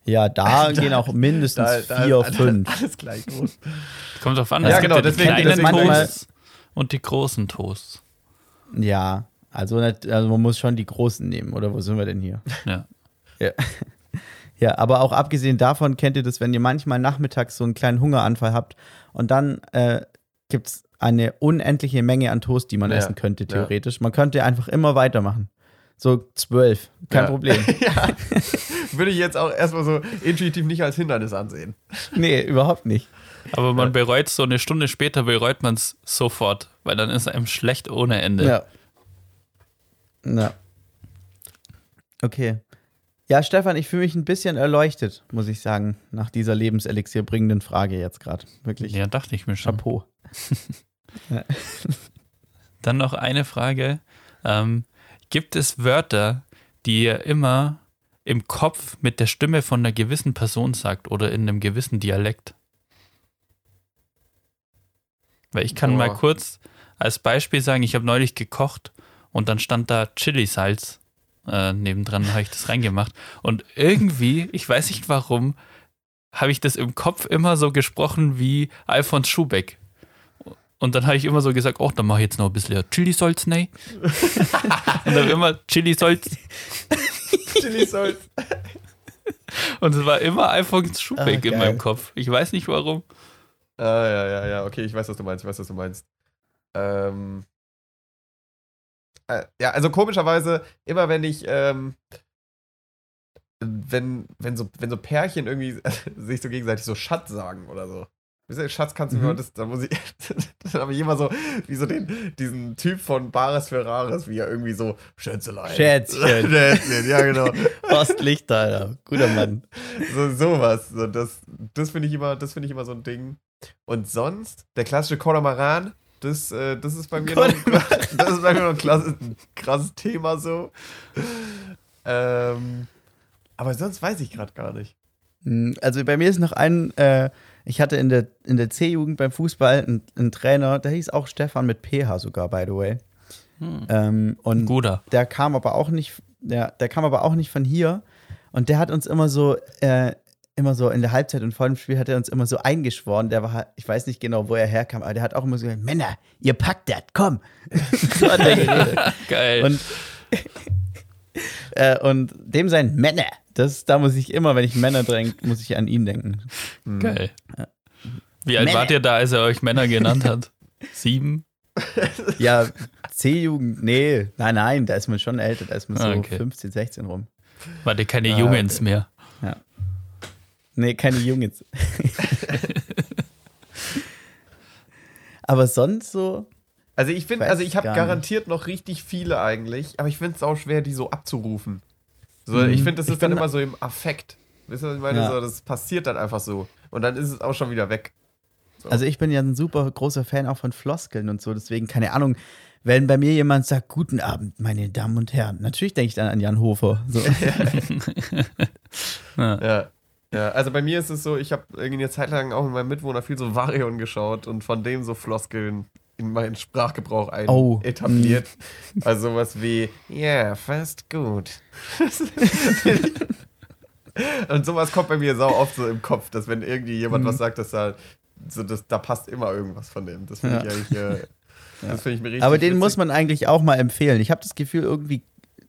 Ja, 0.04 0.28
da 0.28 0.70
gehen 0.72 0.92
auch 0.92 1.10
mindestens 1.14 1.86
vier, 1.86 2.20
ist 2.20 2.36
fünf. 2.36 2.68
Alles 2.78 2.96
gleich 2.98 3.24
groß. 3.24 3.58
Kommt 4.22 4.36
drauf 4.36 4.52
an, 4.52 4.62
Ja, 4.64 4.68
es 4.68 4.74
gibt 4.80 4.92
genau, 4.92 4.96
ja 4.96 5.02
die 5.02 5.08
deswegen- 5.08 5.28
kleinen 5.28 5.44
deswegen 5.48 5.62
manchmal- 5.62 6.04
Toasts 6.06 6.26
und 6.76 6.92
die 6.92 7.02
großen 7.02 7.48
Toasts. 7.48 8.02
Ja, 8.76 9.24
also, 9.50 9.80
nicht, 9.80 10.06
also 10.06 10.28
man 10.28 10.42
muss 10.42 10.58
schon 10.58 10.76
die 10.76 10.86
großen 10.86 11.28
nehmen, 11.28 11.52
oder 11.54 11.72
wo 11.72 11.80
sind 11.80 11.96
wir 11.98 12.04
denn 12.04 12.20
hier? 12.20 12.42
Ja. 12.64 12.86
Ja. 13.40 13.50
Ja, 14.58 14.78
aber 14.78 15.02
auch 15.02 15.12
abgesehen 15.12 15.58
davon 15.58 15.98
kennt 15.98 16.16
ihr 16.16 16.22
das, 16.22 16.40
wenn 16.40 16.54
ihr 16.54 16.60
manchmal 16.60 16.98
nachmittags 16.98 17.58
so 17.58 17.64
einen 17.64 17.74
kleinen 17.74 18.00
Hungeranfall 18.00 18.54
habt 18.54 18.74
und 19.12 19.30
dann 19.30 19.60
äh, 19.72 20.00
gibt 20.48 20.68
es 20.68 20.84
eine 20.98 21.32
unendliche 21.40 22.02
Menge 22.02 22.30
an 22.30 22.40
Toast, 22.40 22.70
die 22.70 22.78
man 22.78 22.90
Ja, 22.90 22.96
essen 22.96 23.14
könnte, 23.16 23.46
theoretisch. 23.46 24.00
Man 24.00 24.12
könnte 24.12 24.42
einfach 24.44 24.68
immer 24.68 24.94
weitermachen. 24.94 25.50
So 25.98 26.26
zwölf, 26.34 26.90
kein 27.10 27.24
Ja. 27.24 27.30
Problem. 27.30 27.62
ja. 27.80 28.08
Würde 28.92 29.10
ich 29.10 29.18
jetzt 29.18 29.36
auch 29.36 29.52
erstmal 29.52 29.84
so 29.84 30.00
intuitiv 30.22 30.64
nicht 30.64 30.82
als 30.82 30.96
Hindernis 30.96 31.34
ansehen. 31.34 31.74
Nee, 32.14 32.40
überhaupt 32.40 32.86
nicht. 32.86 33.08
Aber 33.52 33.74
man 33.74 33.92
bereut 33.92 34.28
so 34.28 34.42
eine 34.42 34.58
Stunde 34.58 34.88
später, 34.88 35.24
bereut 35.24 35.62
man 35.62 35.74
es 35.74 35.96
sofort, 36.04 36.70
weil 36.84 36.96
dann 36.96 37.10
ist 37.10 37.28
einem 37.28 37.46
schlecht 37.46 37.90
ohne 37.90 38.20
Ende. 38.22 38.44
Ja. 38.44 38.64
Ja. 40.24 40.54
Okay. 42.22 42.60
Ja, 43.28 43.42
Stefan, 43.42 43.76
ich 43.76 43.88
fühle 43.88 44.02
mich 44.02 44.14
ein 44.14 44.24
bisschen 44.24 44.56
erleuchtet, 44.56 45.24
muss 45.32 45.48
ich 45.48 45.60
sagen, 45.60 45.96
nach 46.12 46.30
dieser 46.30 46.54
Lebenselixier 46.54 47.24
bringenden 47.24 47.60
Frage 47.60 47.98
jetzt 47.98 48.20
gerade. 48.20 48.46
Wirklich. 48.62 48.92
Ja, 48.92 49.06
dachte 49.06 49.34
ich 49.34 49.46
mir 49.46 49.56
schon. 49.56 49.76
Chapeau. 49.76 50.04
Dann 52.82 52.98
noch 52.98 53.14
eine 53.14 53.44
Frage. 53.44 53.98
Ähm, 54.44 54.84
gibt 55.30 55.56
es 55.56 55.82
Wörter, 55.82 56.44
die 56.86 57.02
ihr 57.04 57.26
immer 57.26 57.80
im 58.24 58.46
Kopf 58.46 58.96
mit 59.00 59.18
der 59.18 59.26
Stimme 59.26 59.62
von 59.62 59.80
einer 59.80 59.92
gewissen 59.92 60.34
Person 60.34 60.74
sagt 60.74 61.10
oder 61.10 61.32
in 61.32 61.42
einem 61.42 61.58
gewissen 61.58 61.98
Dialekt? 61.98 62.54
Weil 65.56 65.64
ich 65.64 65.74
kann 65.74 65.96
mal 65.96 66.08
Boah. 66.10 66.18
kurz 66.18 66.60
als 66.98 67.18
Beispiel 67.18 67.62
sagen, 67.62 67.82
ich 67.82 67.94
habe 67.94 68.04
neulich 68.04 68.34
gekocht 68.34 68.92
und 69.32 69.48
dann 69.48 69.58
stand 69.58 69.90
da 69.90 70.06
Chili-Salz 70.14 71.00
äh, 71.48 71.72
nebendran, 71.72 72.28
habe 72.30 72.42
ich 72.42 72.50
das 72.50 72.68
reingemacht. 72.68 73.12
Und 73.42 73.64
irgendwie, 73.74 74.50
ich 74.52 74.68
weiß 74.68 74.90
nicht 74.90 75.08
warum, 75.08 75.54
habe 76.30 76.50
ich 76.50 76.60
das 76.60 76.76
im 76.76 76.94
Kopf 76.94 77.24
immer 77.24 77.56
so 77.56 77.72
gesprochen 77.72 78.38
wie 78.38 78.68
Alfons 78.86 79.28
Schubeck. 79.28 79.78
Und 80.78 80.94
dann 80.94 81.06
habe 81.06 81.16
ich 81.16 81.24
immer 81.24 81.40
so 81.40 81.54
gesagt, 81.54 81.80
oh, 81.80 81.90
dann 81.90 82.04
mache 82.04 82.18
ich 82.18 82.24
jetzt 82.24 82.38
noch 82.38 82.46
ein 82.46 82.52
bisschen 82.52 82.84
Chili-Salz, 82.90 83.46
ne? 83.46 83.68
und 85.06 85.14
dann 85.14 85.30
immer 85.30 85.58
Chili-Salz. 85.66 86.36
Chili 87.54 87.86
Salz. 87.86 88.18
Und 89.80 89.94
es 89.94 90.04
war 90.04 90.20
immer 90.20 90.50
Alfons 90.50 91.00
Schubeck 91.00 91.46
Ah, 91.46 91.48
in 91.48 91.58
meinem 91.58 91.78
Kopf. 91.78 92.12
Ich 92.14 92.30
weiß 92.30 92.52
nicht 92.52 92.68
warum. 92.68 93.02
Ah, 93.78 94.06
ja, 94.06 94.26
ja, 94.28 94.46
ja, 94.46 94.64
okay, 94.64 94.82
ich 94.84 94.94
weiß, 94.94 95.08
was 95.08 95.16
du 95.16 95.22
meinst, 95.22 95.44
ich 95.44 95.48
weiß, 95.48 95.58
was 95.58 95.66
du 95.66 95.74
meinst. 95.74 96.06
Ähm, 96.74 97.44
äh, 99.28 99.44
ja, 99.60 99.70
also 99.72 99.90
komischerweise, 99.90 100.64
immer 100.84 101.08
wenn 101.08 101.24
ich, 101.24 101.44
ähm, 101.46 101.94
wenn, 103.60 104.26
wenn 104.38 104.56
so, 104.56 104.70
wenn 104.78 104.90
so 104.90 104.96
Pärchen 104.96 105.46
irgendwie 105.46 105.80
sich 106.16 106.40
so 106.42 106.48
gegenseitig 106.48 106.84
so 106.84 106.94
Schatz 106.94 107.30
sagen 107.30 107.68
oder 107.68 107.86
so. 107.88 108.06
Schatz, 108.68 108.94
kannst 108.94 109.12
du 109.12 109.16
mir 109.18 109.22
Mhm. 109.24 109.28
mal 109.30 109.34
das, 109.36 109.52
da 109.54 109.64
muss 109.66 109.82
ich, 109.82 109.90
dann 110.72 110.82
habe 110.82 110.92
ich 110.92 111.00
immer 111.00 111.16
so, 111.16 111.28
wie 111.66 111.74
so 111.74 111.84
den, 111.84 112.32
diesen 112.38 112.76
Typ 112.76 113.00
von 113.00 113.32
Bares 113.32 113.70
Ferraris, 113.70 114.28
wie 114.28 114.38
er 114.38 114.48
irgendwie 114.48 114.72
so, 114.72 114.96
Schätzelein. 115.16 115.74
Schätzchen. 115.74 116.20
Schätzchen, 116.50 117.08
ja, 117.08 117.22
genau. 117.22 117.50
Horst 117.90 118.20
Lichter, 118.20 118.56
Alter. 118.58 118.98
Guter 119.04 119.26
Mann. 119.26 119.64
So, 120.14 120.30
sowas. 120.32 120.90
So, 120.90 121.08
das 121.08 121.40
das 121.74 121.90
finde 121.90 122.06
ich, 122.06 122.14
immer- 122.14 122.36
das 122.36 122.52
finde 122.52 122.66
ich 122.66 122.70
immer 122.70 122.84
so 122.84 122.92
ein 122.92 123.02
Ding. 123.02 123.36
Und 123.84 124.08
sonst, 124.08 124.66
der 124.76 124.84
klassische 124.84 125.16
Kormoran, 125.16 125.92
das, 126.20 126.50
äh, 126.52 126.76
das 126.76 126.94
ist 126.94 127.08
bei 127.10 127.20
mir 127.20 127.34
noch, 127.34 127.46
das 128.16 128.30
ist 128.30 128.42
bei 128.42 128.54
mir 128.54 128.60
noch 128.60 128.70
ein, 128.70 128.76
klasse, 128.78 129.16
ein 129.20 129.36
krasses 129.54 129.94
Thema 129.94 130.38
so. 130.38 130.70
Ähm, 132.04 132.86
aber 133.56 133.74
sonst 133.74 134.00
weiß 134.02 134.20
ich 134.20 134.30
gerade 134.30 134.52
gar 134.52 134.72
nicht. 134.72 134.96
Hm, 135.44 135.74
Also 135.82 136.04
bei 136.04 136.16
mir 136.16 136.28
ist 136.28 136.38
noch 136.38 136.52
ein, 136.52 136.96
äh, 136.96 137.30
ich 137.64 137.80
hatte 137.80 137.96
in 137.96 138.08
der, 138.08 138.28
in 138.44 138.56
der 138.56 138.70
C-Jugend 138.70 139.16
beim 139.16 139.32
Fußball 139.32 139.82
einen, 139.84 140.02
einen 140.16 140.32
Trainer, 140.32 140.78
der 140.78 140.92
hieß 140.92 141.10
auch 141.10 141.26
Stefan 141.26 141.66
mit 141.66 141.78
PH 141.84 142.18
sogar, 142.20 142.48
by 142.48 142.64
the 142.66 142.74
way. 142.74 142.98
Hm. 143.58 143.86
Ähm, 143.88 144.36
und 144.42 144.66
Guter. 144.66 145.02
der 145.12 145.26
kam 145.26 145.56
aber 145.56 145.74
auch 145.74 145.88
nicht, 145.88 146.22
der, 146.40 146.72
der 146.72 146.88
kam 146.88 147.04
aber 147.04 147.22
auch 147.24 147.34
nicht 147.34 147.50
von 147.50 147.64
hier. 147.64 148.02
Und 148.52 148.68
der 148.68 148.78
hat 148.78 148.90
uns 148.90 149.06
immer 149.06 149.28
so, 149.28 149.56
äh, 149.80 150.12
immer 150.56 150.74
so 150.74 150.88
in 150.90 151.02
der 151.02 151.12
Halbzeit 151.12 151.42
und 151.42 151.52
vor 151.52 151.66
dem 151.66 151.76
Spiel 151.76 151.98
hat 151.98 152.08
er 152.08 152.16
uns 152.16 152.28
immer 152.28 152.46
so 152.46 152.58
eingeschworen. 152.58 153.28
Der 153.28 153.42
war, 153.42 153.72
ich 153.76 153.86
weiß 153.86 154.06
nicht 154.06 154.20
genau, 154.20 154.48
wo 154.48 154.54
er 154.54 154.66
herkam, 154.66 155.02
aber 155.02 155.14
der 155.14 155.22
hat 155.22 155.34
auch 155.34 155.44
immer 155.44 155.58
so 155.58 155.66
gesagt, 155.66 155.82
Männer, 155.84 156.16
ihr 156.40 156.54
packt 156.54 156.88
das, 156.88 157.02
komm. 157.12 157.40
so 158.18 158.30
hat 158.30 158.40
er 158.40 158.56
geredet. 158.56 158.98
Geil. 159.28 159.64
Und, 159.64 159.80
äh, 161.72 161.98
und 161.98 162.32
dem 162.38 162.68
sein 162.68 162.94
Männer, 162.94 163.26
das, 163.54 163.84
da 163.84 163.98
muss 163.98 164.14
ich 164.14 164.32
immer, 164.32 164.54
wenn 164.56 164.64
ich 164.64 164.74
Männer 164.74 165.02
denke, 165.02 165.46
muss 165.46 165.60
ich 165.60 165.76
an 165.76 165.88
ihn 165.88 166.06
denken. 166.06 166.40
Geil. 167.00 167.30
Wie 168.44 168.56
alt 168.58 168.66
Männer. 168.66 168.78
wart 168.78 168.90
ihr 168.90 169.00
da, 169.00 169.16
als 169.16 169.32
er 169.32 169.42
euch 169.42 169.62
Männer 169.62 169.86
genannt 169.88 170.24
hat? 170.24 170.52
Sieben? 170.92 171.44
Ja, 172.38 172.66
C-Jugend, 173.10 173.82
nee, 173.82 174.28
nein, 174.38 174.54
nein, 174.54 174.86
da 174.86 174.94
ist 174.94 175.08
man 175.08 175.18
schon 175.18 175.38
älter, 175.38 175.66
da 175.66 175.74
ist 175.74 175.90
man 175.90 175.98
so 175.98 176.04
Ah, 176.04 176.14
okay. 176.14 176.38
15, 176.38 176.70
16 176.70 177.04
rum. 177.04 177.26
Wart 177.84 177.98
ihr 177.98 178.06
keine 178.06 178.34
Ah, 178.34 178.38
Jungens 178.38 178.76
okay. 178.76 178.84
mehr? 178.84 179.08
Nee, 180.76 180.94
keine 180.94 181.18
Jungs. 181.18 181.64
Aber 185.42 185.66
sonst 185.66 186.12
so, 186.12 186.46
Also 186.96 187.12
ich 187.12 187.26
finde, 187.26 187.46
also 187.46 187.62
ich 187.62 187.76
habe 187.76 187.86
gar 187.86 187.96
garantiert 187.96 188.48
noch 188.48 188.66
richtig 188.66 189.02
viele 189.02 189.40
eigentlich, 189.40 189.98
aber 189.98 190.08
ich 190.08 190.18
finde 190.18 190.36
es 190.36 190.42
auch 190.42 190.56
schwer, 190.56 190.82
die 190.82 190.92
so 190.92 191.10
abzurufen. 191.10 191.82
So, 192.44 192.54
Mhm. 192.54 192.70
ich 192.70 192.82
finde, 192.82 192.94
das 192.96 193.06
Ich 193.08 193.14
ist 193.14 193.22
dann 193.22 193.30
bin- 193.30 193.38
immer 193.38 193.48
so 193.48 193.58
im 193.58 193.74
Affekt. 193.80 194.36
Wisst 194.68 194.82
ihr, 194.82 194.88
was 194.88 194.96
ich 194.96 195.02
meine? 195.02 195.18
Ja. 195.20 195.30
So, 195.30 195.40
das 195.40 195.60
passiert 195.62 196.06
dann 196.06 196.16
einfach 196.16 196.40
so. 196.40 196.68
Und 196.90 197.02
dann 197.02 197.16
ist 197.16 197.30
es 197.30 197.40
auch 197.40 197.54
schon 197.54 197.70
wieder 197.70 197.88
weg. 197.90 198.12
also 198.88 199.04
ich 199.04 199.18
bin 199.18 199.32
ja 199.32 199.40
ein 199.40 199.56
super 199.56 199.90
großer 199.90 200.24
Fan 200.24 200.46
auch 200.46 200.58
von 200.58 200.70
Floskeln 200.72 201.28
und 201.28 201.42
so, 201.42 201.52
deswegen, 201.54 201.86
keine 201.88 202.12
Ahnung, 202.12 202.36
wenn 202.84 203.08
bei 203.08 203.18
mir 203.18 203.32
jemand 203.32 203.66
sagt, 203.66 203.88
guten 203.88 204.20
Abend, 204.20 204.60
meine 204.60 204.88
Damen 204.90 205.16
und 205.18 205.32
Herren, 205.32 205.58
natürlich 205.60 205.94
denke 205.94 206.08
ich 206.08 206.14
dann 206.14 206.28
an 206.28 206.38
Jan 206.40 206.60
Hofer. 206.60 207.02
So. 207.08 207.20
Ja. 209.36 209.60
Ja, 209.60 209.90
also 210.32 210.70
bei 210.70 210.82
mir 210.82 210.98
ist 210.98 211.08
es 211.10 211.22
so, 211.22 211.36
ich 211.36 211.52
habe 211.52 211.64
irgendwie 211.76 212.04
eine 212.04 212.10
Zeit 212.10 212.30
lang 212.30 212.52
auch 212.52 212.64
mit 212.64 212.72
meinem 212.72 212.88
Mitwohner 212.88 213.22
viel 213.22 213.38
so 213.38 213.54
Varion 213.54 213.96
geschaut 213.98 214.46
und 214.46 214.62
von 214.64 214.82
dem 214.82 215.02
so 215.02 215.14
Floskeln 215.14 215.86
in 216.18 216.32
meinen 216.32 216.56
Sprachgebrauch 216.56 217.28
ein 217.28 217.48
Oh, 217.48 217.80
etabliert. 217.82 218.46
Also 219.04 219.30
sowas 219.30 219.60
wie, 219.60 219.88
ja, 220.08 220.54
fast 220.54 221.08
gut. 221.10 221.60
und 224.48 224.64
sowas 224.64 224.92
kommt 224.92 225.08
bei 225.08 225.18
mir 225.18 225.36
sau 225.36 225.50
oft 225.54 225.76
so 225.76 225.86
im 225.88 226.00
Kopf, 226.02 226.30
dass 226.30 226.48
wenn 226.48 226.62
irgendwie 226.62 226.98
jemand 226.98 227.24
Mhm. 227.24 227.28
was 227.28 227.38
sagt, 227.38 227.58
dass 227.58 227.70
da, 227.70 227.94
so, 228.48 228.62
das, 228.62 228.86
da 228.86 228.98
passt 228.98 229.28
immer 229.28 229.52
irgendwas 229.52 229.88
von 229.88 230.06
dem. 230.06 230.26
Das 230.26 230.40
finde 230.40 230.58
ich 230.58 230.64
Ja. 230.64 230.70
eigentlich, 230.70 231.20
äh, 231.22 231.26
das 231.82 232.02
finde 232.02 232.16
ich 232.16 232.22
mir 232.22 232.28
richtig 232.28 232.42
Aber 232.44 232.58
den 232.58 232.70
witzig. 232.70 232.78
muss 232.80 232.96
man 232.96 233.10
eigentlich 233.10 233.46
auch 233.48 233.62
mal 233.62 233.76
empfehlen. 233.76 234.20
Ich 234.20 234.30
habe 234.30 234.40
das 234.42 234.54
Gefühl, 234.54 234.82
irgendwie 234.84 235.22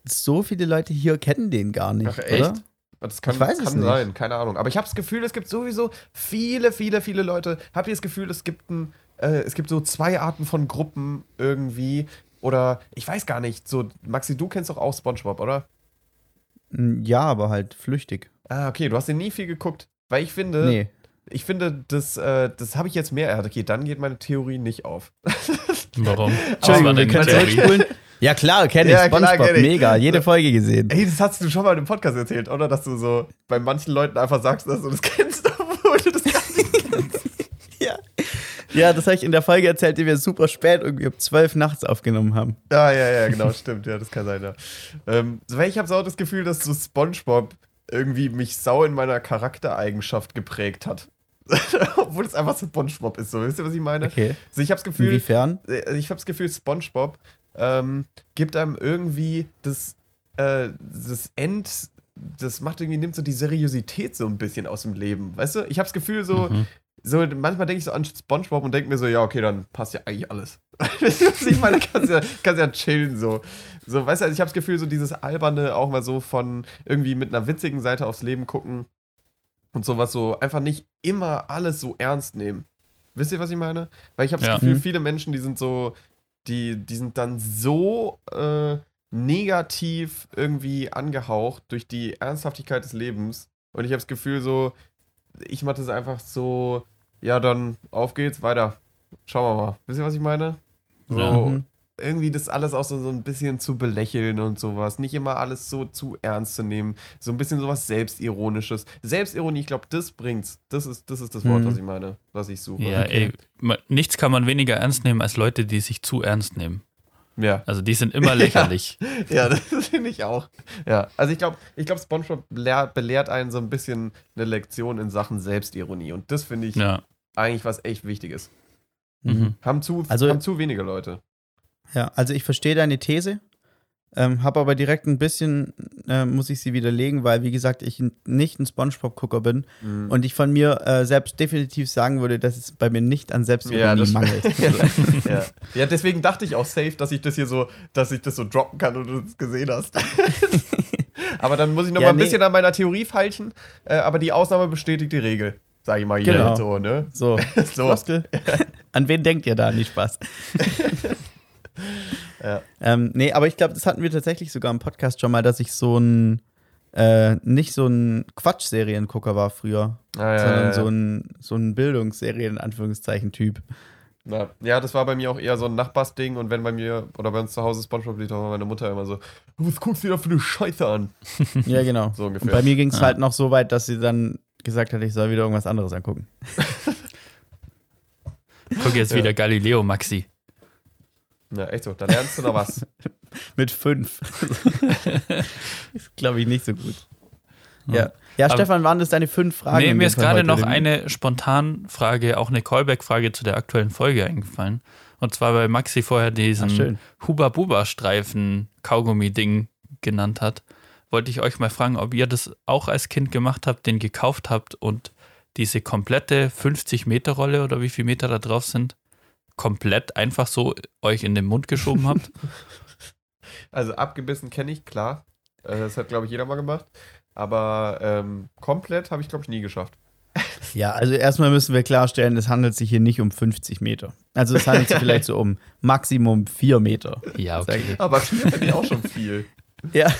so 0.07 0.43
viele 0.43 0.65
Leute 0.65 0.93
hier 0.93 1.17
kennen 1.17 1.51
den 1.51 1.71
gar 1.73 1.93
nicht, 1.93 2.07
Ach, 2.09 2.17
echt? 2.19 2.41
oder? 2.41 2.53
Das 2.99 3.21
kann, 3.21 3.35
Ich 3.35 3.39
weiß 3.39 3.59
es 3.59 3.65
kann 3.65 3.75
nicht. 3.75 3.83
sein, 3.87 4.13
keine 4.13 4.35
Ahnung. 4.35 4.57
Aber 4.57 4.69
ich 4.69 4.77
habe 4.77 4.85
das 4.85 4.95
Gefühl, 4.95 5.23
es 5.23 5.33
gibt 5.33 5.47
sowieso 5.47 5.91
viele, 6.13 6.71
viele, 6.71 7.01
viele 7.01 7.21
Leute. 7.21 7.57
Habt 7.73 7.87
ihr 7.87 7.93
das 7.93 8.01
Gefühl, 8.01 8.29
es 8.31 8.43
gibt, 8.43 8.69
ein, 8.71 8.93
äh, 9.17 9.41
es 9.41 9.53
gibt 9.53 9.69
so 9.69 9.79
zwei 9.81 10.19
Arten 10.19 10.45
von 10.45 10.67
Gruppen 10.67 11.23
irgendwie? 11.37 12.07
Oder 12.41 12.79
ich 12.95 13.07
weiß 13.07 13.25
gar 13.25 13.39
nicht. 13.39 13.67
So, 13.67 13.89
Maxi, 14.01 14.35
du 14.37 14.47
kennst 14.47 14.69
doch 14.69 14.77
auch 14.77 14.93
Spongebob, 14.93 15.39
oder? 15.39 15.67
Mm, 16.71 17.03
Ja, 17.03 17.21
aber 17.21 17.49
halt 17.49 17.73
flüchtig. 17.73 18.31
Ah, 18.49 18.67
okay, 18.69 18.89
du 18.89 18.95
hast 18.97 19.07
den 19.07 19.17
nie 19.17 19.31
viel 19.31 19.47
geguckt. 19.47 19.87
Weil 20.09 20.23
ich 20.23 20.31
finde, 20.33 20.65
Nee. 20.65 20.89
ich 21.29 21.45
finde, 21.45 21.83
das, 21.87 22.17
äh, 22.17 22.49
das 22.55 22.75
habe 22.75 22.87
ich 22.87 22.93
jetzt 22.95 23.11
mehr. 23.11 23.43
Okay, 23.45 23.63
dann 23.63 23.83
geht 23.83 23.99
meine 23.99 24.17
Theorie 24.17 24.57
nicht 24.57 24.85
auf. 24.85 25.11
Warum? 25.97 26.31
Entschuldigung, 26.53 26.85
war 26.85 26.97
wir 26.97 27.07
können 27.07 27.27
zurückspulen. 27.27 27.83
Ja, 28.19 28.33
klar, 28.33 28.67
kenne 28.67 28.89
ich. 28.89 28.95
Ja, 28.95 29.07
klar, 29.07 29.21
SpongeBob, 29.21 29.47
kenn 29.47 29.55
ich. 29.57 29.61
mega. 29.61 29.95
Jede 29.95 30.21
Folge 30.21 30.51
gesehen. 30.51 30.89
Ey, 30.89 31.05
das 31.05 31.19
hast 31.19 31.41
du 31.41 31.49
schon 31.49 31.63
mal 31.63 31.77
im 31.77 31.85
Podcast 31.85 32.17
erzählt, 32.17 32.49
oder? 32.49 32.67
Dass 32.67 32.83
du 32.83 32.97
so 32.97 33.27
bei 33.47 33.59
manchen 33.59 33.91
Leuten 33.93 34.17
einfach 34.17 34.41
sagst, 34.41 34.67
dass 34.67 34.81
du 34.81 34.89
das 34.89 35.01
kennst, 35.01 35.45
obwohl 35.59 35.97
du 35.97 36.11
das 36.11 36.23
gar 36.23 36.41
nicht 36.55 36.91
kennst. 36.91 37.19
Ja. 37.79 37.97
Ja, 38.73 38.93
das 38.93 39.05
habe 39.05 39.15
ich 39.15 39.23
in 39.23 39.31
der 39.31 39.41
Folge 39.41 39.67
erzählt, 39.67 39.97
die 39.97 40.05
wir 40.05 40.17
super 40.17 40.47
spät 40.47 40.81
irgendwie 40.81 41.07
um 41.07 41.17
12 41.17 41.55
nachts 41.55 41.83
aufgenommen 41.83 42.33
haben. 42.35 42.57
Ja, 42.71 42.91
ja, 42.91 43.09
ja, 43.11 43.27
genau, 43.29 43.51
stimmt. 43.51 43.85
Ja, 43.85 43.97
das 43.97 44.09
kann 44.11 44.25
sein, 44.25 44.41
ja. 44.43 44.53
Ähm, 45.07 45.41
weil 45.49 45.69
ich 45.69 45.77
habe 45.77 45.87
so 45.87 46.01
das 46.01 46.17
Gefühl, 46.17 46.43
dass 46.43 46.59
so 46.59 46.73
SpongeBob 46.73 47.53
irgendwie 47.89 48.29
mich 48.29 48.57
sau 48.57 48.83
in 48.83 48.93
meiner 48.93 49.19
Charaktereigenschaft 49.19 50.35
geprägt 50.35 50.85
hat. 50.85 51.07
Obwohl 51.95 52.25
es 52.25 52.35
einfach 52.35 52.57
SpongeBob 52.57 53.17
ist, 53.19 53.31
so. 53.31 53.41
Wisst 53.41 53.59
ihr, 53.59 53.65
was 53.65 53.73
ich 53.73 53.79
meine? 53.79 54.07
Okay. 54.07 54.35
Also 54.49 54.61
ich 54.61 54.69
habe 54.69 54.77
das 54.77 54.83
Gefühl, 54.83 55.07
Inwiefern? 55.07 55.59
äh, 55.67 55.95
ich 55.97 56.09
habe 56.09 56.17
das 56.17 56.25
Gefühl, 56.25 56.49
SpongeBob 56.49 57.17
ähm, 57.57 58.05
gibt 58.35 58.55
einem 58.55 58.75
irgendwie 58.79 59.47
das, 59.61 59.95
äh, 60.37 60.69
das 60.79 61.31
End, 61.35 61.89
das 62.15 62.61
macht 62.61 62.81
irgendwie, 62.81 62.97
nimmt 62.97 63.15
so 63.15 63.21
die 63.21 63.31
Seriosität 63.31 64.15
so 64.15 64.25
ein 64.27 64.37
bisschen 64.37 64.67
aus 64.67 64.83
dem 64.83 64.93
Leben. 64.93 65.35
Weißt 65.35 65.55
du? 65.55 65.65
Ich 65.65 65.79
habe 65.79 65.85
das 65.85 65.93
Gefühl, 65.93 66.23
so, 66.23 66.49
Mhm. 66.49 66.67
so 67.03 67.25
manchmal 67.35 67.67
denke 67.67 67.77
ich 67.79 67.83
so 67.85 67.91
an 67.91 68.05
SpongeBob 68.05 68.63
und 68.63 68.73
denke 68.73 68.89
mir 68.89 68.97
so, 68.97 69.07
ja, 69.07 69.21
okay, 69.21 69.41
dann 69.41 69.65
passt 69.73 69.93
ja 69.93 70.01
eigentlich 70.05 70.29
alles. 70.31 70.59
Ich 71.47 71.59
meine, 71.59 71.79
kannst 71.79 72.09
ja, 72.09 72.21
kannst 72.43 72.59
ja 72.59 72.67
chillen 72.71 73.17
so. 73.17 73.41
So, 73.85 74.05
weißt 74.05 74.21
du, 74.21 74.25
also 74.25 74.33
ich 74.33 74.39
habe 74.41 74.47
das 74.47 74.53
Gefühl, 74.53 74.77
so 74.77 74.85
dieses 74.85 75.13
alberne 75.13 75.75
auch 75.75 75.89
mal 75.89 76.03
so 76.03 76.19
von 76.19 76.65
irgendwie 76.85 77.15
mit 77.15 77.33
einer 77.33 77.47
witzigen 77.47 77.79
Seite 77.81 78.05
aufs 78.05 78.21
Leben 78.21 78.45
gucken 78.45 78.85
und 79.73 79.85
sowas 79.85 80.11
so 80.11 80.39
einfach 80.39 80.59
nicht 80.59 80.85
immer 81.01 81.49
alles 81.49 81.79
so 81.79 81.95
ernst 81.97 82.35
nehmen. 82.35 82.65
Wisst 83.15 83.31
ihr, 83.31 83.39
was 83.39 83.49
ich 83.49 83.55
meine? 83.57 83.89
Weil 84.15 84.25
ich 84.27 84.33
habe 84.33 84.41
das 84.41 84.47
Ja. 84.47 84.55
Gefühl, 84.55 84.75
Mhm. 84.75 84.81
viele 84.81 84.99
Menschen, 84.99 85.33
die 85.33 85.39
sind 85.39 85.57
so, 85.57 85.95
die, 86.47 86.75
die 86.75 86.95
sind 86.95 87.17
dann 87.17 87.39
so 87.39 88.19
äh, 88.31 88.77
negativ 89.11 90.27
irgendwie 90.35 90.91
angehaucht 90.91 91.63
durch 91.69 91.87
die 91.87 92.19
Ernsthaftigkeit 92.19 92.83
des 92.83 92.93
Lebens. 92.93 93.49
Und 93.71 93.85
ich 93.85 93.91
habe 93.91 93.97
das 93.97 94.07
Gefühl, 94.07 94.41
so, 94.41 94.73
ich 95.47 95.63
mache 95.63 95.77
das 95.77 95.89
einfach 95.89 96.19
so, 96.19 96.83
ja, 97.21 97.39
dann 97.39 97.77
auf 97.91 98.13
geht's, 98.13 98.41
weiter. 98.41 98.77
Schauen 99.25 99.57
wir 99.57 99.63
mal. 99.63 99.77
Wisst 99.85 99.99
ihr, 99.99 100.05
was 100.05 100.13
ich 100.13 100.19
meine? 100.19 100.57
So, 101.07 101.19
Ja. 101.19 101.31
Mhm. 101.31 101.65
Irgendwie 101.99 102.31
das 102.31 102.47
alles 102.49 102.73
auch 102.73 102.83
so, 102.83 103.01
so 103.01 103.09
ein 103.09 103.23
bisschen 103.23 103.59
zu 103.59 103.77
belächeln 103.77 104.39
und 104.39 104.59
sowas. 104.59 104.99
Nicht 104.99 105.13
immer 105.13 105.37
alles 105.37 105.69
so 105.69 105.85
zu 105.85 106.17
ernst 106.21 106.55
zu 106.55 106.63
nehmen. 106.63 106.95
So 107.19 107.31
ein 107.31 107.37
bisschen 107.37 107.59
sowas 107.59 107.87
Selbstironisches. 107.87 108.85
Selbstironie, 109.01 109.61
ich 109.61 109.65
glaube, 109.67 109.85
das 109.89 110.11
bringt's. 110.11 110.59
Das 110.69 110.85
ist, 110.85 111.09
das 111.09 111.21
ist 111.21 111.33
das 111.35 111.43
Wort, 111.45 111.61
Mhm. 111.63 111.65
was 111.67 111.77
ich 111.77 111.83
meine, 111.83 112.17
was 112.33 112.49
ich 112.49 112.61
suche. 112.61 112.83
Ja, 112.83 113.01
ey, 113.03 113.31
ma- 113.59 113.77
nichts 113.87 114.17
kann 114.17 114.31
man 114.31 114.45
weniger 114.47 114.75
ernst 114.75 115.03
nehmen 115.03 115.21
als 115.21 115.37
Leute, 115.37 115.65
die 115.65 115.79
sich 115.79 116.01
zu 116.03 116.21
ernst 116.21 116.55
nehmen. 116.57 116.81
Ja, 117.39 117.61
Also 117.67 117.81
die 117.83 117.93
sind 117.93 118.13
immer 118.15 118.33
lächerlich. 118.35 118.97
ja 119.29 119.47
das 119.49 119.59
finde 119.89 120.09
ich 120.09 120.23
auch. 120.23 120.49
Ja, 120.87 121.07
also 121.17 121.31
ich 121.31 121.37
glaube, 121.37 121.57
ich 121.75 121.85
glaube, 121.85 122.01
SpongeBob 122.01 122.45
lehr, 122.49 122.87
belehrt 122.87 123.29
einen 123.29 123.51
so 123.51 123.57
ein 123.59 123.69
bisschen 123.69 124.11
eine 124.35 124.45
Lektion 124.45 124.97
in 124.99 125.09
Sachen 125.09 125.39
Selbstironie. 125.39 126.11
Und 126.13 126.31
das 126.31 126.43
finde 126.43 126.67
ich 126.67 126.75
Ja. 126.75 127.03
eigentlich 127.35 127.63
was 127.65 127.83
echt 127.85 128.05
Wichtiges. 128.05 128.49
Mhm. 129.23 129.55
Haben 129.61 129.81
zu, 129.81 130.03
Also- 130.09 130.29
haben 130.29 130.41
zu 130.41 130.57
wenige 130.57 130.81
Leute. 130.83 131.19
Ja, 131.93 132.11
also 132.15 132.33
ich 132.33 132.43
verstehe 132.43 132.75
deine 132.75 132.97
These, 132.99 133.39
ähm, 134.15 134.41
habe 134.43 134.59
aber 134.59 134.73
direkt 134.75 135.05
ein 135.05 135.17
bisschen, 135.19 135.73
äh, 136.07 136.25
muss 136.25 136.49
ich 136.49 136.59
sie 136.61 136.73
widerlegen, 136.73 137.23
weil, 137.23 137.43
wie 137.43 137.51
gesagt, 137.51 137.81
ich 137.83 138.01
nicht 138.25 138.59
ein 138.59 138.65
Spongebob-Gucker 138.65 139.41
bin 139.41 139.65
Mhm. 139.81 140.09
und 140.09 140.25
ich 140.25 140.33
von 140.33 140.51
mir 140.51 140.81
äh, 140.85 141.05
selbst 141.05 141.39
definitiv 141.39 141.89
sagen 141.89 142.19
würde, 142.21 142.39
dass 142.39 142.57
es 142.57 142.71
bei 142.71 142.89
mir 142.89 143.01
nicht 143.01 143.31
an 143.31 143.43
Selbstironie 143.43 143.81
Ja, 144.05 144.11
mangelt. 144.13 144.43
ja. 145.25 145.43
ja, 145.75 145.85
deswegen 145.85 146.21
dachte 146.21 146.45
ich 146.45 146.55
auch 146.55 146.65
safe, 146.65 146.91
dass 146.91 147.11
ich 147.11 147.21
das 147.21 147.35
hier 147.35 147.47
so, 147.47 147.67
dass 147.93 148.11
ich 148.11 148.21
das 148.21 148.35
so 148.37 148.43
droppen 148.43 148.79
kann 148.79 148.95
und 148.95 149.07
du 149.07 149.19
es 149.19 149.37
gesehen 149.37 149.69
hast. 149.69 149.95
aber 151.39 151.57
dann 151.57 151.73
muss 151.73 151.87
ich 151.87 151.93
noch 151.93 152.01
Ja, 152.01 152.07
mal 152.07 152.13
ein 152.13 152.17
nee. 152.17 152.23
bisschen 152.23 152.41
an 152.41 152.51
meiner 152.51 152.71
Theorie 152.71 153.05
feilschen. 153.05 153.53
Äh, 153.85 153.95
aber 153.97 154.19
die 154.19 154.31
Ausnahme 154.31 154.67
bestätigt 154.67 155.11
die 155.11 155.17
Regel. 155.19 155.59
Sag 155.83 155.99
ich 155.99 156.05
mal 156.05 156.19
hier 156.19 156.33
Genau. 156.33 156.55
so, 156.55 156.79
ne? 156.79 157.07
So, 157.13 157.37
So. 157.75 157.93
An 158.91 159.07
wen 159.07 159.23
denkt 159.23 159.45
ihr 159.45 159.55
da? 159.55 159.71
Nicht 159.71 159.89
Spaß. 159.91 160.17
Ja. 162.43 162.61
Ähm, 162.81 163.11
nee, 163.13 163.31
aber 163.33 163.47
ich 163.47 163.57
glaube, 163.57 163.73
das 163.73 163.85
hatten 163.85 164.01
wir 164.01 164.11
tatsächlich 164.11 164.51
sogar 164.51 164.71
im 164.71 164.79
Podcast 164.79 165.19
schon 165.21 165.31
mal, 165.31 165.41
dass 165.41 165.59
ich 165.59 165.71
so 165.71 165.97
ein, 165.97 166.41
äh, 166.93 167.35
nicht 167.43 167.73
so 167.73 167.87
ein 167.87 168.25
Quatsch-Seriengucker 168.35 169.35
war 169.35 169.49
früher, 169.49 169.97
Ah, 170.17 170.33
ja, 170.33 170.39
sondern 170.39 170.59
ja, 170.59 170.65
ja. 170.65 170.73
so 170.73 170.87
ein, 170.87 171.29
so 171.39 171.55
ein 171.55 171.75
Bildungsserien, 171.75 172.53
in 172.53 172.57
Anführungszeichen, 172.57 173.31
Typ. 173.31 173.61
Ja. 174.25 174.49
ja, 174.61 174.81
das 174.81 174.93
war 174.93 175.05
bei 175.05 175.15
mir 175.15 175.31
auch 175.31 175.39
eher 175.39 175.57
so 175.57 175.65
ein 175.67 175.75
Nachbarsding 175.75 176.35
und 176.35 176.49
wenn 176.49 176.61
bei 176.61 176.73
mir 176.73 177.07
oder 177.17 177.31
bei 177.31 177.39
uns 177.39 177.53
zu 177.53 177.61
Hause 177.63 177.81
Spongebob 177.81 178.19
liegt, 178.19 178.31
dann 178.31 178.39
war 178.41 178.49
meine 178.49 178.65
Mutter 178.65 178.91
immer 178.91 179.05
so, 179.05 179.19
was 179.57 179.79
guckst 179.79 180.03
du 180.03 180.09
da 180.09 180.17
für 180.17 180.29
eine 180.29 180.39
Scheiße 180.39 180.85
an? 180.85 181.11
Ja, 181.65 181.81
genau. 181.83 182.11
So 182.13 182.23
Und 182.25 182.33
ungefähr. 182.33 182.51
bei 182.51 182.61
mir 182.61 182.75
ging 182.75 182.89
es 182.89 182.99
Ja. 182.99 183.05
halt 183.05 183.19
noch 183.19 183.31
so 183.31 183.51
weit, 183.51 183.71
dass 183.71 183.85
sie 183.85 183.99
dann 183.99 184.37
gesagt 184.65 184.91
hat, 184.91 185.01
ich 185.01 185.13
soll 185.13 185.31
wieder 185.31 185.43
irgendwas 185.43 185.65
anderes 185.65 185.93
angucken. 185.93 186.27
Guck 188.83 188.95
jetzt 188.95 189.11
Ja. 189.11 189.17
wieder 189.17 189.33
Galileo 189.33 189.81
Maxi. 189.81 190.25
Ja, 191.55 191.65
echt 191.67 191.85
so, 191.85 191.93
da 191.93 192.05
lernst 192.05 192.37
du 192.37 192.41
noch 192.41 192.53
was. 192.53 192.85
Mit 193.55 193.71
fünf. 193.71 194.19
ist, 195.93 196.15
glaube 196.15 196.41
ich, 196.41 196.47
nicht 196.47 196.65
so 196.65 196.73
gut. 196.73 196.95
Ja, 197.87 198.11
ja 198.37 198.47
Aber- 198.47 198.55
Stefan, 198.55 198.83
waren 198.83 198.99
das 198.99 199.09
deine 199.09 199.27
fünf 199.27 199.57
Fragen? 199.57 199.85
nee, 199.85 199.93
mir 199.93 200.07
ist 200.07 200.17
gerade 200.17 200.43
noch 200.43 200.61
eine 200.61 201.09
Spontanfrage, 201.09 202.37
auch 202.37 202.49
eine 202.49 202.61
Callback-Frage 202.61 203.31
zu 203.31 203.43
der 203.43 203.55
aktuellen 203.55 203.89
Folge 203.89 204.25
eingefallen. 204.25 204.81
Und 205.19 205.33
zwar, 205.33 205.55
weil 205.55 205.67
Maxi 205.67 206.03
vorher 206.03 206.31
diesen. 206.31 206.99
Huba-Buba-Streifen-Kaugummi-Ding 207.25 209.67
genannt 210.01 210.41
hat. 210.41 210.63
Wollte 211.09 211.31
ich 211.31 211.41
euch 211.41 211.57
mal 211.59 211.69
fragen, 211.69 211.95
ob 211.95 212.13
ihr 212.13 212.27
das 212.27 212.51
auch 212.65 212.89
als 212.89 213.09
Kind 213.09 213.31
gemacht 213.31 213.65
habt, 213.65 213.85
den 213.85 213.99
gekauft 213.99 214.49
habt 214.49 214.75
und 214.75 215.13
diese 215.55 215.81
komplette 215.81 216.49
50-Meter-Rolle 216.49 217.63
oder 217.63 217.81
wie 217.81 217.89
viele 217.89 218.05
Meter 218.05 218.27
da 218.27 218.39
drauf 218.39 218.65
sind, 218.65 218.95
komplett 219.57 220.15
einfach 220.15 220.47
so 220.47 220.73
euch 221.01 221.23
in 221.23 221.35
den 221.35 221.45
Mund 221.45 221.67
geschoben 221.67 222.07
habt? 222.07 222.31
Also 223.71 223.95
abgebissen 223.95 224.49
kenne 224.49 224.71
ich, 224.71 224.85
klar. 224.85 225.25
Äh, 225.63 225.77
Das 225.77 225.97
hat, 225.97 226.07
glaube 226.09 226.25
ich, 226.25 226.31
jeder 226.31 226.45
mal 226.45 226.55
gemacht. 226.55 226.85
Aber 227.33 227.99
ähm, 228.01 228.49
komplett 228.59 229.11
habe 229.11 229.21
ich, 229.21 229.29
glaube 229.29 229.43
ich, 229.43 229.49
nie 229.49 229.61
geschafft. 229.61 229.97
Ja, 230.73 230.91
also 230.91 231.13
erstmal 231.13 231.49
müssen 231.49 231.73
wir 231.73 231.83
klarstellen, 231.83 232.37
es 232.37 232.47
handelt 232.49 232.75
sich 232.75 232.89
hier 232.89 232.99
nicht 232.99 233.21
um 233.21 233.31
50 233.31 233.81
Meter. 233.81 234.13
Also 234.33 234.55
es 234.55 234.67
handelt 234.67 234.89
sich 234.89 234.97
vielleicht 234.97 235.25
so 235.25 235.37
um 235.37 235.57
Maximum 235.81 236.45
4 236.45 236.79
Meter. 236.79 237.21
ja, 237.35 237.61
okay. 237.61 237.81
ich. 237.93 237.99
Aber 237.99 238.19
vier 238.19 238.51
finde 238.51 238.65
ich 238.65 238.73
auch 238.73 238.85
schon 238.85 239.01
viel. 239.03 239.45
Ja. 239.93 240.13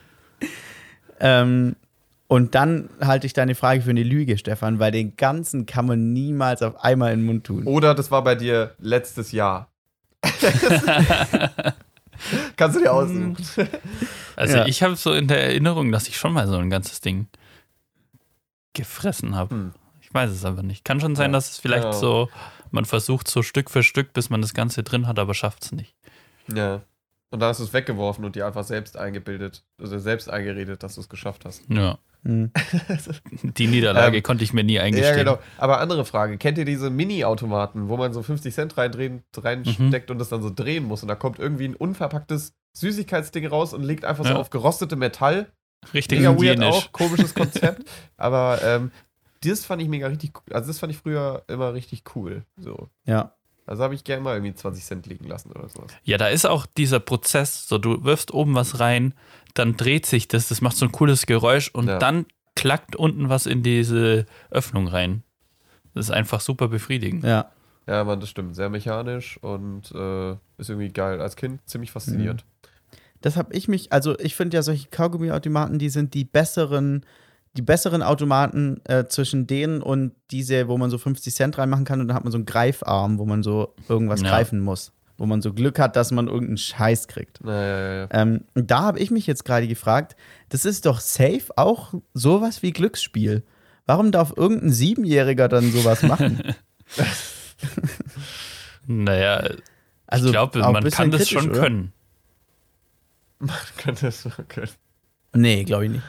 ähm, 1.20 1.76
und 2.26 2.54
dann 2.54 2.88
halte 3.00 3.26
ich 3.26 3.32
deine 3.32 3.54
Frage 3.54 3.82
für 3.82 3.90
eine 3.90 4.02
Lüge, 4.02 4.38
Stefan, 4.38 4.78
weil 4.78 4.92
den 4.92 5.16
ganzen 5.16 5.66
kann 5.66 5.86
man 5.86 6.12
niemals 6.12 6.62
auf 6.62 6.82
einmal 6.82 7.12
in 7.12 7.20
den 7.20 7.26
Mund 7.26 7.44
tun. 7.44 7.64
Oder 7.66 7.94
das 7.94 8.10
war 8.10 8.24
bei 8.24 8.34
dir 8.34 8.74
letztes 8.78 9.32
Jahr. 9.32 9.68
Kannst 12.56 12.76
du 12.76 12.80
dir 12.80 12.92
aussuchen. 12.92 13.36
Also 14.36 14.56
Ja. 14.58 14.66
ich 14.66 14.82
habe 14.82 14.96
so 14.96 15.12
in 15.12 15.28
der 15.28 15.42
Erinnerung, 15.44 15.92
dass 15.92 16.08
ich 16.08 16.16
schon 16.16 16.32
mal 16.32 16.46
so 16.46 16.56
ein 16.56 16.70
ganzes 16.70 17.00
Ding 17.00 17.26
gefressen 18.72 19.34
habe. 19.34 19.54
Hm. 19.54 19.72
Ich 20.00 20.12
weiß 20.14 20.30
es 20.30 20.44
aber 20.44 20.62
nicht. 20.62 20.84
Kann 20.84 21.00
schon 21.00 21.16
sein, 21.16 21.30
Ja. 21.30 21.38
dass 21.38 21.50
es 21.50 21.58
vielleicht 21.58 21.84
Ja. 21.84 21.92
so, 21.92 22.28
man 22.70 22.84
versucht 22.84 23.28
so 23.28 23.42
Stück 23.42 23.70
für 23.70 23.82
Stück, 23.82 24.12
bis 24.12 24.30
man 24.30 24.40
das 24.42 24.54
Ganze 24.54 24.82
drin 24.82 25.06
hat, 25.06 25.18
aber 25.18 25.34
schafft 25.34 25.64
es 25.64 25.72
nicht. 25.72 25.94
Ja. 26.52 26.82
Und 27.30 27.40
dann 27.40 27.48
hast 27.50 27.58
du 27.60 27.64
es 27.64 27.72
weggeworfen 27.72 28.24
und 28.24 28.36
dir 28.36 28.46
einfach 28.46 28.64
selbst 28.64 28.96
eingebildet, 28.96 29.64
also 29.78 29.98
selbst 29.98 30.30
eingeredet, 30.30 30.82
dass 30.84 30.94
du 30.94 31.00
es 31.00 31.08
geschafft 31.08 31.44
hast. 31.44 31.62
Ja. 31.68 31.98
Hm. 32.24 32.50
Die 33.56 33.66
Niederlage 33.66 34.16
Ähm, 34.18 34.22
konnte 34.22 34.44
ich 34.44 34.52
mir 34.52 34.64
nie 34.64 34.78
eingestehen. 34.80 35.16
Ja, 35.16 35.22
genau. 35.22 35.38
Aber 35.58 35.80
andere 35.80 36.04
Frage. 36.04 36.38
Kennt 36.38 36.58
ihr 36.58 36.64
diese 36.64 36.90
Mini-Automaten, 36.90 37.88
wo 37.88 37.96
man 37.96 38.12
so 38.12 38.22
50 38.22 38.54
Cent 38.54 38.76
reindrehen, 38.76 39.22
reinsteckt 39.36 40.10
und 40.10 40.18
das 40.18 40.28
dann 40.30 40.42
so 40.42 40.50
drehen 40.54 40.84
muss? 40.84 41.02
Und 41.02 41.08
da 41.08 41.14
kommt 41.14 41.38
irgendwie 41.38 41.66
ein 41.68 41.76
unverpacktes 41.76 42.54
Süßigkeitsding 42.76 43.46
raus 43.46 43.72
und 43.74 43.82
liegt 43.82 44.04
einfach 44.04 44.24
so 44.24 44.30
Ja. 44.30 44.36
auf 44.36 44.50
gerostete 44.50 44.96
Metall. 44.96 45.46
Richtig 45.92 46.20
Mega 46.20 46.34
weird 46.40 46.62
auch, 46.62 46.92
komisches 46.92 47.34
Konzept. 47.34 47.82
aber 48.16 48.58
ähm, 48.64 48.90
das 49.44 49.66
fand 49.66 49.82
ich 49.82 49.88
mega 49.88 50.06
richtig 50.06 50.32
cool. 50.34 50.54
Also 50.54 50.68
das 50.68 50.78
fand 50.78 50.90
ich 50.92 50.98
früher 50.98 51.42
immer 51.46 51.74
richtig 51.74 52.02
cool. 52.16 52.44
So. 52.56 52.88
Ja. 53.04 53.34
Also 53.66 53.82
habe 53.82 53.94
ich 53.94 54.02
gerne 54.04 54.22
mal 54.22 54.34
irgendwie 54.34 54.54
20 54.54 54.82
Cent 54.84 55.06
liegen 55.06 55.26
lassen 55.26 55.50
oder 55.50 55.68
sowas. 55.68 55.90
Ja, 56.02 56.16
da 56.18 56.28
ist 56.28 56.46
auch 56.46 56.64
dieser 56.66 57.00
Prozess, 57.00 57.68
so 57.68 57.76
du 57.78 58.02
wirfst 58.04 58.32
oben 58.32 58.54
was 58.54 58.80
rein, 58.80 59.14
dann 59.54 59.76
dreht 59.76 60.06
sich 60.06 60.28
das, 60.28 60.48
das 60.48 60.60
macht 60.60 60.76
so 60.76 60.84
ein 60.86 60.92
cooles 60.92 61.26
Geräusch 61.26 61.70
und 61.72 61.86
Ja. 61.88 61.98
dann 61.98 62.26
klackt 62.56 62.94
unten 62.96 63.28
was 63.28 63.46
in 63.46 63.62
diese 63.62 64.26
Öffnung 64.50 64.86
rein. 64.88 65.22
Das 65.94 66.06
ist 66.06 66.10
einfach 66.10 66.40
super 66.40 66.68
befriedigend. 66.68 67.24
Ja. 67.24 67.50
Ja, 67.86 68.02
Mann, 68.04 68.18
das 68.20 68.30
stimmt. 68.30 68.56
Sehr 68.56 68.70
mechanisch 68.70 69.38
und 69.42 69.92
äh, 69.92 70.32
ist 70.58 70.70
irgendwie 70.70 70.88
geil. 70.90 71.20
Als 71.20 71.36
Kind 71.36 71.60
ziemlich 71.66 71.90
faszinierend. 71.92 72.44
Das 73.20 73.36
habe 73.36 73.54
ich 73.54 73.68
mich, 73.68 73.92
also 73.92 74.18
ich 74.18 74.34
finde 74.34 74.56
ja 74.56 74.62
solche 74.62 74.88
Kaugummiautomaten, 74.88 75.78
die 75.78 75.88
sind 75.90 76.14
die 76.14 76.24
besseren, 76.24 77.04
die 77.56 77.62
besseren 77.62 78.02
Automaten 78.02 78.80
äh, 78.84 79.04
zwischen 79.06 79.46
denen 79.46 79.82
und 79.82 80.12
diese, 80.30 80.66
wo 80.68 80.78
man 80.78 80.90
so 80.90 80.98
50 80.98 81.34
Cent 81.34 81.58
reinmachen 81.58 81.84
kann 81.84 82.00
und 82.00 82.08
dann 82.08 82.16
hat 82.16 82.24
man 82.24 82.32
so 82.32 82.38
einen 82.38 82.46
Greifarm, 82.46 83.18
wo 83.18 83.26
man 83.26 83.42
so 83.42 83.74
irgendwas 83.88 84.22
Ja. 84.22 84.28
greifen 84.30 84.60
muss. 84.60 84.92
Wo 85.16 85.26
man 85.26 85.40
so 85.42 85.52
Glück 85.52 85.78
hat, 85.78 85.94
dass 85.96 86.10
man 86.10 86.26
irgendeinen 86.26 86.56
Scheiß 86.56 87.06
kriegt. 87.06 87.38
Ja, 87.44 87.52
ja, 87.52 87.94
ja. 88.02 88.08
Ähm, 88.10 88.44
und 88.54 88.70
da 88.70 88.80
habe 88.82 88.98
ich 88.98 89.10
mich 89.12 89.26
jetzt 89.28 89.44
gerade 89.44 89.68
gefragt, 89.68 90.16
das 90.48 90.64
ist 90.64 90.86
doch 90.86 90.98
safe 91.00 91.44
auch 91.56 91.94
sowas 92.14 92.62
wie 92.62 92.72
Glücksspiel. 92.72 93.44
Warum 93.86 94.10
darf 94.10 94.32
irgendein 94.36 94.72
Siebenjähriger 94.72 95.48
dann 95.48 95.70
sowas 95.70 96.02
machen? 96.02 96.42
Naja, 98.86 99.48
Also 100.06 100.26
ich 100.26 100.32
glaube, 100.32 100.58
man 100.58 100.82
bisschen 100.82 100.96
kann 100.96 101.10
das 101.10 101.20
kritisch, 101.22 101.32
schon 101.42 101.50
oder? 101.50 101.60
können. 101.60 101.92
Man 103.38 103.56
könnte 103.78 104.08
es 104.08 104.22
so 104.22 104.30
können. 104.48 104.70
Nee, 105.34 105.64
glaube 105.64 105.86
ich 105.86 105.90
nicht. 105.92 106.04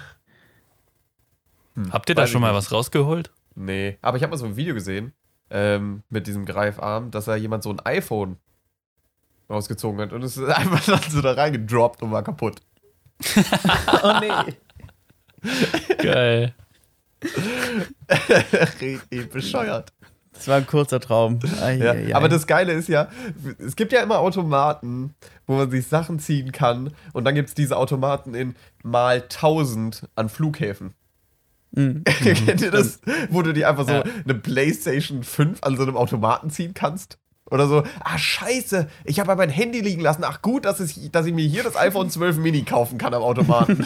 Hm, 1.76 1.92
Habt 1.94 2.10
ihr 2.10 2.16
da 2.16 2.28
schon 2.28 2.42
mal 2.42 2.50
nicht. 2.50 2.58
was 2.58 2.72
rausgeholt? 2.72 3.32
Nee. 3.56 3.98
Aber 4.02 4.18
ich 4.18 4.24
habe 4.24 4.32
mal 4.32 4.38
so 4.38 4.46
ein 4.46 4.56
Video 4.58 4.74
gesehen 4.74 5.14
ähm, 5.50 6.04
mit 6.10 6.28
diesem 6.28 6.46
Greifarm, 6.46 7.12
dass 7.12 7.26
da 7.26 7.36
jemand 7.36 7.64
so 7.64 7.70
ein 7.72 7.80
iPhone 7.86 8.38
rausgezogen 9.50 10.00
hat 10.02 10.14
und 10.14 10.24
es 10.24 10.38
ist 10.38 10.44
einfach 10.50 10.84
dann 10.86 11.02
so 11.10 11.22
da 11.22 11.34
reingedroppt 11.34 12.02
und 12.02 12.12
war 12.12 12.24
kaputt. 12.24 12.62
Oh 14.04 14.14
nee. 14.20 14.54
Geil. 16.02 16.54
Richtig 18.82 19.30
bescheuert. 19.32 19.92
Das 20.34 20.48
war 20.50 20.58
ein 20.58 20.68
kurzer 20.68 21.00
Traum. 21.00 21.40
Ai, 21.62 21.76
Ja, 21.78 21.92
ai, 21.92 22.08
ai. 22.08 22.16
aber 22.16 22.28
das 22.28 22.46
Geile 22.46 22.74
ist 22.74 22.90
ja, 22.90 23.08
es 23.58 23.76
gibt 23.78 23.94
ja 23.94 24.02
immer 24.04 24.20
Automaten, 24.20 25.14
wo 25.48 25.56
man 25.56 25.72
sich 25.72 25.88
Sachen 25.88 26.20
ziehen 26.20 26.52
kann. 26.52 26.92
Und 27.14 27.24
dann 27.24 27.36
gibt 27.36 27.50
es 27.50 27.56
diese 27.56 27.78
Automaten 27.78 28.34
in 28.34 28.56
mal 28.84 29.22
1000 29.22 30.10
an 30.16 30.28
Flughäfen. 30.28 30.94
Mhm. 31.72 32.04
Kennt 32.04 32.62
ihr 32.62 32.72
das? 32.72 33.00
Wo 33.30 33.42
du 33.42 33.54
dir 33.54 33.70
einfach 33.70 33.86
so 33.88 33.94
Ja. 33.94 34.04
eine 34.24 34.34
PlayStation 34.36 35.24
5 35.24 35.60
an 35.64 35.78
so 35.78 35.84
einem 35.84 35.96
Automaten 35.96 36.50
ziehen 36.50 36.74
kannst? 36.74 37.18
Oder 37.52 37.68
so, 37.68 37.84
ah, 38.00 38.18
scheiße, 38.18 38.88
ich 39.04 39.20
habe 39.20 39.30
ja 39.32 39.36
mein 39.36 39.50
Handy 39.50 39.80
liegen 39.82 40.02
lassen. 40.02 40.24
Ach 40.24 40.42
gut, 40.42 40.66
dass, 40.66 40.80
es, 40.80 41.12
dass 41.12 41.26
ich 41.28 41.34
mir 41.34 41.46
hier 41.48 41.64
das 41.64 41.76
iPhone 41.76 42.10
12 42.10 42.38
Mini 42.38 42.64
kaufen 42.64 42.98
kann 42.98 43.14
am 43.14 43.22
Automaten. 43.22 43.86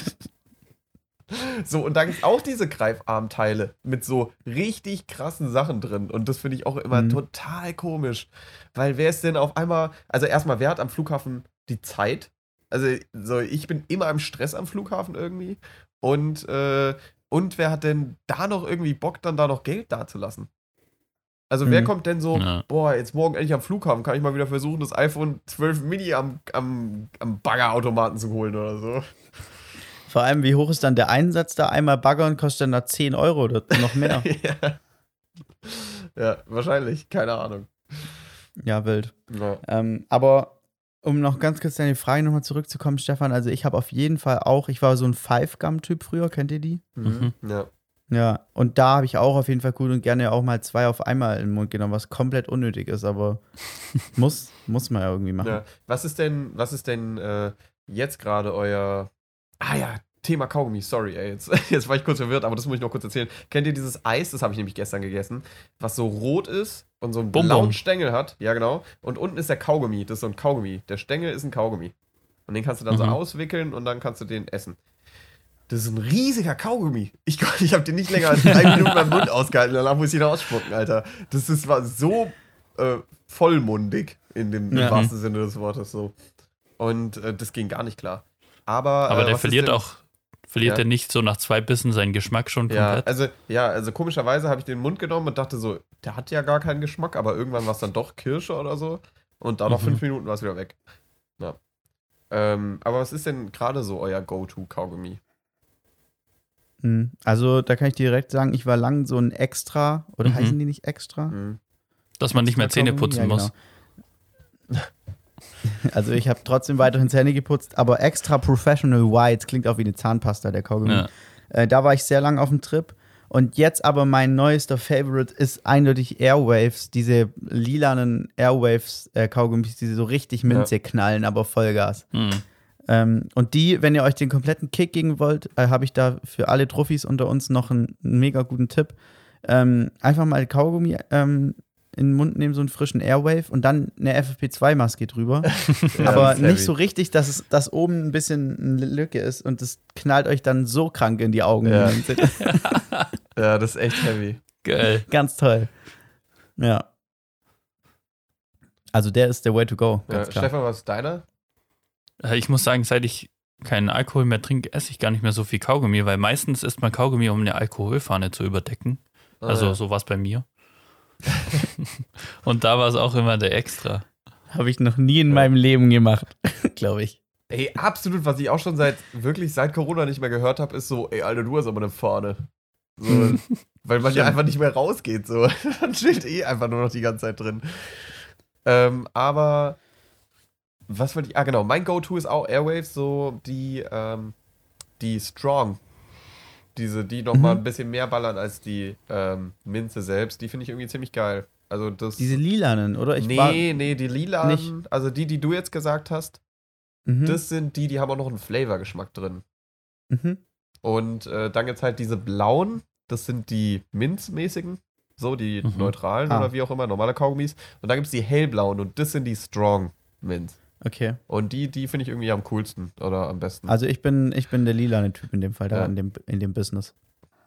So, 1.64 1.86
und 1.86 1.94
da 1.94 2.06
gibt 2.06 2.18
es 2.18 2.24
auch 2.24 2.42
diese 2.42 2.68
Greifarmteile 2.68 3.76
mit 3.84 4.04
so 4.04 4.34
richtig 4.48 5.06
krassen 5.06 5.52
Sachen 5.52 5.80
drin. 5.80 6.10
Und 6.10 6.28
das 6.28 6.40
finde 6.40 6.56
ich 6.58 6.66
auch 6.66 6.78
immer 6.78 7.04
Mhm. 7.04 7.10
total 7.10 7.74
komisch. 7.76 8.28
Weil 8.74 8.98
wer 8.98 9.10
ist 9.10 9.24
denn 9.24 9.38
auf 9.38 9.56
einmal, 9.56 9.92
also 10.08 10.26
erstmal, 10.26 10.60
wer 10.60 10.70
hat 10.72 10.80
am 10.80 10.90
Flughafen 10.90 11.44
die 11.70 11.82
Zeit? 11.82 12.32
Also, 12.72 12.88
so, 13.14 13.40
ich 13.40 13.68
bin 13.68 13.84
immer 13.90 14.10
im 14.10 14.18
Stress 14.20 14.56
am 14.56 14.66
Flughafen 14.66 15.14
irgendwie. 15.14 15.58
Und, 16.00 16.48
äh, 16.50 16.96
und 17.30 17.58
wer 17.60 17.70
hat 17.70 17.84
denn 17.84 18.16
da 18.26 18.48
noch 18.48 18.66
irgendwie 18.68 18.96
Bock, 18.96 19.22
dann 19.22 19.38
da 19.38 19.48
noch 19.48 19.62
Geld 19.62 19.92
dazulassen? 19.92 20.50
Also, 21.50 21.70
wer 21.72 21.82
Mhm. 21.82 21.86
kommt 21.86 22.06
denn 22.06 22.22
so, 22.22 22.38
Ja. 22.38 22.64
boah, 22.68 22.94
jetzt 22.96 23.16
morgen 23.16 23.34
endlich 23.36 23.54
am 23.54 23.62
Flughafen, 23.62 24.04
kann 24.04 24.16
ich 24.16 24.22
mal 24.22 24.36
wieder 24.36 24.46
versuchen, 24.48 24.80
das 24.80 24.96
iPhone 24.96 25.42
12 25.48 25.82
Mini 25.82 26.14
am, 26.14 26.40
am, 26.54 27.10
am 27.20 27.42
Baggerautomaten 27.42 28.18
zu 28.20 28.30
holen 28.30 28.56
oder 28.56 28.78
so? 28.78 29.04
Vor 30.10 30.22
allem, 30.24 30.44
wie 30.44 30.56
hoch 30.56 30.70
ist 30.70 30.84
dann 30.84 30.96
der 30.96 31.10
Einsatz 31.10 31.56
da? 31.56 31.68
Einmal 31.70 31.98
baggern 31.98 32.38
kostet 32.38 32.62
dann 32.62 32.72
da 32.72 32.86
10 32.86 33.14
Euro 33.16 33.44
oder 33.44 33.64
noch 33.82 33.96
mehr. 33.96 34.24
ja. 34.44 34.80
ja, 36.16 36.38
wahrscheinlich, 36.48 37.10
keine 37.10 37.34
Ahnung. 37.34 37.68
ja, 38.64 38.86
wild. 38.86 39.14
Ja. 39.32 39.58
Ähm, 39.68 40.06
aber 40.10 40.60
um 41.02 41.20
noch 41.20 41.40
ganz 41.40 41.62
kurz 41.62 41.76
deine 41.76 41.96
Frage 41.96 42.24
nochmal 42.24 42.44
zurückzukommen, 42.44 42.98
Stefan, 42.98 43.32
also 43.32 43.50
ich 43.50 43.66
habe 43.66 43.78
auf 43.78 43.92
jeden 43.92 44.18
Fall 44.18 44.40
auch, 44.40 44.68
ich 44.70 44.82
war 44.82 44.98
so 44.98 45.06
ein 45.06 45.14
Five-Gum-Typ 45.14 46.04
früher, 46.04 46.30
kennt 46.30 46.52
ihr 46.52 46.60
die? 46.60 46.82
Mhm. 46.96 47.34
ja. 47.48 47.66
Ja, 48.12 48.40
und 48.54 48.78
da 48.80 48.96
habe 48.98 49.06
ich 49.06 49.18
auch 49.18 49.36
auf 49.36 49.48
jeden 49.50 49.62
Fall 49.62 49.72
gut 49.74 49.92
und 49.92 50.02
gerne 50.02 50.32
auch 50.32 50.42
mal 50.42 50.62
zwei 50.62 50.88
auf 50.88 51.02
einmal 51.06 51.38
in 51.38 51.44
den 51.48 51.52
Mund 51.54 51.70
genommen, 51.70 51.94
was 51.94 52.10
komplett 52.10 52.48
unnötig 52.50 52.88
ist, 52.88 53.04
aber 53.04 53.40
muss, 54.16 54.50
muss 54.68 54.90
man 54.90 55.02
ja 55.04 55.12
irgendwie 55.12 55.32
machen. 55.34 55.48
ja. 55.48 55.64
Was 55.86 56.06
ist 56.06 56.18
denn, 56.20 56.52
was 56.56 56.74
ist 56.74 56.88
denn 56.88 57.18
äh, 57.20 57.52
jetzt 57.88 58.18
gerade 58.20 58.54
euer. 58.54 59.12
Ah 59.60 59.76
ja, 59.76 59.96
Thema 60.24 60.48
Kaugummi, 60.48 60.82
sorry, 60.82 61.16
ey. 61.16 61.30
Jetzt, 61.34 61.52
jetzt 61.70 61.88
war 61.88 61.96
ich 61.96 62.04
kurz 62.04 62.18
verwirrt, 62.18 62.46
aber 62.46 62.56
das 62.56 62.66
muss 62.66 62.76
ich 62.76 62.82
noch 62.82 62.90
kurz 62.92 63.04
erzählen. 63.04 63.28
Kennt 63.52 63.68
ihr 63.68 63.74
dieses 63.74 64.04
Eis, 64.06 64.32
das 64.32 64.42
habe 64.42 64.54
ich 64.54 64.58
nämlich 64.58 64.76
gestern 64.76 65.02
gegessen, 65.02 65.44
was 65.80 65.96
so 65.96 66.08
rot 66.08 66.48
ist 66.48 66.88
und 67.00 67.14
so 67.14 67.20
einen 67.20 67.32
Bonbon. 67.32 67.48
blauen 67.48 67.74
Stängel 67.74 68.12
hat? 68.12 68.36
Ja, 68.40 68.54
genau. 68.54 68.84
Und 69.02 69.18
unten 69.20 69.38
ist 69.38 69.50
der 69.50 69.58
Kaugummi, 69.58 70.04
das 70.06 70.16
ist 70.16 70.22
so 70.22 70.28
ein 70.28 70.36
Kaugummi. 70.36 70.82
Der 70.90 70.98
Stängel 70.98 71.32
ist 71.34 71.44
ein 71.44 71.52
Kaugummi. 71.52 71.94
Und 72.48 72.56
den 72.56 72.64
kannst 72.64 72.82
du 72.82 72.86
dann 72.86 72.98
so 72.98 73.04
Mhm. 73.06 73.10
auswickeln 73.14 73.74
und 73.76 73.86
dann 73.86 74.00
kannst 74.00 74.20
du 74.22 74.26
den 74.26 74.48
essen. 74.48 74.76
Das 75.70 75.82
ist 75.82 75.88
ein 75.88 75.98
riesiger 75.98 76.56
Kaugummi. 76.56 77.14
Ich, 77.26 77.40
ich 77.62 77.74
habe 77.74 77.84
den 77.84 77.96
nicht 77.96 78.10
länger 78.10 78.30
als 78.32 78.44
drei 78.44 78.76
Minuten 78.76 78.94
beim 78.94 79.10
Mund 79.10 79.30
ausgehalten. 79.30 79.74
Danach 79.76 79.96
muss 79.96 80.10
ich 80.10 80.16
ihn 80.20 80.24
ausspucken, 80.24 80.74
Alter. 80.74 81.04
Das 81.30 81.50
ist, 81.50 81.68
war 81.68 81.84
so 81.86 82.32
äh, 82.78 82.98
vollmundig 83.28 84.18
in 84.36 84.52
dem 84.52 84.72
im 84.72 84.78
Ja. 84.78 84.92
wahrsten 84.92 85.18
Sinne 85.20 85.40
des 85.40 85.56
Wortes 85.60 85.92
so. 85.92 86.14
Und 86.78 87.18
äh, 87.18 87.34
das 87.34 87.54
ging 87.54 87.68
gar 87.70 87.84
nicht 87.84 87.98
klar. 87.98 88.24
Aber, 88.66 89.10
Aber 89.10 89.22
äh, 89.22 89.26
der 89.26 89.34
was 89.34 89.40
ist 89.40 89.42
verliert 89.42 89.70
auch, 89.70 89.96
verliert 90.48 90.78
Ja. 90.78 90.84
er 90.84 90.88
nicht 90.88 91.12
so 91.12 91.22
nach 91.22 91.38
zwei 91.38 91.62
Bissen 91.62 91.92
seinen 91.94 92.14
Geschmack 92.14 92.50
schon 92.50 92.70
Ja, 92.70 92.86
komplett? 92.96 93.08
also, 93.08 93.28
ja, 93.48 93.68
also 93.68 93.92
komischerweise 93.92 94.50
habe 94.50 94.60
ich 94.60 94.66
den 94.66 94.80
Mund 94.80 94.98
genommen 95.00 95.28
und 95.28 95.38
dachte 95.38 95.58
so, 95.58 95.80
der 96.04 96.16
hat 96.16 96.32
ja 96.32 96.42
gar 96.42 96.60
keinen 96.60 96.82
Geschmack, 96.82 97.16
aber 97.16 97.36
irgendwann 97.36 97.66
war 97.66 97.74
es 97.74 97.80
dann 97.80 97.94
doch 97.94 98.16
Kirsche 98.16 98.56
oder 98.56 98.76
so. 98.78 99.02
Und 99.40 99.62
da 99.62 99.70
nach 99.70 99.80
Mhm. 99.82 99.86
fünf 99.86 100.02
Minuten 100.02 100.26
war 100.26 100.34
es 100.34 100.42
wieder 100.42 100.56
weg. 100.56 100.76
Ja. 101.40 101.56
Ähm, 102.32 102.80
aber 102.84 103.00
was 103.02 103.14
ist 103.14 103.26
denn 103.26 103.52
gerade 103.52 103.84
so 103.84 104.00
euer 104.00 104.22
Go-To-Kaugummi? 104.22 105.20
Mhm. 106.82 107.12
Also 107.24 107.62
da 107.62 107.76
kann 107.76 107.88
ich 107.88 107.96
direkt 107.96 108.32
sagen, 108.32 108.54
ich 108.54 108.66
war 108.66 108.78
lang 108.78 109.06
so 109.06 109.18
ein 109.18 109.32
Extra, 109.32 110.06
oder 110.18 110.30
Mhm. 110.30 110.36
heißen 110.36 110.60
die 110.60 110.66
nicht 110.66 110.86
Extra? 110.86 111.30
Hm. 111.30 111.60
Dass 112.20 112.34
man 112.34 112.46
nicht 112.46 112.58
mehr 112.58 112.70
Zähne 112.70 112.94
putzen 112.94 113.20
Ja, 113.22 113.28
muss. 113.28 113.52
genau. 114.68 114.82
Also 115.94 116.12
ich 116.14 116.28
habe 116.28 116.40
trotzdem 116.44 116.78
weiterhin 116.78 117.10
Zähne 117.10 117.34
geputzt, 117.34 117.78
aber 117.78 118.00
Extra 118.02 118.38
Professional 118.38 119.04
White 119.04 119.48
klingt 119.48 119.68
auch 119.68 119.78
wie 119.78 119.82
eine 119.84 119.94
Zahnpasta, 119.94 120.52
der 120.52 120.62
Kaugummi. 120.64 120.92
Ja. 120.94 121.10
Äh, 121.50 121.68
da 121.68 121.84
war 121.84 121.94
ich 121.94 122.04
sehr 122.04 122.22
lang 122.22 122.38
auf 122.38 122.50
dem 122.50 122.62
Trip. 122.62 122.94
Und 123.30 123.58
jetzt 123.58 123.86
aber 123.86 124.06
mein 124.06 124.36
neuester 124.36 124.78
Favorite 124.78 125.34
ist 125.34 125.66
eindeutig 125.66 126.20
Airwaves, 126.20 126.90
diese 126.92 127.30
lilanen 127.42 128.32
Airwaves-Kaugummis, 128.38 129.76
die 129.78 129.88
so 129.94 130.04
richtig 130.04 130.44
Minze 130.44 130.80
knallen, 130.80 131.24
aber 131.26 131.46
Vollgas. 131.46 132.06
Hm. 132.12 132.30
Ähm, 132.92 133.30
und 133.36 133.54
die, 133.54 133.84
wenn 133.84 133.94
ihr 133.94 134.02
euch 134.02 134.16
den 134.16 134.30
kompletten 134.30 134.72
Kick 134.72 134.94
geben 134.94 135.20
wollt, 135.20 135.48
äh, 135.58 135.68
habe 135.68 135.86
ich 135.86 135.94
da 135.94 136.18
für 136.24 136.48
alle 136.48 136.68
Truffis 136.68 137.06
unter 137.06 137.28
uns 137.28 137.50
noch 137.52 137.70
einen, 137.70 137.96
einen 138.04 138.20
mega 138.20 138.42
guten 138.42 138.68
Tipp. 138.68 138.96
Ähm, 139.48 139.92
einfach 140.02 140.26
mal 140.26 140.48
Kaugummi 140.48 140.98
ähm, 141.12 141.54
in 141.96 142.08
den 142.08 142.14
Mund 142.16 142.38
nehmen, 142.38 142.54
so 142.56 142.62
einen 142.62 142.70
frischen 142.70 143.00
Airwave 143.00 143.52
und 143.52 143.62
dann 143.64 143.92
eine 144.00 144.20
FFP2-Maske 144.20 145.06
drüber. 145.06 145.44
Ja, 146.00 146.10
Aber 146.10 146.34
nicht 146.34 146.44
heavy. 146.44 146.58
so 146.58 146.74
richtig, 146.74 147.12
dass, 147.12 147.28
es, 147.30 147.46
dass 147.50 147.72
oben 147.72 148.08
ein 148.08 148.12
bisschen 148.12 148.58
eine 148.60 148.86
Lücke 148.88 149.20
ist 149.20 149.44
und 149.44 149.62
das 149.62 149.80
knallt 149.96 150.28
euch 150.28 150.42
dann 150.42 150.66
so 150.66 150.90
krank 150.90 151.22
in 151.22 151.32
die 151.32 151.44
Augen. 151.44 151.68
Ja. 151.68 151.92
Ja, 153.38 153.58
das 153.58 153.76
ist 153.78 153.82
echt 153.82 154.04
heavy. 154.04 154.42
Geil. 154.64 155.06
Ganz 155.10 155.38
toll. 155.38 155.70
Ja. 156.58 156.90
Also 158.92 159.12
der 159.12 159.28
ist 159.30 159.46
der 159.46 159.54
Way 159.54 159.66
to 159.68 159.76
go, 159.78 160.04
Ja. 160.12 160.26
Stefan, 160.26 160.62
was 160.64 160.78
ist 160.80 160.90
deiner? 160.90 161.24
Äh, 162.24 162.38
Ich 162.38 162.50
muss 162.50 162.64
sagen, 162.64 162.84
seit 162.84 163.06
ich 163.06 163.30
keinen 163.64 163.90
Alkohol 163.90 164.26
mehr 164.26 164.42
trinke, 164.42 164.72
esse 164.74 164.92
ich 164.92 165.00
gar 165.00 165.12
nicht 165.12 165.22
mehr 165.24 165.34
so 165.34 165.44
viel 165.44 165.60
Kaugummi, 165.60 166.06
weil 166.06 166.18
meistens 166.18 166.64
isst 166.64 166.82
man 166.82 166.92
Kaugummi, 166.92 167.30
um 167.30 167.42
eine 167.42 167.56
Alkoholfahne 167.56 168.32
zu 168.32 168.44
überdecken. 168.46 169.00
Ah, 169.42 169.48
Also 169.48 169.68
ja. 169.68 169.74
so 169.74 169.90
war 169.90 169.98
es 169.98 170.06
bei 170.06 170.16
mir. 170.18 170.46
Und 172.46 172.64
da 172.64 172.78
war 172.78 172.88
es 172.88 172.96
auch 172.96 173.16
immer 173.16 173.38
der 173.38 173.54
Extra. 173.54 174.04
Habe 174.50 174.70
ich 174.70 174.80
noch 174.80 174.98
nie 174.98 175.20
in 175.20 175.30
Ja. 175.30 175.34
meinem 175.36 175.56
Leben 175.56 175.90
gemacht, 175.90 176.26
glaube 176.76 177.04
ich. 177.04 177.22
Ey, 177.50 177.72
absolut, 177.76 178.26
was 178.26 178.40
ich 178.40 178.50
auch 178.50 178.60
schon 178.60 178.78
seit, 178.78 178.98
wirklich 179.12 179.54
seit 179.54 179.74
Corona 179.74 180.06
nicht 180.06 180.22
mehr 180.22 180.30
gehört 180.30 180.60
habe, 180.60 180.78
ist 180.78 180.88
so, 180.88 181.10
ey, 181.10 181.24
Alter, 181.24 181.44
du 181.44 181.58
hast 181.58 181.66
aber 181.68 181.82
eine 181.82 181.90
Fahne. 181.90 182.36
So, 182.98 183.34
weil 183.84 184.00
man 184.02 184.14
ja 184.14 184.26
einfach 184.26 184.44
nicht 184.44 184.60
mehr 184.60 184.74
rausgeht, 184.74 185.26
so. 185.28 185.48
Dann 185.82 185.96
steht 185.96 186.26
eh 186.26 186.44
einfach 186.46 186.68
nur 186.68 186.82
noch 186.82 186.92
die 186.92 187.02
ganze 187.02 187.22
Zeit 187.26 187.40
drin. 187.40 187.62
Ähm, 188.66 189.08
aber, 189.14 189.80
was 190.90 191.16
wollte 191.16 191.30
ich, 191.30 191.38
ah, 191.38 191.44
genau, 191.44 191.64
mein 191.64 191.86
Go-To 191.86 192.18
ist 192.18 192.26
auch 192.26 192.48
Airwaves, 192.50 192.94
so 192.94 193.40
die, 193.46 193.86
ähm, 193.90 194.34
die 195.02 195.20
Strong. 195.20 195.80
Diese, 196.78 197.04
die 197.06 197.24
nochmal 197.24 197.56
Mhm. 197.56 197.62
ein 197.62 197.64
bisschen 197.64 197.90
mehr 197.90 198.08
ballern 198.08 198.38
als 198.38 198.60
die 198.62 198.96
ähm, 199.10 199.54
Minze 199.66 200.02
selbst. 200.02 200.42
Die 200.42 200.48
finde 200.50 200.64
ich 200.64 200.70
irgendwie 200.70 200.88
ziemlich 200.88 201.12
geil. 201.12 201.48
Also 201.68 201.90
das. 201.90 202.16
Diese 202.18 202.36
lilanen, 202.36 202.96
oder? 202.96 203.18
Ich 203.18 203.28
nee, 203.28 203.74
nee, 203.74 203.96
die 203.96 204.08
lila, 204.08 204.46
nicht- 204.48 204.74
also 204.92 205.10
die, 205.10 205.26
die 205.28 205.40
du 205.40 205.54
jetzt 205.54 205.72
gesagt 205.72 206.10
hast, 206.12 206.42
Mhm, 207.06 207.26
das 207.26 207.50
sind 207.50 207.76
die, 207.76 207.88
die 207.88 208.00
haben 208.00 208.12
auch 208.12 208.18
noch 208.18 208.28
einen 208.28 208.38
Flavorgeschmack 208.38 209.14
drin. 209.14 209.44
mhm. 210.10 210.38
Und 210.82 211.28
äh, 211.28 211.50
dann 211.52 211.66
gibt 211.66 211.78
es 211.78 211.84
halt 211.84 212.00
diese 212.00 212.16
blauen, 212.18 212.82
das 213.08 213.26
sind 213.26 213.50
die 213.50 213.84
Minzmäßigen, 213.92 214.80
so 215.16 215.36
die 215.36 215.62
Mhm. 215.64 215.74
neutralen 215.78 216.32
Ah. 216.32 216.40
oder 216.40 216.54
wie 216.54 216.62
auch 216.62 216.72
immer, 216.72 216.88
normale 216.88 217.14
Kaugummis. 217.14 217.56
Und 217.82 217.90
dann 217.90 217.98
gibt 217.98 218.06
es 218.06 218.12
die 218.12 218.22
hellblauen 218.22 218.80
und 218.80 218.98
das 219.00 219.12
sind 219.12 219.26
die 219.26 219.36
Strong 219.36 219.92
Minz. 220.22 220.58
Okay. 220.84 221.16
Und 221.28 221.52
die, 221.52 221.70
die 221.70 221.88
finde 221.88 222.04
ich 222.04 222.10
irgendwie 222.10 222.32
am 222.32 222.44
coolsten 222.46 222.94
oder 223.02 223.28
am 223.30 223.40
besten. 223.40 223.68
Also 223.70 223.86
ich 223.86 224.02
bin, 224.02 224.32
ich 224.32 224.48
bin 224.50 224.64
der 224.66 224.74
lilane 224.74 225.12
Typ 225.12 225.34
in 225.34 225.42
dem 225.42 225.54
Fall, 225.54 225.68
da 225.68 225.80
Ja. 225.80 225.86
in, 225.86 225.96
dem, 225.96 226.12
in 226.26 226.40
dem 226.40 226.54
Business. 226.54 226.94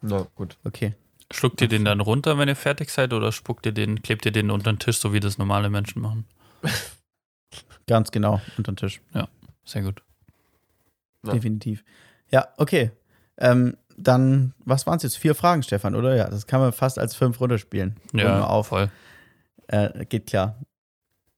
Na 0.02 0.26
gut. 0.34 0.58
Okay. 0.64 0.94
Schluckt 1.32 1.60
ihr 1.62 1.68
den 1.68 1.84
dann 1.86 2.00
runter, 2.00 2.36
wenn 2.36 2.48
ihr 2.48 2.56
fertig 2.56 2.90
seid, 2.90 3.12
oder 3.14 3.32
spuckt 3.32 3.64
ihr 3.64 3.72
den, 3.72 4.02
klebt 4.02 4.26
ihr 4.26 4.32
den 4.32 4.50
unter 4.50 4.70
den 4.70 4.78
Tisch, 4.78 4.98
so 4.98 5.14
wie 5.14 5.20
das 5.20 5.38
normale 5.38 5.70
Menschen 5.70 6.02
machen? 6.02 6.26
Ganz 7.86 8.10
genau, 8.10 8.40
unter 8.58 8.72
den 8.72 8.76
Tisch. 8.76 9.00
Sehr 9.64 9.82
gut. 9.82 10.02
Ja. 11.24 11.32
Definitiv. 11.32 11.84
Ja, 12.30 12.48
okay. 12.56 12.90
Ähm, 13.38 13.76
dann, 13.96 14.54
was 14.64 14.86
waren 14.86 14.96
es 14.96 15.02
jetzt? 15.04 15.16
Vier 15.16 15.34
Fragen, 15.34 15.62
Stefan, 15.62 15.94
oder? 15.94 16.16
Ja, 16.16 16.28
das 16.28 16.46
kann 16.46 16.60
man 16.60 16.72
fast 16.72 16.98
als 16.98 17.14
fünf 17.14 17.40
runterspielen. 17.40 17.96
Ja, 18.12 18.32
Runde 18.32 18.46
auf. 18.48 18.68
voll. 18.68 18.90
Äh, 19.68 20.04
geht 20.06 20.26
klar. 20.26 20.56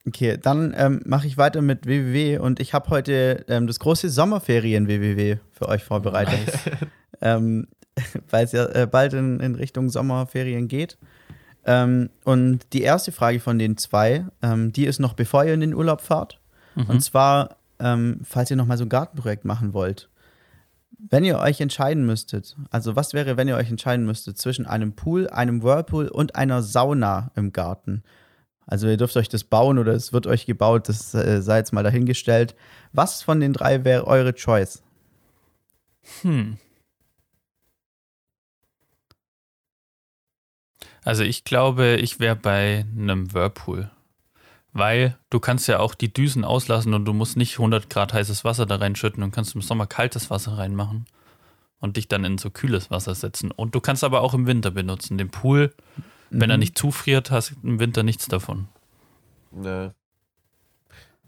Okay, 0.06 0.36
dann 0.40 0.74
ähm, 0.76 1.00
mache 1.06 1.26
ich 1.26 1.38
weiter 1.38 1.62
mit 1.62 1.86
WWW 1.86 2.38
und 2.38 2.60
ich 2.60 2.74
habe 2.74 2.90
heute 2.90 3.44
ähm, 3.48 3.66
das 3.66 3.78
große 3.78 4.10
Sommerferien-WWW 4.10 5.38
für 5.50 5.68
euch 5.68 5.82
vorbereitet. 5.82 6.52
ähm, 7.22 7.68
weil 8.30 8.44
es 8.44 8.52
ja 8.52 8.66
äh, 8.66 8.86
bald 8.86 9.12
in, 9.14 9.40
in 9.40 9.54
Richtung 9.54 9.88
Sommerferien 9.88 10.68
geht. 10.68 10.98
Ähm, 11.64 12.10
und 12.24 12.60
die 12.72 12.82
erste 12.82 13.12
Frage 13.12 13.40
von 13.40 13.58
den 13.58 13.76
zwei, 13.76 14.26
ähm, 14.42 14.72
die 14.72 14.84
ist 14.84 15.00
noch 15.00 15.14
bevor 15.14 15.44
ihr 15.44 15.54
in 15.54 15.60
den 15.60 15.74
Urlaub 15.74 16.00
fahrt. 16.00 16.40
Mhm. 16.74 16.86
Und 16.86 17.00
zwar, 17.00 17.56
ähm, 17.78 18.20
falls 18.24 18.50
ihr 18.50 18.56
nochmal 18.56 18.76
so 18.76 18.84
ein 18.84 18.90
Gartenprojekt 18.90 19.44
machen 19.44 19.72
wollt. 19.72 20.10
Wenn 21.10 21.24
ihr 21.24 21.38
euch 21.38 21.60
entscheiden 21.60 22.06
müsstet, 22.06 22.56
also 22.70 22.96
was 22.96 23.12
wäre, 23.12 23.36
wenn 23.36 23.48
ihr 23.48 23.56
euch 23.56 23.70
entscheiden 23.70 24.06
müsstet 24.06 24.38
zwischen 24.38 24.66
einem 24.66 24.94
Pool, 24.94 25.28
einem 25.28 25.62
Whirlpool 25.62 26.08
und 26.08 26.36
einer 26.36 26.62
Sauna 26.62 27.30
im 27.34 27.52
Garten? 27.52 28.02
Also 28.66 28.88
ihr 28.88 28.96
dürft 28.96 29.16
euch 29.16 29.28
das 29.28 29.44
bauen 29.44 29.78
oder 29.78 29.92
es 29.92 30.12
wird 30.12 30.26
euch 30.26 30.46
gebaut, 30.46 30.88
das 30.88 31.14
äh, 31.14 31.42
sei 31.42 31.58
jetzt 31.58 31.72
mal 31.72 31.82
dahingestellt. 31.82 32.54
Was 32.92 33.22
von 33.22 33.40
den 33.40 33.52
drei 33.52 33.84
wäre 33.84 34.06
eure 34.06 34.34
Choice? 34.34 34.82
Hm. 36.22 36.58
Also 41.04 41.22
ich 41.22 41.44
glaube, 41.44 41.96
ich 41.96 42.18
wäre 42.20 42.36
bei 42.36 42.86
einem 42.96 43.32
Whirlpool. 43.34 43.90
Weil 44.72 45.16
du 45.30 45.38
kannst 45.38 45.68
ja 45.68 45.78
auch 45.78 45.94
die 45.94 46.12
Düsen 46.12 46.44
auslassen 46.44 46.94
und 46.94 47.04
du 47.04 47.12
musst 47.12 47.36
nicht 47.36 47.58
100 47.58 47.88
Grad 47.90 48.12
heißes 48.12 48.44
Wasser 48.44 48.66
da 48.66 48.76
reinschütten 48.76 49.22
und 49.22 49.30
kannst 49.30 49.54
im 49.54 49.62
Sommer 49.62 49.86
kaltes 49.86 50.30
Wasser 50.30 50.58
reinmachen. 50.58 51.06
und 51.80 51.98
dich 51.98 52.08
dann 52.08 52.24
in 52.24 52.38
so 52.38 52.48
kühles 52.50 52.90
Wasser 52.90 53.14
setzen. 53.14 53.50
Und 53.50 53.74
du 53.74 53.80
kannst 53.80 54.04
aber 54.04 54.22
auch 54.22 54.32
im 54.32 54.46
Winter 54.46 54.70
benutzen. 54.70 55.18
Den 55.18 55.28
Pool, 55.30 55.74
wenn 56.40 56.50
er 56.50 56.56
Mhm. 56.56 56.60
nicht 56.60 56.78
zufriert, 56.78 57.30
hast 57.30 57.50
du 57.50 57.54
im 57.68 57.78
Winter 57.80 58.02
nichts 58.02 58.26
davon. 58.26 58.68
Ne. 59.52 59.94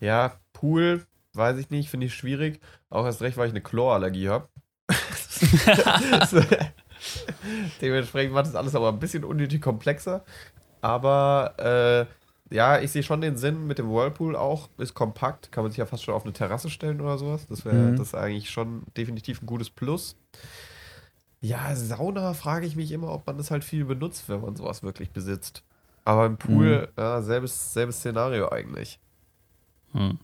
Ja, 0.01 0.33
Pool, 0.53 1.07
weiß 1.35 1.59
ich 1.59 1.70
nicht, 1.70 1.89
finde 1.91 2.07
ich 2.07 2.15
schwierig. 2.15 2.61
Auch 2.91 3.05
erst 3.05 3.23
recht, 3.23 3.37
weil 3.37 3.47
ich 3.47 3.53
eine 3.53 3.62
Chlorallergie 3.62 4.28
habe. 4.28 4.49
Dementsprechend 7.81 8.33
macht 8.35 8.47
das 8.47 8.55
alles 8.55 8.74
aber 8.74 8.89
ein 8.89 8.99
bisschen 8.99 9.24
unnötig 9.24 9.61
komplexer. 9.62 10.24
Aber 10.81 12.07
äh, 12.51 12.55
ja, 12.55 12.81
ich 12.81 12.93
sehe 12.93 13.03
schon 13.03 13.20
den 13.20 13.37
Sinn 13.37 13.66
mit 13.66 13.78
dem 13.78 13.91
Whirlpool 13.91 14.37
auch. 14.37 14.69
Ist 14.78 14.95
kompakt, 14.95 15.51
kann 15.53 15.65
man 15.65 15.70
sich 15.70 15.78
ja 15.78 15.87
fast 15.87 16.05
schon 16.05 16.15
auf 16.15 16.24
eine 16.24 16.33
Terrasse 16.33 16.70
stellen 16.70 17.01
oder 17.01 17.19
sowas. 17.19 17.47
Das 17.49 17.65
wäre 17.65 17.93
Mhm. 17.93 17.97
das 17.97 18.15
eigentlich 18.15 18.51
schon 18.51 18.85
definitiv 18.97 19.43
ein 19.43 19.47
gutes 19.47 19.70
Plus. 19.70 20.16
Ja, 21.41 21.75
Sauna 21.77 22.33
frage 22.35 22.67
ich 22.67 22.77
mich 22.77 22.93
immer, 22.93 23.13
ob 23.13 23.27
man 23.27 23.37
das 23.37 23.51
halt 23.51 23.63
viel 23.65 23.85
benutzt, 23.85 24.29
wenn 24.29 24.41
man 24.41 24.57
sowas 24.57 24.83
wirklich 24.83 25.11
besitzt. 25.11 25.63
Aber 26.05 26.27
im 26.27 26.37
Pool, 26.37 26.89
ja, 26.97 27.21
selbes, 27.23 27.73
selbes 27.73 27.99
Szenario 27.99 28.49
eigentlich. 28.51 28.99
Hm. 29.93 30.19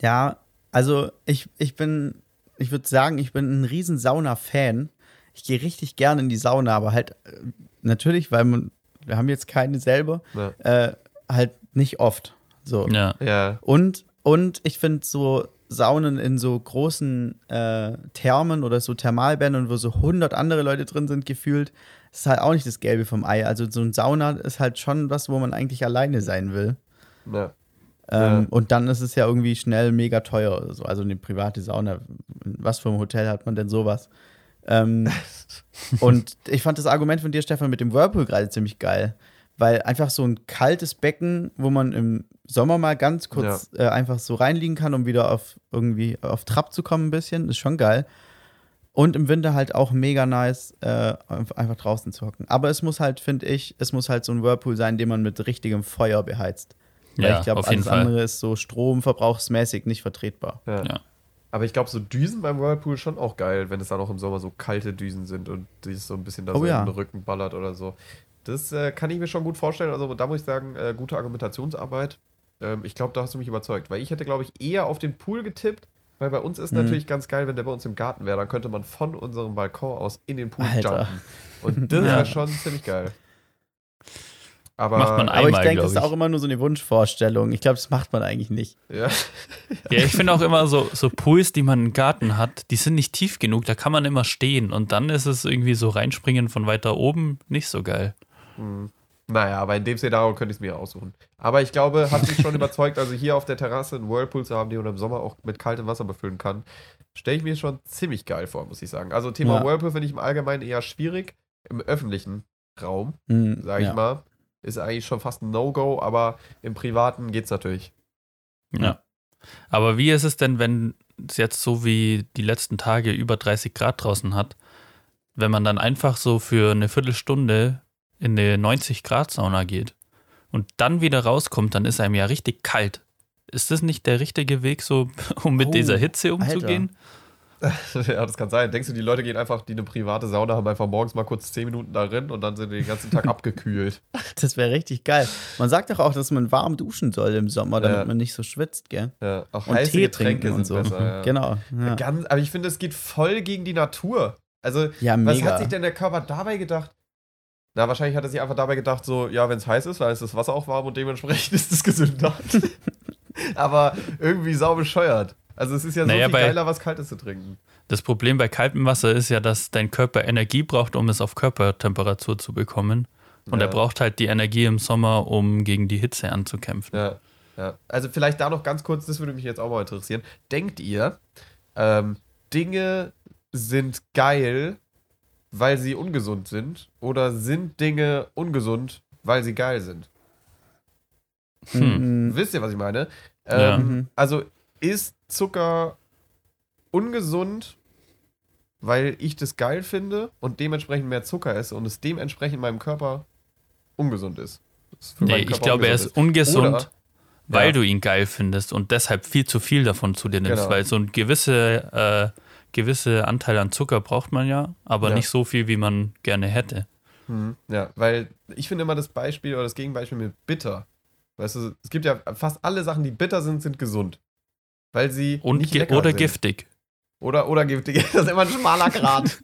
Ja, 0.00 0.38
also 0.72 1.10
ich, 1.24 1.48
ich 1.58 1.76
bin, 1.76 2.22
ich 2.58 2.70
würde 2.70 2.88
sagen, 2.88 3.18
ich 3.18 3.32
bin 3.32 3.60
ein 3.60 3.64
riesen 3.64 3.98
Sauna-Fan. 3.98 4.90
Ich 5.34 5.44
gehe 5.44 5.62
richtig 5.62 5.96
gerne 5.96 6.20
in 6.22 6.28
die 6.28 6.36
Sauna, 6.36 6.74
aber 6.76 6.92
halt 6.92 7.12
äh, 7.24 7.32
natürlich, 7.82 8.30
weil 8.32 8.44
man, 8.44 8.70
wir 9.06 9.16
haben 9.16 9.28
jetzt 9.28 9.46
keine 9.48 9.78
selber, 9.78 10.22
Ja. 10.34 10.48
äh, 10.58 10.96
halt 11.30 11.52
nicht 11.74 12.00
oft. 12.00 12.34
So. 12.64 12.88
Ja. 12.88 13.14
Ja, 13.20 13.58
Und, 13.62 14.04
und 14.22 14.60
ich 14.64 14.78
finde 14.78 15.06
so 15.06 15.46
Saunen 15.70 16.18
in 16.18 16.36
so 16.36 16.58
großen 16.58 17.40
äh, 17.48 17.96
Thermen 18.12 18.64
oder 18.64 18.80
so 18.80 18.92
Thermalbädern, 18.92 19.68
wo 19.70 19.76
so 19.76 19.94
100 19.94 20.34
andere 20.34 20.62
Leute 20.62 20.84
drin 20.84 21.06
sind, 21.06 21.24
gefühlt, 21.24 21.72
ist 22.12 22.26
halt 22.26 22.40
auch 22.40 22.52
nicht 22.52 22.66
das 22.66 22.80
Gelbe 22.80 23.04
vom 23.04 23.24
Ei. 23.24 23.46
Also 23.46 23.70
so 23.70 23.80
ein 23.80 23.92
Sauna 23.92 24.30
ist 24.32 24.58
halt 24.58 24.78
schon 24.78 25.10
was, 25.10 25.28
wo 25.28 25.38
man 25.38 25.54
eigentlich 25.54 25.84
alleine 25.84 26.20
sein 26.22 26.52
will. 26.52 26.76
ja. 27.32 27.54
Ähm, 28.10 28.42
Ja. 28.42 28.46
Und 28.50 28.72
dann 28.72 28.88
ist 28.88 29.00
es 29.00 29.14
ja 29.14 29.24
irgendwie 29.26 29.54
schnell 29.54 29.92
mega 29.92 30.20
teuer 30.20 30.60
oder 30.60 30.74
so. 30.74 30.82
Also 30.82 31.02
eine 31.02 31.14
private 31.14 31.62
Sauna. 31.62 32.00
In 32.44 32.56
Was 32.58 32.80
für 32.80 32.88
ein 32.88 32.98
Hotel 32.98 33.28
hat 33.28 33.46
man 33.46 33.54
denn 33.54 33.68
sowas? 33.68 34.08
Ähm, 34.66 35.08
und 36.00 36.36
ich 36.48 36.62
fand 36.62 36.78
das 36.78 36.86
Argument 36.86 37.20
von 37.20 37.30
dir, 37.30 37.42
Stefan, 37.42 37.70
mit 37.70 37.80
dem 37.80 37.92
Whirlpool 37.92 38.24
gerade 38.26 38.48
ziemlich 38.48 38.80
geil. 38.80 39.14
Weil 39.56 39.82
einfach 39.82 40.10
so 40.10 40.24
ein 40.24 40.46
kaltes 40.46 40.96
Becken, 40.96 41.52
wo 41.56 41.70
man 41.70 41.92
im 41.92 42.24
Sommer 42.52 42.78
mal 42.78 42.96
ganz 42.96 43.28
kurz 43.28 43.70
äh, 43.76 43.86
einfach 43.86 44.18
so 44.18 44.34
reinliegen 44.34 44.76
kann, 44.76 44.94
um 44.94 45.06
wieder 45.06 45.30
auf 45.30 45.58
irgendwie 45.70 46.18
auf 46.22 46.44
Trab 46.44 46.72
zu 46.72 46.82
kommen, 46.82 47.08
ein 47.08 47.10
bisschen, 47.10 47.48
ist 47.48 47.58
schon 47.58 47.76
geil. 47.76 48.06
Und 48.92 49.14
im 49.14 49.28
Winter 49.28 49.54
halt 49.54 49.74
auch 49.74 49.92
mega 49.92 50.26
nice, 50.26 50.74
äh, 50.80 51.14
einfach 51.28 51.76
draußen 51.76 52.12
zu 52.12 52.26
hocken. 52.26 52.48
Aber 52.48 52.68
es 52.70 52.82
muss 52.82 52.98
halt, 52.98 53.20
finde 53.20 53.46
ich, 53.46 53.76
es 53.78 53.92
muss 53.92 54.08
halt 54.08 54.24
so 54.24 54.32
ein 54.32 54.42
Whirlpool 54.42 54.76
sein, 54.76 54.98
den 54.98 55.08
man 55.08 55.22
mit 55.22 55.46
richtigem 55.46 55.84
Feuer 55.84 56.22
beheizt. 56.24 56.74
Weil 57.16 57.26
Ja, 57.30 57.38
ich 57.38 57.44
glaube, 57.44 57.66
alles 57.66 57.86
Fall. 57.86 58.00
andere 58.00 58.22
ist 58.22 58.40
so 58.40 58.56
stromverbrauchsmäßig 58.56 59.86
nicht 59.86 60.02
vertretbar. 60.02 60.62
ja. 60.66 60.84
Ja. 60.84 61.00
Aber 61.52 61.64
ich 61.64 61.72
glaube, 61.72 61.90
so 61.90 61.98
Düsen 61.98 62.42
beim 62.42 62.60
Whirlpool 62.60 62.96
schon 62.96 63.18
auch 63.18 63.36
geil, 63.36 63.70
wenn 63.70 63.80
es 63.80 63.88
dann 63.88 63.98
auch 64.00 64.08
im 64.08 64.20
Sommer 64.20 64.38
so 64.38 64.50
kalte 64.50 64.92
Düsen 64.92 65.26
sind 65.26 65.48
und 65.48 65.66
die 65.84 65.94
so 65.94 66.14
ein 66.14 66.22
bisschen 66.22 66.46
da 66.46 66.54
Oh 66.54 66.58
so 66.60 66.66
ja. 66.66 66.78
in 66.78 66.86
den 66.86 66.94
Rücken 66.94 67.24
ballert 67.24 67.54
oder 67.54 67.74
so. 67.74 67.96
Das 68.44 68.70
äh, 68.70 68.92
kann 68.92 69.10
ich 69.10 69.18
mir 69.18 69.26
schon 69.26 69.42
gut 69.42 69.56
vorstellen. 69.58 69.90
Also 69.92 70.14
da 70.14 70.28
muss 70.28 70.40
ich 70.40 70.46
sagen, 70.46 70.76
äh, 70.76 70.94
gute 70.96 71.16
Argumentationsarbeit. 71.16 72.18
Ähm, 72.60 72.80
ich 72.84 72.94
glaube, 72.94 73.12
da 73.14 73.22
hast 73.22 73.34
du 73.34 73.38
mich 73.38 73.48
überzeugt. 73.48 73.90
Weil 73.90 74.00
ich 74.02 74.10
hätte, 74.10 74.24
glaube 74.24 74.44
ich, 74.44 74.52
eher 74.60 74.86
auf 74.86 74.98
den 74.98 75.16
Pool 75.16 75.42
getippt, 75.42 75.88
weil 76.18 76.30
bei 76.30 76.38
uns 76.40 76.58
ist 76.58 76.72
Mhm. 76.72 76.78
natürlich 76.82 77.06
ganz 77.06 77.28
geil, 77.28 77.46
wenn 77.46 77.56
der 77.56 77.62
bei 77.62 77.72
uns 77.72 77.84
im 77.86 77.94
Garten 77.94 78.26
wäre. 78.26 78.36
Dann 78.36 78.48
könnte 78.48 78.68
man 78.68 78.84
von 78.84 79.14
unserem 79.14 79.54
Balkon 79.54 79.96
aus 79.98 80.20
in 80.26 80.36
den 80.36 80.50
Pool 80.50 80.64
Alter. 80.66 80.98
jumpen. 80.98 81.20
Und 81.62 81.92
das 81.92 82.00
Ja. 82.04 82.16
wäre 82.16 82.26
schon 82.26 82.48
ziemlich 82.48 82.84
geil. 82.84 83.12
Aber, 84.76 84.96
Macht 84.96 85.18
man 85.18 85.28
Aber 85.28 85.40
ich 85.40 85.46
Einmal, 85.48 85.62
denke, 85.62 85.82
das 85.82 85.90
ist 85.92 85.98
auch 85.98 86.10
immer 86.12 86.30
nur 86.30 86.40
so 86.40 86.46
eine 86.46 86.58
Wunschvorstellung. 86.58 87.52
Ich 87.52 87.60
glaube, 87.60 87.74
das 87.74 87.90
macht 87.90 88.14
man 88.14 88.22
eigentlich 88.22 88.48
nicht. 88.48 88.78
Ja. 88.88 89.08
Ja, 89.90 89.98
ich 90.04 90.12
finde 90.12 90.32
auch 90.32 90.40
immer 90.40 90.66
so, 90.68 90.88
so 90.94 91.10
Pools, 91.10 91.52
die 91.52 91.62
man 91.62 91.84
im 91.86 91.92
Garten 91.92 92.38
hat, 92.38 92.70
die 92.70 92.76
sind 92.76 92.94
nicht 92.94 93.12
tief 93.12 93.38
genug, 93.38 93.66
da 93.66 93.74
kann 93.74 93.92
man 93.92 94.06
immer 94.06 94.24
stehen 94.24 94.72
und 94.72 94.90
dann 94.90 95.10
ist 95.10 95.26
es 95.26 95.44
irgendwie 95.44 95.74
so 95.74 95.90
reinspringen 95.90 96.48
von 96.48 96.66
weiter 96.66 96.96
oben 96.96 97.38
nicht 97.48 97.68
so 97.68 97.82
geil. 97.82 98.14
Hm. 98.56 98.90
Naja, 99.30 99.58
aber 99.60 99.76
in 99.76 99.84
dem 99.84 99.96
Szenario 99.98 100.34
könnte 100.34 100.50
ich 100.52 100.56
es 100.56 100.60
mir 100.60 100.76
aussuchen. 100.78 101.14
Aber 101.38 101.62
ich 101.62 101.72
glaube, 101.72 102.10
hat 102.10 102.26
mich 102.28 102.40
schon 102.40 102.54
überzeugt, 102.56 102.98
also 102.98 103.12
hier 103.12 103.36
auf 103.36 103.44
der 103.44 103.56
Terrasse 103.56 103.96
einen 103.96 104.08
Whirlpool 104.08 104.44
zu 104.44 104.56
haben, 104.56 104.70
den 104.70 104.78
man 104.78 104.88
im 104.88 104.98
Sommer 104.98 105.20
auch 105.20 105.36
mit 105.44 105.58
kaltem 105.58 105.86
Wasser 105.86 106.04
befüllen 106.04 106.38
kann, 106.38 106.64
stelle 107.14 107.36
ich 107.36 107.42
mir 107.42 107.56
schon 107.56 107.78
ziemlich 107.84 108.24
geil 108.24 108.46
vor, 108.46 108.66
muss 108.66 108.82
ich 108.82 108.90
sagen. 108.90 109.12
Also 109.12 109.30
Thema 109.30 109.56
Ja. 109.60 109.64
Whirlpool 109.64 109.92
finde 109.92 110.06
ich 110.06 110.12
im 110.12 110.18
Allgemeinen 110.18 110.62
eher 110.62 110.82
schwierig. 110.82 111.34
Im 111.68 111.80
öffentlichen 111.80 112.44
Raum, 112.80 113.14
Hm, 113.28 113.62
sage 113.62 113.82
ich 113.82 113.88
ja. 113.88 113.94
mal, 113.94 114.22
ist 114.62 114.78
eigentlich 114.78 115.06
schon 115.06 115.20
fast 115.20 115.42
ein 115.42 115.50
No-Go, 115.50 116.00
aber 116.00 116.38
im 116.62 116.74
Privaten 116.74 117.30
geht's 117.32 117.50
natürlich. 117.50 117.92
Ja. 118.76 119.02
Aber 119.68 119.96
wie 119.98 120.10
ist 120.10 120.24
es 120.24 120.36
denn, 120.36 120.58
wenn 120.58 120.94
es 121.28 121.36
jetzt 121.36 121.62
so 121.62 121.84
wie 121.84 122.26
die 122.36 122.42
letzten 122.42 122.78
Tage 122.78 123.12
über 123.12 123.36
30 123.36 123.74
Grad 123.74 124.02
draußen 124.02 124.34
hat, 124.34 124.56
wenn 125.34 125.50
man 125.50 125.64
dann 125.64 125.78
einfach 125.78 126.16
so 126.16 126.38
für 126.38 126.72
eine 126.72 126.88
Viertelstunde 126.88 127.82
in 128.20 128.38
eine 128.38 128.56
90 128.58 129.02
Grad 129.02 129.30
Sauna 129.30 129.64
geht 129.64 129.94
und 130.52 130.68
dann 130.76 131.00
wieder 131.00 131.20
rauskommt, 131.24 131.74
dann 131.74 131.84
ist 131.84 132.00
einem 132.00 132.14
ja 132.14 132.26
richtig 132.26 132.62
kalt. 132.62 133.00
Ist 133.50 133.70
das 133.72 133.82
nicht 133.82 134.06
der 134.06 134.20
richtige 134.20 134.62
Weg, 134.62 134.82
so 134.82 135.10
um 135.42 135.56
mit 135.56 135.68
Oh, 135.68 135.72
dieser 135.72 135.96
Hitze 135.96 136.32
umzugehen? 136.34 136.96
ja, 137.94 138.24
das 138.24 138.38
kann 138.38 138.48
sein. 138.48 138.70
Denkst 138.70 138.88
du, 138.88 138.94
die 138.94 139.02
Leute 139.02 139.22
gehen 139.22 139.36
einfach, 139.36 139.60
die 139.60 139.72
eine 139.72 139.82
private 139.82 140.26
Sauna 140.28 140.54
haben, 140.54 140.66
einfach 140.66 140.86
morgens 140.86 141.14
mal 141.14 141.24
kurz 141.24 141.52
10 141.52 141.66
Minuten 141.66 141.92
darin 141.92 142.30
und 142.30 142.40
dann 142.40 142.56
sind 142.56 142.70
die 142.70 142.76
den 142.78 142.86
ganzen 142.86 143.10
Tag 143.10 143.26
abgekühlt? 143.28 144.00
Das 144.40 144.56
wäre 144.56 144.70
richtig 144.70 145.04
geil. 145.04 145.28
Man 145.58 145.68
sagt 145.68 145.90
doch 145.90 145.98
auch, 145.98 146.14
dass 146.14 146.30
man 146.30 146.50
warm 146.52 146.78
duschen 146.78 147.12
soll 147.12 147.34
im 147.34 147.50
Sommer, 147.50 147.82
damit 147.82 147.98
Ja. 147.98 148.04
man 148.06 148.16
nicht 148.16 148.32
so 148.32 148.42
schwitzt, 148.42 148.88
gell? 148.88 149.12
Ja, 149.20 149.44
auch 149.52 149.66
Und 149.66 149.74
heiße 149.74 149.92
Tee 149.92 150.00
Getränke 150.02 150.40
trinken 150.48 150.58
und 150.60 150.64
sind 150.64 150.84
so. 150.86 150.90
besser. 150.90 151.04
Ja. 151.04 151.22
Genau. 151.22 151.56
Ja, 151.78 151.94
Ganz, 151.96 152.24
aber 152.24 152.38
ich 152.38 152.50
finde, 152.50 152.68
es 152.68 152.78
geht 152.78 152.94
voll 152.94 153.42
gegen 153.42 153.66
die 153.66 153.74
Natur. 153.74 154.36
Also, 154.62 154.88
ja 155.02 155.22
was 155.24 155.42
hat 155.42 155.58
sich 155.58 155.68
denn 155.68 155.82
der 155.82 155.92
Körper 155.92 156.22
dabei 156.22 156.56
gedacht? 156.56 156.90
Na, 157.74 157.86
wahrscheinlich 157.86 158.16
hat 158.16 158.24
er 158.24 158.30
sich 158.30 158.40
einfach 158.40 158.56
dabei 158.56 158.74
gedacht, 158.74 159.04
so, 159.04 159.28
ja, 159.28 159.48
wenn 159.48 159.58
es 159.58 159.66
heiß 159.66 159.86
ist, 159.86 160.00
dann 160.00 160.12
ist 160.12 160.22
das 160.22 160.34
Wasser 160.34 160.52
auch 160.54 160.66
warm 160.66 160.86
und 160.86 160.96
dementsprechend 160.96 161.52
ist 161.54 161.70
es 161.72 161.84
gesünder. 161.84 162.34
aber 163.54 163.96
irgendwie 164.18 164.54
sau 164.54 164.74
bescheuert. 164.74 165.36
Also, 165.56 165.74
es 165.74 165.84
ist 165.84 165.94
ja 165.94 166.04
so 166.04 166.08
Naja, 166.08 166.26
viel 166.26 166.32
geiler, 166.38 166.64
was 166.66 166.80
Kaltes 166.80 167.08
zu 167.08 167.16
trinken. 167.16 167.58
Das 167.88 168.02
Problem 168.02 168.38
bei 168.38 168.48
kaltem 168.48 168.84
Wasser 168.86 169.12
ist 169.12 169.28
ja, 169.28 169.40
dass 169.40 169.70
dein 169.70 169.90
Körper 169.90 170.24
Energie 170.24 170.62
braucht, 170.62 170.96
um 170.96 171.08
es 171.08 171.20
auf 171.20 171.34
Körpertemperatur 171.34 172.38
zu 172.38 172.52
bekommen. 172.54 173.06
Und 173.50 173.60
Ja. 173.60 173.66
er 173.66 173.70
braucht 173.70 174.00
halt 174.00 174.18
die 174.20 174.26
Energie 174.26 174.64
im 174.64 174.78
Sommer, 174.78 175.26
um 175.26 175.64
gegen 175.64 175.86
die 175.86 175.98
Hitze 175.98 176.32
anzukämpfen. 176.32 176.96
Ja, 176.98 177.20
ja. 177.56 177.78
Also, 177.88 178.08
vielleicht 178.08 178.40
da 178.40 178.48
noch 178.48 178.62
ganz 178.62 178.82
kurz, 178.84 179.06
das 179.06 179.18
würde 179.18 179.32
mich 179.34 179.44
jetzt 179.44 179.60
auch 179.60 179.68
mal 179.70 179.80
interessieren. 179.82 180.22
Denkt 180.50 180.80
ihr, 180.80 181.18
ähm, 181.76 182.16
Dinge 182.54 183.12
sind 183.52 184.02
geil, 184.14 184.76
weil 185.50 185.78
sie 185.78 185.94
ungesund 185.94 186.48
sind? 186.48 186.88
Oder 187.00 187.32
sind 187.32 187.78
Dinge 187.80 188.28
ungesund, 188.34 189.02
weil 189.22 189.42
sie 189.42 189.54
geil 189.54 189.80
sind? 189.80 190.08
Mhm. 191.72 192.32
Wisst 192.34 192.54
ihr, 192.54 192.62
was 192.62 192.72
ich 192.72 192.78
meine? 192.78 193.08
Ja. 193.48 193.74
Ähm, 193.76 193.88
Mhm. 193.88 194.06
Also 194.16 194.44
ist 194.80 195.14
Zucker 195.28 195.96
ungesund, 196.90 197.76
weil 198.80 199.16
ich 199.18 199.36
das 199.36 199.56
geil 199.56 199.82
finde 199.82 200.30
und 200.40 200.58
dementsprechend 200.60 201.08
mehr 201.08 201.22
Zucker 201.22 201.54
esse 201.54 201.74
und 201.74 201.84
es 201.86 202.00
dementsprechend 202.00 202.54
in 202.54 202.60
meinem 202.60 202.78
Körper 202.78 203.26
ungesund 203.96 204.38
ist? 204.38 204.60
Nee, 205.20 205.38
ich 205.48 205.60
glaube, 205.60 205.86
er 205.86 205.94
ist 205.94 206.16
ungesund 206.16 206.56
ungesund, 206.66 206.74
Oder- 206.86 206.90
weil 207.48 207.66
Ja. 207.68 207.72
du 207.72 207.82
ihn 207.82 208.00
geil 208.00 208.26
findest 208.26 208.72
und 208.72 208.90
deshalb 208.90 209.26
viel 209.26 209.44
zu 209.44 209.60
viel 209.60 209.84
davon 209.84 210.14
zu 210.14 210.28
dir 210.28 210.40
nimmst, 210.40 210.62
Genau. 210.62 210.70
weil 210.70 210.84
so 210.84 210.96
ein 210.96 211.12
gewisse, 211.12 212.32
äh, 212.34 212.40
gewisse 212.72 213.26
Anteil 213.28 213.58
an 213.58 213.72
Zucker 213.72 214.00
braucht 214.00 214.32
man 214.32 214.46
ja, 214.46 214.74
aber 214.84 215.10
Ja. 215.10 215.14
nicht 215.14 215.28
so 215.28 215.44
viel, 215.44 215.66
wie 215.68 215.76
man 215.76 216.12
gerne 216.22 216.46
hätte. 216.48 216.86
Mhm. 217.28 217.56
Ja, 217.68 217.90
weil 217.96 218.28
ich 218.54 218.68
finde 218.68 218.82
immer 218.82 218.94
das 218.94 219.08
Beispiel 219.08 219.54
oder 219.54 219.62
das 219.64 219.74
Gegenbeispiel 219.74 220.18
mit 220.18 220.46
bitter. 220.46 220.86
Weißt 221.36 221.56
du, 221.56 221.74
es 221.82 221.90
gibt 221.90 222.04
ja 222.04 222.20
fast 222.34 222.58
alle 222.62 222.82
Sachen, 222.84 223.02
die 223.04 223.10
bitter 223.10 223.40
sind, 223.42 223.62
sind 223.62 223.78
gesund. 223.78 224.18
Weil 224.92 225.10
sie 225.10 225.38
Und 225.42 225.58
nicht 225.58 225.72
ge 225.72 225.80
lecker 225.82 225.96
oder 225.96 226.10
sind. 226.10 226.18
giftig. 226.18 226.66
Oder, 227.20 227.48
oder 227.48 227.64
giftig. 227.64 227.96
Das 228.12 228.24
ist 228.24 228.30
immer 228.30 228.42
ein 228.42 228.48
schmaler 228.48 228.90
Grad. 228.90 229.38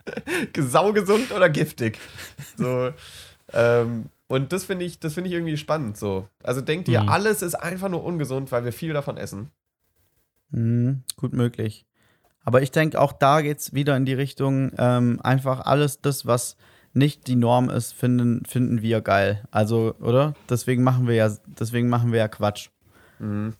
Saugesund 0.58 1.30
oder 1.32 1.48
giftig. 1.48 1.98
So. 2.56 2.92
Ähm, 3.52 4.06
und 4.28 4.52
das 4.52 4.64
finde 4.64 4.84
ich, 4.84 4.98
das 5.00 5.14
finde 5.14 5.28
ich 5.28 5.34
irgendwie 5.34 5.56
spannend 5.56 5.96
so. 5.96 6.28
Also 6.42 6.60
denkt 6.60 6.88
ihr, 6.88 7.02
Mhm. 7.02 7.08
alles 7.08 7.42
ist 7.42 7.54
einfach 7.54 7.88
nur 7.88 8.02
ungesund, 8.04 8.50
weil 8.52 8.64
wir 8.64 8.72
viel 8.72 8.92
davon 8.92 9.16
essen? 9.16 9.50
Mhm, 10.50 11.02
gut 11.16 11.32
möglich. 11.32 11.84
Aber 12.44 12.62
ich 12.62 12.70
denke, 12.70 13.00
auch 13.00 13.12
da 13.12 13.42
geht 13.42 13.58
es 13.58 13.74
wieder 13.74 13.96
in 13.96 14.04
die 14.04 14.14
Richtung, 14.14 14.72
ähm, 14.78 15.20
einfach 15.22 15.60
alles 15.60 16.00
das, 16.00 16.26
was 16.26 16.56
nicht 16.92 17.26
die 17.26 17.36
Norm 17.36 17.70
ist, 17.70 17.92
finden, 17.92 18.44
finden 18.46 18.82
wir 18.82 19.00
geil. 19.00 19.44
Also, 19.50 19.94
oder? 20.00 20.34
Deswegen 20.48 20.82
machen 20.82 21.06
wir 21.06 21.14
ja, 21.14 21.30
deswegen 21.46 21.88
machen 21.88 22.12
wir 22.12 22.18
ja 22.18 22.28
Quatsch. 22.28 22.70
Mhm. 23.18 23.54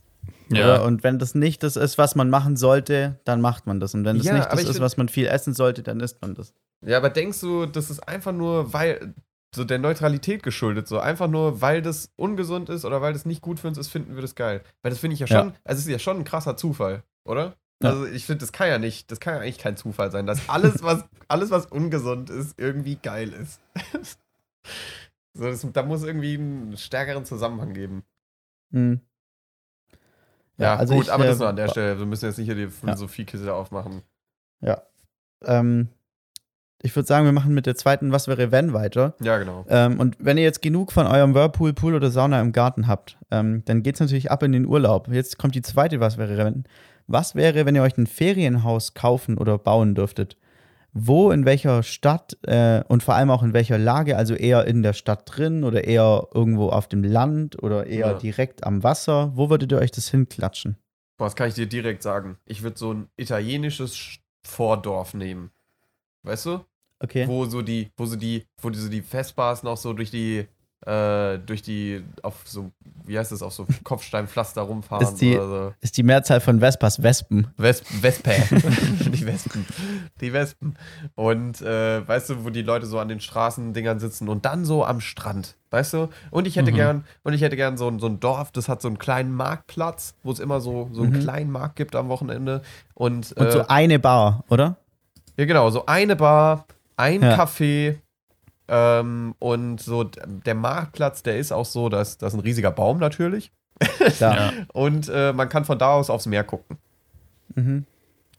Ja. 0.48 0.82
Und 0.82 1.04
wenn 1.04 1.18
das 1.18 1.34
nicht 1.34 1.62
das 1.62 1.76
ist, 1.76 1.96
was 1.96 2.16
man 2.16 2.28
machen 2.28 2.56
sollte, 2.56 3.20
dann 3.24 3.40
macht 3.40 3.66
man 3.66 3.78
das. 3.78 3.94
Und 3.94 4.04
wenn 4.04 4.16
das 4.18 4.26
Ja, 4.26 4.34
nicht 4.34 4.52
das 4.52 4.64
ist, 4.64 4.80
was 4.80 4.96
man 4.96 5.08
viel 5.08 5.26
essen 5.26 5.54
sollte, 5.54 5.82
dann 5.82 6.00
isst 6.00 6.20
man 6.22 6.34
das. 6.34 6.52
Ja, 6.84 6.96
aber 6.96 7.10
denkst 7.10 7.40
du, 7.40 7.66
das 7.66 7.90
ist 7.90 8.00
einfach 8.08 8.32
nur, 8.32 8.72
weil 8.72 9.14
so 9.54 9.64
der 9.64 9.78
Neutralität 9.78 10.42
geschuldet, 10.42 10.88
so 10.88 10.98
einfach 10.98 11.28
nur, 11.28 11.60
weil 11.60 11.82
das 11.82 12.10
ungesund 12.16 12.68
ist 12.68 12.84
oder 12.84 13.00
weil 13.00 13.12
das 13.12 13.26
nicht 13.26 13.42
gut 13.42 13.60
für 13.60 13.68
uns 13.68 13.78
ist, 13.78 13.88
finden 13.88 14.14
wir 14.14 14.22
das 14.22 14.34
geil. 14.34 14.62
Weil 14.82 14.90
das 14.90 14.98
finde 14.98 15.14
ich 15.14 15.20
ja 15.20 15.26
Ja. 15.26 15.38
schon, 15.40 15.52
also 15.64 15.78
es 15.78 15.86
ist 15.86 15.92
ja 15.92 15.98
schon 15.98 16.18
ein 16.18 16.24
krasser 16.24 16.56
Zufall, 16.56 17.02
oder? 17.24 17.54
Ja. 17.82 17.90
Also 17.90 18.06
ich 18.06 18.26
finde, 18.26 18.40
das 18.40 18.52
kann 18.52 18.68
ja 18.68 18.78
nicht, 18.78 19.10
das 19.10 19.20
kann 19.20 19.34
ja 19.34 19.40
eigentlich 19.40 19.58
kein 19.58 19.76
Zufall 19.76 20.10
sein, 20.10 20.26
dass 20.26 20.48
alles, 20.48 20.82
was, 20.82 21.04
alles, 21.28 21.50
was 21.50 21.66
ungesund 21.66 22.30
ist, 22.30 22.58
irgendwie 22.58 22.96
geil 22.96 23.32
ist. 23.32 23.60
so, 25.34 25.44
das, 25.44 25.66
da 25.72 25.82
muss 25.82 26.02
irgendwie 26.02 26.34
einen 26.34 26.76
stärkeren 26.76 27.24
Zusammenhang 27.24 27.72
geben. 27.72 28.04
Hm. 28.72 29.00
Ja, 30.58 30.76
also 30.76 30.94
gut, 30.94 31.04
ich, 31.04 31.12
aber 31.12 31.24
äh, 31.24 31.28
das 31.28 31.38
nur 31.38 31.48
an 31.48 31.56
der 31.56 31.68
Stelle. 31.68 31.98
Wir 31.98 32.06
müssen 32.06 32.26
jetzt 32.26 32.36
nicht 32.36 32.46
hier 32.46 32.54
die 32.54 32.64
Ja. 32.64 32.68
Philosophiekiste 32.68 33.52
aufmachen. 33.54 34.02
Ja. 34.60 34.82
Ähm, 35.42 35.88
ich 36.82 36.94
würde 36.94 37.06
sagen, 37.06 37.24
wir 37.24 37.32
machen 37.32 37.54
mit 37.54 37.66
der 37.66 37.76
zweiten 37.76 38.12
Was 38.12 38.28
wäre 38.28 38.52
wenn 38.52 38.72
weiter. 38.74 39.14
Ja, 39.20 39.38
genau. 39.38 39.64
Ähm, 39.68 39.98
und 39.98 40.16
wenn 40.18 40.36
ihr 40.38 40.44
jetzt 40.44 40.62
genug 40.62 40.92
von 40.92 41.06
eurem 41.06 41.34
Whirlpool, 41.34 41.72
Pool 41.72 41.94
oder 41.94 42.10
Sauna 42.10 42.40
im 42.40 42.52
Garten 42.52 42.86
habt, 42.86 43.18
ähm, 43.30 43.62
dann 43.64 43.82
geht 43.82 43.94
es 43.94 44.00
natürlich 44.00 44.30
ab 44.30 44.42
in 44.42 44.52
den 44.52 44.66
Urlaub. 44.66 45.08
Jetzt 45.08 45.38
kommt 45.38 45.54
die 45.54 45.62
zweite 45.62 46.00
Was 46.00 46.18
wäre 46.18 46.36
wenn. 46.36 46.64
Was 47.12 47.34
wäre, 47.34 47.66
wenn 47.66 47.74
ihr 47.74 47.82
euch 47.82 47.98
ein 47.98 48.06
Ferienhaus 48.06 48.94
kaufen 48.94 49.36
oder 49.36 49.58
bauen 49.58 49.94
dürftet? 49.96 50.36
Wo, 50.92 51.30
in 51.30 51.44
welcher 51.44 51.82
Stadt 51.82 52.36
äh, 52.46 52.82
und 52.88 53.02
vor 53.02 53.14
allem 53.14 53.30
auch 53.30 53.42
in 53.42 53.52
welcher 53.52 53.78
Lage, 53.78 54.16
also 54.16 54.34
eher 54.34 54.64
in 54.66 54.82
der 54.82 54.92
Stadt 54.92 55.22
drin 55.26 55.62
oder 55.64 55.84
eher 55.84 56.28
irgendwo 56.34 56.68
auf 56.68 56.88
dem 56.88 57.02
Land 57.04 57.62
oder 57.62 57.86
eher 57.86 58.08
Ja. 58.08 58.14
direkt 58.14 58.64
am 58.64 58.82
Wasser, 58.82 59.32
wo 59.36 59.50
würdet 59.50 59.70
ihr 59.72 59.78
euch 59.78 59.90
das 59.92 60.08
hinklatschen? 60.08 60.76
Boah, 61.16 61.26
das 61.26 61.36
kann 61.36 61.48
ich 61.48 61.54
dir 61.54 61.66
direkt 61.66 62.02
sagen. 62.02 62.38
Ich 62.46 62.62
würde 62.62 62.78
so 62.78 62.92
ein 62.92 63.08
italienisches 63.16 63.94
Sch- 63.96 64.18
Vordorf 64.42 65.14
nehmen. 65.14 65.50
Weißt 66.22 66.46
du? 66.46 66.60
Okay. 67.00 67.26
Wo 67.28 67.44
so 67.46 67.62
die, 67.62 67.90
wo 67.96 68.06
so 68.06 68.16
die, 68.16 68.46
wo 68.60 68.72
so 68.72 68.88
die 68.88 69.02
Vespas 69.02 69.62
noch 69.62 69.76
so 69.76 69.92
durch 69.92 70.10
die, 70.10 70.46
äh, 70.86 71.38
durch 71.38 71.60
die, 71.62 72.02
auf 72.22 72.36
so, 72.44 72.70
wie 73.04 73.18
heißt 73.18 73.32
das, 73.32 73.42
auf 73.42 73.52
so 73.52 73.66
Kopfsteinpflaster 73.84 74.62
rumfahren 74.62 75.02
Ist 75.06 75.16
die- 75.20 75.36
oder 75.36 75.48
so. 75.48 75.74
Ist 75.80 75.96
die 75.96 76.02
Mehrzahl 76.02 76.40
von 76.40 76.60
Vespas 76.60 77.02
Wespen? 77.02 77.48
Wesp, 77.58 77.84
Wespe. 78.00 78.30
die 79.10 79.26
Wespen. 79.26 79.66
Die 80.20 80.32
Wespen. 80.32 80.74
Und 81.14 81.60
äh, 81.60 82.06
weißt 82.08 82.30
du, 82.30 82.44
wo 82.44 82.50
die 82.50 82.62
Leute 82.62 82.86
so 82.86 82.98
an 82.98 83.08
den 83.08 83.20
Straßendingern 83.20 83.98
sitzen 84.00 84.28
und 84.28 84.44
dann 84.46 84.64
so 84.64 84.84
am 84.84 85.00
Strand. 85.00 85.56
Weißt 85.70 85.92
du? 85.92 86.08
Und 86.30 86.46
ich 86.48 86.56
hätte 86.56 86.72
Mhm. 86.72 86.76
gern, 86.76 87.04
und 87.22 87.32
ich 87.32 87.42
hätte 87.42 87.56
gern 87.56 87.76
so, 87.76 87.86
ein- 87.86 88.00
so 88.00 88.06
ein 88.06 88.18
Dorf, 88.18 88.50
das 88.50 88.68
hat 88.68 88.80
so 88.82 88.88
einen 88.88 88.98
kleinen 88.98 89.32
Marktplatz, 89.34 90.14
wo 90.22 90.32
es 90.32 90.40
immer 90.40 90.60
so, 90.60 90.88
so 90.92 91.02
einen 91.02 91.12
Mhm. 91.12 91.20
kleinen 91.20 91.50
Markt 91.52 91.76
gibt 91.76 91.94
am 91.94 92.08
Wochenende. 92.08 92.62
Und, 92.94 93.32
Und 93.32 93.46
äh, 93.46 93.52
so 93.52 93.66
eine 93.68 93.98
Bar, 93.98 94.44
oder? 94.48 94.76
ja, 95.36 95.44
genau, 95.44 95.70
so 95.70 95.86
eine 95.86 96.16
Bar, 96.16 96.64
ein 96.96 97.22
Ja. 97.22 97.36
Café. 97.36 97.96
Ähm, 98.72 99.34
und 99.40 99.80
so 99.80 100.04
der 100.04 100.54
Marktplatz, 100.54 101.24
der 101.24 101.38
ist 101.38 101.50
auch 101.50 101.64
so, 101.64 101.88
dass 101.88 102.18
das 102.18 102.32
ist 102.32 102.38
ein 102.38 102.42
riesiger 102.42 102.70
Baum 102.70 102.98
natürlich. 102.98 103.52
Ja. 104.18 104.52
Und 104.74 105.08
äh, 105.08 105.32
man 105.32 105.48
kann 105.48 105.64
von 105.64 105.78
da 105.78 105.94
aus 105.94 106.10
aufs 106.10 106.26
Meer 106.26 106.44
gucken. 106.44 106.76
Mhm. 107.54 107.86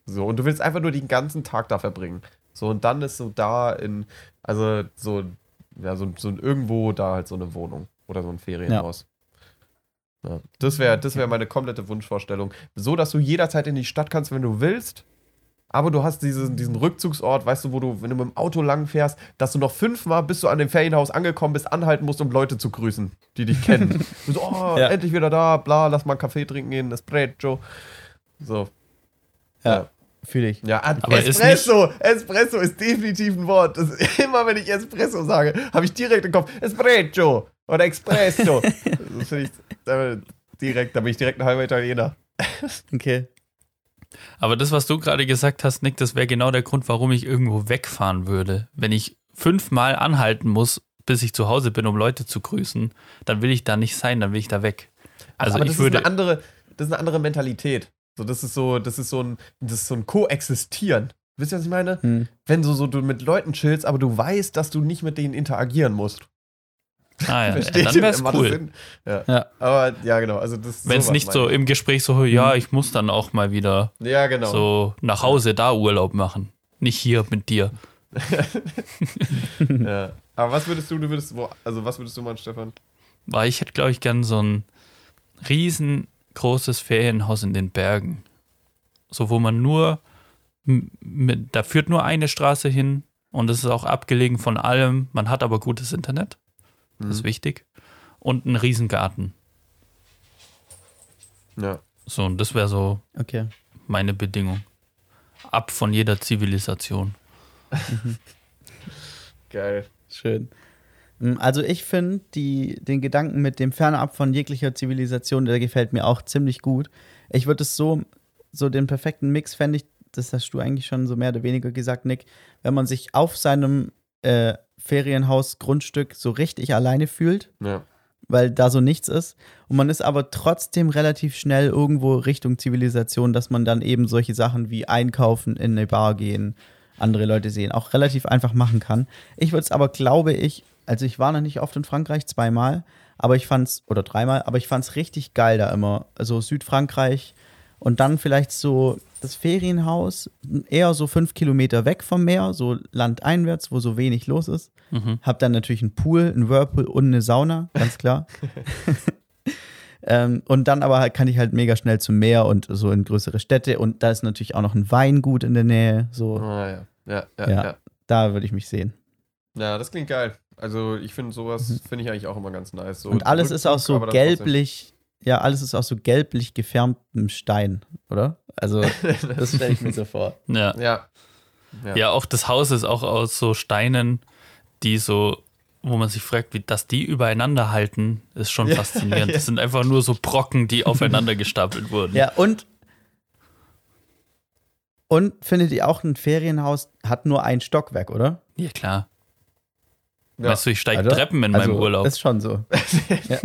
So, 0.05 0.25
und 0.25 0.37
du 0.37 0.45
willst 0.45 0.61
einfach 0.61 0.79
nur 0.79 0.91
den 0.91 1.07
ganzen 1.07 1.43
Tag 1.43 1.67
da 1.67 1.79
verbringen. 1.79 2.21
So, 2.53 2.69
und 2.69 2.83
dann 2.83 3.01
ist 3.01 3.17
so 3.17 3.31
da 3.33 3.71
in, 3.71 4.05
also 4.43 4.83
so, 4.95 5.23
ja, 5.81 5.95
so, 5.95 6.13
so 6.17 6.29
irgendwo 6.29 6.91
da 6.91 7.15
halt 7.15 7.27
so 7.27 7.35
eine 7.35 7.53
Wohnung 7.53 7.87
oder 8.07 8.21
so 8.21 8.29
ein 8.29 8.37
Ferienhaus. 8.37 9.07
Ja. 10.23 10.39
Das 10.59 10.77
wäre 10.77 10.99
das 10.99 11.15
wär 11.15 11.27
meine 11.27 11.47
komplette 11.47 11.87
Wunschvorstellung. 11.87 12.53
So, 12.75 12.95
dass 12.95 13.11
du 13.11 13.17
jederzeit 13.17 13.65
in 13.67 13.75
die 13.75 13.85
Stadt 13.85 14.09
kannst, 14.11 14.31
wenn 14.31 14.43
du 14.43 14.59
willst. 14.59 15.03
Aber 15.73 15.89
du 15.89 16.03
hast 16.03 16.21
diesen, 16.21 16.55
diesen 16.57 16.75
Rückzugsort, 16.75 17.45
weißt 17.45 17.65
du, 17.65 17.71
wo 17.71 17.79
du, 17.79 18.01
wenn 18.01 18.09
du 18.09 18.15
mit 18.15 18.25
dem 18.25 18.37
Auto 18.37 18.61
lang 18.61 18.87
fährst, 18.87 19.17
dass 19.37 19.53
du 19.53 19.59
noch 19.59 19.71
fünfmal, 19.71 20.23
bis 20.23 20.41
du 20.41 20.49
an 20.49 20.57
dem 20.57 20.69
Ferienhaus 20.69 21.11
angekommen 21.11 21.53
bist, 21.53 21.71
anhalten 21.71 22.05
musst, 22.05 22.19
um 22.21 22.29
Leute 22.31 22.57
zu 22.57 22.69
grüßen, 22.69 23.11
die 23.37 23.45
dich 23.45 23.61
kennen. 23.61 24.03
so, 24.27 24.41
oh, 24.41 24.77
Ja. 24.77 24.89
endlich 24.89 25.13
wieder 25.13 25.29
da, 25.29 25.57
bla, 25.57 25.87
lass 25.87 26.05
mal 26.05 26.13
einen 26.13 26.19
Kaffee 26.19 26.45
trinken 26.45 26.71
gehen, 26.71 26.91
Espresso. 26.91 27.59
So. 28.39 28.67
Ja, 29.63 29.89
fühle 30.23 30.49
ich. 30.49 30.61
Ja, 30.63 30.83
Aber 30.83 31.19
ist 31.19 31.29
Espresso. 31.29 31.91
Espresso 31.99 32.57
ist 32.57 32.79
definitiv 32.79 33.37
ein 33.37 33.47
Wort. 33.47 33.77
Ist, 33.77 34.19
immer 34.23 34.45
wenn 34.45 34.57
ich 34.57 34.69
Espresso 34.69 35.23
sage, 35.23 35.53
habe 35.73 35.85
ich 35.85 35.93
direkt 35.93 36.25
im 36.25 36.31
Kopf 36.31 36.51
Espresso 36.59 37.47
oder 37.67 37.85
Espresso. 37.85 38.61
das 39.19 39.27
finde 39.29 39.43
ich 39.45 39.51
direkt, 40.59 40.95
da 40.95 40.99
bin 40.99 41.11
ich 41.11 41.17
direkt 41.17 41.39
ein 41.39 41.45
halber 41.45 41.63
Italiener. 41.63 42.15
Okay. 42.93 43.27
Aber 44.39 44.57
das, 44.57 44.71
was 44.71 44.85
du 44.85 44.99
gerade 44.99 45.25
gesagt 45.25 45.63
hast, 45.63 45.83
Nick, 45.83 45.97
das 45.97 46.15
wäre 46.15 46.27
genau 46.27 46.51
der 46.51 46.61
Grund, 46.61 46.87
warum 46.89 47.11
ich 47.11 47.25
irgendwo 47.25 47.69
wegfahren 47.69 48.27
würde. 48.27 48.67
Wenn 48.73 48.91
ich 48.91 49.17
fünfmal 49.33 49.95
anhalten 49.95 50.49
muss, 50.49 50.81
bis 51.05 51.23
ich 51.23 51.33
zu 51.33 51.47
Hause 51.47 51.71
bin, 51.71 51.85
um 51.85 51.95
Leute 51.95 52.25
zu 52.25 52.41
grüßen, 52.41 52.93
dann 53.25 53.41
will 53.41 53.51
ich 53.51 53.63
da 53.63 53.77
nicht 53.77 53.95
sein, 53.95 54.19
dann 54.19 54.33
will 54.33 54.39
ich 54.39 54.47
da 54.47 54.61
weg. 54.61 54.91
Also 55.37 55.55
Aber 55.55 55.65
ich 55.65 55.71
das 55.71 55.79
würde. 55.79 55.97
ist 55.97 56.05
eine 56.05 56.11
andere, 56.11 56.43
das 56.77 56.87
ist 56.87 56.93
eine 56.93 56.99
andere 56.99 57.19
Mentalität. 57.19 57.91
So, 58.17 58.23
das 58.23 58.43
ist 58.43 58.53
so, 58.53 58.79
das 58.79 58.99
ist 58.99 59.09
so 59.09 59.23
ein, 59.23 59.37
das 59.59 59.73
ist 59.73 59.87
so 59.87 59.95
ein 59.95 60.05
Koexistieren. 60.05 61.13
Wisst 61.37 61.53
ihr, 61.53 61.57
was 61.57 61.65
ich 61.65 61.71
meine? 61.71 62.01
Hm. 62.01 62.27
Wenn 62.45 62.63
so, 62.63 62.73
so 62.73 62.87
du 62.87 63.01
mit 63.01 63.21
Leuten 63.21 63.53
chillst, 63.53 63.85
aber 63.85 63.97
du 63.97 64.15
weißt, 64.17 64.55
dass 64.55 64.69
du 64.69 64.81
nicht 64.81 65.01
mit 65.01 65.17
denen 65.17 65.33
interagieren 65.33 65.93
musst. 65.93 66.27
Ah, 67.27 67.47
ja, 67.47 67.51
Versteht 67.53 67.85
dann 67.85 67.95
wäre 67.95 68.07
es 68.07 68.23
cool. 68.23 68.69
Ja. 69.05 69.23
Ja. 69.27 69.45
Aber 69.59 69.95
ja, 70.03 70.19
genau. 70.19 70.37
Also 70.37 70.57
Wenn 70.83 70.99
es 70.99 71.11
nicht 71.11 71.31
so 71.31 71.47
im 71.47 71.65
Gespräch 71.65 72.03
so, 72.03 72.25
ja, 72.25 72.55
ich 72.55 72.71
muss 72.71 72.91
dann 72.91 73.09
auch 73.09 73.33
mal 73.33 73.51
wieder. 73.51 73.91
Ja, 73.99 74.27
genau. 74.27 74.51
so 74.51 74.95
nach 75.01 75.23
Hause 75.23 75.53
da 75.53 75.73
Urlaub 75.73 76.13
machen. 76.13 76.49
Nicht 76.79 76.97
hier 76.97 77.25
mit 77.29 77.49
dir. 77.49 77.71
Ja. 79.69 80.11
Aber 80.35 80.53
was 80.53 80.67
würdest 80.67 80.89
du, 80.89 80.97
du 80.97 81.09
würdest, 81.09 81.35
wo, 81.35 81.49
also 81.63 81.85
was 81.85 81.99
würdest 81.99 82.17
du 82.17 82.21
machen, 82.21 82.37
Stefan? 82.37 82.73
Weil 83.25 83.47
ich 83.47 83.61
hätte, 83.61 83.73
glaube 83.73 83.91
ich, 83.91 83.99
gern 83.99 84.23
so 84.23 84.41
ein 84.41 84.63
riesengroßes 85.47 86.79
Ferienhaus 86.79 87.43
in 87.43 87.53
den 87.53 87.69
Bergen. 87.69 88.23
So, 89.09 89.29
wo 89.29 89.39
man 89.39 89.61
nur, 89.61 89.99
mit, 90.63 91.55
da 91.55 91.63
führt 91.63 91.89
nur 91.89 92.03
eine 92.03 92.27
Straße 92.27 92.69
hin 92.69 93.03
und 93.31 93.49
es 93.49 93.59
ist 93.59 93.65
auch 93.65 93.83
abgelegen 93.83 94.37
von 94.37 94.57
allem. 94.57 95.07
Man 95.11 95.29
hat 95.29 95.43
aber 95.43 95.59
gutes 95.59 95.93
Internet, 95.93 96.37
das 97.01 97.17
ist 97.17 97.23
Mhm. 97.23 97.27
wichtig. 97.27 97.65
Und 98.19 98.45
einen 98.45 98.55
Riesengarten. 98.55 99.33
Ja. 101.57 101.79
So, 102.05 102.25
und 102.25 102.37
das 102.39 102.53
wäre 102.55 102.67
so 102.67 102.99
Okay. 103.17 103.47
meine 103.87 104.13
Bedingung. 104.13 104.61
Ab 105.49 105.71
von 105.71 105.91
jeder 105.93 106.19
Zivilisation. 106.19 107.15
Geil. 109.49 109.85
Schön. 110.09 110.49
Mm, 111.19 111.37
Also 111.39 111.61
ich 111.61 111.83
finde 111.83 112.21
den 112.33 113.01
Gedanken 113.01 113.41
mit 113.41 113.59
dem 113.59 113.71
Fernab 113.71 114.15
von 114.15 114.33
jeglicher 114.33 114.75
Zivilisation, 114.75 115.45
der 115.45 115.59
gefällt 115.59 115.93
mir 115.93 116.05
auch 116.05 116.21
ziemlich 116.21 116.59
gut. 116.61 116.89
Ich 117.29 117.47
würde 117.47 117.63
es 117.63 117.75
so, 117.75 118.01
so 118.51 118.69
den 118.69 118.87
perfekten 118.87 119.29
Mix 119.29 119.55
fände 119.55 119.77
ich, 119.77 119.85
das 120.11 120.33
hast 120.33 120.49
du 120.51 120.59
eigentlich 120.59 120.85
schon 120.85 121.07
so 121.07 121.15
mehr 121.15 121.29
oder 121.29 121.43
weniger 121.43 121.71
gesagt, 121.71 122.05
Nick, 122.05 122.25
wenn 122.63 122.73
man 122.73 122.85
sich 122.85 123.13
auf 123.15 123.37
seinem 123.37 123.91
äh, 124.23 124.53
Ferienhaus-Grundstück 124.83 126.15
so 126.15 126.31
richtig 126.31 126.73
alleine 126.75 127.07
fühlt, 127.07 127.49
Ja. 127.59 127.83
weil 128.27 128.51
da 128.51 128.69
so 128.69 128.81
nichts 128.81 129.07
ist. 129.07 129.35
Und 129.67 129.77
man 129.77 129.89
ist 129.89 130.01
aber 130.01 130.31
trotzdem 130.31 130.89
relativ 130.89 131.35
schnell 131.35 131.67
irgendwo 131.67 132.15
Richtung 132.15 132.57
Zivilisation, 132.57 133.33
dass 133.33 133.49
man 133.49 133.65
dann 133.65 133.81
eben 133.81 134.07
solche 134.07 134.33
Sachen 134.35 134.69
wie 134.69 134.87
einkaufen, 134.87 135.55
in 135.57 135.71
eine 135.71 135.87
Bar 135.87 136.15
gehen, 136.15 136.55
andere 136.97 137.25
Leute 137.25 137.49
sehen, 137.49 137.71
auch 137.71 137.93
relativ 137.93 138.25
einfach 138.25 138.53
machen 138.53 138.79
kann. 138.79 139.07
Ich 139.37 139.51
würde 139.51 139.63
es 139.63 139.71
aber, 139.71 139.89
glaube 139.89 140.33
ich, 140.33 140.63
also 140.85 141.05
ich 141.05 141.19
war 141.19 141.31
noch 141.31 141.41
nicht 141.41 141.59
oft 141.61 141.75
in 141.75 141.83
Frankreich, 141.83 142.25
zweimal, 142.27 142.83
aber 143.17 143.35
ich 143.35 143.47
fand's, 143.47 143.83
oder 143.87 144.03
dreimal, 144.03 144.43
aber 144.43 144.57
ich 144.57 144.67
fand's 144.67 144.95
richtig 144.95 145.33
geil 145.33 145.57
da 145.57 145.69
immer. 145.71 146.05
Also 146.15 146.41
Südfrankreich 146.41 147.33
und 147.83 147.99
dann 147.99 148.17
vielleicht 148.19 148.51
so 148.51 148.99
das 149.21 149.33
Ferienhaus, 149.35 150.29
eher 150.69 150.93
so 150.93 151.07
fünf 151.07 151.33
Kilometer 151.33 151.83
weg 151.83 152.03
vom 152.03 152.23
Meer, 152.23 152.53
so 152.53 152.77
landeinwärts, 152.91 153.71
wo 153.71 153.79
so 153.79 153.97
wenig 153.97 154.27
los 154.27 154.47
ist. 154.47 154.71
Mhm. 154.91 155.19
Hab 155.23 155.39
dann 155.39 155.51
natürlich 155.51 155.81
einen 155.81 155.95
Pool, 155.95 156.21
einen 156.33 156.47
Whirlpool 156.47 156.85
und 156.85 157.05
eine 157.07 157.21
Sauna, 157.23 157.69
ganz 157.73 157.97
klar. 157.97 158.27
ähm, 160.03 160.41
und 160.47 160.67
dann 160.67 160.83
aber 160.83 160.99
halt 160.99 161.13
kann 161.13 161.27
ich 161.27 161.37
halt 161.37 161.53
mega 161.53 161.75
schnell 161.75 161.99
zum 161.99 162.17
Meer 162.19 162.45
und 162.45 162.67
so 162.69 162.91
in 162.91 163.03
größere 163.03 163.39
Städte. 163.39 163.79
Und 163.79 164.01
da 164.03 164.11
ist 164.11 164.23
natürlich 164.23 164.55
auch 164.55 164.61
noch 164.61 164.75
ein 164.75 164.89
Weingut 164.91 165.43
in 165.43 165.53
der 165.53 165.63
Nähe. 165.63 166.07
So, 166.11 166.37
Ah, 166.39 166.69
ja. 166.69 166.87
Ja, 167.05 167.25
ja, 167.39 167.49
Ja. 167.49 167.63
ja. 167.63 167.75
da 168.07 168.33
würde 168.33 168.45
ich 168.45 168.51
mich 168.51 168.67
sehen. 168.67 168.93
Ja, 169.55 169.77
das 169.77 169.91
klingt 169.91 170.07
geil. 170.07 170.33
Also 170.57 170.95
ich 170.97 171.13
finde 171.13 171.31
sowas, 171.33 171.81
finde 171.89 172.03
ich 172.03 172.09
eigentlich 172.11 172.27
auch 172.27 172.37
immer 172.37 172.51
ganz 172.51 172.73
nice. 172.73 173.01
So 173.01 173.09
Mhm. 173.09 173.15
und 173.15 173.25
alles 173.27 173.51
ist 173.51 173.65
auch 173.65 173.79
so 173.79 173.99
gelblich, 173.99 174.93
ja, 175.23 175.39
alles 175.39 175.61
ist 175.61 175.75
auch 175.75 175.83
so 175.83 175.95
gelblich 175.95 176.53
gefärbtem 176.53 177.29
Stein, 177.29 177.81
oder? 178.09 178.37
Also, 178.55 178.81
das 179.37 179.55
stelle 179.55 179.73
ich 179.73 179.81
mir 179.81 179.93
so 179.93 180.05
vor. 180.05 180.37
Ja. 180.47 180.77
Ja. 180.79 181.07
ja, 181.95 182.09
auch 182.09 182.25
das 182.25 182.47
Haus 182.47 182.71
ist 182.71 182.83
auch 182.83 183.03
aus 183.03 183.37
so 183.37 183.53
Steinen, 183.53 184.19
die 184.83 184.97
so 184.97 185.43
wo 185.83 185.97
man 185.97 186.09
sich 186.09 186.21
fragt, 186.21 186.53
wie 186.53 186.59
dass 186.59 186.85
die 186.85 187.03
übereinander 187.03 187.71
halten, 187.71 188.21
ist 188.35 188.51
schon 188.51 188.67
Ja, 188.67 188.75
faszinierend. 188.75 189.27
ja. 189.29 189.33
Das 189.33 189.45
sind 189.47 189.59
einfach 189.59 189.83
nur 189.83 190.01
so 190.03 190.15
Brocken, 190.19 190.67
die 190.67 190.85
aufeinander 190.85 191.35
gestapelt 191.35 191.89
wurden. 191.91 192.15
Ja, 192.15 192.31
und. 192.33 192.67
Und 195.07 195.33
findet 195.43 195.71
ihr 195.71 195.87
auch, 195.87 196.03
ein 196.03 196.15
Ferienhaus 196.15 196.89
hat 197.05 197.25
nur 197.25 197.43
ein 197.43 197.59
Stockwerk, 197.61 198.11
oder? 198.11 198.43
Ja, 198.55 198.69
klar. 198.69 199.09
Ja. 200.37 200.49
Weißt 200.51 200.65
du, 200.65 200.69
ich 200.69 200.79
steige 200.79 200.99
Also- 200.99 201.11
Treppen 201.11 201.43
in 201.43 201.53
also, 201.55 201.69
meinem 201.71 201.81
Urlaub. 201.81 202.05
Ist 202.07 202.19
schon 202.19 202.39
so. 202.39 202.63
ja. 203.27 203.39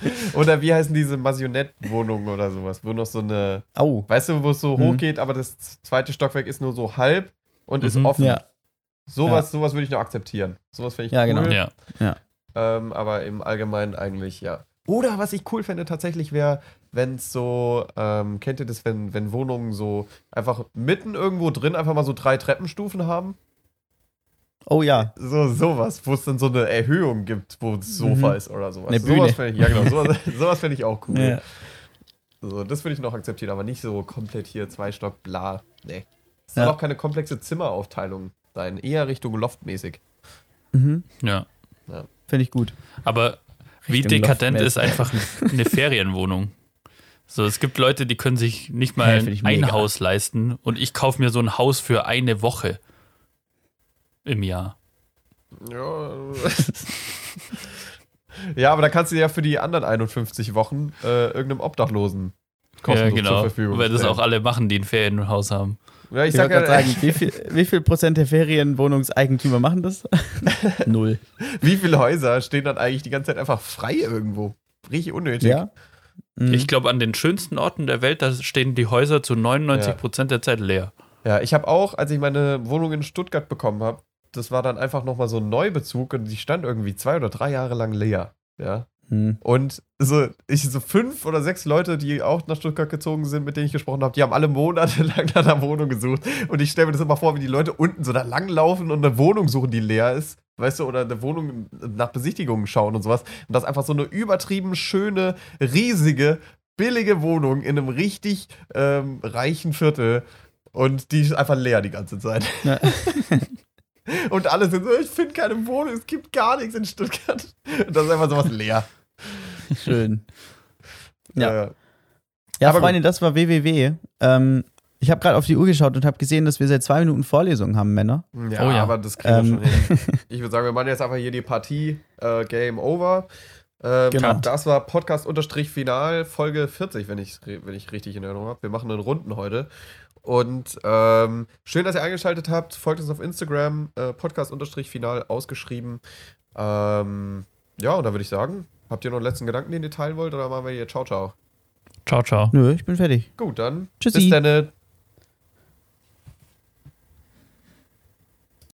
Oder 0.34 0.60
wie 0.62 0.72
heißen 0.74 0.94
diese 0.94 1.16
Masionette-Wohnungen 1.16 2.28
oder 2.28 2.50
sowas, 2.50 2.84
wo 2.84 2.92
noch 2.92 3.06
so 3.06 3.20
eine, 3.20 3.62
Au. 3.74 4.04
weißt 4.08 4.28
du, 4.30 4.42
wo 4.42 4.50
es 4.50 4.60
so 4.60 4.76
Mhm. 4.76 4.82
hoch 4.82 4.96
geht, 4.96 5.18
aber 5.18 5.32
das 5.34 5.56
zweite 5.82 6.12
Stockwerk 6.12 6.46
ist 6.46 6.60
nur 6.60 6.72
so 6.72 6.96
halb 6.96 7.32
und 7.64 7.82
ist 7.84 7.96
Mhm. 7.96 8.06
offen. 8.06 8.24
Ja. 8.26 8.42
Sowas, 9.06 9.50
sowas 9.52 9.72
würde 9.72 9.84
ich 9.84 9.90
noch 9.90 10.00
akzeptieren. 10.00 10.56
Sowas 10.72 10.94
finde 10.94 11.06
ich 11.06 11.12
Ja, 11.12 11.24
cool. 11.24 11.34
genau. 11.48 11.68
ja. 12.00 12.16
Ähm, 12.54 12.92
aber 12.92 13.24
im 13.24 13.40
Allgemeinen 13.42 13.94
eigentlich, 13.94 14.40
ja. 14.40 14.64
Oder 14.88 15.18
was 15.18 15.32
ich 15.32 15.42
cool 15.52 15.62
fände 15.62 15.84
tatsächlich 15.84 16.32
wäre, 16.32 16.60
wenn 16.92 17.16
es 17.16 17.32
so, 17.32 17.86
ähm, 17.96 18.38
kennt 18.40 18.60
ihr 18.60 18.66
das, 18.66 18.84
wenn, 18.84 19.12
wenn 19.14 19.32
Wohnungen 19.32 19.72
so 19.72 20.06
einfach 20.30 20.64
mitten 20.74 21.14
irgendwo 21.14 21.50
drin 21.50 21.74
einfach 21.74 21.92
mal 21.94 22.04
so 22.04 22.12
drei 22.12 22.36
Treppenstufen 22.36 23.06
haben? 23.06 23.36
Oh 24.68 24.82
ja. 24.82 25.12
So, 25.16 25.52
sowas, 25.54 26.02
wo 26.04 26.14
es 26.14 26.24
dann 26.24 26.38
so 26.40 26.46
eine 26.46 26.68
Erhöhung 26.68 27.24
gibt, 27.24 27.56
wo 27.60 27.76
das 27.76 27.96
Sofa 27.96 28.30
Mhm. 28.30 28.36
ist 28.36 28.50
oder 28.50 28.72
sowas. 28.72 28.88
Eine 28.88 28.98
sowas 29.00 29.14
Bühne. 29.16 29.32
fände 29.32 29.52
ich, 29.52 29.58
ja 29.60 29.68
genau, 29.68 29.88
sowas, 29.88 30.16
sowas 30.38 30.58
fände 30.60 30.74
ich 30.74 30.84
auch 30.84 31.06
cool. 31.08 31.18
Ja. 31.20 31.40
So, 32.40 32.64
das 32.64 32.84
würde 32.84 32.94
ich 32.94 33.00
noch 33.00 33.14
akzeptieren, 33.14 33.50
aber 33.50 33.62
nicht 33.64 33.80
so 33.80 34.02
komplett 34.02 34.46
hier 34.46 34.68
zwei 34.68 34.92
Stock, 34.92 35.22
bla. 35.22 35.62
Nee. 35.84 36.04
Es 36.48 36.54
soll 36.54 36.64
Ja. 36.64 36.70
auch 36.70 36.78
keine 36.78 36.96
komplexe 36.96 37.38
Zimmeraufteilung 37.40 38.32
sein, 38.54 38.78
eher 38.78 39.06
Richtung 39.08 39.36
Loftmäßig. 39.36 40.00
Mhm. 40.72 41.04
ja. 41.22 41.46
Finde 42.28 42.42
ich 42.42 42.50
gut. 42.50 42.72
Aber 43.04 43.38
wie 43.86 43.98
Richtung 43.98 44.10
dekadent 44.10 44.60
ist 44.60 44.78
einfach 44.78 45.12
eine 45.42 45.64
Ferienwohnung? 45.64 46.50
So, 47.28 47.44
es 47.44 47.60
gibt 47.60 47.78
Leute, 47.78 48.04
die 48.06 48.16
können 48.16 48.36
sich 48.36 48.70
nicht 48.70 48.96
mal 48.96 49.16
Ja, 49.24 49.32
ein 49.48 49.60
mega. 49.60 49.70
Haus 49.72 50.00
leisten 50.00 50.58
und 50.62 50.76
ich 50.78 50.92
kaufe 50.92 51.22
mir 51.22 51.30
so 51.30 51.38
ein 51.40 51.56
Haus 51.56 51.78
für 51.80 52.06
eine 52.06 52.42
Woche 52.42 52.80
im 54.26 54.42
Jahr. 54.42 54.78
Ja. 55.70 56.10
ja, 58.56 58.72
aber 58.72 58.82
da 58.82 58.88
kannst 58.88 59.12
du 59.12 59.16
ja 59.16 59.28
für 59.28 59.42
die 59.42 59.58
anderen 59.58 59.84
51 59.84 60.54
Wochen 60.54 60.92
äh, 61.02 61.26
irgendeinem 61.28 61.60
Obdachlosen 61.60 62.32
Ja, 62.76 62.82
kostenlos 62.82 63.14
genau. 63.14 63.30
zur 63.30 63.40
Verfügung 63.50 63.78
Weil 63.78 63.88
das 63.88 64.00
stellen. 64.00 64.14
auch 64.14 64.18
alle 64.18 64.40
machen, 64.40 64.68
die 64.68 64.78
ein 64.78 64.84
Ferienhaus 64.84 65.50
haben. 65.50 65.78
Ja, 66.10 66.24
ich 66.24 66.30
Ich 66.30 66.36
sag 66.36 66.50
ja, 66.50 66.60
gerade 66.60 66.66
sagen, 66.86 66.96
wie 67.00 67.12
viel, 67.12 67.32
wie 67.50 67.64
viel 67.64 67.80
Prozent 67.80 68.16
der 68.18 68.26
Ferienwohnungseigentümer 68.26 69.60
machen 69.60 69.82
das? 69.82 70.04
Null. 70.86 71.18
wie 71.60 71.76
viele 71.76 71.98
Häuser 71.98 72.40
stehen 72.40 72.64
dann 72.64 72.78
eigentlich 72.78 73.02
die 73.02 73.10
ganze 73.10 73.32
Zeit 73.32 73.38
einfach 73.38 73.60
frei 73.60 73.94
irgendwo? 73.94 74.54
Richtig 74.90 75.12
unnötig. 75.12 75.48
Ja. 75.48 75.70
Mhm. 76.36 76.52
Ich 76.52 76.66
glaube, 76.66 76.90
an 76.90 77.00
den 77.00 77.14
schönsten 77.14 77.58
Orten 77.58 77.86
der 77.86 78.02
Welt, 78.02 78.22
da 78.22 78.32
stehen 78.32 78.74
die 78.74 78.86
Häuser 78.86 79.22
zu 79.22 79.34
99 79.34 79.96
Prozent 79.96 80.30
der 80.30 80.42
Zeit 80.42 80.60
leer. 80.60 80.92
Ja, 81.24 81.40
ich 81.40 81.54
habe 81.54 81.66
auch, 81.66 81.94
als 81.94 82.10
ich 82.10 82.20
meine 82.20 82.60
Wohnung 82.68 82.92
in 82.92 83.02
Stuttgart 83.02 83.48
bekommen 83.48 83.82
habe, 83.82 84.02
das 84.36 84.50
war 84.50 84.62
dann 84.62 84.78
einfach 84.78 85.04
nochmal 85.04 85.28
so 85.28 85.38
ein 85.38 85.48
Neubezug 85.48 86.14
und 86.14 86.24
die 86.24 86.36
stand 86.36 86.64
irgendwie 86.64 86.94
zwei 86.94 87.16
oder 87.16 87.28
drei 87.28 87.50
Jahre 87.50 87.74
lang 87.74 87.92
leer. 87.92 88.34
Ja. 88.58 88.86
Mhm. 89.08 89.36
Und 89.40 89.82
so, 89.98 90.28
ich, 90.48 90.68
so 90.68 90.80
fünf 90.80 91.24
oder 91.26 91.42
sechs 91.42 91.64
Leute, 91.64 91.98
die 91.98 92.22
auch 92.22 92.46
nach 92.46 92.56
Stuttgart 92.56 92.90
gezogen 92.90 93.24
sind, 93.24 93.44
mit 93.44 93.56
denen 93.56 93.66
ich 93.66 93.72
gesprochen 93.72 94.02
habe, 94.02 94.12
die 94.14 94.22
haben 94.22 94.32
alle 94.32 94.48
monatelang 94.48 95.26
nach 95.34 95.46
einer 95.46 95.62
Wohnung 95.62 95.88
gesucht. 95.88 96.22
Und 96.48 96.60
ich 96.60 96.70
stelle 96.70 96.86
mir 96.86 96.92
das 96.92 97.00
immer 97.00 97.16
vor, 97.16 97.36
wie 97.36 97.40
die 97.40 97.46
Leute 97.46 97.72
unten 97.72 98.04
so 98.04 98.12
da 98.12 98.22
langlaufen 98.22 98.90
und 98.90 99.04
eine 99.04 99.18
Wohnung 99.18 99.48
suchen, 99.48 99.70
die 99.70 99.80
leer 99.80 100.12
ist. 100.12 100.38
Weißt 100.58 100.80
du, 100.80 100.86
oder 100.86 101.02
eine 101.02 101.20
Wohnung 101.20 101.66
nach 101.70 102.08
Besichtigungen 102.08 102.66
schauen 102.66 102.96
und 102.96 103.02
sowas. 103.02 103.22
Und 103.46 103.54
das 103.54 103.62
ist 103.62 103.68
einfach 103.68 103.84
so 103.84 103.92
eine 103.92 104.04
übertrieben 104.04 104.74
schöne, 104.74 105.36
riesige, 105.60 106.38
billige 106.78 107.20
Wohnung 107.20 107.60
in 107.60 107.78
einem 107.78 107.88
richtig 107.88 108.48
ähm, 108.74 109.20
reichen 109.22 109.74
Viertel. 109.74 110.22
Und 110.72 111.12
die 111.12 111.20
ist 111.20 111.34
einfach 111.34 111.56
leer 111.56 111.82
die 111.82 111.90
ganze 111.90 112.18
Zeit. 112.18 112.46
Ja. 112.64 112.80
Und 114.30 114.46
alle 114.46 114.70
sind 114.70 114.84
so, 114.84 114.90
ich 115.00 115.08
finde 115.08 115.32
keine 115.34 115.66
Wohnung, 115.66 115.94
es 115.94 116.06
gibt 116.06 116.32
gar 116.32 116.56
nichts 116.58 116.74
in 116.74 116.84
Stuttgart. 116.84 117.46
Und 117.86 117.96
das 117.96 118.04
ist 118.04 118.10
einfach 118.10 118.30
sowas 118.30 118.48
leer. 118.50 118.84
Schön. 119.84 120.24
Ja. 121.34 121.64
Äh, 121.64 121.70
Ja, 122.60 122.70
Aber 122.70 122.80
Freunde, 122.80 123.00
das 123.00 123.20
war 123.20 123.34
WWW. 123.34 123.92
Ähm, 124.20 124.64
ich 124.98 125.10
habe 125.10 125.20
gerade 125.20 125.36
auf 125.36 125.44
die 125.46 125.56
Uhr 125.56 125.66
geschaut 125.66 125.94
und 125.96 126.04
habe 126.06 126.16
gesehen, 126.18 126.44
dass 126.46 126.58
wir 126.58 126.68
seit 126.68 126.82
zwei 126.82 127.00
Minuten 127.00 127.22
Vorlesung 127.22 127.76
haben, 127.76 127.92
Männer. 127.92 128.24
Ja, 128.50 128.66
Oh 128.66 128.70
ja. 128.70 128.82
aber 128.82 128.96
das 128.98 129.18
kriegen 129.18 129.34
wir 129.34 129.60
Ähm. 129.62 129.70
schon 129.88 129.96
hin. 129.96 129.98
Ich 130.28 130.40
würde 130.40 130.50
sagen, 130.52 130.64
wir 130.64 130.72
machen 130.72 130.88
jetzt 130.88 131.02
einfach 131.02 131.16
hier 131.16 131.30
die 131.30 131.42
Partie 131.42 132.00
äh, 132.18 132.44
Game 132.46 132.78
Over. 132.78 133.28
Ähm, 133.82 134.10
Genau. 134.10 134.32
Das 134.34 134.64
war 134.64 134.86
Podcast-Final, 134.86 136.24
Folge 136.24 136.66
40, 136.66 137.08
wenn 137.08 137.18
ich 137.18 137.38
wenn 137.44 137.74
ich 137.74 137.92
richtig 137.92 138.16
in 138.16 138.24
Erinnerung 138.24 138.48
habe. 138.48 138.62
Wir 138.62 138.70
machen 138.70 138.90
einen 138.90 139.00
Runden 139.00 139.36
heute. 139.36 139.68
Und 140.26 140.76
ähm, 140.82 141.46
schön, 141.64 141.84
dass 141.84 141.94
ihr 141.94 142.02
eingeschaltet 142.02 142.48
habt. 142.48 142.74
Folgt 142.74 143.00
uns 143.00 143.08
auf 143.10 143.20
Instagram, 143.20 143.90
äh, 143.94 144.12
Podcast-Final 144.12 145.26
ausgeschrieben. 145.28 146.00
Ähm, 146.56 147.44
ja, 147.80 147.94
und 147.94 148.04
da 148.04 148.12
würde 148.12 148.22
ich 148.22 148.28
sagen, 148.28 148.66
habt 148.90 149.04
ihr 149.04 149.10
noch 149.10 149.18
einen 149.18 149.24
letzten 149.24 149.46
Gedanken, 149.46 149.70
den 149.70 149.84
ihr 149.84 149.90
teilen 149.90 150.16
wollt? 150.16 150.34
Oder 150.34 150.48
machen 150.48 150.66
wir 150.66 150.72
hier 150.72 150.88
Ciao, 150.88 151.04
ciao? 151.04 151.34
Ciao, 152.06 152.22
ciao. 152.22 152.50
Nö, 152.52 152.72
ich 152.72 152.84
bin 152.84 152.96
fertig. 152.96 153.36
Gut, 153.36 153.58
dann 153.60 153.88
Tschüssi. 154.00 154.18
bis 154.18 154.30
dann. 154.30 154.72